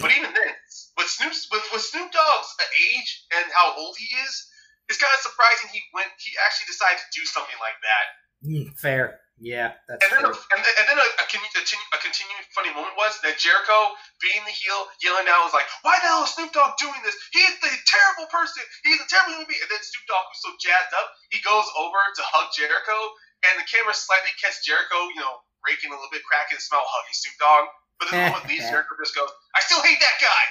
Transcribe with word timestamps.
But 0.00 0.12
even 0.16 0.32
then, 0.32 0.52
with 0.96 1.08
Snoop 1.08 1.32
with, 1.52 1.64
with 1.72 1.84
Snoop 1.84 2.12
Dogg's 2.12 2.52
age 2.76 3.10
and 3.32 3.44
how 3.52 3.72
old 3.76 3.96
he 3.96 4.08
is, 4.28 4.32
it's 4.88 5.00
kind 5.00 5.12
of 5.12 5.24
surprising 5.24 5.72
he 5.72 5.80
went. 5.96 6.12
He 6.20 6.36
actually 6.44 6.68
decided 6.68 7.00
to 7.00 7.10
do 7.16 7.24
something 7.24 7.56
like 7.60 7.78
that. 7.80 8.06
Mm, 8.44 8.66
fair. 8.76 9.23
Yeah, 9.42 9.74
that's 9.90 9.98
and 10.06 10.10
then, 10.14 10.22
a, 10.22 10.30
and, 10.30 10.60
and 10.62 10.86
then 10.86 10.94
a, 10.94 11.08
a, 11.10 11.26
a, 11.26 11.98
continuing 11.98 12.44
funny 12.54 12.70
moment 12.70 12.94
was 12.94 13.18
that 13.26 13.34
Jericho, 13.34 13.90
being 14.22 14.38
the 14.46 14.54
heel, 14.54 14.86
yelling 15.02 15.26
out, 15.26 15.42
was 15.42 15.50
like, 15.50 15.66
"Why 15.82 15.98
the 15.98 16.06
hell 16.06 16.22
is 16.22 16.30
Snoop 16.38 16.54
Dogg 16.54 16.78
doing 16.78 17.02
this? 17.02 17.18
He's 17.34 17.58
the 17.58 17.74
terrible 17.82 18.30
person. 18.30 18.62
He's 18.86 19.02
a 19.02 19.08
terrible 19.10 19.34
human 19.34 19.50
being." 19.50 19.58
And 19.58 19.70
then 19.74 19.82
Snoop 19.82 20.06
Dogg, 20.06 20.30
who's 20.30 20.38
so 20.38 20.54
jazzed 20.62 20.94
up, 20.94 21.10
he 21.34 21.42
goes 21.42 21.66
over 21.74 21.98
to 21.98 22.22
hug 22.22 22.54
Jericho, 22.54 22.94
and 23.50 23.58
the 23.58 23.66
camera 23.66 23.90
slightly 23.90 24.30
catches 24.38 24.62
Jericho, 24.62 25.10
you 25.10 25.18
know, 25.18 25.42
raking 25.66 25.90
a 25.90 25.98
little 25.98 26.14
bit, 26.14 26.22
cracking 26.22 26.54
a 26.54 26.62
smile, 26.62 26.86
hugging 26.86 27.18
Snoop 27.18 27.36
Dogg. 27.42 27.64
But 27.98 28.04
then 28.06 28.14
the 28.14 28.26
moment 28.38 28.46
leaves, 28.46 28.66
Jericho 28.70 28.94
just 29.02 29.18
goes, 29.18 29.34
"I 29.50 29.60
still 29.66 29.82
hate 29.82 29.98
that 29.98 30.16
guy." 30.22 30.44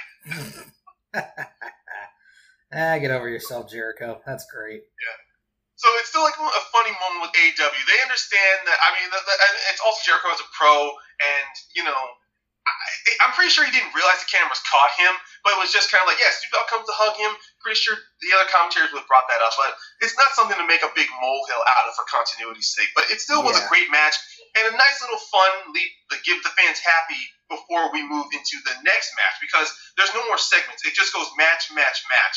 ah, 2.76 3.00
get 3.00 3.16
over 3.16 3.32
yourself, 3.32 3.72
Jericho. 3.72 4.20
That's 4.28 4.44
great. 4.52 4.84
Yeah. 4.84 5.16
So 5.76 5.90
it's 5.98 6.08
still 6.08 6.22
like 6.22 6.38
a 6.38 6.64
funny 6.70 6.94
moment 7.02 7.28
with 7.28 7.34
AEW. 7.34 7.82
They 7.86 8.00
understand 8.06 8.62
that. 8.70 8.78
I 8.78 8.94
mean, 8.94 9.10
the, 9.10 9.18
the, 9.18 9.34
it's 9.74 9.82
also 9.82 9.98
Jericho 10.06 10.30
as 10.30 10.38
a 10.38 10.48
pro, 10.54 10.94
and 11.18 11.52
you 11.74 11.82
know, 11.82 11.98
I, 12.64 13.28
am 13.28 13.32
pretty 13.36 13.52
sure 13.52 13.66
he 13.66 13.74
didn't 13.74 13.92
realize 13.92 14.24
the 14.24 14.30
cameras 14.30 14.62
caught 14.64 14.92
him, 14.96 15.12
but 15.44 15.52
it 15.52 15.60
was 15.60 15.68
just 15.68 15.92
kind 15.92 16.00
of 16.00 16.08
like, 16.08 16.16
yeah, 16.16 16.32
Snoop 16.32 16.56
Dogg 16.56 16.68
comes 16.72 16.88
to 16.88 16.96
hug 16.96 17.12
him. 17.20 17.32
Pretty 17.60 17.76
sure 17.76 17.92
the 17.96 18.30
other 18.32 18.48
commentators 18.48 18.88
would 18.96 19.04
have 19.04 19.10
brought 19.10 19.28
that 19.28 19.44
up, 19.44 19.52
but 19.60 19.76
it's 20.00 20.16
not 20.16 20.32
something 20.32 20.56
to 20.56 20.64
make 20.64 20.80
a 20.80 20.92
big 20.96 21.08
molehill 21.20 21.60
out 21.60 21.84
of 21.90 21.92
for 21.98 22.08
continuity's 22.08 22.72
sake. 22.72 22.88
But 22.96 23.12
it 23.12 23.20
still 23.20 23.44
was 23.44 23.60
yeah. 23.60 23.68
a 23.68 23.70
great 23.72 23.92
match 23.92 24.16
and 24.56 24.72
a 24.72 24.74
nice 24.80 24.96
little 25.04 25.20
fun 25.28 25.76
leap 25.76 25.92
to 26.14 26.16
give 26.24 26.40
the 26.40 26.52
fans 26.56 26.80
happy 26.80 27.20
before 27.52 27.92
we 27.92 28.00
move 28.00 28.32
into 28.32 28.56
the 28.64 28.76
next 28.80 29.12
match 29.12 29.36
because 29.44 29.68
there's 30.00 30.14
no 30.16 30.24
more 30.24 30.40
segments. 30.40 30.88
It 30.88 30.96
just 30.96 31.12
goes 31.12 31.28
match, 31.36 31.68
match, 31.76 32.00
match. 32.08 32.36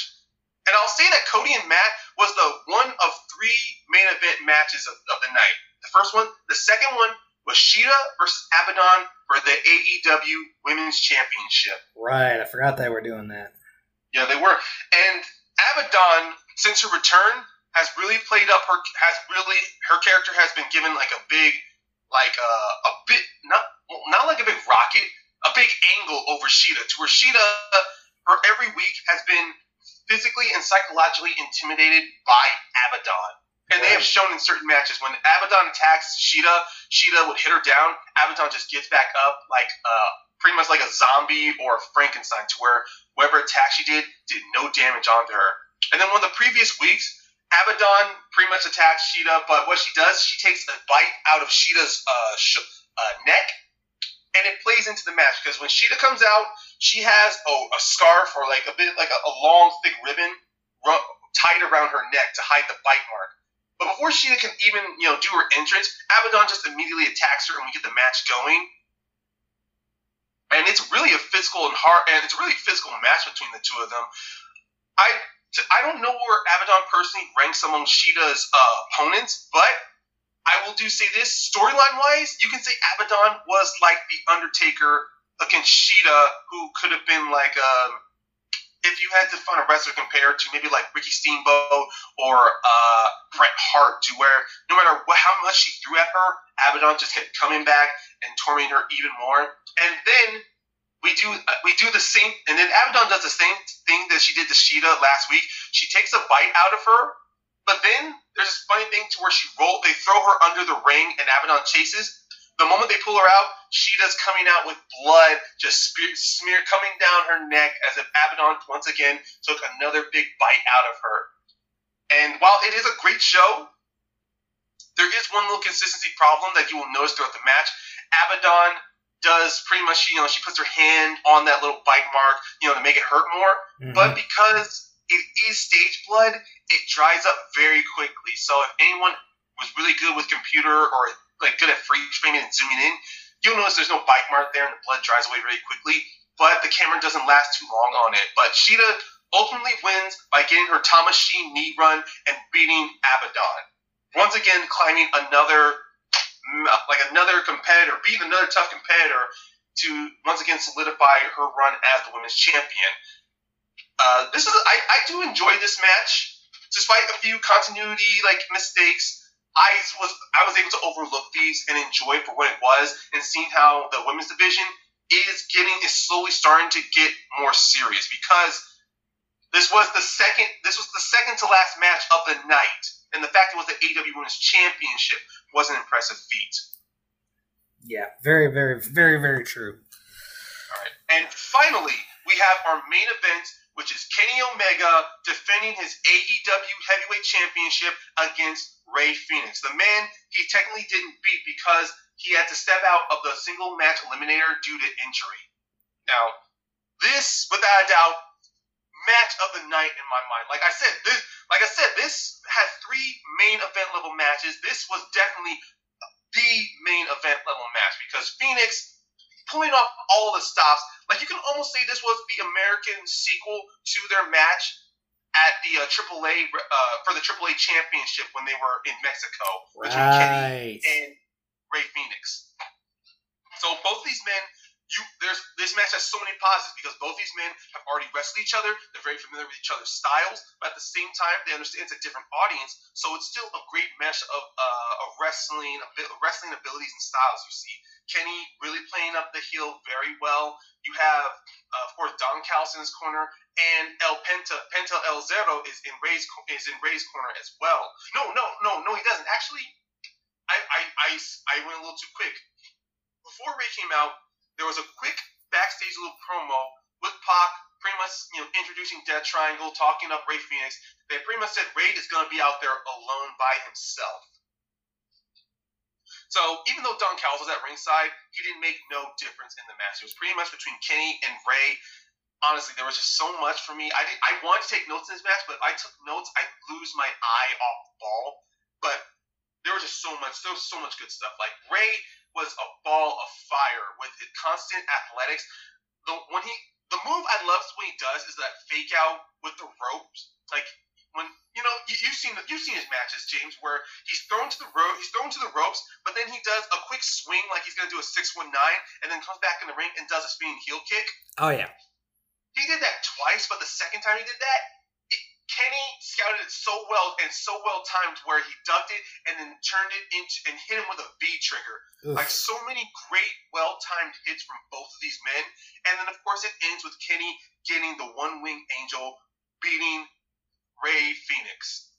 And 0.68 0.76
I'll 0.76 0.92
say 0.92 1.08
that 1.08 1.24
Cody 1.32 1.56
and 1.56 1.64
Matt 1.72 1.92
was 2.20 2.32
the 2.36 2.48
one 2.76 2.92
of 2.92 3.10
three 3.32 3.60
main 3.88 4.08
event 4.12 4.44
matches 4.44 4.84
of, 4.84 4.96
of 5.16 5.18
the 5.24 5.32
night. 5.32 5.58
The 5.82 5.92
first 5.96 6.12
one, 6.12 6.28
the 6.52 6.60
second 6.60 6.92
one 7.00 7.16
was 7.48 7.56
Shida 7.56 7.96
versus 8.20 8.44
Abaddon 8.52 9.08
for 9.32 9.40
the 9.48 9.56
AEW 9.56 10.38
Women's 10.68 11.00
Championship. 11.00 11.80
Right, 11.96 12.44
I 12.44 12.46
forgot 12.46 12.76
they 12.76 12.92
were 12.92 13.00
doing 13.00 13.32
that. 13.32 13.56
Yeah, 14.12 14.28
they 14.28 14.36
were. 14.36 14.52
And 14.52 15.24
Abaddon, 15.72 16.36
since 16.60 16.84
her 16.84 16.92
return, 16.92 17.48
has 17.72 17.88
really 17.96 18.18
played 18.26 18.50
up 18.50 18.66
her 18.66 18.82
has 18.98 19.16
really 19.30 19.62
her 19.86 20.02
character 20.02 20.34
has 20.34 20.50
been 20.58 20.66
given 20.74 20.98
like 20.98 21.14
a 21.14 21.22
big 21.30 21.54
like 22.10 22.34
uh, 22.34 22.90
a 22.90 22.92
bit 23.06 23.22
not 23.46 23.64
not 24.10 24.26
like 24.26 24.42
a 24.42 24.48
big 24.48 24.58
rocket, 24.66 25.08
a 25.46 25.52
big 25.54 25.70
angle 26.02 26.18
over 26.34 26.50
Shida 26.50 26.82
to 26.82 26.96
where 26.98 27.12
Shida 27.12 27.46
her 28.28 28.38
every 28.50 28.74
week 28.74 28.96
has 29.08 29.22
been 29.30 29.54
physically 30.08 30.48
and 30.56 30.64
psychologically 30.64 31.36
intimidated 31.38 32.04
by 32.26 32.46
Abaddon. 32.88 33.32
And 33.68 33.84
they 33.84 33.92
have 33.92 34.04
shown 34.04 34.32
in 34.32 34.40
certain 34.40 34.64
matches 34.64 35.04
when 35.04 35.12
Abaddon 35.12 35.68
attacks 35.68 36.16
Shida, 36.16 36.56
Shida 36.88 37.28
would 37.28 37.36
hit 37.36 37.52
her 37.52 37.60
down. 37.60 38.00
Abaddon 38.16 38.48
just 38.48 38.72
gets 38.72 38.88
back 38.88 39.12
up 39.28 39.44
like 39.52 39.68
uh, 39.68 40.10
pretty 40.40 40.56
much 40.56 40.72
like 40.72 40.80
a 40.80 40.88
zombie 40.88 41.52
or 41.60 41.76
a 41.76 41.82
Frankenstein, 41.92 42.48
to 42.48 42.56
where 42.64 42.88
whatever 43.20 43.44
attack 43.44 43.76
she 43.76 43.84
did 43.84 44.08
did 44.32 44.40
no 44.56 44.72
damage 44.72 45.12
onto 45.12 45.36
her. 45.36 45.50
And 45.92 46.00
then 46.00 46.08
one 46.16 46.24
of 46.24 46.32
the 46.32 46.36
previous 46.40 46.80
weeks, 46.80 47.12
Abaddon 47.52 48.16
pretty 48.32 48.48
much 48.50 48.64
attacks 48.64 49.12
Shida, 49.12 49.44
but 49.52 49.68
what 49.68 49.80
she 49.80 49.92
does, 50.00 50.24
she 50.24 50.40
takes 50.40 50.64
a 50.68 50.76
bite 50.88 51.14
out 51.28 51.44
of 51.44 51.52
Shida's 51.52 52.04
uh, 52.08 52.36
sh- 52.40 52.64
uh, 52.96 53.14
neck 53.28 53.52
into 54.88 55.04
the 55.06 55.14
match 55.14 55.44
because 55.44 55.60
when 55.60 55.70
Shida 55.70 56.00
comes 56.00 56.24
out, 56.24 56.46
she 56.80 57.04
has 57.04 57.32
a 57.48 57.80
scarf 57.80 58.34
or 58.40 58.48
like 58.48 58.66
a 58.66 58.76
bit 58.78 58.96
like 58.98 59.12
a, 59.12 59.20
a 59.28 59.34
long 59.44 59.76
thick 59.84 59.94
ribbon 60.02 60.32
tied 61.36 61.62
around 61.62 61.94
her 61.94 62.02
neck 62.10 62.34
to 62.34 62.42
hide 62.42 62.66
the 62.66 62.78
bite 62.82 63.06
mark. 63.12 63.32
But 63.78 63.94
before 63.94 64.10
Shida 64.10 64.42
can 64.42 64.50
even 64.66 64.82
you 64.98 65.12
know 65.12 65.18
do 65.22 65.30
her 65.38 65.46
entrance, 65.54 65.86
Abaddon 66.10 66.50
just 66.50 66.66
immediately 66.66 67.06
attacks 67.06 67.50
her, 67.50 67.60
and 67.62 67.70
we 67.70 67.76
get 67.76 67.86
the 67.86 67.94
match 67.94 68.26
going. 68.26 68.62
And 70.50 70.64
it's 70.66 70.82
really 70.90 71.12
a 71.12 71.20
physical 71.20 71.68
and 71.68 71.76
hard, 71.76 72.08
and 72.10 72.24
it's 72.24 72.34
a 72.34 72.40
really 72.42 72.56
physical 72.58 72.90
match 73.04 73.28
between 73.28 73.52
the 73.54 73.62
two 73.62 73.78
of 73.84 73.92
them. 73.94 74.02
I 74.98 75.10
I 75.70 75.86
don't 75.86 76.02
know 76.02 76.14
where 76.14 76.38
Abaddon 76.42 76.90
personally 76.90 77.30
ranks 77.38 77.62
among 77.62 77.86
Shida's 77.86 78.42
uh, 78.50 78.76
opponents, 78.90 79.48
but 79.54 79.70
I 80.48 80.64
will 80.66 80.74
do 80.80 80.88
say 80.88 81.06
this 81.14 81.52
storyline 81.52 82.00
wise, 82.00 82.38
you 82.42 82.50
can 82.50 82.64
say 82.64 82.72
Abaddon 82.96 83.44
was 83.48 83.74
like 83.82 84.00
the 84.08 84.32
Undertaker 84.32 85.04
against 85.44 85.70
Shida, 85.70 86.20
who 86.50 86.70
could 86.80 86.92
have 86.92 87.06
been 87.06 87.30
like 87.30 87.54
um, 87.60 87.92
if 88.88 89.04
you 89.04 89.12
had 89.12 89.28
to 89.36 89.38
find 89.44 89.60
a 89.60 89.66
wrestler 89.68 89.92
compared 89.94 90.40
to 90.40 90.46
maybe 90.56 90.72
like 90.72 90.88
Ricky 90.96 91.12
Steamboat 91.12 91.86
or 92.16 92.36
uh, 92.40 93.08
Bret 93.36 93.52
Hart, 93.60 94.00
to 94.08 94.12
where 94.16 94.48
no 94.72 94.80
matter 94.80 95.04
what, 95.04 95.20
how 95.20 95.36
much 95.44 95.60
she 95.68 95.76
threw 95.84 96.00
at 96.00 96.08
her, 96.08 96.28
Abaddon 96.72 96.96
just 96.96 97.14
kept 97.14 97.36
coming 97.36 97.68
back 97.68 97.92
and 98.24 98.32
tormenting 98.40 98.72
her 98.72 98.88
even 98.96 99.12
more. 99.20 99.52
And 99.84 99.92
then 100.08 100.30
we 101.04 101.14
do 101.20 101.28
uh, 101.30 101.60
we 101.68 101.76
do 101.76 101.92
the 101.92 102.02
same, 102.02 102.32
and 102.48 102.58
then 102.58 102.72
Abaddon 102.72 103.12
does 103.12 103.28
the 103.28 103.34
same 103.34 103.58
thing 103.86 104.08
that 104.10 104.24
she 104.24 104.34
did 104.34 104.48
to 104.48 104.56
Shida 104.56 104.90
last 105.04 105.28
week. 105.30 105.44
She 105.76 105.92
takes 105.92 106.16
a 106.16 106.22
bite 106.32 106.54
out 106.56 106.74
of 106.74 106.82
her, 106.88 107.02
but 107.68 107.84
then 107.84 108.16
there's 108.34 108.48
this 108.48 108.66
funny 108.66 108.88
thing 108.90 109.04
to 109.12 109.18
where 109.20 109.30
she 109.30 109.52
roll. 109.60 109.84
They 109.84 109.92
throw 109.92 110.16
her 110.16 110.38
under 110.48 110.64
the 110.64 110.80
ring, 110.88 111.12
and 111.20 111.28
Abaddon 111.28 111.68
chases. 111.68 112.08
The 112.58 112.66
moment 112.66 112.90
they 112.90 112.98
pull 113.06 113.20
her 113.20 113.28
out, 113.28 113.48
Shida's 113.70 114.18
coming 114.18 114.50
out 114.50 114.66
with 114.66 114.80
blood, 115.04 115.38
just 115.62 115.94
smear, 115.94 116.10
smear 116.16 116.60
coming 116.66 116.96
down 116.98 117.30
her 117.30 117.46
neck, 117.52 117.76
as 117.86 118.00
if 118.02 118.08
Abaddon 118.10 118.58
once 118.66 118.88
again 118.90 119.20
took 119.46 119.62
another 119.78 120.10
big 120.10 120.26
bite 120.42 120.66
out 120.66 120.90
of 120.90 120.96
her. 120.98 121.18
And 122.10 122.30
while 122.42 122.58
it 122.66 122.74
is 122.74 122.88
a 122.88 122.98
great 122.98 123.22
show, 123.22 123.68
there 124.96 125.12
is 125.12 125.30
one 125.30 125.46
little 125.46 125.62
consistency 125.62 126.10
problem 126.18 126.50
that 126.56 126.72
you 126.72 126.82
will 126.82 126.90
notice 126.96 127.14
throughout 127.14 127.36
the 127.36 127.46
match. 127.46 127.70
Abaddon 128.10 128.80
does 129.22 129.62
pretty 129.68 129.84
much, 129.86 130.10
you 130.10 130.18
know, 130.18 130.26
she 130.26 130.42
puts 130.42 130.58
her 130.58 130.66
hand 130.66 131.18
on 131.28 131.46
that 131.46 131.62
little 131.62 131.84
bite 131.86 132.10
mark, 132.16 132.38
you 132.62 132.70
know, 132.70 132.76
to 132.76 132.82
make 132.82 132.98
it 132.98 133.04
hurt 133.04 133.28
more. 133.36 133.54
Mm-hmm. 133.82 133.94
But 133.94 134.16
because 134.16 134.87
it 135.10 135.24
is 135.50 135.58
stage 135.58 136.04
blood, 136.08 136.34
it 136.36 136.82
dries 136.90 137.24
up 137.26 137.38
very 137.56 137.84
quickly. 137.96 138.36
So 138.36 138.54
if 138.68 138.72
anyone 138.80 139.14
was 139.60 139.72
really 139.78 139.96
good 140.00 140.16
with 140.16 140.28
computer 140.30 140.74
or 140.74 141.02
like 141.42 141.58
good 141.60 141.70
at 141.70 141.82
freeze 141.84 142.18
framing 142.20 142.42
and 142.42 142.54
zooming 142.54 142.80
in, 142.82 142.94
you'll 143.44 143.58
notice 143.58 143.78
there's 143.78 143.94
no 143.94 144.04
bite 144.06 144.28
mark 144.32 144.54
there 144.54 144.66
and 144.66 144.74
the 144.74 144.84
blood 144.86 145.02
dries 145.04 145.26
away 145.30 145.40
very 145.42 145.60
quickly. 145.66 146.02
But 146.38 146.62
the 146.62 146.70
camera 146.70 147.02
doesn't 147.02 147.26
last 147.26 147.58
too 147.58 147.66
long 147.66 147.92
on 148.06 148.14
it. 148.14 148.28
But 148.38 148.54
Shida 148.54 148.86
ultimately 149.34 149.74
wins 149.84 150.16
by 150.32 150.46
getting 150.46 150.70
her 150.70 150.80
Tamashii 150.82 151.52
knee 151.54 151.74
run 151.78 152.04
and 152.30 152.38
beating 152.54 152.90
Abaddon. 153.02 153.62
Once 154.16 154.36
again, 154.36 154.62
climbing 154.70 155.10
another 155.14 155.76
like 156.88 157.04
another 157.12 157.44
competitor, 157.44 158.00
beating 158.06 158.28
another 158.28 158.48
tough 158.48 158.72
competitor 158.72 159.24
to 159.84 160.10
once 160.26 160.42
again 160.42 160.60
solidify 160.60 161.20
her 161.36 161.44
run 161.44 161.74
as 161.96 162.08
the 162.08 162.12
women's 162.16 162.34
champion. 162.34 162.92
Uh, 164.00 164.30
this 164.34 164.46
is 164.46 164.54
I, 164.54 164.78
I 164.90 165.00
do 165.08 165.22
enjoy 165.22 165.58
this 165.60 165.82
match, 165.82 166.38
despite 166.74 167.04
a 167.10 167.20
few 167.20 167.40
continuity 167.40 168.22
like 168.26 168.42
mistakes. 168.52 169.24
I 169.58 169.74
was 170.00 170.12
I 170.38 170.46
was 170.46 170.56
able 170.58 170.70
to 170.70 170.82
overlook 170.86 171.34
these 171.34 171.66
and 171.68 171.78
enjoy 171.78 172.22
for 172.22 172.36
what 172.36 172.52
it 172.52 172.62
was, 172.62 172.94
and 173.14 173.24
seeing 173.24 173.50
how 173.52 173.90
the 173.92 174.04
women's 174.06 174.30
division 174.30 174.66
is 175.10 175.48
getting 175.54 175.74
is 175.84 175.92
slowly 175.92 176.32
starting 176.32 176.70
to 176.70 176.82
get 176.94 177.12
more 177.40 177.54
serious 177.54 178.10
because 178.12 178.62
this 179.54 179.72
was 179.72 179.88
the 179.96 180.02
second 180.02 180.46
this 180.64 180.78
was 180.78 180.86
the 180.94 181.02
second 181.02 181.38
to 181.40 181.46
last 181.46 181.80
match 181.80 182.04
of 182.12 182.22
the 182.28 182.48
night 182.48 182.84
and 183.14 183.24
the 183.24 183.32
fact 183.32 183.54
it 183.54 183.58
was 183.58 183.68
the 183.68 183.80
AEW 183.80 184.16
Women's 184.16 184.38
Championship 184.38 185.20
was 185.54 185.70
an 185.70 185.78
impressive 185.78 186.18
feat. 186.30 186.56
Yeah, 187.86 188.12
very, 188.24 188.52
very, 188.52 188.82
very, 188.82 189.20
very 189.22 189.44
true. 189.44 189.80
All 190.70 190.80
right, 190.84 190.96
and 191.16 191.26
finally, 191.32 191.96
we 192.28 192.36
have 192.36 192.58
our 192.68 192.84
main 192.92 193.08
event, 193.08 193.46
which 193.78 193.94
is 193.94 194.10
Kenny 194.10 194.42
Omega 194.42 195.06
defending 195.22 195.78
his 195.78 195.94
AEW 196.02 196.78
Heavyweight 196.90 197.22
Championship 197.22 197.94
against 198.18 198.82
Rey 198.90 199.14
Fenix, 199.14 199.62
The 199.62 199.74
man 199.78 200.02
he 200.34 200.50
technically 200.50 200.90
didn't 200.90 201.22
beat 201.22 201.42
because 201.46 201.94
he 202.18 202.34
had 202.34 202.50
to 202.50 202.58
step 202.58 202.82
out 202.82 203.06
of 203.14 203.22
the 203.22 203.38
single 203.38 203.78
match 203.78 204.02
eliminator 204.02 204.58
due 204.66 204.82
to 204.82 204.90
injury. 205.06 205.44
Now, 206.10 206.26
this, 207.06 207.46
without 207.54 207.86
a 207.86 207.88
doubt, 207.88 208.18
match 209.06 209.34
of 209.46 209.50
the 209.62 209.64
night 209.70 209.94
in 209.94 210.06
my 210.10 210.24
mind. 210.26 210.50
Like 210.50 210.66
I 210.66 210.74
said, 210.74 210.92
this 211.06 211.22
like 211.48 211.64
I 211.64 211.70
said, 211.70 211.88
this 211.96 212.42
had 212.50 212.68
three 212.84 213.08
main 213.40 213.62
event 213.62 213.94
level 213.96 214.12
matches. 214.18 214.60
This 214.66 214.90
was 214.92 215.00
definitely 215.16 215.56
the 216.36 216.52
main 216.84 217.08
event 217.08 217.40
level 217.48 217.68
match 217.72 217.96
because 218.04 218.36
Fenix 218.36 218.97
pulling 219.50 219.72
off 219.72 219.90
all 220.14 220.36
the 220.36 220.44
stops. 220.44 220.84
Like 221.10 221.24
you 221.24 221.28
can 221.28 221.40
almost 221.52 221.72
say 221.72 221.80
this 221.88 222.04
was 222.04 222.18
the 222.36 222.44
American 222.44 223.00
sequel 223.08 223.60
to 223.64 224.00
their 224.12 224.28
match 224.30 224.64
at 225.36 225.54
the 225.64 225.84
uh, 225.84 225.88
AAA 225.88 226.50
uh, 226.50 226.96
for 227.06 227.14
the 227.14 227.24
AAA 227.24 227.56
championship 227.60 228.26
when 228.34 228.48
they 228.48 228.56
were 228.58 228.78
in 228.88 228.96
Mexico 229.06 229.48
right. 229.78 229.92
between 229.92 230.12
Kenny 230.18 230.74
and 230.84 231.10
Rey 231.72 231.86
Fenix. 231.94 232.54
So 233.60 233.74
both 233.82 234.06
these 234.06 234.22
men 234.26 234.44
you 234.88 235.04
there's 235.20 235.40
this 235.60 235.76
match 235.76 235.92
has 235.92 236.08
so 236.08 236.16
many 236.24 236.32
positives 236.40 236.76
because 236.80 236.96
both 237.04 237.20
these 237.20 237.32
men 237.36 237.52
have 237.76 237.84
already 237.92 238.08
wrestled 238.16 238.40
each 238.40 238.56
other. 238.56 238.72
They're 238.96 239.04
very 239.04 239.20
familiar 239.20 239.44
with 239.44 239.60
each 239.60 239.68
other's 239.68 239.92
styles, 239.92 240.40
but 240.64 240.72
at 240.72 240.76
the 240.80 240.84
same 240.84 241.12
time, 241.12 241.38
they 241.44 241.52
understand 241.52 241.92
it's 241.92 241.96
a 241.96 242.00
different 242.00 242.24
audience. 242.32 242.72
So 242.96 243.12
it's 243.20 243.28
still 243.28 243.48
a 243.52 243.62
great 243.68 243.92
mesh 244.00 244.24
of 244.24 244.44
uh, 244.56 245.04
of 245.04 245.10
wrestling, 245.20 245.76
of 245.84 246.20
wrestling 246.24 246.56
abilities 246.56 246.94
and 246.96 247.04
styles. 247.04 247.40
You 247.44 247.54
see 247.54 247.76
Kenny 248.08 248.40
really 248.64 248.82
playing 248.92 249.16
up 249.16 249.30
the 249.36 249.44
heel 249.44 249.80
very 249.88 250.16
well. 250.24 250.56
You 250.84 250.96
have, 250.96 251.32
uh, 251.32 251.84
of 251.88 251.92
course, 252.00 252.16
Don 252.18 252.40
his 252.42 252.92
corner, 252.96 253.28
and 253.58 253.86
El 254.02 254.18
Penta 254.24 254.58
Penta 254.72 254.98
El 255.12 255.20
Zero 255.24 255.64
is 255.68 255.78
in 255.84 255.94
Rey's 256.00 256.24
is 256.52 256.68
in 256.68 256.78
Rey's 256.80 257.04
corner 257.12 257.32
as 257.40 257.52
well. 257.60 257.84
No, 258.16 258.32
no, 258.32 258.46
no, 258.64 258.84
no, 258.88 258.92
he 258.96 259.04
doesn't. 259.04 259.28
Actually, 259.28 259.66
I 260.48 260.58
I 260.72 260.82
I, 260.98 261.10
I 261.52 261.56
went 261.68 261.80
a 261.80 261.84
little 261.84 262.00
too 262.00 262.12
quick. 262.16 262.36
Before 263.24 263.52
Rey 263.60 263.70
came 263.76 263.92
out, 263.92 264.16
there 264.56 264.70
was 264.70 264.80
a 264.80 264.88
quick 264.98 265.18
backstage 265.52 265.96
little 266.00 266.16
promo 266.24 266.60
with 267.04 267.14
Pac 267.28 267.52
pretty 267.82 267.98
much 268.02 268.14
you 268.34 268.42
know 268.42 268.50
introducing 268.58 269.00
Death 269.06 269.24
Triangle, 269.24 269.72
talking 269.76 270.10
up 270.12 270.26
Rey 270.26 270.40
Fenix. 270.40 270.80
They 271.10 271.22
pretty 271.24 271.40
much 271.40 271.54
said 271.56 271.68
Rey 271.78 271.94
is 271.96 272.10
going 272.10 272.26
to 272.26 272.32
be 272.32 272.42
out 272.42 272.60
there 272.60 272.74
alone 272.74 273.32
by 273.38 273.54
himself. 273.68 274.22
So 276.28 276.42
even 276.68 276.84
though 276.84 276.96
Don 277.00 277.16
Callis 277.16 277.40
was 277.40 277.52
at 277.52 277.64
ringside, 277.64 278.12
he 278.36 278.44
didn't 278.44 278.60
make 278.60 278.78
no 278.92 279.08
difference 279.16 279.56
in 279.56 279.64
the 279.72 279.78
match. 279.80 280.04
It 280.04 280.08
was 280.12 280.18
pretty 280.20 280.36
much 280.36 280.52
between 280.52 280.76
Kenny 280.84 281.16
and 281.24 281.34
Rey. 281.48 281.80
Honestly, 282.44 282.76
there 282.78 282.86
was 282.86 283.00
just 283.00 283.18
so 283.18 283.26
much 283.42 283.64
for 283.66 283.74
me. 283.74 283.90
I 283.90 284.04
did, 284.06 284.18
I 284.22 284.32
wanted 284.46 284.68
to 284.68 284.70
take 284.70 284.86
notes 284.86 285.10
in 285.10 285.18
this 285.18 285.26
match, 285.26 285.42
but 285.50 285.58
if 285.58 285.64
I 285.64 285.74
took 285.74 285.96
notes, 286.06 286.30
I'd 286.38 286.52
lose 286.70 286.92
my 286.94 287.08
eye 287.08 287.52
off 287.58 287.78
the 287.90 287.96
ball. 287.98 288.28
But 288.84 289.00
there 289.66 289.74
was 289.74 289.84
just 289.84 290.00
so 290.04 290.14
much. 290.24 290.38
There 290.44 290.54
was 290.54 290.64
so 290.64 290.78
much 290.80 290.96
good 291.02 291.10
stuff. 291.10 291.34
Like 291.42 291.52
Rey 291.68 291.92
was 292.38 292.54
a 292.56 292.68
ball 292.86 293.18
of 293.18 293.30
fire 293.50 293.88
with 294.00 294.14
his 294.22 294.30
constant 294.38 294.84
athletics. 294.86 295.44
The 296.06 296.16
when 296.32 296.44
he 296.46 296.54
the 296.88 297.02
move 297.04 297.24
I 297.28 297.38
love 297.44 297.64
when 297.76 297.92
he 297.92 297.96
does 298.00 298.24
is 298.30 298.40
that 298.40 298.64
fake 298.72 298.96
out 298.96 299.28
with 299.44 299.60
the 299.60 299.68
ropes. 299.68 300.32
Like 300.56 300.68
when 301.18 301.26
you 301.58 301.66
know 301.66 301.74
you, 301.90 301.98
have 302.06 302.14
seen 302.14 302.38
you've 302.46 302.62
seen 302.62 302.78
his 302.78 302.86
matches, 302.94 303.26
James, 303.26 303.58
where 303.66 303.82
he's 304.06 304.22
thrown 304.30 304.46
to 304.48 304.60
the 304.62 304.70
rope, 304.70 304.96
he's 305.02 305.10
thrown 305.10 305.34
to 305.34 305.42
the 305.42 305.50
ropes, 305.58 305.82
but 306.06 306.14
then 306.14 306.30
he 306.30 306.38
does 306.46 306.64
a 306.70 306.80
quick 306.86 307.02
swing 307.02 307.42
like 307.50 307.66
he's 307.66 307.74
gonna 307.74 307.90
do 307.90 307.98
a 307.98 308.06
six 308.06 308.38
one 308.38 308.54
nine, 308.54 308.80
and 309.02 309.10
then 309.10 309.18
comes 309.26 309.42
back 309.42 309.60
in 309.66 309.68
the 309.68 309.76
ring 309.76 309.90
and 309.98 310.06
does 310.06 310.22
a 310.22 310.30
spinning 310.30 310.62
heel 310.62 310.80
kick. 310.86 311.06
Oh 311.42 311.50
yeah. 311.50 311.74
He 312.54 312.66
did 312.70 312.82
that 312.82 313.02
twice, 313.18 313.50
but 313.50 313.58
the 313.62 313.70
second 313.70 314.02
time 314.02 314.18
he 314.18 314.26
did 314.26 314.38
that, 314.38 314.62
Kenny 315.48 315.88
scouted 316.04 316.44
it 316.44 316.52
so 316.52 316.76
well 316.92 317.16
and 317.24 317.32
so 317.32 317.56
well 317.64 317.82
timed 317.88 318.20
where 318.28 318.44
he 318.44 318.54
ducked 318.68 318.92
it 318.92 319.02
and 319.26 319.40
then 319.40 319.50
turned 319.64 319.94
it 319.96 320.06
into 320.14 320.38
and 320.52 320.56
hit 320.70 320.78
him 320.78 320.88
with 320.92 321.00
a 321.00 321.10
V 321.18 321.24
trigger. 321.42 321.78
Oof. 322.06 322.20
Like 322.20 322.30
so 322.30 322.54
many 322.68 322.84
great, 323.10 323.34
well 323.56 323.80
timed 323.80 324.14
hits 324.28 324.44
from 324.44 324.60
both 324.70 324.92
of 324.92 325.00
these 325.02 325.18
men. 325.24 325.44
And 325.88 325.94
then 325.98 326.12
of 326.12 326.20
course 326.22 326.44
it 326.44 326.54
ends 326.68 326.84
with 326.84 326.94
Kenny 327.00 327.32
getting 327.66 327.96
the 327.98 328.12
one 328.14 328.44
wing 328.44 328.60
angel 328.78 329.18
beating 329.64 330.06
Rey 330.84 331.14
Fenix. 331.28 331.92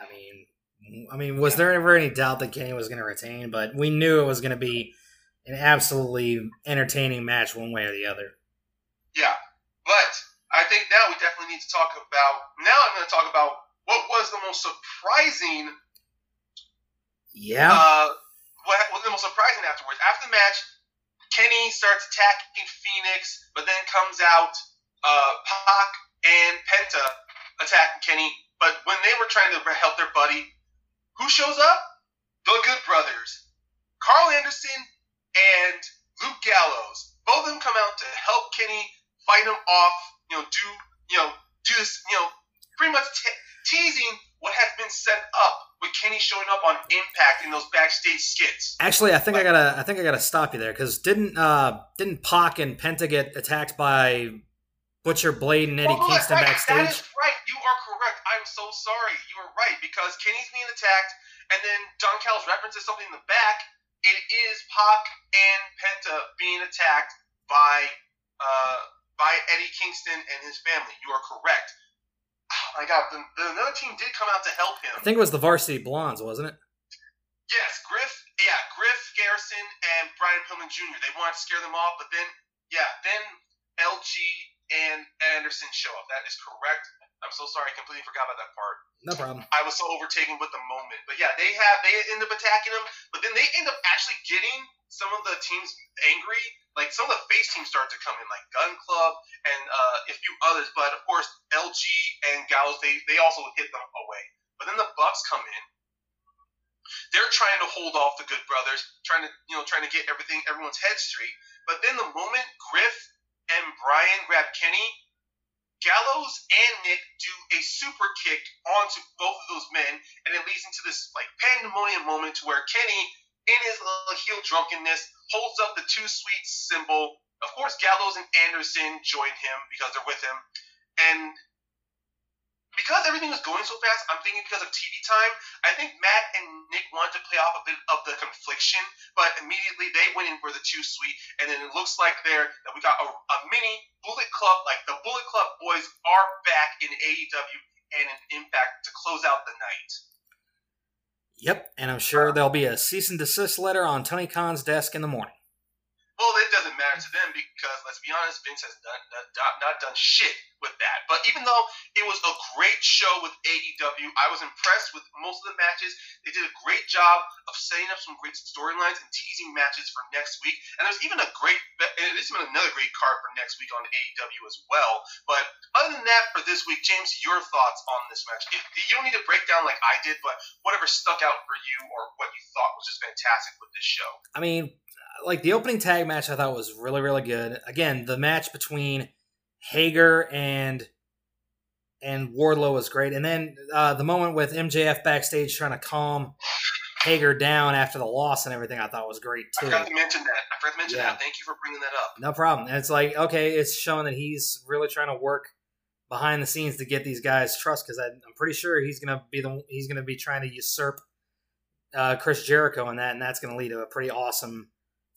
I 0.00 0.12
mean 0.12 0.46
I 1.12 1.16
mean, 1.16 1.40
was 1.40 1.56
there 1.56 1.74
ever 1.74 1.96
any 1.96 2.10
doubt 2.10 2.38
that 2.40 2.52
Kenny 2.52 2.72
was 2.72 2.88
going 2.88 2.98
to 2.98 3.04
retain? 3.04 3.50
But 3.50 3.74
we 3.74 3.90
knew 3.90 4.20
it 4.20 4.26
was 4.26 4.40
going 4.40 4.54
to 4.54 4.60
be 4.60 4.94
an 5.46 5.54
absolutely 5.54 6.50
entertaining 6.66 7.24
match, 7.24 7.56
one 7.56 7.72
way 7.72 7.84
or 7.84 7.92
the 7.92 8.06
other. 8.06 8.36
Yeah, 9.16 9.34
but 9.84 10.12
I 10.52 10.64
think 10.68 10.86
now 10.90 11.10
we 11.10 11.16
definitely 11.18 11.56
need 11.56 11.64
to 11.64 11.72
talk 11.72 11.92
about. 11.96 12.34
Now 12.62 12.76
I'm 12.76 12.94
going 12.96 13.08
to 13.08 13.14
talk 13.14 13.28
about 13.28 13.52
what 13.84 14.00
was 14.08 14.30
the 14.30 14.40
most 14.46 14.62
surprising. 14.62 15.72
Yeah. 17.34 17.72
Uh, 17.72 18.08
what 18.64 18.78
was 18.92 19.02
the 19.04 19.10
most 19.10 19.24
surprising 19.24 19.64
afterwards? 19.64 20.00
After 20.04 20.28
the 20.28 20.32
match, 20.32 20.58
Kenny 21.32 21.72
starts 21.72 22.06
attacking 22.12 22.68
Fenix, 22.68 23.50
but 23.56 23.64
then 23.64 23.80
comes 23.88 24.20
out 24.20 24.54
uh, 25.04 25.32
Pac 25.42 25.90
and 26.24 26.54
Penta 26.68 27.04
attacking 27.60 28.02
Kenny. 28.02 28.30
But 28.58 28.74
when 28.84 28.98
they 29.02 29.14
were 29.18 29.30
trying 29.30 29.54
to 29.54 29.60
help 29.62 29.96
their 29.96 30.10
buddy, 30.14 30.46
who 31.18 31.28
shows 31.28 31.58
up? 31.58 31.80
The 32.46 32.54
Good 32.64 32.80
Brothers, 32.86 33.30
Karl 34.00 34.32
Anderson 34.32 34.80
and 35.60 35.80
Luke 36.24 36.40
Gallows. 36.40 37.18
Both 37.26 37.44
of 37.44 37.52
them 37.52 37.60
come 37.60 37.76
out 37.76 37.98
to 37.98 38.08
help 38.08 38.56
Kenny 38.56 38.88
fight 39.26 39.44
him 39.44 39.58
off 39.68 39.96
you 40.30 40.36
know, 40.36 40.44
do 40.44 40.68
you 41.10 41.18
know, 41.18 41.30
do 41.64 41.74
this, 41.78 42.02
you 42.10 42.16
know, 42.16 42.26
pretty 42.76 42.92
much 42.92 43.04
te- 43.22 43.76
teasing 43.76 44.18
what 44.40 44.52
has 44.52 44.70
been 44.78 44.90
set 44.90 45.18
up 45.46 45.58
with 45.82 45.90
Kenny 46.00 46.18
showing 46.18 46.46
up 46.50 46.62
on 46.66 46.76
Impact 46.90 47.44
in 47.44 47.50
those 47.50 47.66
backstage 47.72 48.20
skits. 48.20 48.76
Actually, 48.80 49.14
I 49.14 49.18
think 49.18 49.36
like, 49.36 49.46
I 49.46 49.52
gotta, 49.52 49.78
I 49.78 49.82
think 49.82 49.98
I 49.98 50.02
gotta 50.02 50.20
stop 50.20 50.54
you 50.54 50.60
there 50.60 50.72
because 50.72 50.98
didn't, 50.98 51.36
uh, 51.36 51.80
didn't 51.96 52.22
Pac 52.22 52.58
and 52.58 52.78
Penta 52.78 53.08
get 53.08 53.36
attacked 53.36 53.76
by 53.76 54.30
Butcher 55.08 55.32
Blade 55.32 55.72
and 55.72 55.80
Eddie 55.80 55.96
well, 55.96 56.04
Kingston 56.04 56.36
right, 56.36 56.52
backstage? 56.52 56.84
That 56.84 56.92
is 56.92 57.00
right. 57.16 57.38
You 57.48 57.56
are 57.56 57.78
correct. 57.88 58.20
I'm 58.28 58.44
so 58.44 58.68
sorry. 58.76 59.16
You 59.32 59.40
are 59.40 59.48
right 59.56 59.80
because 59.80 60.20
Kenny's 60.20 60.52
being 60.52 60.68
attacked, 60.68 61.12
and 61.48 61.64
then 61.64 61.80
Don 61.96 62.12
Callis 62.20 62.44
references 62.44 62.84
something 62.84 63.08
in 63.08 63.16
the 63.16 63.24
back. 63.24 63.56
It 64.04 64.20
is 64.28 64.60
Pac 64.68 65.08
and 65.32 65.62
Penta 65.80 66.16
being 66.36 66.60
attacked 66.60 67.16
by 67.48 67.88
uh, 68.36 68.80
by 69.16 69.32
Eddie 69.56 69.72
Kingston 69.80 70.20
and 70.20 70.40
his 70.44 70.60
family. 70.60 70.92
You 71.00 71.16
are 71.16 71.24
correct. 71.24 71.72
Oh 72.52 72.68
my 72.76 72.84
God, 72.84 73.08
the, 73.08 73.24
the, 73.40 73.44
another 73.56 73.72
team 73.72 73.96
did 73.96 74.12
come 74.12 74.28
out 74.28 74.44
to 74.44 74.52
help 74.60 74.76
him. 74.84 74.92
I 74.92 75.00
think 75.00 75.16
it 75.16 75.24
was 75.24 75.32
the 75.32 75.40
Varsity 75.40 75.80
Blondes, 75.80 76.20
wasn't 76.20 76.52
it? 76.52 76.56
Yes, 77.48 77.80
Griff. 77.88 78.12
Yeah, 78.44 78.60
Griff 78.76 79.00
Garrison 79.16 79.64
and 80.04 80.12
Brian 80.20 80.44
Pillman 80.44 80.68
Jr. 80.68 81.00
They 81.00 81.16
wanted 81.16 81.32
to 81.32 81.40
scare 81.40 81.64
them 81.64 81.72
off, 81.72 81.96
but 81.96 82.12
then 82.12 82.28
yeah, 82.68 82.92
then 83.08 83.24
LG 83.80 84.12
and 84.68 85.00
Anderson 85.36 85.68
show 85.72 85.92
up. 85.96 86.06
That 86.12 86.24
is 86.28 86.36
correct. 86.36 86.84
I'm 87.18 87.34
so 87.34 87.50
sorry, 87.50 87.66
I 87.66 87.74
completely 87.74 88.06
forgot 88.06 88.30
about 88.30 88.38
that 88.38 88.52
part. 88.54 88.76
No 89.02 89.14
problem. 89.18 89.42
I 89.50 89.66
was 89.66 89.74
so 89.74 89.86
overtaken 89.90 90.38
with 90.38 90.54
the 90.54 90.62
moment. 90.70 91.02
But 91.06 91.18
yeah, 91.18 91.34
they 91.34 91.50
have 91.50 91.76
they 91.82 91.94
end 92.14 92.22
up 92.22 92.30
attacking 92.30 92.70
him, 92.70 92.84
but 93.10 93.26
then 93.26 93.34
they 93.34 93.46
end 93.58 93.66
up 93.66 93.78
actually 93.90 94.18
getting 94.26 94.58
some 94.90 95.10
of 95.14 95.26
the 95.26 95.34
teams 95.42 95.70
angry. 96.14 96.42
Like 96.78 96.94
some 96.94 97.10
of 97.10 97.14
the 97.14 97.22
face 97.26 97.50
teams 97.50 97.66
start 97.66 97.90
to 97.90 97.98
come 98.06 98.14
in, 98.22 98.26
like 98.30 98.44
Gun 98.54 98.72
Club 98.86 99.12
and 99.50 99.62
uh, 99.66 100.10
a 100.10 100.14
few 100.14 100.34
others. 100.46 100.70
But 100.78 100.94
of 100.94 101.02
course, 101.10 101.26
LG 101.54 101.82
and 102.34 102.46
Gals 102.46 102.78
they 102.82 102.94
they 103.10 103.18
also 103.18 103.42
hit 103.58 103.66
them 103.74 103.82
away. 103.82 104.22
But 104.62 104.70
then 104.70 104.78
the 104.78 104.90
Bucks 104.94 105.22
come 105.26 105.42
in. 105.42 105.62
They're 107.12 107.34
trying 107.34 107.60
to 107.66 107.68
hold 107.74 107.94
off 107.98 108.16
the 108.18 108.30
Good 108.30 108.42
Brothers, 108.46 108.80
trying 109.02 109.26
to 109.26 109.30
you 109.50 109.58
know 109.58 109.66
trying 109.66 109.82
to 109.82 109.90
get 109.90 110.06
everything 110.06 110.38
everyone's 110.46 110.78
head 110.78 110.98
straight. 111.02 111.34
But 111.66 111.82
then 111.82 111.98
the 111.98 112.10
moment 112.14 112.46
Griff 112.70 112.96
and 113.52 113.64
Brian 113.80 114.20
grab 114.28 114.46
Kenny, 114.56 114.88
Gallows 115.80 116.34
and 116.50 116.74
Nick 116.84 116.98
do 117.22 117.34
a 117.54 117.60
super 117.62 118.08
kick 118.26 118.42
onto 118.66 119.00
both 119.18 119.38
of 119.38 119.48
those 119.54 119.68
men, 119.70 119.94
and 120.26 120.34
it 120.34 120.42
leads 120.42 120.66
into 120.66 120.82
this 120.82 121.10
like 121.14 121.30
pandemonium 121.38 122.04
moment 122.04 122.34
to 122.42 122.46
where 122.50 122.66
Kenny, 122.66 123.02
in 123.46 123.60
his 123.62 123.78
little 123.78 124.18
heel 124.26 124.42
drunkenness, 124.42 125.06
holds 125.30 125.58
up 125.62 125.78
the 125.78 125.86
two 125.86 126.06
sweet 126.10 126.44
symbol. 126.44 127.22
Of 127.46 127.54
course, 127.54 127.78
Gallows 127.78 128.18
and 128.18 128.26
Anderson 128.50 128.98
join 129.06 129.30
him 129.30 129.58
because 129.70 129.94
they're 129.94 130.10
with 130.10 130.18
him, 130.18 130.38
and 131.14 131.30
because 132.78 133.02
everything 133.10 133.34
was 133.34 133.42
going 133.42 133.66
so 133.66 133.74
fast, 133.82 134.06
I'm 134.06 134.22
thinking 134.22 134.46
because 134.46 134.62
of 134.62 134.70
TV 134.70 134.94
time, 135.02 135.32
I 135.66 135.74
think 135.74 135.98
Matt 135.98 136.24
and 136.38 136.46
Nick 136.70 136.86
wanted 136.94 137.18
to 137.18 137.22
play 137.26 137.42
off 137.42 137.58
a 137.58 137.66
bit 137.66 137.74
of 137.90 138.06
the 138.06 138.14
confliction, 138.22 138.78
but 139.18 139.34
immediately 139.42 139.90
they 139.90 140.14
went 140.14 140.30
in 140.30 140.38
for 140.38 140.54
the 140.54 140.62
two 140.62 140.80
sweet, 140.86 141.18
and 141.42 141.50
then 141.50 141.58
it 141.58 141.74
looks 141.74 141.98
like 141.98 142.14
there 142.22 142.46
that 142.46 142.72
we 142.72 142.78
got 142.78 142.94
a, 143.02 143.06
a 143.10 143.36
mini 143.50 143.74
Bullet 144.06 144.30
Club, 144.30 144.58
like 144.62 144.78
the 144.86 144.94
Bullet 145.02 145.26
Club 145.26 145.48
boys 145.58 145.84
are 146.06 146.26
back 146.46 146.78
in 146.78 146.90
AEW 146.94 147.60
and 147.98 148.06
an 148.06 148.20
Impact 148.38 148.86
to 148.86 148.90
close 148.94 149.26
out 149.26 149.42
the 149.42 149.56
night. 149.58 149.90
Yep, 151.38 151.58
and 151.78 151.90
I'm 151.90 152.02
sure 152.02 152.30
there'll 152.30 152.50
be 152.50 152.66
a 152.66 152.78
cease 152.78 153.10
and 153.10 153.18
desist 153.18 153.58
letter 153.58 153.82
on 153.82 154.06
Tony 154.06 154.26
Khan's 154.26 154.62
desk 154.62 154.94
in 154.94 155.02
the 155.02 155.10
morning. 155.10 155.37
Well, 156.18 156.34
it 156.42 156.50
doesn't 156.50 156.74
matter 156.74 156.98
to 156.98 157.10
them 157.14 157.30
because, 157.30 157.78
let's 157.86 158.02
be 158.02 158.10
honest, 158.10 158.42
Vince 158.42 158.66
has 158.66 158.74
done, 158.82 159.02
not, 159.38 159.54
not 159.62 159.78
done 159.78 159.94
shit 159.94 160.34
with 160.58 160.74
that. 160.82 161.06
But 161.06 161.22
even 161.30 161.46
though 161.46 161.64
it 161.94 162.02
was 162.02 162.18
a 162.26 162.34
great 162.58 162.82
show 162.82 163.22
with 163.22 163.30
AEW, 163.46 164.10
I 164.18 164.26
was 164.26 164.42
impressed 164.42 164.90
with 164.98 165.06
most 165.22 165.46
of 165.46 165.54
the 165.54 165.58
matches. 165.62 165.94
They 166.26 166.34
did 166.34 166.42
a 166.42 166.58
great 166.66 166.82
job 166.90 167.22
of 167.46 167.54
setting 167.54 167.86
up 167.94 168.02
some 168.02 168.18
great 168.18 168.34
storylines 168.34 168.98
and 168.98 169.06
teasing 169.14 169.54
matches 169.54 169.94
for 169.94 170.02
next 170.10 170.42
week. 170.42 170.58
And 170.78 170.90
there's 170.90 170.98
even 171.06 171.22
a 171.22 171.30
great, 171.38 171.62
there's 171.78 172.30
even 172.34 172.50
another 172.50 172.74
great 172.74 172.90
card 172.98 173.16
for 173.22 173.30
next 173.38 173.62
week 173.62 173.70
on 173.78 173.86
AEW 173.86 174.42
as 174.42 174.58
well. 174.66 175.06
But 175.30 175.46
other 175.78 175.94
than 175.94 176.02
that, 176.02 176.34
for 176.34 176.42
this 176.42 176.66
week, 176.66 176.82
James, 176.82 177.14
your 177.22 177.38
thoughts 177.38 177.80
on 177.86 178.10
this 178.10 178.26
match? 178.26 178.42
You 178.50 178.94
don't 178.98 179.06
need 179.06 179.14
to 179.14 179.22
break 179.22 179.46
down 179.46 179.62
like 179.62 179.78
I 179.78 180.02
did, 180.02 180.18
but 180.26 180.34
whatever 180.66 180.90
stuck 180.90 181.22
out 181.22 181.46
for 181.46 181.54
you 181.62 181.78
or 181.94 182.10
what 182.18 182.34
you 182.34 182.42
thought 182.50 182.74
was 182.74 182.90
just 182.90 182.98
fantastic 182.98 183.54
with 183.62 183.70
this 183.70 183.86
show. 183.86 184.10
I 184.34 184.42
mean, 184.42 184.74
like 185.24 185.42
the 185.42 185.52
opening 185.52 185.78
tag 185.78 186.06
match 186.06 186.30
I 186.30 186.36
thought 186.36 186.54
was 186.54 186.72
really 186.74 187.00
really 187.00 187.22
good. 187.22 187.60
Again, 187.66 188.06
the 188.06 188.18
match 188.18 188.52
between 188.52 189.08
Hager 189.58 190.28
and 190.32 190.88
and 192.00 192.28
Wardlow 192.30 192.72
was 192.72 192.88
great, 192.88 193.12
and 193.12 193.24
then 193.24 193.56
uh, 193.72 193.94
the 193.94 194.04
moment 194.04 194.34
with 194.34 194.52
MJF 194.52 195.02
backstage 195.02 195.56
trying 195.56 195.72
to 195.72 195.78
calm 195.78 196.34
Hager 197.02 197.34
down 197.34 197.74
after 197.74 197.98
the 197.98 198.04
loss 198.04 198.46
and 198.46 198.54
everything, 198.54 198.78
I 198.78 198.86
thought 198.86 199.08
was 199.08 199.18
great 199.18 199.46
too. 199.58 199.66
I 199.66 199.70
forgot 199.70 199.86
to 199.88 199.94
mention 199.94 200.24
that. 200.24 200.30
I 200.30 200.60
forgot 200.60 200.72
to 200.72 200.78
mention 200.78 200.98
yeah. 200.98 201.04
that. 201.04 201.20
Thank 201.20 201.34
you 201.38 201.44
for 201.44 201.56
bringing 201.62 201.80
that 201.80 201.92
up. 202.04 202.14
No 202.20 202.32
problem. 202.32 202.68
And 202.68 202.76
it's 202.76 202.90
like 202.90 203.16
okay, 203.16 203.52
it's 203.52 203.74
showing 203.76 204.04
that 204.04 204.14
he's 204.14 204.64
really 204.66 204.88
trying 204.88 205.08
to 205.08 205.20
work 205.20 205.48
behind 206.08 206.42
the 206.42 206.46
scenes 206.46 206.76
to 206.76 206.84
get 206.84 207.04
these 207.04 207.20
guys 207.20 207.58
trust 207.58 207.86
because 207.86 207.98
I'm 207.98 208.20
pretty 208.36 208.54
sure 208.54 208.80
he's 208.80 209.00
gonna 209.00 209.24
be 209.30 209.40
the 209.40 209.62
he's 209.68 209.88
gonna 209.88 210.02
be 210.02 210.16
trying 210.16 210.42
to 210.42 210.54
usurp 210.54 211.00
uh, 211.94 212.16
Chris 212.16 212.44
Jericho 212.44 212.88
in 212.90 212.96
that, 212.96 213.12
and 213.12 213.22
that's 213.22 213.40
gonna 213.40 213.56
lead 213.56 213.70
to 213.70 213.80
a 213.80 213.86
pretty 213.86 214.10
awesome 214.10 214.68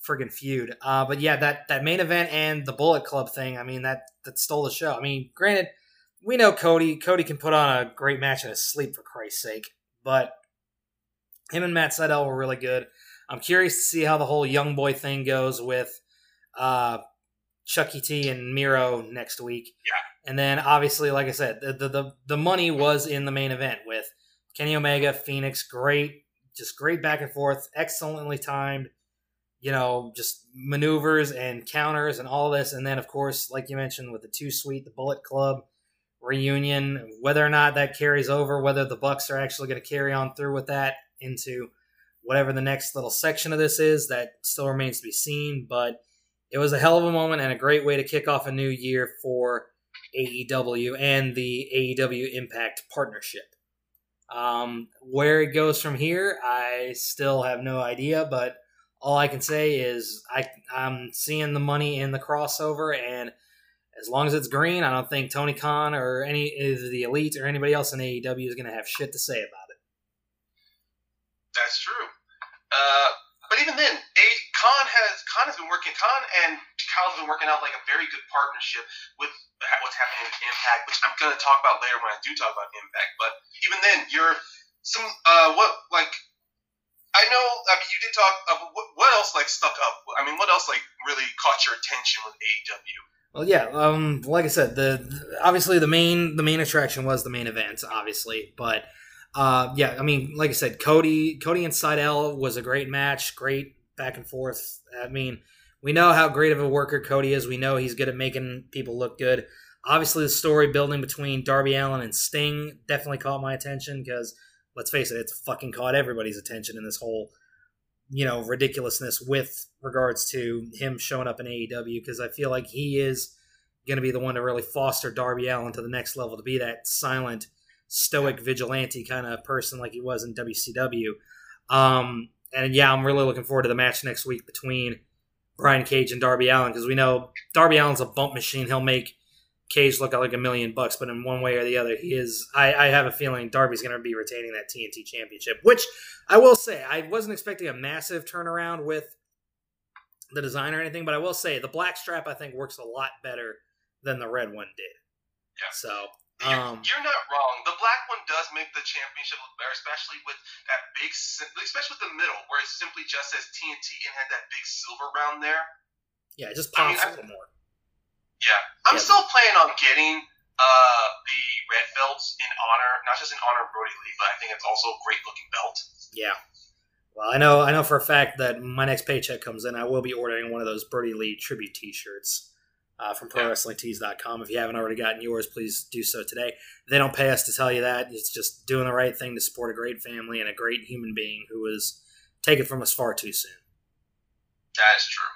friggin' 0.07 0.31
feud. 0.31 0.75
Uh, 0.81 1.05
but 1.05 1.19
yeah, 1.19 1.35
that 1.37 1.67
that 1.67 1.83
main 1.83 1.99
event 1.99 2.31
and 2.31 2.65
the 2.65 2.73
Bullet 2.73 3.03
Club 3.03 3.33
thing, 3.33 3.57
I 3.57 3.63
mean 3.63 3.83
that 3.83 4.03
that 4.25 4.39
stole 4.39 4.63
the 4.63 4.71
show. 4.71 4.93
I 4.93 5.01
mean, 5.01 5.29
granted, 5.35 5.67
we 6.23 6.37
know 6.37 6.51
Cody. 6.51 6.97
Cody 6.97 7.23
can 7.23 7.37
put 7.37 7.53
on 7.53 7.77
a 7.77 7.91
great 7.95 8.19
match 8.19 8.43
in 8.43 8.49
his 8.49 8.63
sleep 8.63 8.95
for 8.95 9.03
Christ's 9.03 9.41
sake, 9.41 9.69
but 10.03 10.31
him 11.51 11.63
and 11.63 11.73
Matt 11.73 11.91
Sydal 11.91 12.25
were 12.25 12.37
really 12.37 12.55
good. 12.55 12.87
I'm 13.29 13.39
curious 13.39 13.75
to 13.75 13.81
see 13.81 14.03
how 14.03 14.17
the 14.17 14.25
whole 14.25 14.45
young 14.45 14.75
boy 14.75 14.93
thing 14.93 15.23
goes 15.23 15.61
with 15.61 16.01
uh, 16.57 16.99
Chucky 17.65 18.01
T 18.01 18.29
and 18.29 18.53
Miro 18.53 19.01
next 19.01 19.39
week. 19.39 19.73
Yeah. 19.85 20.29
And 20.29 20.37
then 20.37 20.59
obviously, 20.59 21.11
like 21.11 21.27
I 21.27 21.31
said, 21.31 21.59
the, 21.61 21.73
the 21.73 21.87
the 21.87 22.11
the 22.27 22.37
money 22.37 22.71
was 22.71 23.07
in 23.07 23.25
the 23.25 23.31
main 23.31 23.51
event 23.51 23.79
with 23.85 24.05
Kenny 24.55 24.75
Omega, 24.75 25.13
Fenix, 25.13 25.63
great, 25.63 26.23
just 26.55 26.77
great 26.77 27.01
back 27.01 27.21
and 27.21 27.31
forth, 27.31 27.69
excellently 27.75 28.37
timed 28.37 28.89
you 29.61 29.71
know, 29.71 30.11
just 30.15 30.47
maneuvers 30.55 31.31
and 31.31 31.65
counters 31.65 32.17
and 32.19 32.27
all 32.27 32.49
this. 32.49 32.73
And 32.73 32.85
then, 32.85 32.97
of 32.97 33.07
course, 33.07 33.51
like 33.51 33.69
you 33.69 33.77
mentioned, 33.77 34.11
with 34.11 34.23
the 34.23 34.27
two 34.27 34.51
sweet, 34.51 34.85
the 34.85 34.91
Bullet 34.91 35.23
Club 35.23 35.61
reunion, 36.19 37.09
whether 37.21 37.45
or 37.45 37.49
not 37.49 37.75
that 37.75 37.97
carries 37.97 38.29
over, 38.29 38.61
whether 38.61 38.85
the 38.85 38.95
Bucks 38.95 39.29
are 39.29 39.39
actually 39.39 39.67
going 39.67 39.81
to 39.81 39.87
carry 39.87 40.13
on 40.13 40.33
through 40.33 40.53
with 40.53 40.67
that 40.67 40.95
into 41.19 41.69
whatever 42.23 42.51
the 42.53 42.61
next 42.61 42.95
little 42.95 43.09
section 43.09 43.53
of 43.53 43.59
this 43.59 43.79
is, 43.79 44.07
that 44.07 44.33
still 44.41 44.67
remains 44.67 44.99
to 44.99 45.03
be 45.03 45.11
seen. 45.11 45.67
But 45.69 46.01
it 46.51 46.57
was 46.57 46.73
a 46.73 46.79
hell 46.79 46.97
of 46.97 47.05
a 47.05 47.11
moment 47.11 47.41
and 47.41 47.51
a 47.51 47.57
great 47.57 47.85
way 47.85 47.97
to 47.97 48.03
kick 48.03 48.27
off 48.27 48.47
a 48.47 48.51
new 48.51 48.69
year 48.69 49.11
for 49.21 49.67
AEW 50.17 50.99
and 50.99 51.35
the 51.35 51.69
AEW 51.99 52.33
Impact 52.33 52.83
partnership. 52.93 53.43
Um, 54.33 54.87
where 55.01 55.41
it 55.41 55.53
goes 55.53 55.81
from 55.81 55.95
here, 55.95 56.39
I 56.43 56.93
still 56.93 57.43
have 57.43 57.61
no 57.61 57.79
idea, 57.79 58.27
but 58.29 58.55
all 59.01 59.17
I 59.17 59.27
can 59.27 59.41
say 59.41 59.79
is 59.79 60.23
I 60.29 60.47
I'm 60.73 61.11
seeing 61.11 61.53
the 61.53 61.59
money 61.59 61.99
in 61.99 62.11
the 62.11 62.19
crossover, 62.19 62.95
and 62.95 63.31
as 63.99 64.07
long 64.07 64.27
as 64.27 64.33
it's 64.33 64.47
green, 64.47 64.83
I 64.83 64.91
don't 64.91 65.09
think 65.09 65.31
Tony 65.31 65.53
Khan 65.53 65.93
or 65.93 66.23
any 66.23 66.53
of 66.59 66.79
the 66.91 67.03
elite 67.03 67.35
or 67.35 67.47
anybody 67.47 67.73
else 67.73 67.93
in 67.93 67.99
AEW 67.99 68.47
is 68.47 68.55
going 68.55 68.69
to 68.69 68.73
have 68.73 68.87
shit 68.87 69.11
to 69.11 69.19
say 69.19 69.37
about 69.37 69.67
it. 69.69 69.79
That's 71.57 71.81
true. 71.81 72.07
Uh, 72.71 73.09
but 73.49 73.59
even 73.59 73.75
then, 73.75 73.91
a, 73.91 74.27
Khan 74.55 74.85
has 74.87 75.13
Khan 75.27 75.45
has 75.51 75.57
been 75.59 75.67
working. 75.67 75.91
Khan 75.97 76.21
and 76.45 76.55
Kyle's 76.93 77.19
been 77.19 77.27
working 77.27 77.51
out 77.51 77.59
like 77.59 77.75
a 77.75 77.83
very 77.89 78.07
good 78.07 78.23
partnership 78.31 78.85
with 79.19 79.33
what's 79.83 79.97
happening 79.97 80.29
with 80.29 80.37
Impact, 80.39 80.87
which 80.87 80.99
I'm 81.03 81.13
going 81.19 81.35
to 81.35 81.41
talk 81.41 81.59
about 81.59 81.83
later 81.83 81.99
when 81.99 82.13
I 82.13 82.19
do 82.23 82.31
talk 82.37 82.53
about 82.53 82.71
Impact. 82.71 83.11
But 83.19 83.31
even 83.67 83.77
then, 83.83 83.97
you're 84.13 84.37
some 84.85 85.03
uh, 85.03 85.57
what 85.57 85.71
like 85.91 86.13
I 87.13 87.25
know. 87.29 87.43
I 87.43 87.75
mean, 87.75 87.89
you 87.91 87.99
did 88.07 88.13
talk. 88.15 88.33
Uh, 88.49 88.65
what, 88.73 88.85
what, 88.95 89.13
else 89.17 89.33
like 89.35 89.49
stuck 89.49 89.73
up? 89.85 89.95
I 90.17 90.25
mean, 90.25 90.37
what 90.37 90.49
else 90.49 90.69
like 90.69 90.81
really 91.07 91.25
caught 91.41 91.65
your 91.65 91.75
attention 91.75 92.23
with 92.25 92.35
AEW? 92.35 92.99
Well, 93.33 93.47
yeah. 93.47 93.65
Um, 93.71 94.21
like 94.25 94.45
I 94.45 94.49
said, 94.49 94.75
the, 94.75 95.05
the 95.09 95.37
obviously 95.43 95.79
the 95.79 95.87
main 95.87 96.35
the 96.35 96.43
main 96.43 96.59
attraction 96.59 97.05
was 97.05 97.23
the 97.23 97.29
main 97.29 97.47
event, 97.47 97.83
obviously, 97.89 98.53
but 98.57 98.85
uh, 99.35 99.73
yeah. 99.75 99.95
I 99.99 100.03
mean, 100.03 100.33
like 100.35 100.51
I 100.51 100.53
said, 100.53 100.79
Cody 100.79 101.37
Cody 101.37 101.65
and 101.65 101.73
Sydal 101.73 102.37
was 102.37 102.55
a 102.55 102.61
great 102.61 102.89
match, 102.89 103.35
great 103.35 103.75
back 103.97 104.15
and 104.15 104.27
forth. 104.27 104.79
I 105.03 105.07
mean, 105.07 105.41
we 105.83 105.93
know 105.93 106.13
how 106.13 106.29
great 106.29 106.51
of 106.51 106.61
a 106.61 106.67
worker 106.67 107.01
Cody 107.01 107.33
is. 107.33 107.47
We 107.47 107.57
know 107.57 107.75
he's 107.75 107.95
good 107.95 108.09
at 108.09 108.15
making 108.15 108.65
people 108.71 108.97
look 108.97 109.17
good. 109.17 109.47
Obviously, 109.85 110.23
the 110.23 110.29
story 110.29 110.71
building 110.71 111.01
between 111.01 111.43
Darby 111.43 111.75
Allin 111.75 112.01
and 112.01 112.15
Sting 112.15 112.79
definitely 112.87 113.17
caught 113.17 113.41
my 113.41 113.53
attention 113.53 114.03
because 114.03 114.35
let's 114.75 114.91
face 114.91 115.11
it, 115.11 115.17
it's 115.17 115.37
fucking 115.39 115.71
caught 115.71 115.95
everybody's 115.95 116.37
attention 116.37 116.77
in 116.77 116.83
this 116.83 116.97
whole, 116.97 117.29
you 118.09 118.25
know, 118.25 118.41
ridiculousness 118.43 119.21
with 119.21 119.67
regards 119.81 120.29
to 120.31 120.67
him 120.73 120.97
showing 120.97 121.27
up 121.27 121.39
in 121.39 121.45
AEW 121.45 122.01
because 122.01 122.19
I 122.19 122.29
feel 122.29 122.49
like 122.49 122.67
he 122.67 122.99
is 122.99 123.35
going 123.87 123.97
to 123.97 124.01
be 124.01 124.11
the 124.11 124.19
one 124.19 124.35
to 124.35 124.41
really 124.41 124.61
foster 124.61 125.11
Darby 125.11 125.47
Allin 125.47 125.73
to 125.73 125.81
the 125.81 125.89
next 125.89 126.15
level 126.15 126.37
to 126.37 126.43
be 126.43 126.57
that 126.59 126.87
silent, 126.87 127.47
stoic 127.87 128.39
vigilante 128.39 129.03
kind 129.03 129.25
of 129.25 129.43
person 129.43 129.79
like 129.79 129.91
he 129.93 130.01
was 130.01 130.23
in 130.23 130.33
WCW. 130.33 131.11
Um, 131.69 132.29
and 132.53 132.75
yeah, 132.75 132.91
I'm 132.91 133.05
really 133.05 133.25
looking 133.25 133.43
forward 133.43 133.63
to 133.63 133.69
the 133.69 133.75
match 133.75 134.03
next 134.03 134.25
week 134.25 134.45
between 134.45 134.99
Brian 135.57 135.83
Cage 135.83 136.11
and 136.11 136.21
Darby 136.21 136.49
Allin 136.49 136.71
because 136.71 136.87
we 136.87 136.95
know 136.95 137.31
Darby 137.53 137.77
Allin's 137.77 138.01
a 138.01 138.05
bump 138.05 138.33
machine. 138.33 138.67
He'll 138.67 138.81
make 138.81 139.15
Cage 139.73 139.99
look 140.01 140.11
like 140.13 140.33
a 140.33 140.37
million 140.37 140.73
bucks, 140.73 140.97
but 140.97 141.07
in 141.09 141.23
one 141.23 141.41
way 141.41 141.55
or 141.55 141.63
the 141.63 141.77
other, 141.77 141.95
he 141.95 142.13
is. 142.13 142.47
I, 142.53 142.73
I 142.73 142.85
have 142.87 143.05
a 143.05 143.11
feeling 143.11 143.49
Darby's 143.49 143.81
going 143.81 143.95
to 143.95 144.03
be 144.03 144.15
retaining 144.15 144.51
that 144.53 144.67
TNT 144.67 145.05
Championship, 145.05 145.59
which 145.63 145.81
I 146.27 146.37
will 146.37 146.55
say 146.55 146.83
I 146.83 147.07
wasn't 147.07 147.33
expecting 147.33 147.67
a 147.67 147.73
massive 147.73 148.25
turnaround 148.25 148.83
with 148.85 149.05
the 150.33 150.41
design 150.41 150.73
or 150.73 150.81
anything, 150.81 151.03
but 151.05 151.13
I 151.13 151.19
will 151.19 151.33
say 151.33 151.59
the 151.59 151.67
black 151.71 151.95
strap 151.97 152.27
I 152.27 152.33
think 152.33 152.55
works 152.55 152.77
a 152.79 152.83
lot 152.83 153.11
better 153.23 153.55
than 154.03 154.19
the 154.19 154.27
red 154.27 154.51
one 154.51 154.67
did. 154.75 154.95
Yeah. 155.59 155.71
So 155.71 155.91
You're, 156.43 156.51
um, 156.55 156.79
you're 156.83 157.03
not 157.05 157.21
wrong. 157.31 157.55
The 157.67 157.75
black 157.79 158.01
one 158.11 158.19
does 158.27 158.47
make 158.55 158.71
the 158.75 158.83
championship 158.83 159.39
look 159.43 159.55
better, 159.59 159.75
especially 159.75 160.19
with 160.27 160.39
that 160.71 160.81
big, 160.99 161.11
especially 161.11 161.95
with 161.99 162.03
the 162.11 162.15
middle, 162.15 162.39
where 162.51 162.59
it 162.63 162.67
simply 162.71 163.03
just 163.07 163.31
says 163.35 163.43
TNT 163.55 163.87
and 164.07 164.13
had 164.19 164.27
that 164.35 164.47
big 164.51 164.63
silver 164.67 165.07
round 165.15 165.39
there. 165.43 165.63
yeah, 166.39 166.51
it 166.51 166.55
just 166.59 166.71
I 166.79 166.91
mean, 166.91 166.95
pops 166.99 167.07
I- 167.07 167.07
a 167.07 167.15
little 167.15 167.31
more. 167.31 167.47
Yeah, 168.41 168.57
I'm 168.87 168.95
Yeah. 168.95 169.01
still 169.05 169.23
planning 169.29 169.57
on 169.61 169.69
getting 169.79 170.21
uh, 170.59 171.07
the 171.25 171.41
red 171.73 171.85
belts 171.95 172.35
in 172.39 172.45
honor, 172.45 172.91
not 173.05 173.17
just 173.17 173.31
in 173.31 173.37
honor 173.41 173.65
of 173.65 173.71
Brodie 173.73 173.97
Lee, 174.05 174.13
but 174.19 174.27
I 174.29 174.37
think 174.39 174.51
it's 174.53 174.65
also 174.65 174.89
a 174.89 174.97
great 175.05 175.19
looking 175.25 175.49
belt. 175.51 175.77
Yeah. 176.13 176.35
Well, 177.15 177.29
I 177.31 177.37
know 177.37 177.61
I 177.61 177.71
know 177.71 177.83
for 177.83 177.97
a 177.97 178.01
fact 178.01 178.37
that 178.37 178.61
my 178.61 178.85
next 178.85 179.05
paycheck 179.05 179.41
comes 179.41 179.65
in, 179.65 179.75
I 179.75 179.83
will 179.85 180.01
be 180.01 180.13
ordering 180.13 180.51
one 180.51 180.61
of 180.61 180.67
those 180.67 180.83
Brodie 180.85 181.13
Lee 181.13 181.35
tribute 181.35 181.73
T-shirts 181.73 182.53
uh, 182.99 183.13
from. 183.15 183.29
ProWrestlingTees.com. 183.29 184.41
If 184.43 184.49
you 184.51 184.59
haven't 184.59 184.75
already 184.75 184.95
gotten 184.95 185.21
yours, 185.21 185.47
please 185.47 185.83
do 185.91 186.03
so 186.03 186.23
today. 186.23 186.53
They 186.89 186.97
don't 186.99 187.15
pay 187.15 187.29
us 187.29 187.43
to 187.45 187.53
tell 187.53 187.71
you 187.71 187.81
that. 187.81 188.07
It's 188.11 188.31
just 188.31 188.65
doing 188.67 188.85
the 188.85 188.93
right 188.93 189.17
thing 189.17 189.33
to 189.35 189.41
support 189.41 189.71
a 189.71 189.73
great 189.73 190.01
family 190.01 190.39
and 190.39 190.47
a 190.49 190.53
great 190.53 190.81
human 190.81 191.13
being 191.15 191.45
who 191.49 191.61
was 191.61 192.01
taken 192.43 192.65
from 192.65 192.81
us 192.81 192.93
far 192.93 193.13
too 193.13 193.33
soon. 193.33 193.51
That 194.77 194.97
is 194.97 195.07
true. 195.07 195.27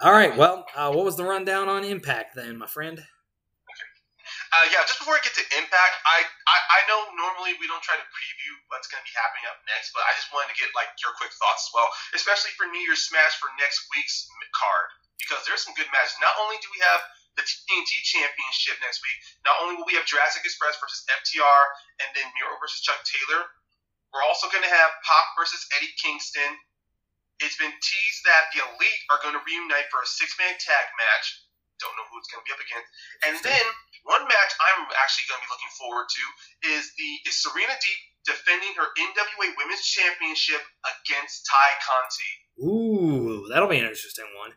All 0.00 0.16
right. 0.16 0.32
Well, 0.32 0.64
uh, 0.72 0.88
what 0.92 1.04
was 1.04 1.20
the 1.20 1.28
rundown 1.28 1.68
on 1.68 1.84
Impact 1.84 2.32
then, 2.32 2.56
my 2.56 2.64
friend? 2.64 3.04
Uh, 4.50 4.66
yeah, 4.74 4.82
just 4.82 4.98
before 4.98 5.14
I 5.14 5.22
get 5.22 5.30
to 5.38 5.46
Impact, 5.54 5.94
I, 6.02 6.26
I 6.26 6.58
I 6.58 6.80
know 6.90 7.06
normally 7.14 7.54
we 7.62 7.70
don't 7.70 7.84
try 7.86 7.94
to 7.94 8.06
preview 8.10 8.52
what's 8.66 8.90
going 8.90 8.98
to 8.98 9.06
be 9.06 9.14
happening 9.14 9.46
up 9.46 9.62
next, 9.70 9.94
but 9.94 10.02
I 10.02 10.10
just 10.18 10.26
wanted 10.34 10.50
to 10.50 10.58
get 10.58 10.74
like 10.74 10.90
your 10.98 11.14
quick 11.14 11.30
thoughts 11.38 11.68
as 11.68 11.70
well, 11.70 11.86
especially 12.18 12.50
for 12.58 12.66
New 12.66 12.82
Year's 12.82 13.06
Smash 13.06 13.38
for 13.38 13.46
next 13.62 13.86
week's 13.94 14.26
card 14.58 14.90
because 15.22 15.46
there's 15.46 15.62
some 15.62 15.76
good 15.78 15.86
matches. 15.94 16.18
Not 16.18 16.34
only 16.42 16.58
do 16.58 16.66
we 16.74 16.82
have 16.82 17.00
the 17.38 17.46
TNT 17.46 17.92
Championship 18.02 18.80
next 18.82 19.04
week, 19.06 19.18
not 19.46 19.54
only 19.62 19.78
will 19.78 19.86
we 19.86 19.94
have 19.94 20.08
Jurassic 20.08 20.42
Express 20.42 20.74
versus 20.82 21.06
FTR 21.06 21.62
and 22.02 22.10
then 22.18 22.26
Miro 22.34 22.58
versus 22.58 22.82
Chuck 22.82 22.98
Taylor, 23.06 23.46
we're 24.10 24.26
also 24.26 24.50
going 24.50 24.66
to 24.66 24.74
have 24.74 24.90
Pac 25.06 25.26
versus 25.38 25.62
Eddie 25.78 25.94
Kingston. 25.94 26.58
It's 27.40 27.56
been 27.56 27.72
teased 27.72 28.22
that 28.28 28.52
the 28.52 28.60
Elite 28.62 29.02
are 29.08 29.20
going 29.24 29.34
to 29.34 29.42
reunite 29.42 29.88
for 29.88 30.04
a 30.04 30.08
six-man 30.08 30.54
tag 30.60 30.86
match. 30.96 31.26
Don't 31.80 31.96
know 31.96 32.04
who 32.12 32.20
it's 32.20 32.28
going 32.28 32.44
to 32.44 32.48
be 32.48 32.52
up 32.52 32.60
against. 32.60 32.88
And 33.24 33.34
then 33.40 33.64
one 34.04 34.24
match 34.28 34.52
I'm 34.60 34.84
actually 35.00 35.26
going 35.32 35.40
to 35.40 35.46
be 35.48 35.52
looking 35.52 35.72
forward 35.80 36.08
to 36.12 36.24
is 36.76 36.92
the 36.96 37.10
is 37.24 37.40
Serena 37.40 37.72
Deeb 37.72 38.00
defending 38.28 38.76
her 38.76 38.88
NWA 38.92 39.48
Women's 39.56 39.84
Championship 39.88 40.60
against 40.84 41.48
Tay 41.48 41.70
Conti. 41.80 42.32
Ooh, 42.60 43.48
that'll 43.48 43.68
be 43.68 43.80
an 43.80 43.88
interesting 43.88 44.28
one. 44.36 44.52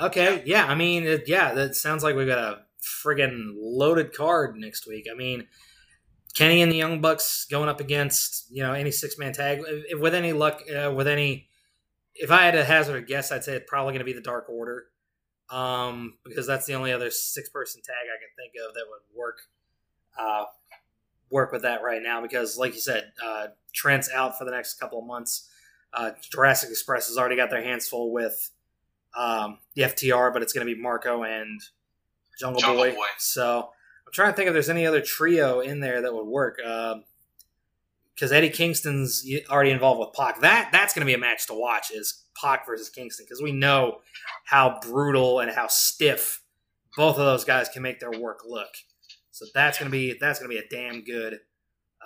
Okay, 0.00 0.42
yeah, 0.46 0.66
I 0.66 0.74
mean, 0.74 1.02
it, 1.04 1.28
yeah, 1.28 1.52
that 1.54 1.74
sounds 1.76 2.02
like 2.02 2.16
we've 2.16 2.26
got 2.26 2.38
a 2.38 2.62
friggin' 3.04 3.52
loaded 3.56 4.14
card 4.14 4.56
next 4.56 4.86
week. 4.86 5.06
I 5.10 5.14
mean, 5.14 5.46
Kenny 6.34 6.62
and 6.62 6.72
the 6.72 6.76
Young 6.76 7.00
Bucks 7.00 7.46
going 7.50 7.68
up 7.68 7.80
against 7.80 8.46
you 8.50 8.62
know 8.62 8.72
any 8.72 8.90
six 8.90 9.18
man 9.18 9.32
tag 9.32 9.62
If- 9.66 9.98
with 10.00 10.14
any 10.14 10.32
luck, 10.32 10.62
uh, 10.70 10.92
with 10.92 11.08
any. 11.08 11.48
If 12.14 12.30
I 12.30 12.44
had 12.44 12.52
to 12.52 12.64
hazard 12.64 12.96
a 12.96 13.02
guess, 13.02 13.32
I'd 13.32 13.44
say 13.44 13.54
it's 13.54 13.68
probably 13.68 13.92
going 13.92 14.00
to 14.00 14.04
be 14.04 14.12
the 14.12 14.20
Dark 14.20 14.48
Order, 14.48 14.86
um, 15.50 16.14
because 16.24 16.46
that's 16.46 16.66
the 16.66 16.74
only 16.74 16.92
other 16.92 17.10
six 17.10 17.48
person 17.48 17.80
tag 17.82 17.94
I 18.04 18.18
can 18.18 18.28
think 18.36 18.52
of 18.66 18.74
that 18.74 18.84
would 18.88 19.18
work. 19.18 19.40
Uh, 20.18 20.44
work 21.32 21.50
with 21.50 21.62
that 21.62 21.82
right 21.82 22.02
now 22.02 22.20
because, 22.20 22.58
like 22.58 22.74
you 22.74 22.80
said, 22.80 23.10
uh, 23.24 23.46
Trent's 23.72 24.10
out 24.12 24.38
for 24.38 24.44
the 24.44 24.50
next 24.50 24.74
couple 24.74 24.98
of 24.98 25.06
months. 25.06 25.48
Uh, 25.92 26.10
Jurassic 26.30 26.70
Express 26.70 27.08
has 27.08 27.18
already 27.18 27.36
got 27.36 27.50
their 27.50 27.62
hands 27.62 27.88
full 27.88 28.12
with 28.12 28.50
um, 29.16 29.58
the 29.74 29.82
FTR, 29.82 30.32
but 30.32 30.42
it's 30.42 30.52
going 30.52 30.66
to 30.66 30.74
be 30.74 30.80
Marko 30.80 31.22
and 31.22 31.60
Jungle, 32.38 32.60
Jungle 32.60 32.84
Boy. 32.84 32.94
Boy. 32.94 33.06
So 33.18 33.70
I'm 34.06 34.12
trying 34.12 34.32
to 34.32 34.36
think 34.36 34.48
if 34.48 34.52
there's 34.52 34.70
any 34.70 34.86
other 34.86 35.00
trio 35.00 35.60
in 35.60 35.80
there 35.80 36.02
that 36.02 36.14
would 36.14 36.26
work. 36.26 36.58
Because 38.22 38.30
Eddie 38.30 38.50
Kingston's 38.50 39.26
already 39.50 39.72
involved 39.72 39.98
with 39.98 40.12
Pac. 40.12 40.42
That 40.42 40.68
that's 40.70 40.94
going 40.94 41.04
to 41.04 41.10
be 41.10 41.14
a 41.14 41.18
match 41.18 41.48
to 41.48 41.54
watch. 41.54 41.90
Is 41.90 42.22
Pac 42.40 42.64
versus 42.64 42.88
Kingston 42.88 43.26
because 43.26 43.42
we 43.42 43.50
know 43.50 43.98
how 44.44 44.78
brutal 44.80 45.40
and 45.40 45.50
how 45.50 45.66
stiff 45.66 46.40
both 46.96 47.18
of 47.18 47.24
those 47.26 47.44
guys 47.44 47.68
can 47.68 47.82
make 47.82 47.98
their 47.98 48.12
work 48.12 48.42
look. 48.46 48.68
So 49.32 49.46
that's 49.52 49.76
going 49.76 49.90
to 49.90 49.92
be 49.92 50.16
that's 50.20 50.38
going 50.38 50.48
to 50.48 50.56
be 50.56 50.64
a 50.64 50.68
damn 50.68 51.02
good, 51.02 51.40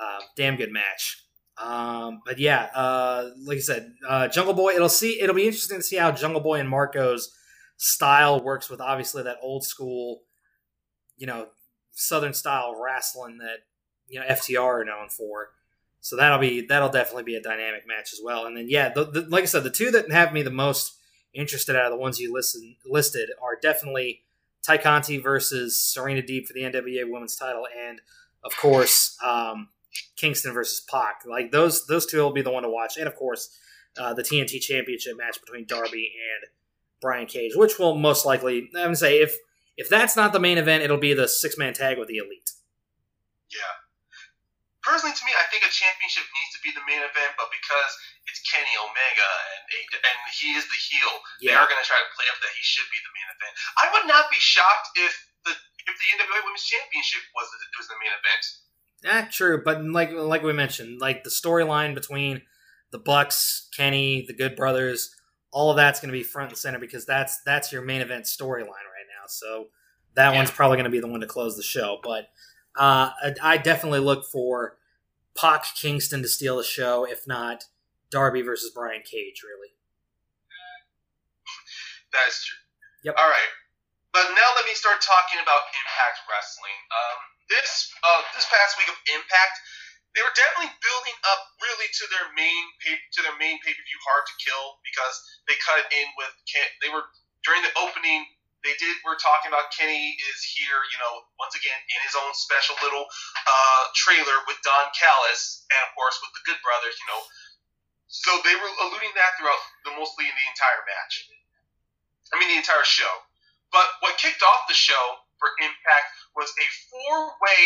uh, 0.01 0.21
damn 0.39 0.57
good 0.57 0.73
match. 0.73 1.23
Um, 1.63 2.23
but 2.25 2.39
yeah, 2.39 2.71
uh, 2.75 3.29
like 3.45 3.59
I 3.59 3.61
said, 3.61 3.93
uh, 4.09 4.29
Jungle 4.29 4.55
Boy. 4.55 4.75
It'll 4.75 4.89
see. 4.89 5.21
It'll 5.21 5.37
be 5.37 5.45
interesting 5.45 5.77
to 5.77 5.83
see 5.83 5.97
how 5.97 6.13
Jungle 6.13 6.41
Boy 6.41 6.61
and 6.61 6.73
Marko's 6.73 7.31
style 7.77 8.43
works 8.43 8.71
with 8.71 8.81
obviously 8.81 9.23
that 9.25 9.37
old 9.43 9.67
school, 9.67 10.23
you 11.19 11.27
know, 11.27 11.49
Southern 11.91 12.33
style 12.33 12.75
wrestling 12.83 13.37
that 13.37 13.59
you 14.09 14.19
know 14.19 14.25
FTR 14.27 14.81
are 14.81 14.85
known 14.87 15.11
for. 15.11 15.49
So 16.07 16.15
that'll 16.15 16.39
be 16.39 16.61
that'll 16.61 16.89
definitely 16.89 17.25
be 17.25 17.35
a 17.35 17.43
dynamic 17.43 17.83
match 17.85 18.13
as 18.13 18.21
well. 18.23 18.47
And 18.47 18.57
then 18.57 18.67
yeah, 18.69 18.91
the, 18.91 19.07
the, 19.07 19.21
like 19.23 19.43
I 19.43 19.47
said, 19.47 19.65
the 19.65 19.71
two 19.71 19.91
that 19.91 20.09
have 20.13 20.33
me 20.33 20.43
the 20.43 20.53
most 20.53 21.01
interested 21.35 21.75
out 21.75 21.87
of 21.87 21.91
the 21.91 21.99
ones 21.99 22.21
you 22.21 22.33
listen, 22.33 22.77
listed 22.87 23.31
are 23.43 23.59
definitely 23.61 24.23
Tay 24.63 24.79
Conti 24.79 25.19
versus 25.19 25.83
Serena 25.83 26.23
Deeb 26.23 26.47
for 26.47 26.53
the 26.53 26.61
NWA 26.61 27.11
Women's 27.11 27.35
Title, 27.35 27.67
and 27.77 28.01
of 28.45 28.57
course 28.57 29.19
um, 29.27 29.71
Kingston 30.15 30.55
versus 30.55 30.81
Pac. 30.89 31.23
Like 31.29 31.51
those 31.51 31.89
those 31.89 32.07
two 32.07 32.19
will 32.19 32.31
be 32.31 32.41
the 32.41 32.53
one 32.53 32.63
to 32.63 32.71
watch, 32.71 32.97
and 32.97 33.09
of 33.09 33.17
course 33.17 33.59
uh, 33.99 34.15
the 34.15 34.23
TNT 34.23 34.61
Championship 34.61 35.17
match 35.17 35.41
between 35.41 35.67
Darby 35.67 36.13
and 36.15 36.49
Brian 37.01 37.27
Cage, 37.27 37.57
which 37.57 37.81
will 37.81 37.97
most 37.97 38.25
likely 38.25 38.71
I'm 38.77 38.85
gonna 38.85 38.95
say 38.95 39.21
if 39.21 39.37
if 39.77 39.89
that's 39.89 40.15
not 40.15 40.33
the 40.33 40.39
main 40.39 40.57
event, 40.57 40.85
it'll 40.85 40.99
be 40.99 41.15
the 41.15 41.27
six 41.27 41.59
man 41.59 41.75
tag 41.75 41.99
with 41.99 42.07
the 42.07 42.19
Elite. 42.19 42.53
Yeah. 43.51 43.86
Personally, 44.87 45.19
to 45.19 45.25
me, 45.27 45.35
I 45.35 45.43
think 45.51 45.67
a 45.67 45.73
championship 45.75 46.23
needs 46.31 46.55
to 46.55 46.61
be 46.63 46.71
the 46.71 46.85
main 46.87 47.03
event, 47.03 47.35
but 47.35 47.51
because 47.51 47.93
it's 48.31 48.39
Kenny 48.47 48.71
Omega 48.79 49.31
and 49.59 49.67
and 49.99 50.17
he 50.31 50.55
is 50.55 50.63
the 50.71 50.79
heel, 50.79 51.11
they 51.43 51.51
are 51.59 51.67
going 51.67 51.83
to 51.83 51.89
try 51.91 51.99
to 51.99 52.11
play 52.15 52.31
up 52.31 52.39
that 52.39 52.55
he 52.55 52.63
should 52.63 52.87
be 52.95 53.03
the 53.03 53.11
main 53.11 53.29
event. 53.35 53.53
I 53.83 53.85
would 53.91 54.07
not 54.07 54.31
be 54.31 54.39
shocked 54.39 54.95
if 54.95 55.11
the 55.43 55.59
if 55.91 55.95
the 55.99 56.09
NWA 56.23 56.39
Women's 56.47 56.63
Championship 56.63 57.27
was 57.35 57.51
the, 57.51 57.59
was 57.75 57.89
the 57.91 57.99
main 57.99 58.15
event. 58.15 58.43
Yeah, 59.03 59.27
true, 59.27 59.59
but 59.67 59.83
like 59.83 60.15
like 60.15 60.47
we 60.47 60.55
mentioned, 60.55 61.03
like 61.03 61.27
the 61.27 61.35
storyline 61.35 61.99
between 61.99 62.47
the 62.95 63.03
Bucks, 63.03 63.67
Kenny, 63.77 64.23
the 64.23 64.35
Good 64.39 64.55
Brothers, 64.55 65.11
all 65.51 65.71
of 65.71 65.77
that's 65.77 65.99
going 65.99 66.15
to 66.15 66.17
be 66.17 66.23
front 66.23 66.51
and 66.55 66.59
center 66.59 66.79
because 66.79 67.05
that's 67.05 67.43
that's 67.43 67.75
your 67.75 67.83
main 67.83 68.01
event 68.01 68.25
storyline 68.25 68.87
right 68.95 69.11
now. 69.11 69.27
So 69.27 69.69
that 70.15 70.31
Yeah. 70.31 70.37
one's 70.39 70.51
probably 70.51 70.77
going 70.77 70.85
to 70.85 70.91
be 70.95 71.01
the 71.01 71.07
one 71.09 71.21
to 71.21 71.27
close 71.27 71.57
the 71.57 71.63
show. 71.63 71.99
But 72.03 72.31
uh, 72.77 73.11
I, 73.43 73.57
definitely 73.57 74.01
look 74.01 74.25
for 74.25 74.77
Pac 75.37 75.65
Kingston 75.75 76.23
to 76.23 76.29
steal 76.29 76.57
the 76.57 76.65
show, 76.65 77.05
if 77.05 77.27
not 77.27 77.65
Darby 78.11 78.43
versus 78.43 78.71
Brian 78.71 79.03
Cage. 79.03 79.43
Really, 79.43 79.73
That 82.13 82.29
is 82.29 82.45
true. 82.45 82.61
Yep. 83.09 83.15
All 83.17 83.29
right, 83.29 83.53
but 84.13 84.29
now 84.37 84.49
let 84.57 84.69
me 84.69 84.77
start 84.77 85.01
talking 85.01 85.41
about 85.41 85.73
Impact 85.73 86.21
Wrestling. 86.29 86.79
Um, 86.93 87.19
this 87.49 87.93
uh, 88.05 88.23
this 88.37 88.45
past 88.51 88.77
week 88.77 88.93
of 88.93 88.99
Impact, 89.09 89.57
they 90.13 90.25
were 90.25 90.35
definitely 90.37 90.73
building 90.81 91.17
up 91.33 91.41
really 91.61 91.89
to 91.89 92.05
their 92.13 92.29
main 92.37 92.65
pay, 92.85 92.97
to 92.97 93.21
their 93.25 93.37
main 93.41 93.57
pay 93.65 93.73
per 93.73 93.85
view 93.85 94.01
Hard 94.05 94.25
to 94.29 94.35
Kill 94.43 94.81
because 94.85 95.17
they 95.49 95.57
cut 95.65 95.81
it 95.81 95.89
in 95.93 96.09
with. 96.21 96.33
They 96.81 96.93
were 96.93 97.09
during 97.47 97.63
the 97.63 97.71
opening. 97.79 98.27
They 98.67 98.75
did. 98.83 98.99
We're 99.07 99.15
talking 99.15 99.55
about 99.55 99.71
Kenny 99.71 100.19
is 100.19 100.43
here, 100.43 100.83
you 100.91 100.99
know, 100.99 101.23
once 101.39 101.55
again 101.55 101.79
in 101.87 101.99
his 102.03 102.19
own 102.19 102.35
special 102.35 102.75
little 102.83 103.07
uh, 103.07 103.83
trailer 103.95 104.43
with 104.51 104.59
Don 104.67 104.91
Callis, 104.91 105.63
and 105.71 105.81
of 105.87 105.95
course 105.95 106.19
with 106.19 106.35
the 106.35 106.43
Good 106.43 106.59
Brothers, 106.67 106.99
you 106.99 107.07
know. 107.07 107.23
So 108.11 108.43
they 108.43 108.59
were 108.59 108.73
alluding 108.83 109.15
that 109.15 109.39
throughout 109.39 109.63
the 109.87 109.95
mostly 109.95 110.27
in 110.27 110.35
the 110.35 110.47
entire 110.51 110.83
match. 110.83 111.31
I 112.35 112.43
mean 112.43 112.51
the 112.51 112.59
entire 112.59 112.83
show. 112.83 113.15
But 113.71 113.87
what 114.03 114.19
kicked 114.19 114.43
off 114.43 114.67
the 114.67 114.75
show 114.75 115.23
for 115.39 115.55
Impact 115.63 116.09
was 116.35 116.51
a 116.51 116.67
four-way 116.91 117.63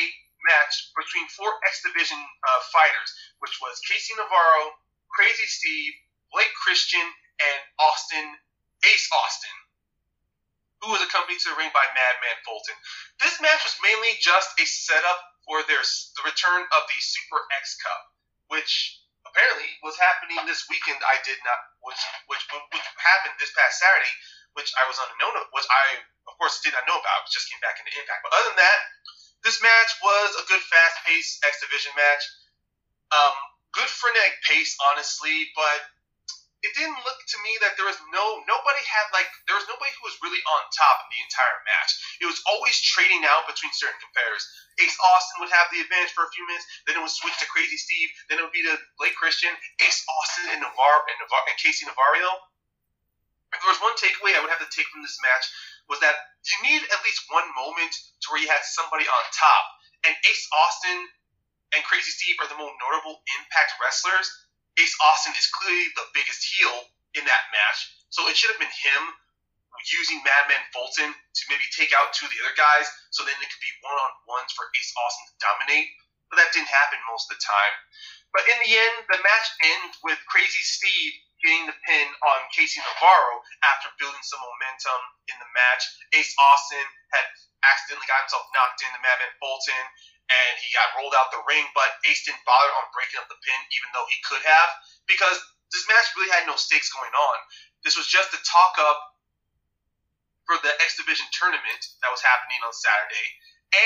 match 0.53 0.93
between 0.93 1.25
four 1.33 1.49
X 1.65 1.81
Division 1.81 2.21
uh, 2.21 2.61
fighters, 2.77 3.11
which 3.41 3.57
was 3.65 3.81
KC 3.89 4.21
Navarro, 4.21 4.77
Crazy 5.17 5.49
Steve, 5.49 5.97
Blake 6.29 6.53
Christian, 6.61 7.09
and 7.41 7.59
Austin 7.81 8.37
Ace 8.85 9.09
Austin, 9.13 9.57
who 10.81 10.93
was 10.93 11.05
accompanied 11.05 11.41
to 11.45 11.53
the 11.53 11.59
ring 11.61 11.73
by 11.77 11.85
Madman 11.93 12.39
Fulton. 12.45 12.77
This 13.21 13.37
match 13.41 13.61
was 13.65 13.77
mainly 13.85 14.17
just 14.21 14.57
a 14.57 14.65
setup 14.65 15.21
for 15.45 15.61
their 15.69 15.81
the 15.81 16.25
return 16.25 16.65
of 16.65 16.83
the 16.89 16.99
Super 17.01 17.41
X 17.61 17.77
Cup, 17.81 18.01
which 18.49 19.01
apparently 19.29 19.69
was 19.85 19.97
happening 20.01 20.41
this 20.49 20.65
weekend. 20.73 21.01
I 21.05 21.21
did 21.25 21.37
not, 21.45 21.61
which 21.85 22.01
which 22.33 22.45
which 22.73 22.87
happened 22.97 23.37
this 23.37 23.53
past 23.53 23.81
Saturday, 23.81 24.15
which 24.57 24.73
I 24.81 24.89
was 24.89 24.97
unknown 24.97 25.37
of, 25.41 25.53
which 25.53 25.69
I 25.69 26.01
of 26.29 26.35
course 26.41 26.61
did 26.65 26.73
not 26.73 26.89
know 26.89 26.97
about. 26.97 27.29
It 27.29 27.33
just 27.33 27.53
came 27.53 27.61
back 27.61 27.77
into 27.77 27.93
Impact. 27.93 28.25
But 28.25 28.33
other 28.37 28.53
than 28.53 28.61
that, 28.65 28.81
this 29.45 29.61
match 29.61 29.93
was 30.05 30.37
a 30.37 30.45
good 30.49 30.61
fast-paced 30.61 31.45
X 31.45 31.61
Division 31.65 31.93
match. 31.97 32.25
Um, 33.11 33.35
good 33.73 33.89
frenetic 33.89 34.39
pace, 34.45 34.77
honestly, 34.93 35.51
but 35.57 35.81
it 36.61 36.77
didn't 36.77 37.01
look 37.09 37.17
to 37.17 37.39
me 37.41 37.57
that 37.65 37.73
there 37.81 37.89
was 37.89 37.97
no 38.13 38.25
nobody 38.45 38.83
had 38.85 39.09
like 39.17 39.29
there 39.49 39.57
was 39.57 39.65
nobody 39.65 39.89
who 39.97 40.05
was 40.05 40.21
really 40.21 40.41
on 40.45 40.61
top 40.77 41.01
in 41.05 41.09
the 41.09 41.21
entire 41.25 41.59
match. 41.65 41.91
It 42.21 42.29
was 42.29 42.41
always 42.45 42.77
trading 42.85 43.25
out 43.25 43.49
between 43.49 43.73
certain 43.73 43.97
competitors. 43.97 44.45
Ace 44.77 44.97
Austin 45.01 45.41
would 45.41 45.53
have 45.53 45.73
the 45.73 45.81
advantage 45.81 46.13
for 46.13 46.29
a 46.29 46.33
few 46.37 46.45
minutes, 46.45 46.69
then 46.85 47.01
it 47.01 47.03
would 47.03 47.13
switch 47.13 47.37
to 47.41 47.49
Crazy 47.49 47.81
Steve, 47.81 48.13
then 48.29 48.37
it 48.37 48.45
would 48.45 48.53
be 48.57 48.65
to 48.65 48.77
Blake 49.01 49.17
Christian, 49.17 49.53
Ace 49.81 50.05
Austin 50.05 50.53
and 50.53 50.61
Navarro 50.61 51.01
and, 51.09 51.17
Navar- 51.25 51.49
and 51.49 51.57
KC 51.57 51.89
Navarro. 51.89 52.45
If 53.51 53.59
there 53.65 53.73
was 53.73 53.83
one 53.83 53.97
takeaway 53.97 54.37
I 54.37 54.41
would 54.45 54.53
have 54.53 54.63
to 54.63 54.71
take 54.71 54.87
from 54.93 55.03
this 55.03 55.19
match 55.25 55.45
was 55.91 55.99
that 56.05 56.15
you 56.47 56.57
need 56.63 56.85
at 56.87 57.03
least 57.03 57.25
one 57.33 57.49
moment 57.57 57.91
to 57.91 58.27
where 58.31 58.41
you 58.41 58.47
had 58.53 58.63
somebody 58.63 59.09
on 59.09 59.23
top. 59.35 59.65
And 60.07 60.15
Ace 60.29 60.47
Austin 60.55 61.09
and 61.75 61.83
Crazy 61.85 62.11
Steve 62.15 62.39
are 62.41 62.49
the 62.49 62.59
most 62.59 62.79
notable 62.79 63.23
Impact 63.41 63.75
wrestlers. 63.83 64.29
Ace 64.81 64.97
Austin 65.13 65.37
is 65.37 65.45
clearly 65.53 65.93
the 65.93 66.09
biggest 66.17 66.41
heel 66.41 66.89
in 67.13 67.25
that 67.29 67.45
match, 67.53 67.79
so 68.09 68.25
it 68.33 68.37
should 68.37 68.49
have 68.49 68.63
been 68.63 68.73
him 68.73 69.03
using 69.89 70.21
Madman 70.25 70.65
Fulton 70.73 71.13
to 71.13 71.43
maybe 71.49 71.65
take 71.73 71.93
out 71.97 72.13
two 72.13 72.29
of 72.29 72.33
the 72.33 72.41
other 72.45 72.57
guys, 72.57 72.89
so 73.13 73.25
then 73.25 73.37
it 73.41 73.49
could 73.49 73.65
be 73.65 73.73
one 73.81 73.97
on 73.97 74.13
ones 74.29 74.53
for 74.53 74.69
Ace 74.77 74.93
Austin 74.97 75.25
to 75.33 75.37
dominate. 75.41 75.89
But 76.29 76.41
that 76.41 76.53
didn't 76.53 76.71
happen 76.71 77.01
most 77.11 77.29
of 77.29 77.37
the 77.37 77.43
time. 77.43 77.75
But 78.31 78.47
in 78.47 78.59
the 78.63 78.73
end, 78.73 78.97
the 79.11 79.21
match 79.25 79.49
ends 79.65 79.99
with 80.07 80.21
Crazy 80.31 80.63
Steve 80.63 81.13
getting 81.43 81.67
the 81.67 81.77
pin 81.89 82.07
on 82.23 82.39
KC 82.53 82.79
Navarro 82.79 83.41
after 83.65 83.89
building 83.97 84.23
some 84.23 84.45
momentum 84.45 85.01
in 85.33 85.37
the 85.41 85.51
match. 85.57 85.83
Ace 86.15 86.37
Austin 86.37 86.87
had 87.11 87.27
accidentally 87.65 88.07
got 88.07 88.29
himself 88.29 88.47
knocked 88.53 88.85
into 88.85 89.01
Madman 89.01 89.35
Fulton, 89.41 89.85
and 90.31 90.53
he 90.63 90.71
got 90.71 90.95
rolled 90.95 91.15
out 91.19 91.35
the 91.35 91.43
ring, 91.43 91.67
but 91.75 91.91
Ace 92.07 92.23
didn't 92.23 92.43
bother 92.47 92.71
on 92.79 92.87
breaking 92.95 93.19
up 93.19 93.27
the 93.27 93.39
pin, 93.43 93.61
even 93.75 93.91
though 93.91 94.07
he 94.07 94.19
could 94.23 94.43
have, 94.47 94.71
because 95.11 95.37
this 95.75 95.83
match 95.91 96.07
really 96.15 96.31
had 96.31 96.47
no 96.47 96.55
stakes 96.55 96.91
going 96.95 97.11
on. 97.11 97.37
This 97.83 97.99
was 97.99 98.07
just 98.07 98.31
a 98.31 98.41
talk 98.47 98.79
up 98.79 98.99
for 100.47 100.59
the 100.63 100.71
X 100.83 100.99
Division 100.99 101.27
tournament 101.35 101.83
that 102.03 102.11
was 102.11 102.23
happening 102.23 102.63
on 102.63 102.71
Saturday, 102.71 103.27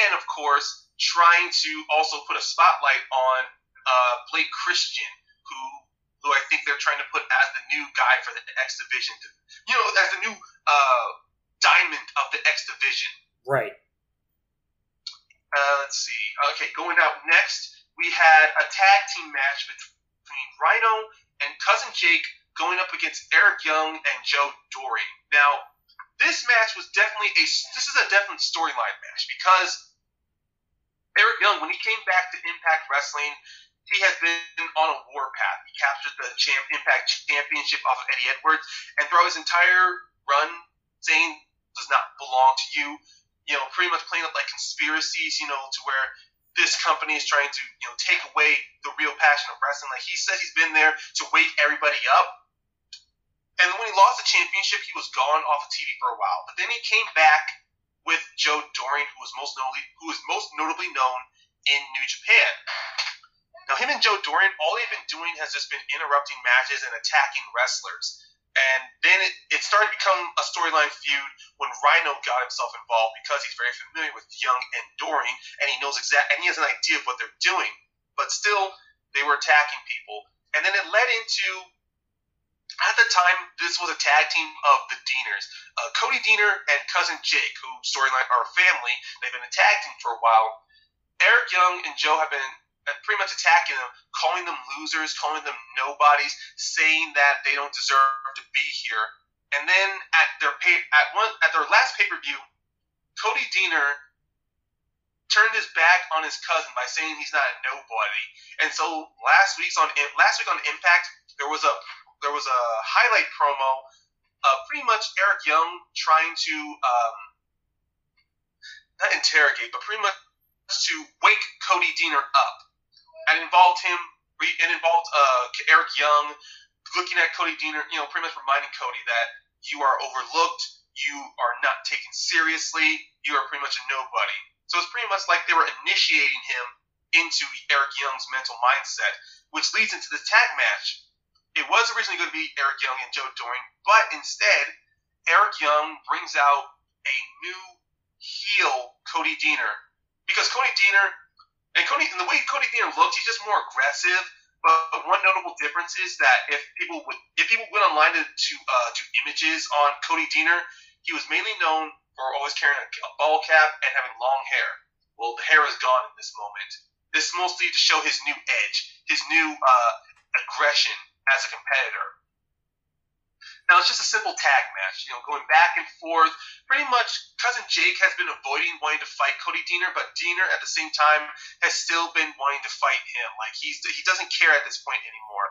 and 0.05 0.17
of 0.17 0.25
course, 0.29 0.69
trying 1.01 1.49
to 1.49 1.73
also 1.93 2.21
put 2.29 2.37
a 2.37 2.45
spotlight 2.45 3.05
on 3.09 3.41
uh, 3.85 4.15
Blake 4.33 4.49
Christian, 4.53 5.09
who 5.49 5.61
who 6.25 6.33
I 6.33 6.41
think 6.49 6.65
they're 6.65 6.81
trying 6.81 6.97
to 7.05 7.09
put 7.13 7.21
as 7.21 7.47
the 7.53 7.63
new 7.69 7.85
guy 7.93 8.15
for 8.25 8.33
the 8.33 8.41
X 8.65 8.81
Division, 8.81 9.13
you 9.69 9.77
know, 9.77 9.85
as 10.01 10.09
the 10.17 10.21
new 10.25 10.33
uh, 10.33 11.09
diamond 11.61 12.07
of 12.17 12.33
the 12.33 12.41
X 12.49 12.65
Division. 12.65 13.13
Right. 13.45 13.77
Uh, 15.55 15.75
let's 15.87 16.03
see. 16.03 16.23
Okay, 16.55 16.75
going 16.75 16.99
out 16.99 17.23
next, 17.31 17.71
we 17.95 18.11
had 18.11 18.51
a 18.59 18.65
tag 18.67 19.01
team 19.15 19.31
match 19.31 19.71
between 19.71 20.49
Rhino 20.59 20.95
and 21.47 21.51
Cousin 21.63 21.95
Jake 21.95 22.27
going 22.59 22.83
up 22.83 22.91
against 22.91 23.31
Eric 23.31 23.63
Young 23.63 23.95
and 23.95 24.19
Joe 24.27 24.51
Doering. 24.75 25.13
Now, 25.31 25.63
this 26.19 26.43
match 26.47 26.75
was 26.79 26.91
definitely 26.95 27.35
a 27.35 27.45
this 27.75 27.87
is 27.87 27.97
a 27.99 28.07
definite 28.11 28.43
storyline 28.43 28.99
match 29.03 29.27
because 29.31 29.71
Eric 31.15 31.39
Young, 31.43 31.63
when 31.63 31.71
he 31.71 31.79
came 31.79 31.99
back 32.07 32.35
to 32.35 32.39
Impact 32.43 32.91
Wrestling, 32.91 33.35
he 33.87 34.03
has 34.03 34.15
been 34.19 34.67
on 34.75 34.89
a 34.91 34.99
warpath. 35.15 35.61
He 35.71 35.75
captured 35.79 36.15
the 36.19 36.31
champ, 36.35 36.63
Impact 36.75 37.07
Championship 37.31 37.83
off 37.87 38.03
of 38.03 38.11
Eddie 38.11 38.31
Edwards, 38.31 38.67
and 38.99 39.07
throughout 39.07 39.31
his 39.31 39.39
entire 39.39 39.87
run, 40.27 40.51
saying 41.03 41.39
does 41.75 41.91
not 41.91 42.15
belong 42.19 42.55
to 42.55 42.67
you 42.79 42.89
you 43.49 43.55
know, 43.55 43.65
pretty 43.73 43.93
much 43.93 44.05
playing 44.09 44.25
up 44.25 44.33
like 44.33 44.49
conspiracies, 44.49 45.41
you 45.41 45.49
know, 45.49 45.59
to 45.59 45.81
where 45.85 46.05
this 46.57 46.79
company 46.81 47.19
is 47.19 47.27
trying 47.27 47.51
to, 47.51 47.63
you 47.83 47.87
know, 47.91 47.97
take 47.99 48.23
away 48.33 48.57
the 48.87 48.95
real 48.97 49.13
passion 49.19 49.51
of 49.53 49.59
wrestling. 49.61 49.91
Like 49.91 50.07
he 50.07 50.17
says 50.17 50.39
he's 50.39 50.55
been 50.55 50.73
there 50.73 50.95
to 50.95 51.25
wake 51.35 51.51
everybody 51.61 51.99
up. 52.15 52.29
And 53.63 53.71
when 53.79 53.87
he 53.87 53.95
lost 53.95 54.19
the 54.19 54.27
championship, 54.27 54.83
he 54.83 54.95
was 54.99 55.07
gone 55.15 55.43
off 55.47 55.67
of 55.67 55.71
TV 55.71 55.95
for 56.03 56.11
a 56.11 56.19
while. 56.19 56.43
But 56.47 56.59
then 56.59 56.71
he 56.71 56.81
came 56.83 57.07
back 57.15 57.47
with 58.07 58.21
Joe 58.37 58.61
Doering, 58.75 59.09
who 59.15 59.21
was 59.23 59.33
most 59.39 59.55
notably 59.57 59.85
who 60.03 60.07
was 60.11 60.21
most 60.29 60.49
notably 60.59 60.91
known 60.93 61.21
in 61.67 61.81
New 61.97 62.07
Japan. 62.07 62.51
Now 63.69 63.77
him 63.81 63.89
and 63.89 64.03
Joe 64.03 64.21
Doering, 64.21 64.53
all 64.61 64.77
they've 64.77 64.93
been 64.93 65.09
doing 65.09 65.33
has 65.41 65.57
just 65.57 65.73
been 65.73 65.81
interrupting 65.97 66.37
matches 66.45 66.85
and 66.85 66.93
attacking 66.93 67.47
wrestlers. 67.57 68.21
And 68.55 68.81
then 69.03 69.19
it, 69.19 69.59
it 69.59 69.61
started 69.67 69.91
to 69.91 69.99
become 69.99 70.23
a 70.39 70.45
storyline 70.47 70.91
feud 71.03 71.31
when 71.59 71.75
Rhino 71.83 72.15
got 72.23 72.39
himself 72.47 72.71
involved 72.79 73.19
because 73.19 73.43
he's 73.43 73.59
very 73.59 73.75
familiar 73.75 74.15
with 74.15 74.27
Young 74.39 74.63
and 74.79 74.87
Doering, 75.03 75.37
and 75.59 75.67
he 75.67 75.77
knows 75.83 75.99
exact 75.99 76.31
and 76.31 76.39
he 76.39 76.47
has 76.47 76.59
an 76.59 76.67
idea 76.71 77.03
of 77.03 77.05
what 77.07 77.19
they're 77.19 77.39
doing. 77.43 77.71
But 78.15 78.31
still, 78.31 78.71
they 79.11 79.27
were 79.27 79.35
attacking 79.35 79.83
people, 79.91 80.23
and 80.55 80.63
then 80.63 80.75
it 80.75 80.87
led 80.87 81.09
into 81.19 81.67
at 82.83 82.95
the 82.99 83.07
time 83.11 83.39
this 83.63 83.79
was 83.79 83.91
a 83.91 83.99
tag 83.99 84.31
team 84.35 84.51
of 84.75 84.79
the 84.91 84.99
Deaners, 85.07 85.47
uh, 85.79 85.91
Cody 85.95 86.19
Deaner 86.27 86.51
and 86.75 86.81
cousin 86.91 87.19
Jake, 87.23 87.55
who 87.63 87.71
storyline 87.87 88.27
are 88.35 88.47
family. 88.55 88.95
They've 89.23 89.35
been 89.35 89.47
a 89.47 89.55
tag 89.55 89.75
team 89.87 89.95
for 90.03 90.15
a 90.15 90.21
while. 90.23 90.63
Eric 91.23 91.55
Young 91.55 91.75
and 91.87 91.95
Joe 91.95 92.19
have 92.19 92.35
been 92.35 92.53
pretty 93.07 93.21
much 93.21 93.33
attacking 93.33 93.79
them, 93.79 93.91
calling 94.13 94.45
them 94.45 94.59
losers, 94.77 95.17
calling 95.17 95.45
them 95.45 95.57
nobodies, 95.79 96.35
saying 96.57 97.15
that 97.17 97.41
they 97.47 97.55
don't 97.57 97.73
deserve 97.73 98.24
to 98.37 98.45
be 98.55 98.67
here. 98.85 99.05
And 99.55 99.69
then 99.69 99.89
at 100.15 100.29
their 100.43 100.55
pay, 100.59 100.75
at 100.75 101.07
one 101.15 101.31
at 101.47 101.55
their 101.55 101.67
last 101.71 101.95
pay 101.95 102.11
per 102.11 102.19
view, 102.19 102.39
Cody 103.23 103.47
Deaner 103.55 103.95
turned 105.31 105.55
his 105.55 105.67
back 105.75 106.07
on 106.15 106.23
his 106.23 106.39
cousin 106.47 106.71
by 106.79 106.87
saying 106.87 107.15
he's 107.19 107.35
not 107.35 107.43
a 107.43 107.55
nobody. 107.67 108.25
And 108.63 108.71
so 108.71 109.11
last 109.23 109.59
week's 109.59 109.79
on 109.79 109.91
last 110.19 110.43
week 110.43 110.51
on 110.51 110.59
Impact, 110.67 111.07
there 111.39 111.51
was 111.51 111.63
a 111.63 111.75
there 112.23 112.35
was 112.35 112.47
a 112.47 112.61
highlight 112.83 113.29
promo, 113.35 113.71
uh, 114.43 114.57
pretty 114.71 114.87
much 114.87 115.05
Eric 115.21 115.43
Young 115.47 115.71
trying 115.95 116.33
to 116.33 116.57
um, 116.83 117.17
not 119.03 119.11
interrogate, 119.15 119.75
but 119.75 119.83
pretty 119.83 120.01
much 120.01 120.17
to 120.71 120.95
wake 121.23 121.45
Cody 121.67 121.91
Deaner 121.99 122.23
up 122.23 122.57
and 123.31 123.43
involved 123.43 123.83
him. 123.83 123.99
It 124.43 124.69
involved 124.69 125.09
uh, 125.15 125.43
Eric 125.71 125.95
Young 125.97 126.35
looking 126.95 127.19
at 127.19 127.35
Cody 127.35 127.55
Deaner, 127.59 127.83
you 127.91 127.99
know, 127.99 128.07
pretty 128.11 128.27
much 128.27 128.37
reminding 128.39 128.71
Cody 128.75 129.03
that 129.07 129.27
you 129.67 129.83
are 129.83 129.97
overlooked, 130.01 130.63
you 130.95 131.17
are 131.19 131.55
not 131.63 131.83
taken 131.87 132.11
seriously, 132.15 132.87
you 133.27 133.35
are 133.35 133.47
pretty 133.51 133.63
much 133.63 133.79
a 133.79 133.85
nobody. 133.91 134.41
So 134.71 134.81
it's 134.81 134.91
pretty 134.91 135.11
much 135.11 135.27
like 135.29 135.45
they 135.45 135.57
were 135.57 135.69
initiating 135.85 136.43
him 136.49 136.67
into 137.27 137.45
Eric 137.71 137.93
Young's 137.99 138.27
mental 138.35 138.59
mindset, 138.59 139.15
which 139.55 139.71
leads 139.75 139.95
into 139.95 140.11
the 140.11 140.23
tag 140.23 140.49
match. 140.59 140.87
It 141.55 141.67
was 141.71 141.87
originally 141.95 142.19
going 142.19 142.33
to 142.33 142.35
be 142.35 142.51
Eric 142.59 142.83
Young 142.83 142.99
and 142.99 143.15
Joe 143.15 143.31
Doering, 143.39 143.67
but 143.87 144.11
instead, 144.11 144.65
Eric 145.31 145.55
Young 145.63 146.03
brings 146.11 146.35
out 146.35 146.75
a 147.07 147.17
new 147.47 147.63
heel 148.19 148.99
Cody 149.07 149.39
Deaner 149.39 149.71
because 150.27 150.51
Cody 150.51 150.73
Deaner 150.75 151.07
and 151.75 151.85
Cody, 151.91 152.07
and 152.11 152.19
the 152.23 152.29
way 152.31 152.39
Cody 152.47 152.71
Deaner 152.71 152.91
looks, 152.95 153.19
he's 153.19 153.27
just 153.27 153.43
more 153.47 153.59
aggressive. 153.71 154.25
But 154.65 155.05
one 155.05 155.21
notable 155.21 155.53
difference 155.61 155.93
is 156.01 156.17
that 156.25 156.39
if 156.49 156.65
people 156.81 157.05
would, 157.05 157.19
if 157.37 157.53
people 157.53 157.69
went 157.69 157.85
online 157.85 158.17
to 158.17 158.25
to, 158.25 158.55
uh, 158.57 158.89
to 158.97 159.03
images 159.25 159.69
on 159.85 159.93
Cody 160.09 160.25
Deaner, 160.33 160.57
he 161.05 161.13
was 161.13 161.29
mainly 161.29 161.53
known 161.61 161.93
for 162.17 162.25
always 162.41 162.57
carrying 162.57 162.81
a, 162.81 162.89
a 163.05 163.11
ball 163.21 163.45
cap 163.45 163.69
and 163.85 163.93
having 163.93 164.17
long 164.17 164.41
hair. 164.49 164.71
Well, 165.21 165.37
the 165.37 165.45
hair 165.45 165.63
is 165.69 165.77
gone 165.85 166.09
in 166.09 166.15
this 166.17 166.33
moment. 166.41 166.71
This 167.13 167.29
is 167.29 167.35
mostly 167.37 167.69
to 167.69 167.79
show 167.79 168.01
his 168.01 168.19
new 168.25 168.35
edge, 168.35 168.77
his 169.07 169.21
new 169.29 169.49
uh, 169.53 169.93
aggression 170.43 170.97
as 171.29 171.45
a 171.45 171.53
competitor. 171.53 172.07
Now 173.69 173.81
it's 173.81 173.89
just 173.89 174.05
a 174.05 174.09
simple 174.09 174.37
tag 174.37 174.65
match, 174.77 175.09
you 175.09 175.17
know, 175.17 175.25
going 175.25 175.45
back 175.49 175.81
and 175.81 175.89
forth. 175.97 176.33
Pretty 176.69 176.85
much, 176.93 177.09
cousin 177.41 177.65
Jake 177.73 177.97
has 178.05 178.13
been 178.21 178.29
avoiding 178.29 178.77
wanting 178.85 179.01
to 179.01 179.09
fight 179.09 179.41
Cody 179.41 179.65
Deaner, 179.65 179.89
but 179.97 180.13
Deaner 180.21 180.45
at 180.53 180.61
the 180.61 180.69
same 180.69 180.93
time 180.93 181.25
has 181.65 181.73
still 181.73 182.13
been 182.13 182.29
wanting 182.37 182.61
to 182.61 182.73
fight 182.73 183.01
him. 183.01 183.29
Like 183.41 183.57
he's 183.57 183.81
he 183.81 184.05
doesn't 184.05 184.29
care 184.29 184.53
at 184.53 184.69
this 184.69 184.85
point 184.85 185.01
anymore. 185.01 185.47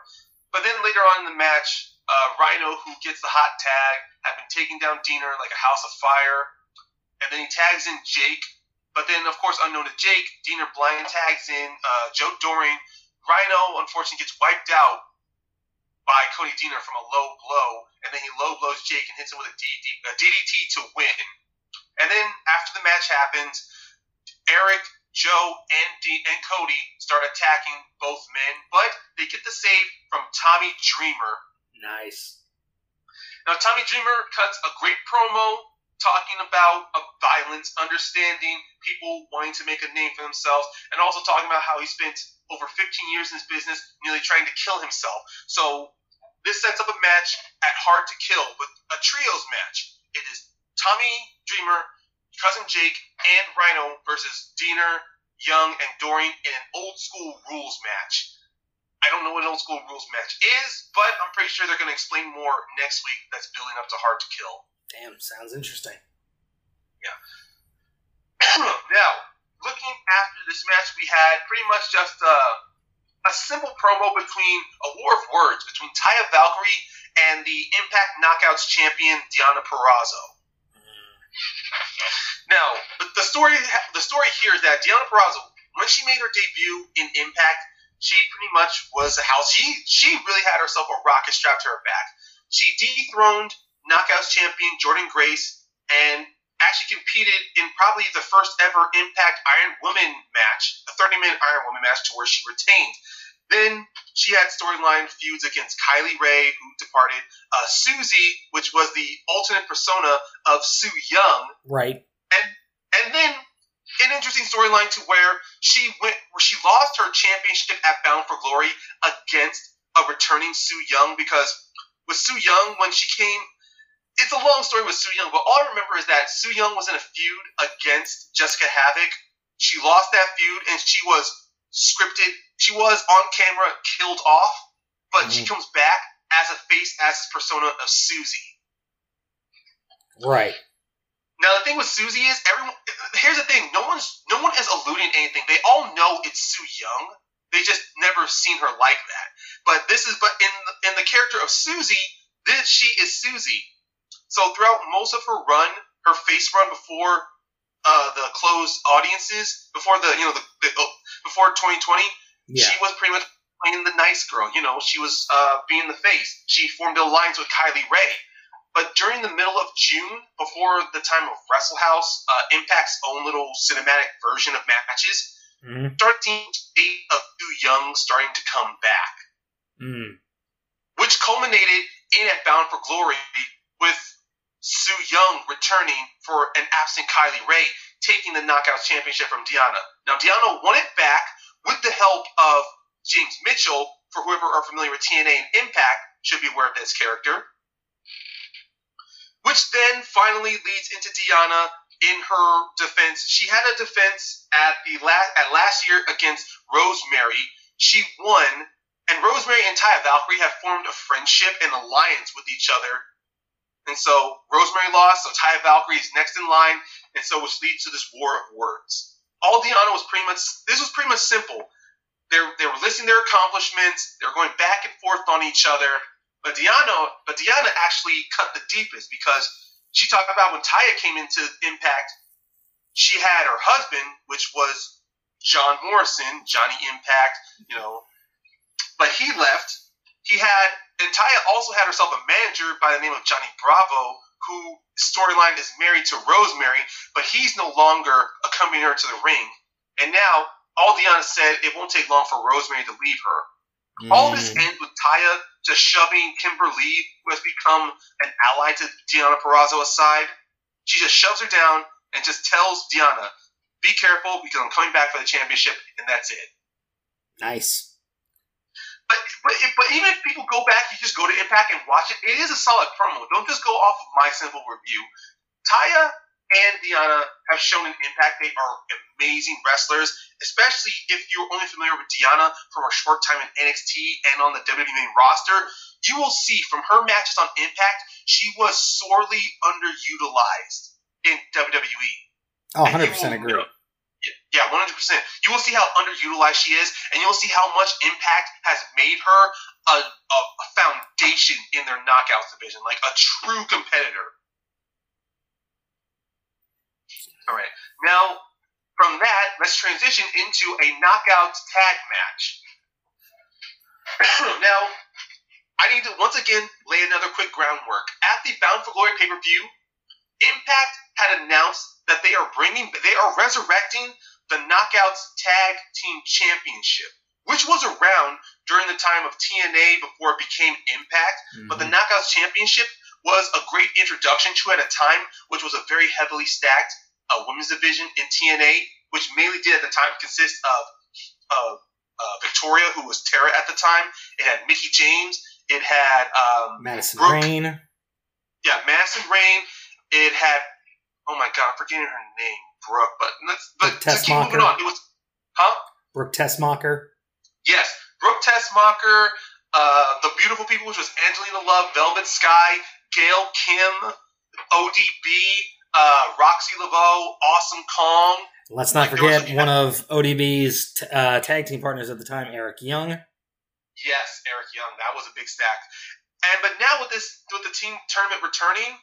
But 0.54 0.62
then 0.62 0.78
later 0.86 1.02
on 1.02 1.26
in 1.26 1.34
the 1.34 1.38
match, 1.38 1.90
uh, 2.06 2.28
Rhino, 2.38 2.78
who 2.86 2.94
gets 3.02 3.18
the 3.18 3.30
hot 3.30 3.58
tag, 3.58 3.96
had 4.22 4.38
been 4.38 4.50
taking 4.54 4.78
down 4.78 5.02
Deaner 5.02 5.34
like 5.42 5.50
a 5.50 5.58
house 5.58 5.82
of 5.82 5.90
fire, 5.98 6.40
and 7.18 7.28
then 7.34 7.42
he 7.42 7.48
tags 7.50 7.90
in 7.90 7.98
Jake. 8.06 8.46
But 8.94 9.10
then, 9.10 9.26
of 9.26 9.34
course, 9.42 9.58
unknown 9.58 9.90
to 9.90 9.96
Jake, 9.98 10.22
Deaner 10.46 10.70
blind 10.70 11.10
tags 11.10 11.50
in 11.50 11.66
uh, 11.66 12.06
Joe 12.14 12.30
Doering. 12.38 12.78
Rhino 13.26 13.82
unfortunately 13.82 14.22
gets 14.22 14.38
wiped 14.38 14.70
out 14.70 15.03
by 16.04 16.22
Cody 16.36 16.52
Deaner 16.60 16.80
from 16.84 16.96
a 17.00 17.04
low 17.08 17.26
blow, 17.40 17.70
and 18.04 18.12
then 18.12 18.20
he 18.20 18.30
low 18.36 18.56
blows 18.60 18.80
Jake 18.84 19.08
and 19.08 19.16
hits 19.16 19.32
him 19.32 19.40
with 19.40 19.48
a, 19.48 19.56
DD, 19.56 19.86
a 20.08 20.12
DDT 20.20 20.52
to 20.76 20.80
win. 20.96 21.18
And 22.00 22.08
then 22.10 22.26
after 22.48 22.76
the 22.76 22.84
match 22.84 23.06
happens, 23.08 23.64
Eric, 24.50 24.82
Joe, 25.14 25.46
and 25.70 25.90
D- 26.02 26.24
and 26.26 26.38
Cody 26.44 26.80
start 26.98 27.22
attacking 27.24 27.78
both 28.02 28.20
men, 28.34 28.54
but 28.74 28.90
they 29.16 29.30
get 29.30 29.44
the 29.46 29.54
save 29.54 29.86
from 30.10 30.26
Tommy 30.34 30.74
Dreamer. 30.82 31.34
Nice. 31.80 32.42
Now 33.46 33.54
Tommy 33.60 33.84
Dreamer 33.86 34.18
cuts 34.34 34.58
a 34.64 34.70
great 34.80 34.98
promo 35.06 35.62
talking 36.02 36.36
about 36.42 36.90
a 36.98 37.00
violence, 37.22 37.72
understanding 37.80 38.58
people 38.82 39.28
wanting 39.32 39.54
to 39.54 39.64
make 39.64 39.80
a 39.80 39.90
name 39.94 40.10
for 40.16 40.22
themselves, 40.26 40.66
and 40.92 41.00
also 41.00 41.22
talking 41.24 41.46
about 41.46 41.62
how 41.62 41.78
he 41.80 41.86
spent 41.86 42.18
over 42.52 42.66
15 42.68 43.14
years 43.16 43.32
in 43.32 43.40
this 43.40 43.48
business 43.48 43.78
nearly 44.04 44.20
trying 44.20 44.44
to 44.44 44.54
kill 44.58 44.80
himself. 44.80 45.24
So 45.48 45.94
this 46.44 46.60
sets 46.60 46.80
up 46.80 46.88
a 46.88 46.98
match 47.00 47.30
at 47.64 47.74
Hard 47.80 48.04
to 48.04 48.16
Kill, 48.20 48.44
but 48.60 48.68
a 48.92 48.98
trios 49.00 49.44
match. 49.48 49.96
It 50.12 50.24
is 50.28 50.52
Tommy 50.76 51.14
Dreamer, 51.48 51.80
Cousin 52.36 52.68
Jake, 52.68 52.96
and 53.16 53.44
Rhino 53.56 53.96
versus 54.04 54.52
Deaner, 54.60 55.00
Young, 55.48 55.72
and 55.72 55.90
Doering 55.98 56.30
in 56.30 56.52
an 56.52 56.66
old 56.76 57.00
school 57.00 57.40
rules 57.48 57.80
match. 57.80 58.36
I 59.04 59.12
don't 59.12 59.24
know 59.24 59.32
what 59.32 59.44
an 59.44 59.52
old 59.52 59.60
school 59.60 59.80
rules 59.88 60.06
match 60.12 60.36
is, 60.40 60.88
but 60.96 61.12
I'm 61.20 61.32
pretty 61.36 61.52
sure 61.52 61.68
they're 61.68 61.80
going 61.80 61.92
to 61.92 61.96
explain 61.96 62.28
more 62.32 62.56
next 62.80 63.04
week 63.04 63.20
that's 63.32 63.48
building 63.52 63.76
up 63.76 63.88
to 63.88 63.96
Hard 64.00 64.20
to 64.20 64.28
Kill. 64.32 64.54
Damn, 64.92 65.16
sounds 65.20 65.52
interesting. 65.52 65.96
Yeah. 67.04 67.16
now, 68.96 69.12
looking 69.64 69.96
after 70.22 70.40
this 70.46 70.62
match, 70.68 70.94
we 70.98 71.06
had 71.10 71.42
pretty 71.48 71.66
much 71.66 71.90
just 71.90 72.18
uh, 72.22 72.52
a 73.26 73.32
simple 73.32 73.72
promo 73.80 74.12
between 74.14 74.58
a 74.84 74.90
war 75.00 75.12
of 75.16 75.24
words 75.32 75.64
between 75.64 75.90
Taya 75.96 76.24
Valkyrie 76.30 76.80
and 77.30 77.46
the 77.46 77.60
Impact 77.80 78.10
Knockouts 78.20 78.68
champion 78.68 79.18
Deonna 79.32 79.62
Purrazzo. 79.64 80.22
Now, 82.50 82.68
the 83.16 83.24
story 83.24 83.56
the 83.94 84.04
story 84.04 84.28
here 84.42 84.54
is 84.54 84.62
that 84.62 84.84
Deonna 84.84 85.08
Purrazzo, 85.10 85.42
when 85.80 85.88
she 85.88 86.06
made 86.06 86.20
her 86.20 86.30
debut 86.30 86.86
in 86.96 87.06
Impact, 87.26 87.60
she 87.98 88.14
pretty 88.30 88.52
much 88.52 88.88
was 88.94 89.16
a 89.18 89.24
house. 89.24 89.50
She 89.50 89.64
she 89.86 90.12
really 90.12 90.44
had 90.44 90.60
herself 90.60 90.86
a 90.86 90.98
rocket 91.06 91.32
strapped 91.32 91.62
to 91.62 91.68
her 91.68 91.82
back. 91.82 92.06
She 92.50 92.76
dethroned 92.78 93.54
Knockouts 93.90 94.30
champion 94.30 94.70
Jordynne 94.78 95.10
Grace 95.10 95.64
and 95.90 96.26
actually 96.66 96.96
competed 96.96 97.36
in 97.56 97.66
probably 97.76 98.04
the 98.14 98.24
first 98.24 98.52
ever 98.60 98.82
Impact 98.96 99.38
Iron 99.44 99.72
Woman 99.82 100.10
match, 100.32 100.64
a 100.88 100.92
30 100.96 101.20
minute 101.20 101.38
Iron 101.40 101.62
Woman 101.68 101.82
match 101.84 102.02
to 102.08 102.12
where 102.16 102.26
she 102.26 102.42
retained. 102.48 102.94
Then 103.52 103.86
she 104.16 104.32
had 104.32 104.48
storyline 104.48 105.06
feuds 105.08 105.44
against 105.44 105.76
Kylie 105.76 106.16
Rae, 106.16 106.48
who 106.56 106.66
departed, 106.80 107.20
uh, 107.52 107.66
Susie, 107.68 108.40
which 108.52 108.72
was 108.72 108.88
the 108.96 109.06
alternate 109.28 109.68
persona 109.68 110.16
of 110.48 110.64
Su 110.64 110.88
Yung, 111.12 111.42
Right. 111.68 112.00
and 112.32 112.46
and 113.04 113.14
then 113.14 113.34
an 114.02 114.10
interesting 114.16 114.46
storyline 114.48 114.88
to 114.96 115.00
where 115.06 115.32
she 115.60 115.92
went 116.00 116.16
where 116.32 116.40
she 116.40 116.56
lost 116.64 116.96
her 116.98 117.10
championship 117.12 117.76
at 117.84 118.02
Bound 118.02 118.24
for 118.26 118.36
Glory 118.42 118.72
against 119.04 119.60
a 119.98 120.02
returning 120.08 120.54
Su 120.54 120.74
Yung 120.90 121.14
because 121.16 121.52
with 122.08 122.16
Su 122.16 122.32
Yung 122.34 122.76
when 122.80 122.92
she 122.92 123.06
came 123.22 123.40
it's 124.18 124.32
a 124.32 124.38
long 124.38 124.62
story 124.62 124.84
with 124.84 124.94
Su 124.94 125.10
Yung, 125.18 125.30
but 125.32 125.42
all 125.42 125.60
I 125.64 125.70
remember 125.70 125.98
is 125.98 126.06
that 126.06 126.30
Su 126.30 126.50
Yung 126.54 126.76
was 126.76 126.88
in 126.88 126.94
a 126.94 127.02
feud 127.02 127.46
against 127.62 128.34
Jessicka 128.34 128.68
Havok. 128.68 129.12
She 129.58 129.80
lost 129.82 130.12
that 130.12 130.28
feud 130.38 130.62
and 130.70 130.80
she 130.80 131.00
was 131.06 131.26
scripted. 131.72 132.32
She 132.58 132.74
was 132.74 133.02
on 133.10 133.24
camera 133.36 133.70
killed 133.98 134.20
off, 134.26 134.54
but 135.12 135.32
she 135.32 135.42
Mhm. 135.42 135.48
comes 135.48 135.66
back 135.74 136.00
as 136.32 136.50
a 136.50 136.56
face 136.70 136.94
as 137.00 137.18
this 137.18 137.28
persona 137.32 137.66
of 137.66 137.88
Susie. 137.90 138.58
Right. 140.22 140.54
Now 141.40 141.58
the 141.58 141.64
thing 141.64 141.76
with 141.76 141.88
Susie 141.88 142.22
is 142.22 142.40
everyone. 142.50 142.74
Here's 143.14 143.36
the 143.36 143.44
thing: 143.44 143.70
no 143.74 143.82
one's 143.88 144.22
no 144.30 144.42
one 144.42 144.52
is 144.58 144.68
alluding 144.68 145.10
to 145.12 145.18
anything. 145.18 145.42
They 145.48 145.58
all 145.68 145.94
know 145.94 146.20
it's 146.24 146.40
Su 146.40 146.64
Yung. 146.80 147.14
They 147.52 147.62
just 147.62 147.82
never 147.98 148.26
seen 148.28 148.58
her 148.58 148.70
like 148.78 148.98
that. 148.98 149.28
But 149.66 149.88
this 149.88 150.06
is 150.06 150.16
but 150.20 150.30
in 150.40 150.50
the, 150.66 150.90
in 150.90 150.94
the 150.96 151.02
character 151.04 151.38
of 151.42 151.50
Susie, 151.50 152.02
this 152.46 152.68
she 152.68 152.86
is 153.02 153.20
Susie. 153.20 153.64
So 154.34 154.50
throughout 154.54 154.80
most 154.90 155.14
of 155.14 155.22
her 155.30 155.38
run, 155.46 155.70
her 156.10 156.14
face 156.26 156.50
run 156.54 156.68
before 156.70 157.22
uh, 157.86 158.08
the 158.18 158.26
closed 158.34 158.74
audiences, 158.98 159.70
before 159.72 159.94
the 160.02 160.10
you 160.18 160.24
know 160.26 160.34
the, 160.34 160.42
the 160.62 160.70
oh, 160.76 160.90
before 161.24 161.54
2020, 161.54 162.02
Yeah. 162.48 162.66
she 162.66 162.74
was 162.82 162.92
pretty 162.98 163.12
much 163.14 163.22
playing 163.62 163.84
the 163.84 163.94
nice 163.96 164.26
girl. 164.26 164.50
You 164.54 164.62
know, 164.62 164.80
she 164.82 164.98
was 164.98 165.24
uh, 165.30 165.58
being 165.68 165.86
the 165.86 165.94
face. 165.94 166.42
She 166.46 166.66
formed 166.68 166.98
an 166.98 167.06
alliance 167.06 167.38
with 167.38 167.46
Kylie 167.48 167.86
Rae. 167.88 168.14
But 168.74 168.96
during 168.98 169.22
the 169.22 169.30
middle 169.30 169.54
of 169.54 169.68
June, 169.78 170.18
before 170.36 170.82
the 170.92 170.98
time 170.98 171.28
of 171.30 171.38
Wrestle 171.48 171.78
House, 171.78 172.24
uh, 172.26 172.58
Impact's 172.58 172.98
own 173.06 173.24
little 173.24 173.52
cinematic 173.70 174.10
version 174.28 174.54
of 174.56 174.62
matches, 174.66 175.30
Mm. 175.64 175.94
started 175.96 176.20
seeing 176.20 176.98
of 177.10 177.20
Su 177.40 177.46
Yung 177.64 177.94
starting 177.94 178.28
to 178.34 178.42
come 178.52 178.76
back, 178.82 179.14
Mm. 179.80 180.18
which 180.96 181.18
culminated 181.20 181.80
in 182.18 182.26
at 182.28 182.44
Bound 182.44 182.68
for 182.68 182.80
Glory 182.84 183.16
with 183.80 183.96
Su 184.64 184.96
Yung 185.12 185.44
returning 185.46 186.08
for 186.24 186.48
an 186.56 186.64
absent 186.72 187.06
Kylie 187.06 187.46
Rae, 187.46 187.68
taking 188.00 188.32
the 188.32 188.40
Knockouts 188.40 188.88
Championship 188.88 189.28
from 189.28 189.44
Deonna. 189.44 189.82
Now, 190.06 190.16
Deonna 190.16 190.64
won 190.64 190.76
it 190.76 190.88
back 190.96 191.20
with 191.66 191.82
the 191.82 191.90
help 191.92 192.24
of 192.38 192.64
James 193.04 193.36
Mitchell. 193.44 193.92
For 194.08 194.22
whoever 194.22 194.46
are 194.46 194.64
familiar 194.64 194.90
with 194.90 195.02
TNA 195.02 195.36
and 195.36 195.68
Impact, 195.68 196.00
should 196.22 196.40
be 196.40 196.48
aware 196.48 196.68
of 196.68 196.76
this 196.76 196.96
character. 196.96 197.44
Which 199.42 199.70
then 199.70 200.00
finally 200.02 200.52
leads 200.52 200.88
into 200.96 201.12
Deonna 201.12 201.68
in 202.00 202.20
her 202.22 202.48
defense. 202.78 203.28
She 203.28 203.46
had 203.46 203.60
a 203.68 203.76
defense 203.76 204.46
at 204.54 204.76
the 204.86 205.04
last 205.04 205.30
at 205.36 205.52
last 205.52 205.86
year 205.86 206.00
against 206.08 206.46
Rosemary. 206.72 207.44
She 207.76 208.02
won, 208.18 208.66
and 209.10 209.22
Rosemary 209.22 209.60
and 209.68 209.76
Taya 209.76 210.02
Valkyrie 210.02 210.40
have 210.40 210.56
formed 210.62 210.86
a 210.86 210.92
friendship 210.92 211.52
and 211.62 211.72
alliance 211.72 212.32
with 212.34 212.48
each 212.48 212.70
other. 212.72 213.04
And 213.88 213.96
so 213.96 214.36
Rosemary 214.52 214.92
lost, 214.92 215.24
so 215.24 215.30
Taya 215.30 215.60
Valkyrie 215.62 216.00
is 216.00 216.10
next 216.16 216.38
in 216.38 216.48
line, 216.48 216.78
and 217.16 217.24
so 217.24 217.42
which 217.42 217.60
leads 217.62 217.84
to 217.84 217.90
this 217.90 218.08
war 218.14 218.32
of 218.34 218.56
words. 218.56 219.18
All 219.42 219.60
Deonna 219.60 219.92
was 219.92 220.04
pretty 220.08 220.24
much 220.26 220.40
this 220.66 220.80
was 220.80 220.90
pretty 220.96 221.08
much 221.08 221.20
simple. 221.20 221.68
They 222.30 222.40
they 222.58 222.66
were 222.66 222.80
listing 222.80 223.06
their 223.06 223.20
accomplishments. 223.20 224.16
They 224.20 224.26
were 224.26 224.34
going 224.36 224.54
back 224.56 224.88
and 224.88 224.94
forth 225.04 225.28
on 225.28 225.42
each 225.44 225.66
other. 225.68 225.90
But 226.42 226.56
Deonna, 226.56 227.08
but 227.26 227.36
Deonna 227.36 227.72
actually 227.84 228.20
cut 228.36 228.52
the 228.54 228.60
deepest 228.72 229.10
because 229.10 229.48
she 229.92 230.08
talked 230.08 230.28
about 230.32 230.52
when 230.52 230.60
Taya 230.62 230.96
came 230.98 231.16
into 231.16 231.40
Impact, 231.68 232.10
she 232.94 233.18
had 233.20 233.44
her 233.46 233.60
husband, 233.62 234.06
which 234.26 234.50
was 234.54 235.00
John 235.42 235.76
Morrison, 235.84 236.42
Johnny 236.46 236.74
Impact, 236.88 237.36
you 237.68 237.76
know, 237.76 238.02
but 238.98 239.08
he 239.10 239.28
left. 239.38 239.78
He 240.22 240.38
had, 240.38 240.68
and 241.00 241.10
Taya 241.12 241.40
also 241.54 241.72
had 241.72 241.86
herself 241.86 242.14
a 242.14 242.20
manager 242.26 242.68
by 242.80 242.94
the 242.94 243.02
name 243.02 243.12
of 243.12 243.24
Johnny 243.24 243.48
Bravo, 243.62 244.18
who 244.46 244.76
storyline 245.00 245.58
is 245.58 245.72
married 245.80 246.04
to 246.06 246.16
Rosemary, 246.28 246.82
but 247.14 247.24
he's 247.24 247.56
no 247.56 247.72
longer 247.76 248.14
accompanying 248.44 248.86
her 248.86 248.94
to 248.94 249.06
the 249.06 249.20
ring. 249.24 249.46
And 250.02 250.12
now, 250.12 250.46
all 250.76 250.94
Deonna 250.94 251.22
said, 251.22 251.58
it 251.62 251.74
won't 251.74 251.90
take 251.90 252.10
long 252.10 252.26
for 252.28 252.46
Rosemary 252.46 252.84
to 252.84 252.96
leave 253.02 253.20
her. 253.24 253.40
All 254.10 254.30
this 254.32 254.50
Mm. 254.50 254.66
ends 254.66 254.80
with 254.80 254.90
Taya 254.90 255.42
just 255.64 255.80
shoving 255.80 256.34
Kimber 256.36 256.66
Lee, 256.66 257.08
who 257.24 257.30
has 257.30 257.40
become 257.40 257.92
an 258.20 258.34
ally 258.50 258.72
to 258.72 258.84
Deonna 259.12 259.40
Purrazzo, 259.40 259.80
aside. 259.80 260.28
She 260.84 260.98
just 260.98 261.14
shoves 261.14 261.40
her 261.40 261.46
down 261.46 261.84
and 262.12 262.24
just 262.24 262.44
tells 262.44 262.86
Deonna, 262.92 263.32
"Be 263.82 263.94
careful 263.94 264.42
because 264.42 264.60
I'm 264.60 264.70
coming 264.70 264.92
back 264.92 265.12
for 265.12 265.18
the 265.18 265.24
championship," 265.24 265.80
and 265.98 266.08
that's 266.08 266.30
it. 266.30 266.48
Nice. 267.40 267.93
But 269.08 269.18
but, 269.44 269.52
if, 269.60 269.70
but 269.76 269.88
even 269.92 270.08
if 270.08 270.24
people 270.24 270.48
go 270.48 270.64
back, 270.64 270.88
you 270.88 270.96
just 271.00 271.16
go 271.16 271.28
to 271.28 271.34
Impact 271.36 271.72
and 271.72 271.80
watch 271.84 272.08
it. 272.08 272.18
It 272.24 272.40
is 272.40 272.48
a 272.50 272.56
solid 272.56 272.88
promo. 272.96 273.24
Don't 273.32 273.46
just 273.48 273.64
go 273.64 273.72
off 273.72 273.96
of 274.00 274.08
my 274.16 274.28
simple 274.32 274.64
review. 274.64 275.02
Taya 275.68 276.08
and 276.52 276.74
Deonna 276.84 277.20
have 277.48 277.60
shown 277.60 277.84
in 277.88 277.92
Impact 278.04 278.40
they 278.40 278.52
are 278.52 278.72
amazing 279.16 279.56
wrestlers, 279.64 280.12
especially 280.42 280.92
if 281.08 281.24
you're 281.32 281.48
only 281.52 281.66
familiar 281.68 281.96
with 281.96 282.08
Deonna 282.12 282.52
from 282.72 282.84
her 282.84 282.92
short 282.92 283.20
time 283.24 283.40
in 283.40 283.48
NXT 283.64 283.92
and 284.32 284.44
on 284.44 284.52
the 284.52 284.60
WWE 284.64 284.84
main 284.84 285.12
roster. 285.16 285.56
You 286.08 286.20
will 286.20 286.32
see 286.32 286.60
from 286.68 286.84
her 286.88 287.04
matches 287.04 287.36
on 287.40 287.48
Impact, 287.56 288.00
she 288.26 288.52
was 288.58 288.76
sorely 288.76 289.40
underutilized 289.64 290.96
in 291.24 291.36
WWE. 291.56 292.12
Oh, 292.76 292.84
100% 292.84 293.08
will- 293.08 293.32
agree. 293.32 293.64
Yeah, 294.54 294.70
one 294.70 294.86
hundred 294.86 294.94
percent. 294.94 295.18
You 295.42 295.50
will 295.50 295.58
see 295.58 295.74
how 295.74 295.82
underutilized 295.98 296.62
she 296.62 296.78
is, 296.78 296.94
and 297.10 297.18
you 297.18 297.26
will 297.26 297.34
see 297.34 297.50
how 297.50 297.74
much 297.74 297.90
Impact 298.06 298.48
has 298.62 298.78
made 298.94 299.18
her 299.18 299.42
a, 299.90 299.96
a, 299.98 300.40
foundation 300.78 301.58
in 301.74 301.82
their 301.90 301.98
knockouts 302.06 302.54
division, 302.54 302.78
like 302.86 303.02
a 303.02 303.12
true 303.18 303.66
competitor. 303.66 304.26
All 307.50 307.58
right, 307.58 307.74
now 308.06 308.38
from 308.94 309.18
that, 309.18 309.46
let's 309.58 309.74
transition 309.74 310.24
into 310.38 310.66
a 310.78 310.86
knockouts 311.02 311.58
tag 311.74 311.96
match. 312.14 312.42
now, 314.62 314.80
I 315.82 315.90
need 315.90 316.06
to 316.06 316.14
once 316.22 316.38
again 316.38 316.62
lay 316.86 317.02
another 317.02 317.34
quick 317.34 317.50
groundwork. 317.50 318.06
At 318.22 318.46
the 318.46 318.54
Bound 318.62 318.86
for 318.86 318.94
Glory 318.94 319.18
pay 319.18 319.26
per 319.26 319.40
view, 319.42 319.62
Impact 320.46 320.94
had 321.18 321.42
announced 321.42 321.82
that 322.06 322.22
they 322.22 322.34
are 322.34 322.50
bringing, 322.54 322.90
they 323.02 323.16
are 323.18 323.34
resurrecting 323.38 324.12
the 324.50 324.56
Knockouts 324.56 325.22
Tag 325.38 325.76
Team 325.94 326.20
Championship, 326.24 327.08
which 327.44 327.66
was 327.66 327.84
around 327.84 328.38
during 328.68 328.86
the 328.88 328.94
time 329.00 329.26
of 329.26 329.32
TNA 329.38 330.00
before 330.00 330.32
it 330.32 330.38
became 330.38 330.74
Impact. 330.94 331.38
But 331.68 331.78
the 331.78 331.84
Mhm. 331.86 331.92
Knockouts 331.94 332.30
Championship 332.30 332.86
was 333.24 333.48
a 333.54 333.60
great 333.70 333.88
introduction 333.96 334.52
to 334.54 334.72
at 334.72 334.78
a 334.80 334.88
time 334.88 335.26
which 335.48 335.62
was 335.62 335.72
a 335.74 335.82
very 335.88 336.08
heavily 336.10 336.44
stacked 336.46 336.92
uh, 337.30 337.42
women's 337.48 337.68
division 337.68 338.06
in 338.18 338.26
TNA, 338.28 338.86
which 339.10 339.28
mainly 339.34 339.58
did 339.62 339.76
at 339.76 339.80
the 339.82 339.88
time 339.88 340.12
consist 340.20 340.56
of 340.64 340.84
uh, 341.50 341.74
uh, 342.18 342.36
Victoria, 342.42 342.84
who 342.94 343.06
was 343.06 343.22
Tara 343.24 343.50
at 343.56 343.66
the 343.66 343.72
time. 343.72 344.04
It 344.38 344.44
had 344.44 344.60
Mickie 344.68 344.90
James. 344.92 345.40
It 345.68 345.82
had 345.82 346.28
um, 346.36 346.82
Madison 346.82 347.18
Brooke- 347.18 347.32
Rain. 347.42 347.80
yeah, 348.64 348.80
Madison 348.86 349.22
Rayne. 349.30 349.62
It 350.12 350.32
had 350.34 350.60
oh 351.28 351.36
my 351.36 351.48
god, 351.56 351.70
I'm 351.72 351.76
forgetting 351.78 352.04
her 352.06 352.24
name, 352.38 352.58
Brooke. 352.88 353.14
But 353.20 353.30
but 353.80 353.90
Brooke 353.90 354.00
to 354.00 354.24
keep 354.24 354.34
moving 354.36 354.60
on. 354.60 354.80
It 354.80 354.84
was 354.84 355.00
huh? 355.56 355.74
Brooke 356.12 356.32
Tessmacher. 356.32 357.08
Yes, 357.66 357.88
Brooke 358.20 358.42
Tessmacher, 358.44 359.28
uh, 359.72 360.04
the 360.22 360.30
beautiful 360.38 360.64
people, 360.66 360.86
which 360.86 360.98
was 360.98 361.10
Angelina 361.28 361.66
Love, 361.66 361.86
Velvet 361.94 362.26
Sky, 362.26 362.76
Gail 363.16 363.46
Kim, 363.54 364.12
ODB, 364.72 365.26
uh, 365.94 366.22
Roxxi 366.38 366.78
Laveaux, 366.78 367.34
Awesome 367.42 367.84
Kong. 367.96 368.36
Let's 368.70 368.94
not 368.94 369.10
Like, 369.12 369.18
forget 369.18 369.50
one 369.56 369.68
of 369.68 370.06
ODB's 370.08 370.92
t- 370.94 371.06
uh, 371.12 371.40
tag 371.40 371.66
team 371.66 371.80
partners 371.80 372.08
at 372.10 372.18
the 372.18 372.24
time, 372.24 372.48
Eric 372.52 372.76
Young. 372.80 373.10
Yes, 373.10 374.42
Eric 374.50 374.66
Young, 374.74 374.90
that 374.98 375.14
was 375.14 375.26
a 375.26 375.32
big 375.36 375.48
stack. 375.48 375.78
And 376.44 376.60
but 376.62 376.72
now 376.80 377.00
with 377.00 377.10
this 377.10 377.42
with 377.52 377.62
the 377.62 377.70
team 377.72 377.94
tournament 378.08 378.42
returning, 378.42 378.98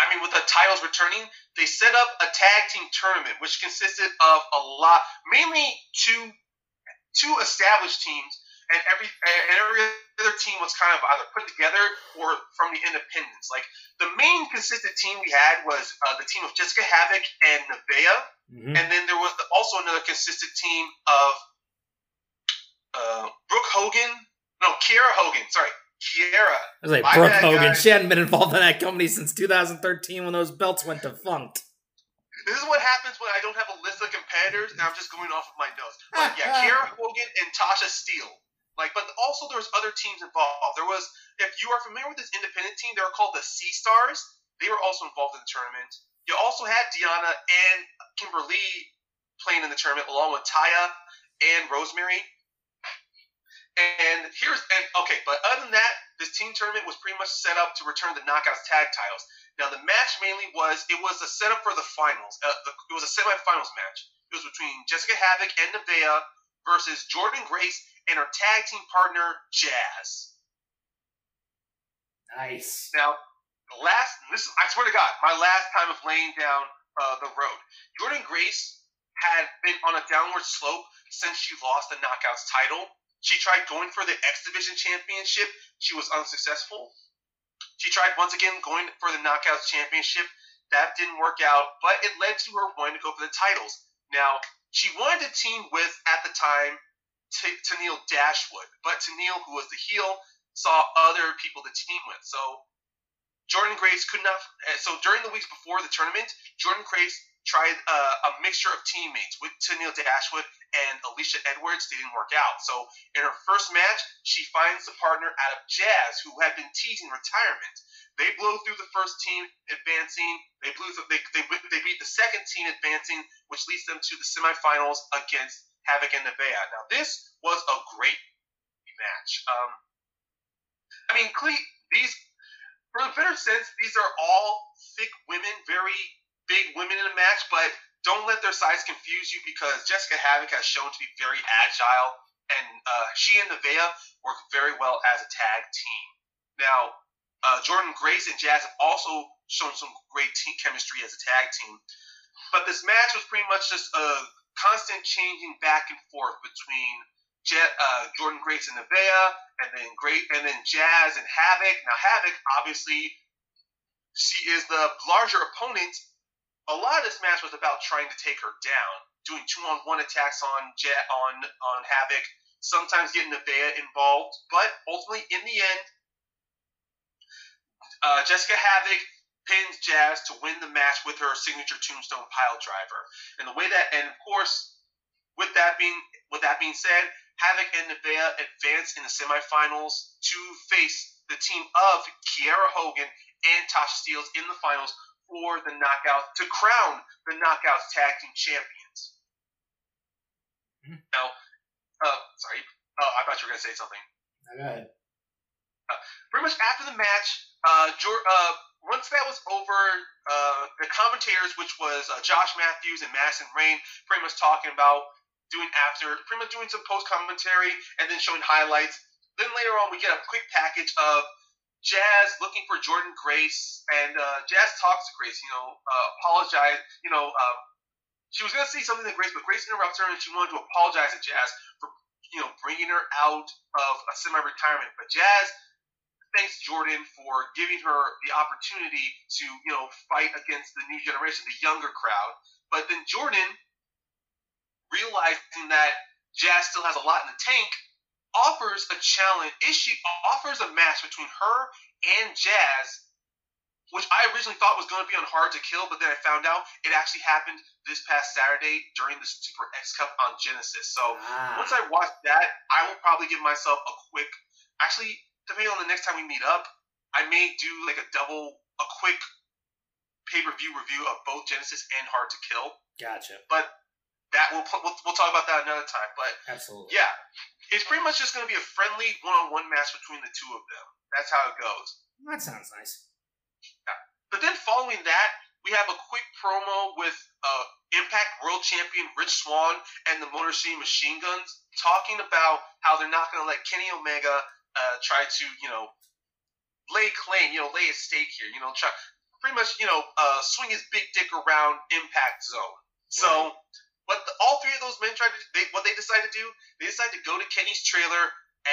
I 0.00 0.08
mean 0.08 0.24
with 0.24 0.32
the 0.32 0.42
titles 0.48 0.80
returning, 0.82 1.22
they 1.56 1.68
set 1.68 1.92
up 1.92 2.08
a 2.24 2.28
tag 2.32 2.60
team 2.72 2.88
tournament 2.90 3.36
which 3.44 3.60
consisted 3.60 4.08
of 4.08 4.38
a 4.56 4.60
lot, 4.80 5.00
mainly 5.28 5.68
two 5.92 6.32
two 7.14 7.34
established 7.42 8.02
teams, 8.02 8.32
and 8.72 8.80
every 8.88 9.04
and 9.06 9.56
every 9.60 9.82
other 10.22 10.34
team 10.38 10.56
was 10.62 10.72
kind 10.78 10.94
of 10.94 11.02
either 11.02 11.26
put 11.34 11.44
together 11.50 11.82
or 12.16 12.38
from 12.54 12.70
the 12.72 12.80
independents. 12.80 13.50
Like 13.50 13.66
the 13.98 14.08
main 14.16 14.48
consistent 14.50 14.94
team 14.96 15.18
we 15.20 15.30
had 15.30 15.66
was 15.66 15.84
uh, 16.06 16.14
the 16.16 16.26
team 16.30 16.46
of 16.46 16.54
Jessicka 16.54 16.86
Havok 16.86 17.24
and 17.50 17.60
Nevaeh. 17.68 18.20
hmm 18.50 18.74
And 18.78 18.86
then 18.88 19.04
there 19.10 19.18
was 19.18 19.34
also 19.52 19.82
another 19.82 20.02
consistent 20.06 20.52
team 20.54 20.86
of 21.06 21.30
uh, 22.94 23.26
Brooke 23.48 23.70
Hogan. 23.74 24.12
No, 24.62 24.68
Kiera 24.84 25.12
Hogan. 25.16 25.46
Sorry, 25.50 25.72
Kiera. 26.00 26.56
I 26.56 26.82
was 26.82 26.92
like, 26.92 27.04
Brooke 27.14 27.32
Hogan. 27.44 27.76
guys. 27.76 27.80
She 27.80 27.92
hadn't 27.92 28.08
been 28.08 28.18
involved 28.18 28.56
in 28.56 28.60
that 28.60 28.80
company 28.80 29.06
since 29.06 29.36
2013 29.36 30.24
when 30.24 30.32
those 30.32 30.50
belts 30.50 30.84
went 30.84 31.02
defunct. 31.04 31.62
This 32.48 32.56
is 32.56 32.64
what 32.64 32.80
happens 32.80 33.20
when 33.20 33.28
I 33.36 33.40
don't 33.44 33.56
have 33.56 33.68
a 33.68 33.78
list 33.84 34.00
of 34.00 34.08
competitors 34.08 34.72
and 34.72 34.80
I'm 34.80 34.96
just 34.96 35.12
going 35.12 35.28
off 35.28 35.44
of 35.52 35.56
my 35.60 35.68
notes. 35.76 35.96
But 36.16 36.32
yeah, 36.40 36.56
Kiera 36.64 36.88
Hogan 36.96 37.28
and 37.44 37.48
Tasha 37.52 37.84
Steelz. 37.92 38.32
Like, 38.80 38.96
but 38.96 39.04
also 39.20 39.44
there 39.52 39.60
was 39.60 39.68
other 39.76 39.92
teams 39.92 40.24
involved. 40.24 40.72
There 40.80 40.88
was, 40.88 41.04
if 41.44 41.52
you 41.60 41.68
are 41.68 41.84
familiar 41.84 42.08
with 42.08 42.16
this 42.16 42.32
independent 42.32 42.80
team, 42.80 42.96
they 42.96 43.04
were 43.04 43.12
called 43.12 43.36
the 43.36 43.44
Sea 43.44 43.68
Stars. 43.76 44.24
They 44.56 44.72
were 44.72 44.80
also 44.80 45.04
involved 45.04 45.36
in 45.36 45.44
the 45.44 45.52
tournament. 45.52 45.92
You 46.24 46.32
also 46.40 46.64
had 46.64 46.88
Deonna 46.96 47.28
and 47.28 47.78
Kimber 48.16 48.40
Lee 48.48 48.72
playing 49.44 49.60
in 49.64 49.68
the 49.68 49.76
tournament 49.76 50.08
along 50.08 50.32
with 50.32 50.48
Taya 50.48 50.84
and 51.44 51.68
Rosemary. 51.68 52.24
And 53.80 54.28
here's 54.36 54.60
and 54.60 54.84
okay, 55.04 55.24
but 55.24 55.40
other 55.52 55.64
than 55.64 55.72
that, 55.72 55.94
this 56.20 56.36
team 56.36 56.52
tournament 56.52 56.84
was 56.84 57.00
pretty 57.00 57.16
much 57.16 57.32
set 57.32 57.56
up 57.56 57.72
to 57.80 57.88
return 57.88 58.12
the 58.12 58.24
Knockouts 58.28 58.66
tag 58.68 58.92
titles. 58.92 59.24
Now 59.56 59.72
the 59.72 59.80
match 59.80 60.12
mainly 60.20 60.52
was 60.52 60.84
it 60.92 61.00
was 61.00 61.16
a 61.24 61.30
setup 61.30 61.64
for 61.64 61.72
the 61.72 61.86
finals. 61.96 62.36
Uh, 62.44 62.52
the, 62.68 62.72
it 62.76 62.94
was 62.94 63.06
a 63.06 63.12
semifinals 63.12 63.72
match. 63.72 63.98
It 64.32 64.36
was 64.36 64.46
between 64.46 64.84
Jessicka 64.84 65.16
Havok 65.16 65.52
and 65.64 65.70
Nevaeh 65.80 66.20
versus 66.68 67.08
Jordynne 67.08 67.46
Grace 67.48 67.78
and 68.08 68.20
her 68.20 68.28
tag 68.28 68.60
team 68.68 68.84
partner 68.92 69.40
Jazz. 69.48 70.36
Nice. 72.36 72.92
Now, 72.94 73.16
the 73.72 73.78
last 73.80 74.12
this 74.30 74.44
is, 74.44 74.52
I 74.60 74.68
swear 74.70 74.86
to 74.86 74.94
God, 74.94 75.10
my 75.24 75.34
last 75.34 75.66
time 75.72 75.88
of 75.88 75.98
laying 76.04 76.36
down 76.38 76.68
uh, 77.00 77.16
the 77.22 77.30
road. 77.32 77.58
Jordynne 77.96 78.26
Grace 78.26 78.82
had 79.18 79.46
been 79.64 79.76
on 79.86 79.96
a 79.96 80.04
downward 80.08 80.44
slope 80.44 80.84
since 81.10 81.36
she 81.38 81.54
lost 81.60 81.90
the 81.90 81.98
Knockouts 82.00 82.44
title. 82.50 82.88
She 83.20 83.38
tried 83.38 83.68
going 83.68 83.90
for 83.90 84.04
the 84.04 84.16
X 84.28 84.44
Division 84.46 84.76
Championship. 84.76 85.48
She 85.78 85.96
was 85.96 86.08
unsuccessful. 86.14 86.92
She 87.78 87.90
tried 87.90 88.16
once 88.18 88.34
again 88.34 88.54
going 88.64 88.88
for 89.00 89.10
the 89.12 89.20
Knockouts 89.20 89.68
Championship. 89.68 90.26
That 90.72 90.94
didn't 90.96 91.18
work 91.18 91.38
out, 91.44 91.80
but 91.82 91.98
it 92.04 92.12
led 92.20 92.38
to 92.38 92.50
her 92.54 92.72
wanting 92.78 92.96
to 93.00 93.04
go 93.04 93.12
for 93.12 93.26
the 93.26 93.32
titles. 93.34 93.74
Now, 94.12 94.38
she 94.70 94.88
wanted 94.96 95.26
to 95.26 95.32
team 95.34 95.66
with, 95.72 95.92
at 96.06 96.22
the 96.22 96.30
time, 96.32 96.78
T- 97.34 97.58
Tennille 97.66 97.98
Dashwood, 98.10 98.68
but 98.82 99.02
Tennille, 99.02 99.42
who 99.46 99.54
was 99.54 99.66
the 99.70 99.78
heel, 99.78 100.18
saw 100.54 100.84
other 100.96 101.34
people 101.42 101.62
to 101.62 101.72
team 101.74 101.98
with. 102.06 102.22
So 102.22 102.38
Jordynne 103.50 103.78
Grace 103.78 104.06
could 104.06 104.22
not. 104.22 104.38
uh, 104.70 104.78
So 104.78 104.94
during 105.02 105.22
the 105.22 105.30
weeks 105.34 105.46
before 105.50 105.82
the 105.82 105.90
tournament, 105.90 106.30
Jordynne 106.62 106.86
Grace 106.86 107.14
tried 107.48 107.76
uh, 107.88 108.14
a 108.28 108.30
mixture 108.44 108.68
of 108.72 108.80
teammates 108.84 109.40
with 109.40 109.52
Tennille 109.64 109.94
Dashwood 109.96 110.44
and 110.76 110.94
Alicia 111.08 111.40
Edwards. 111.48 111.88
They 111.88 111.96
didn't 111.96 112.16
work 112.16 112.32
out. 112.36 112.60
So 112.62 112.84
in 113.16 113.24
her 113.24 113.36
first 113.48 113.72
match, 113.72 114.00
she 114.28 114.44
finds 114.52 114.84
the 114.84 114.96
partner 115.00 115.32
out 115.32 115.52
of 115.56 115.64
Jazz, 115.68 116.20
who 116.22 116.36
had 116.44 116.54
been 116.54 116.68
teasing 116.76 117.08
retirement. 117.08 117.76
They 118.20 118.28
blow 118.36 118.60
through 118.62 118.76
the 118.76 118.92
first 118.92 119.16
team, 119.24 119.48
advancing. 119.72 120.32
They 120.60 120.72
blew. 120.76 120.92
Th- 120.92 121.08
they, 121.08 121.20
they 121.32 121.44
they 121.72 121.80
beat 121.80 122.00
the 122.00 122.08
second 122.08 122.44
team, 122.44 122.68
advancing, 122.68 123.24
which 123.48 123.64
leads 123.64 123.88
them 123.88 123.96
to 123.96 124.14
the 124.20 124.28
semifinals 124.28 125.00
against 125.16 125.56
Havok 125.88 126.12
and 126.12 126.28
Nevaeh. 126.28 126.66
Now 126.76 126.84
this 126.92 127.32
was 127.40 127.56
a 127.56 127.76
great 127.96 128.20
match. 129.00 129.32
Um, 129.48 129.70
I 131.08 131.12
mean, 131.16 131.32
cle- 131.32 131.66
these 131.90 132.12
for 132.92 133.06
a 133.06 133.14
better 133.14 133.36
sense, 133.38 133.66
these 133.80 133.94
are 133.96 134.10
all 134.18 134.48
thick 134.98 135.10
women, 135.30 135.54
very 135.66 135.96
big 136.50 136.74
women 136.74 136.98
in 136.98 137.06
a 137.06 137.14
match, 137.14 137.46
but 137.48 137.70
don't 138.02 138.26
let 138.26 138.42
their 138.42 138.52
size 138.52 138.82
confuse 138.82 139.30
you 139.30 139.38
because 139.46 139.86
Jessicka 139.86 140.18
Havok 140.18 140.50
has 140.50 140.66
shown 140.66 140.90
to 140.90 141.00
be 141.00 141.06
very 141.22 141.38
agile, 141.38 142.10
and 142.50 142.66
uh, 142.82 143.06
she 143.14 143.38
and 143.38 143.46
Nevaeh 143.54 143.90
work 144.26 144.40
very 144.50 144.74
well 144.82 144.98
as 145.14 145.22
a 145.22 145.30
tag 145.30 145.62
team. 145.70 146.06
Now, 146.58 146.80
uh, 147.46 147.62
Jordynne 147.62 147.94
Grace 147.96 148.26
and 148.26 148.36
Jazz 148.36 148.66
have 148.66 148.76
also 148.82 149.30
shown 149.46 149.72
some 149.78 149.92
great 150.10 150.34
team 150.34 150.58
chemistry 150.60 151.06
as 151.06 151.14
a 151.14 151.20
tag 151.22 151.54
team, 151.54 151.78
but 152.50 152.66
this 152.66 152.82
match 152.82 153.14
was 153.14 153.24
pretty 153.30 153.46
much 153.46 153.70
just 153.70 153.86
a 153.94 154.06
constant 154.58 155.06
changing 155.06 155.54
back 155.62 155.88
and 155.88 156.00
forth 156.10 156.36
between 156.42 156.94
uh, 157.48 158.02
Jordynne 158.18 158.42
Grace 158.44 158.68
and 158.68 158.76
Nevaeh, 158.76 159.28
and 159.64 159.68
then 159.76 159.88
Great, 159.96 160.24
and 160.34 160.44
then 160.44 160.60
Jazz 160.66 161.16
and 161.16 161.24
Havok. 161.24 161.78
Now 161.86 161.96
Havok, 161.96 162.36
obviously, 162.60 163.12
she 164.14 164.50
is 164.50 164.64
the 164.68 164.82
larger 165.08 165.38
opponent. 165.52 165.94
A 166.68 166.76
lot 166.76 166.98
of 166.98 167.04
this 167.04 167.18
match 167.22 167.42
was 167.42 167.54
about 167.54 167.80
trying 167.80 168.06
to 168.08 168.18
take 168.22 168.38
her 168.42 168.54
down, 168.62 168.94
doing 169.26 169.42
two-on-one 169.48 170.00
attacks 170.00 170.42
on 170.42 170.62
Ja- 170.78 171.08
on 171.08 171.34
on 171.44 171.80
Havok, 171.88 172.26
sometimes 172.60 173.12
getting 173.12 173.32
Nevaeh 173.32 173.78
involved, 173.80 174.36
but 174.50 174.68
ultimately, 174.86 175.24
in 175.30 175.42
the 175.44 175.56
end, 175.56 175.82
uh, 178.02 178.20
Jessicka 178.24 178.54
Havok 178.54 179.02
pins 179.48 179.80
Jazz 179.82 180.22
to 180.28 180.38
win 180.42 180.54
the 180.60 180.68
match 180.68 181.02
with 181.04 181.18
her 181.18 181.34
signature 181.34 181.80
Tombstone 181.80 182.28
Pile 182.30 182.58
Driver. 182.60 183.02
And 183.40 183.48
the 183.48 183.56
way 183.56 183.66
that, 183.68 183.86
and 183.96 184.06
of 184.06 184.16
course, 184.22 184.76
with 185.36 185.52
that 185.54 185.78
being 185.80 185.96
with 186.30 186.42
that 186.42 186.60
being 186.60 186.76
said, 186.76 187.04
Havok 187.40 187.72
and 187.80 187.86
Nevaeh 187.90 188.30
advance 188.36 188.94
in 188.96 189.02
the 189.02 189.10
semifinals 189.10 190.20
to 190.20 190.38
face 190.68 191.24
the 191.28 191.40
team 191.40 191.62
of 191.62 191.98
Kiera 192.28 192.68
Hogan 192.76 193.08
and 193.08 193.62
Tasha 193.72 194.04
Steelz 194.04 194.28
in 194.36 194.44
the 194.46 194.58
finals 194.60 194.92
for 195.30 195.62
the 195.62 195.70
knockout 195.78 196.34
to 196.36 196.44
crown 196.50 196.98
the 197.30 197.38
knockouts 197.38 197.86
tag 197.94 198.18
team 198.18 198.34
champions. 198.34 198.98
Mhm. 200.84 200.98
Now, 201.14 201.30
uh, 202.02 202.20
sorry, 202.36 202.60
uh, 202.98 203.10
I 203.18 203.24
thought 203.24 203.40
you 203.40 203.46
were 203.46 203.54
gonna 203.54 203.62
say 203.62 203.74
something 203.74 204.00
Go 204.50 204.58
ahead. 204.58 204.90
pretty 206.30 206.42
much 206.42 206.58
after 206.58 206.84
the 206.84 206.96
match, 206.98 207.28
uh, 207.64 207.92
uh, 207.94 208.52
once 208.82 209.08
that 209.10 209.26
was 209.26 209.40
over, 209.46 209.80
uh, 210.26 210.66
the 210.80 210.86
commentators, 210.88 211.56
which 211.56 211.78
was 211.78 212.08
uh, 212.10 212.20
Josh 212.22 212.56
Matthews 212.56 213.02
and 213.02 213.12
Madison 213.12 213.46
Rayne, 213.54 213.80
pretty 214.06 214.22
much 214.22 214.38
talking 214.38 214.72
about 214.72 215.04
doing 215.50 215.70
after, 215.74 216.16
pretty 216.26 216.38
much 216.42 216.50
doing 216.50 216.68
some 216.68 216.82
post 216.86 217.06
commentary 217.06 217.70
and 217.98 218.10
then 218.10 218.18
showing 218.18 218.40
highlights. 218.42 218.98
Then 219.36 219.50
later 219.54 219.70
on, 219.78 219.90
we 219.90 220.00
get 220.00 220.10
a 220.16 220.22
quick 220.28 220.42
package 220.50 220.92
of 220.96 221.24
Jazz 221.80 222.28
looking 222.44 222.64
for 222.68 222.76
Jordynne 222.80 223.16
Grace, 223.16 223.82
and 223.88 224.12
uh, 224.16 224.38
Jazz 224.44 224.70
talks 224.80 225.08
to 225.08 225.12
Grace, 225.16 225.40
you 225.40 225.50
know, 225.52 225.66
uh, 225.80 226.06
apologize, 226.20 226.80
you 227.04 227.10
know, 227.10 227.32
um, 227.32 227.58
she 228.30 228.44
was 228.44 228.52
gonna 228.52 228.68
say 228.68 228.84
something 228.84 229.08
to 229.08 229.16
Grace, 229.16 229.32
but 229.32 229.42
Grace 229.48 229.66
interrupts 229.66 229.98
her 229.98 230.06
and 230.06 230.20
she 230.20 230.30
wanted 230.36 230.54
to 230.54 230.60
apologize 230.60 231.10
to 231.16 231.20
Jazz 231.24 231.48
for, 231.80 231.88
you 232.30 232.44
know, 232.44 232.50
bringing 232.62 232.86
her 232.92 233.04
out 233.18 233.48
of 233.74 233.94
a 234.06 234.14
semi-retirement. 234.14 234.92
But 235.00 235.10
Jazz 235.10 235.46
thanks 236.36 236.62
Jordynne 236.62 237.02
for 237.18 237.50
giving 237.58 237.82
her 237.82 238.00
the 238.26 238.30
opportunity 238.34 239.06
to, 239.40 239.44
you 239.66 239.72
know, 239.74 239.90
fight 240.06 240.30
against 240.34 240.74
the 240.78 240.84
new 240.90 241.00
generation, 241.02 241.42
the 241.46 241.58
younger 241.62 241.90
crowd. 241.90 242.32
But 242.70 242.86
then 242.86 243.02
Jordynne, 243.06 243.54
realizing 244.94 245.70
that 245.70 245.92
Jazz 246.34 246.70
still 246.70 246.86
has 246.86 246.94
a 246.94 247.02
lot 247.06 247.26
in 247.26 247.34
the 247.34 247.40
tank, 247.42 247.70
offers 248.34 248.86
a 248.90 248.96
challenge. 249.02 249.52
Issue 249.66 249.94
offers 250.34 250.60
a 250.60 250.70
match 250.72 251.02
between 251.02 251.26
her 251.28 251.56
and 252.22 252.32
Jazz, 252.36 252.86
which 253.90 254.06
I 254.10 254.30
originally 254.30 254.54
thought 254.62 254.78
was 254.78 254.86
going 254.86 255.02
to 255.02 255.10
be 255.10 255.18
on 255.18 255.26
Hard 255.26 255.50
to 255.52 255.60
Kill, 255.66 255.90
but 255.90 255.98
then 255.98 256.10
I 256.14 256.18
found 256.22 256.46
out 256.46 256.62
it 256.86 256.94
actually 256.94 257.26
happened 257.26 257.58
this 257.90 258.02
past 258.06 258.30
Saturday 258.38 258.86
during 258.94 259.18
the 259.18 259.26
Super 259.26 259.66
X 259.78 259.92
Cup 259.98 260.14
on 260.28 260.38
Genesis. 260.38 260.94
So 260.94 261.18
Ah. 261.18 261.58
once 261.58 261.74
I 261.74 261.82
watch 261.90 262.10
that, 262.24 262.46
I 262.70 262.86
will 262.86 262.98
probably 263.02 263.26
give 263.26 263.42
myself 263.42 263.78
a 263.82 263.94
quick 264.14 264.30
actually, 264.80 265.12
depending 265.50 265.68
on 265.74 265.82
the 265.82 265.90
next 265.90 266.06
time 266.06 266.16
we 266.16 266.24
meet 266.24 266.40
up, 266.46 266.64
I 267.12 267.26
may 267.28 267.52
do 267.58 267.70
like 267.84 267.98
a 267.98 268.06
double, 268.14 268.62
a 268.80 268.86
quick 269.02 269.18
pay 270.30 270.40
per 270.46 270.54
view 270.56 270.70
review 270.78 271.02
of 271.10 271.18
both 271.26 271.46
Genesis 271.50 271.82
and 271.98 272.06
Hard 272.08 272.30
to 272.30 272.38
Kill. 272.48 272.72
Gotcha. 273.02 273.34
But 273.50 273.66
that 274.32 274.54
we'll, 274.54 274.66
we'll 274.82 274.96
we'll 275.02 275.18
talk 275.18 275.30
about 275.30 275.46
that 275.50 275.66
another 275.66 275.86
time. 275.86 276.10
But 276.14 276.32
Absolutely. 276.50 276.94
yeah, 276.94 277.10
it's 277.74 277.86
pretty 277.86 278.02
much 278.02 278.18
just 278.18 278.34
going 278.34 278.46
to 278.46 278.50
be 278.50 278.58
a 278.58 278.66
friendly 278.74 279.10
one 279.26 279.34
on 279.34 279.46
one 279.50 279.66
match 279.70 279.90
between 279.94 280.22
the 280.22 280.30
two 280.30 280.50
of 280.54 280.62
them. 280.70 280.86
That's 281.14 281.30
how 281.30 281.42
it 281.50 281.56
goes. 281.58 281.88
That 282.30 282.40
sounds 282.42 282.70
nice. 282.74 283.10
But 284.30 284.38
then 284.40 284.54
following 284.54 285.02
that, 285.02 285.30
we 285.66 285.74
have 285.74 285.90
a 285.90 285.98
quick 286.08 286.24
promo 286.38 286.94
with 286.96 287.16
uh, 287.42 287.64
Impact 287.98 288.30
World 288.46 288.62
Champion 288.62 289.10
Rich 289.18 289.42
Swann 289.42 289.76
and 290.08 290.22
the 290.22 290.30
Motor 290.30 290.54
City 290.54 290.78
Machine 290.78 291.18
Guns 291.20 291.50
talking 291.82 292.22
about 292.22 292.62
how 292.80 292.96
they're 292.96 293.10
not 293.10 293.28
going 293.34 293.42
to 293.44 293.48
let 293.50 293.60
Kenny 293.66 293.90
Omega 293.90 294.32
uh, 294.78 294.94
try 295.02 295.26
to, 295.26 295.44
you 295.60 295.68
know, 295.68 295.90
lay 296.94 297.10
claim, 297.18 297.52
you 297.52 297.60
know, 297.60 297.74
lay 297.74 297.90
a 297.90 297.96
stake 297.96 298.30
here, 298.38 298.48
you 298.54 298.62
know, 298.62 298.70
try 298.72 298.88
pretty 299.42 299.58
much, 299.58 299.76
you 299.82 299.86
know, 299.86 300.00
uh, 300.16 300.38
swing 300.42 300.70
his 300.70 300.84
big 300.94 301.04
dick 301.12 301.28
around 301.34 301.80
Impact 301.90 302.40
Zone. 302.46 302.78
So, 303.10 303.26
what 304.10 304.26
the, 304.26 304.34
all 304.42 304.58
three 304.58 304.74
of 304.74 304.82
those 304.82 304.98
men 304.98 305.14
tried 305.14 305.30
to, 305.30 305.38
they, 305.54 305.62
what 305.70 305.86
they 305.86 305.94
decided 305.94 306.26
to 306.26 306.34
do, 306.34 306.46
they 306.82 306.90
decided 306.90 307.14
to 307.14 307.22
go 307.22 307.38
to 307.38 307.46
Kenny's 307.54 307.78
trailer 307.86 308.24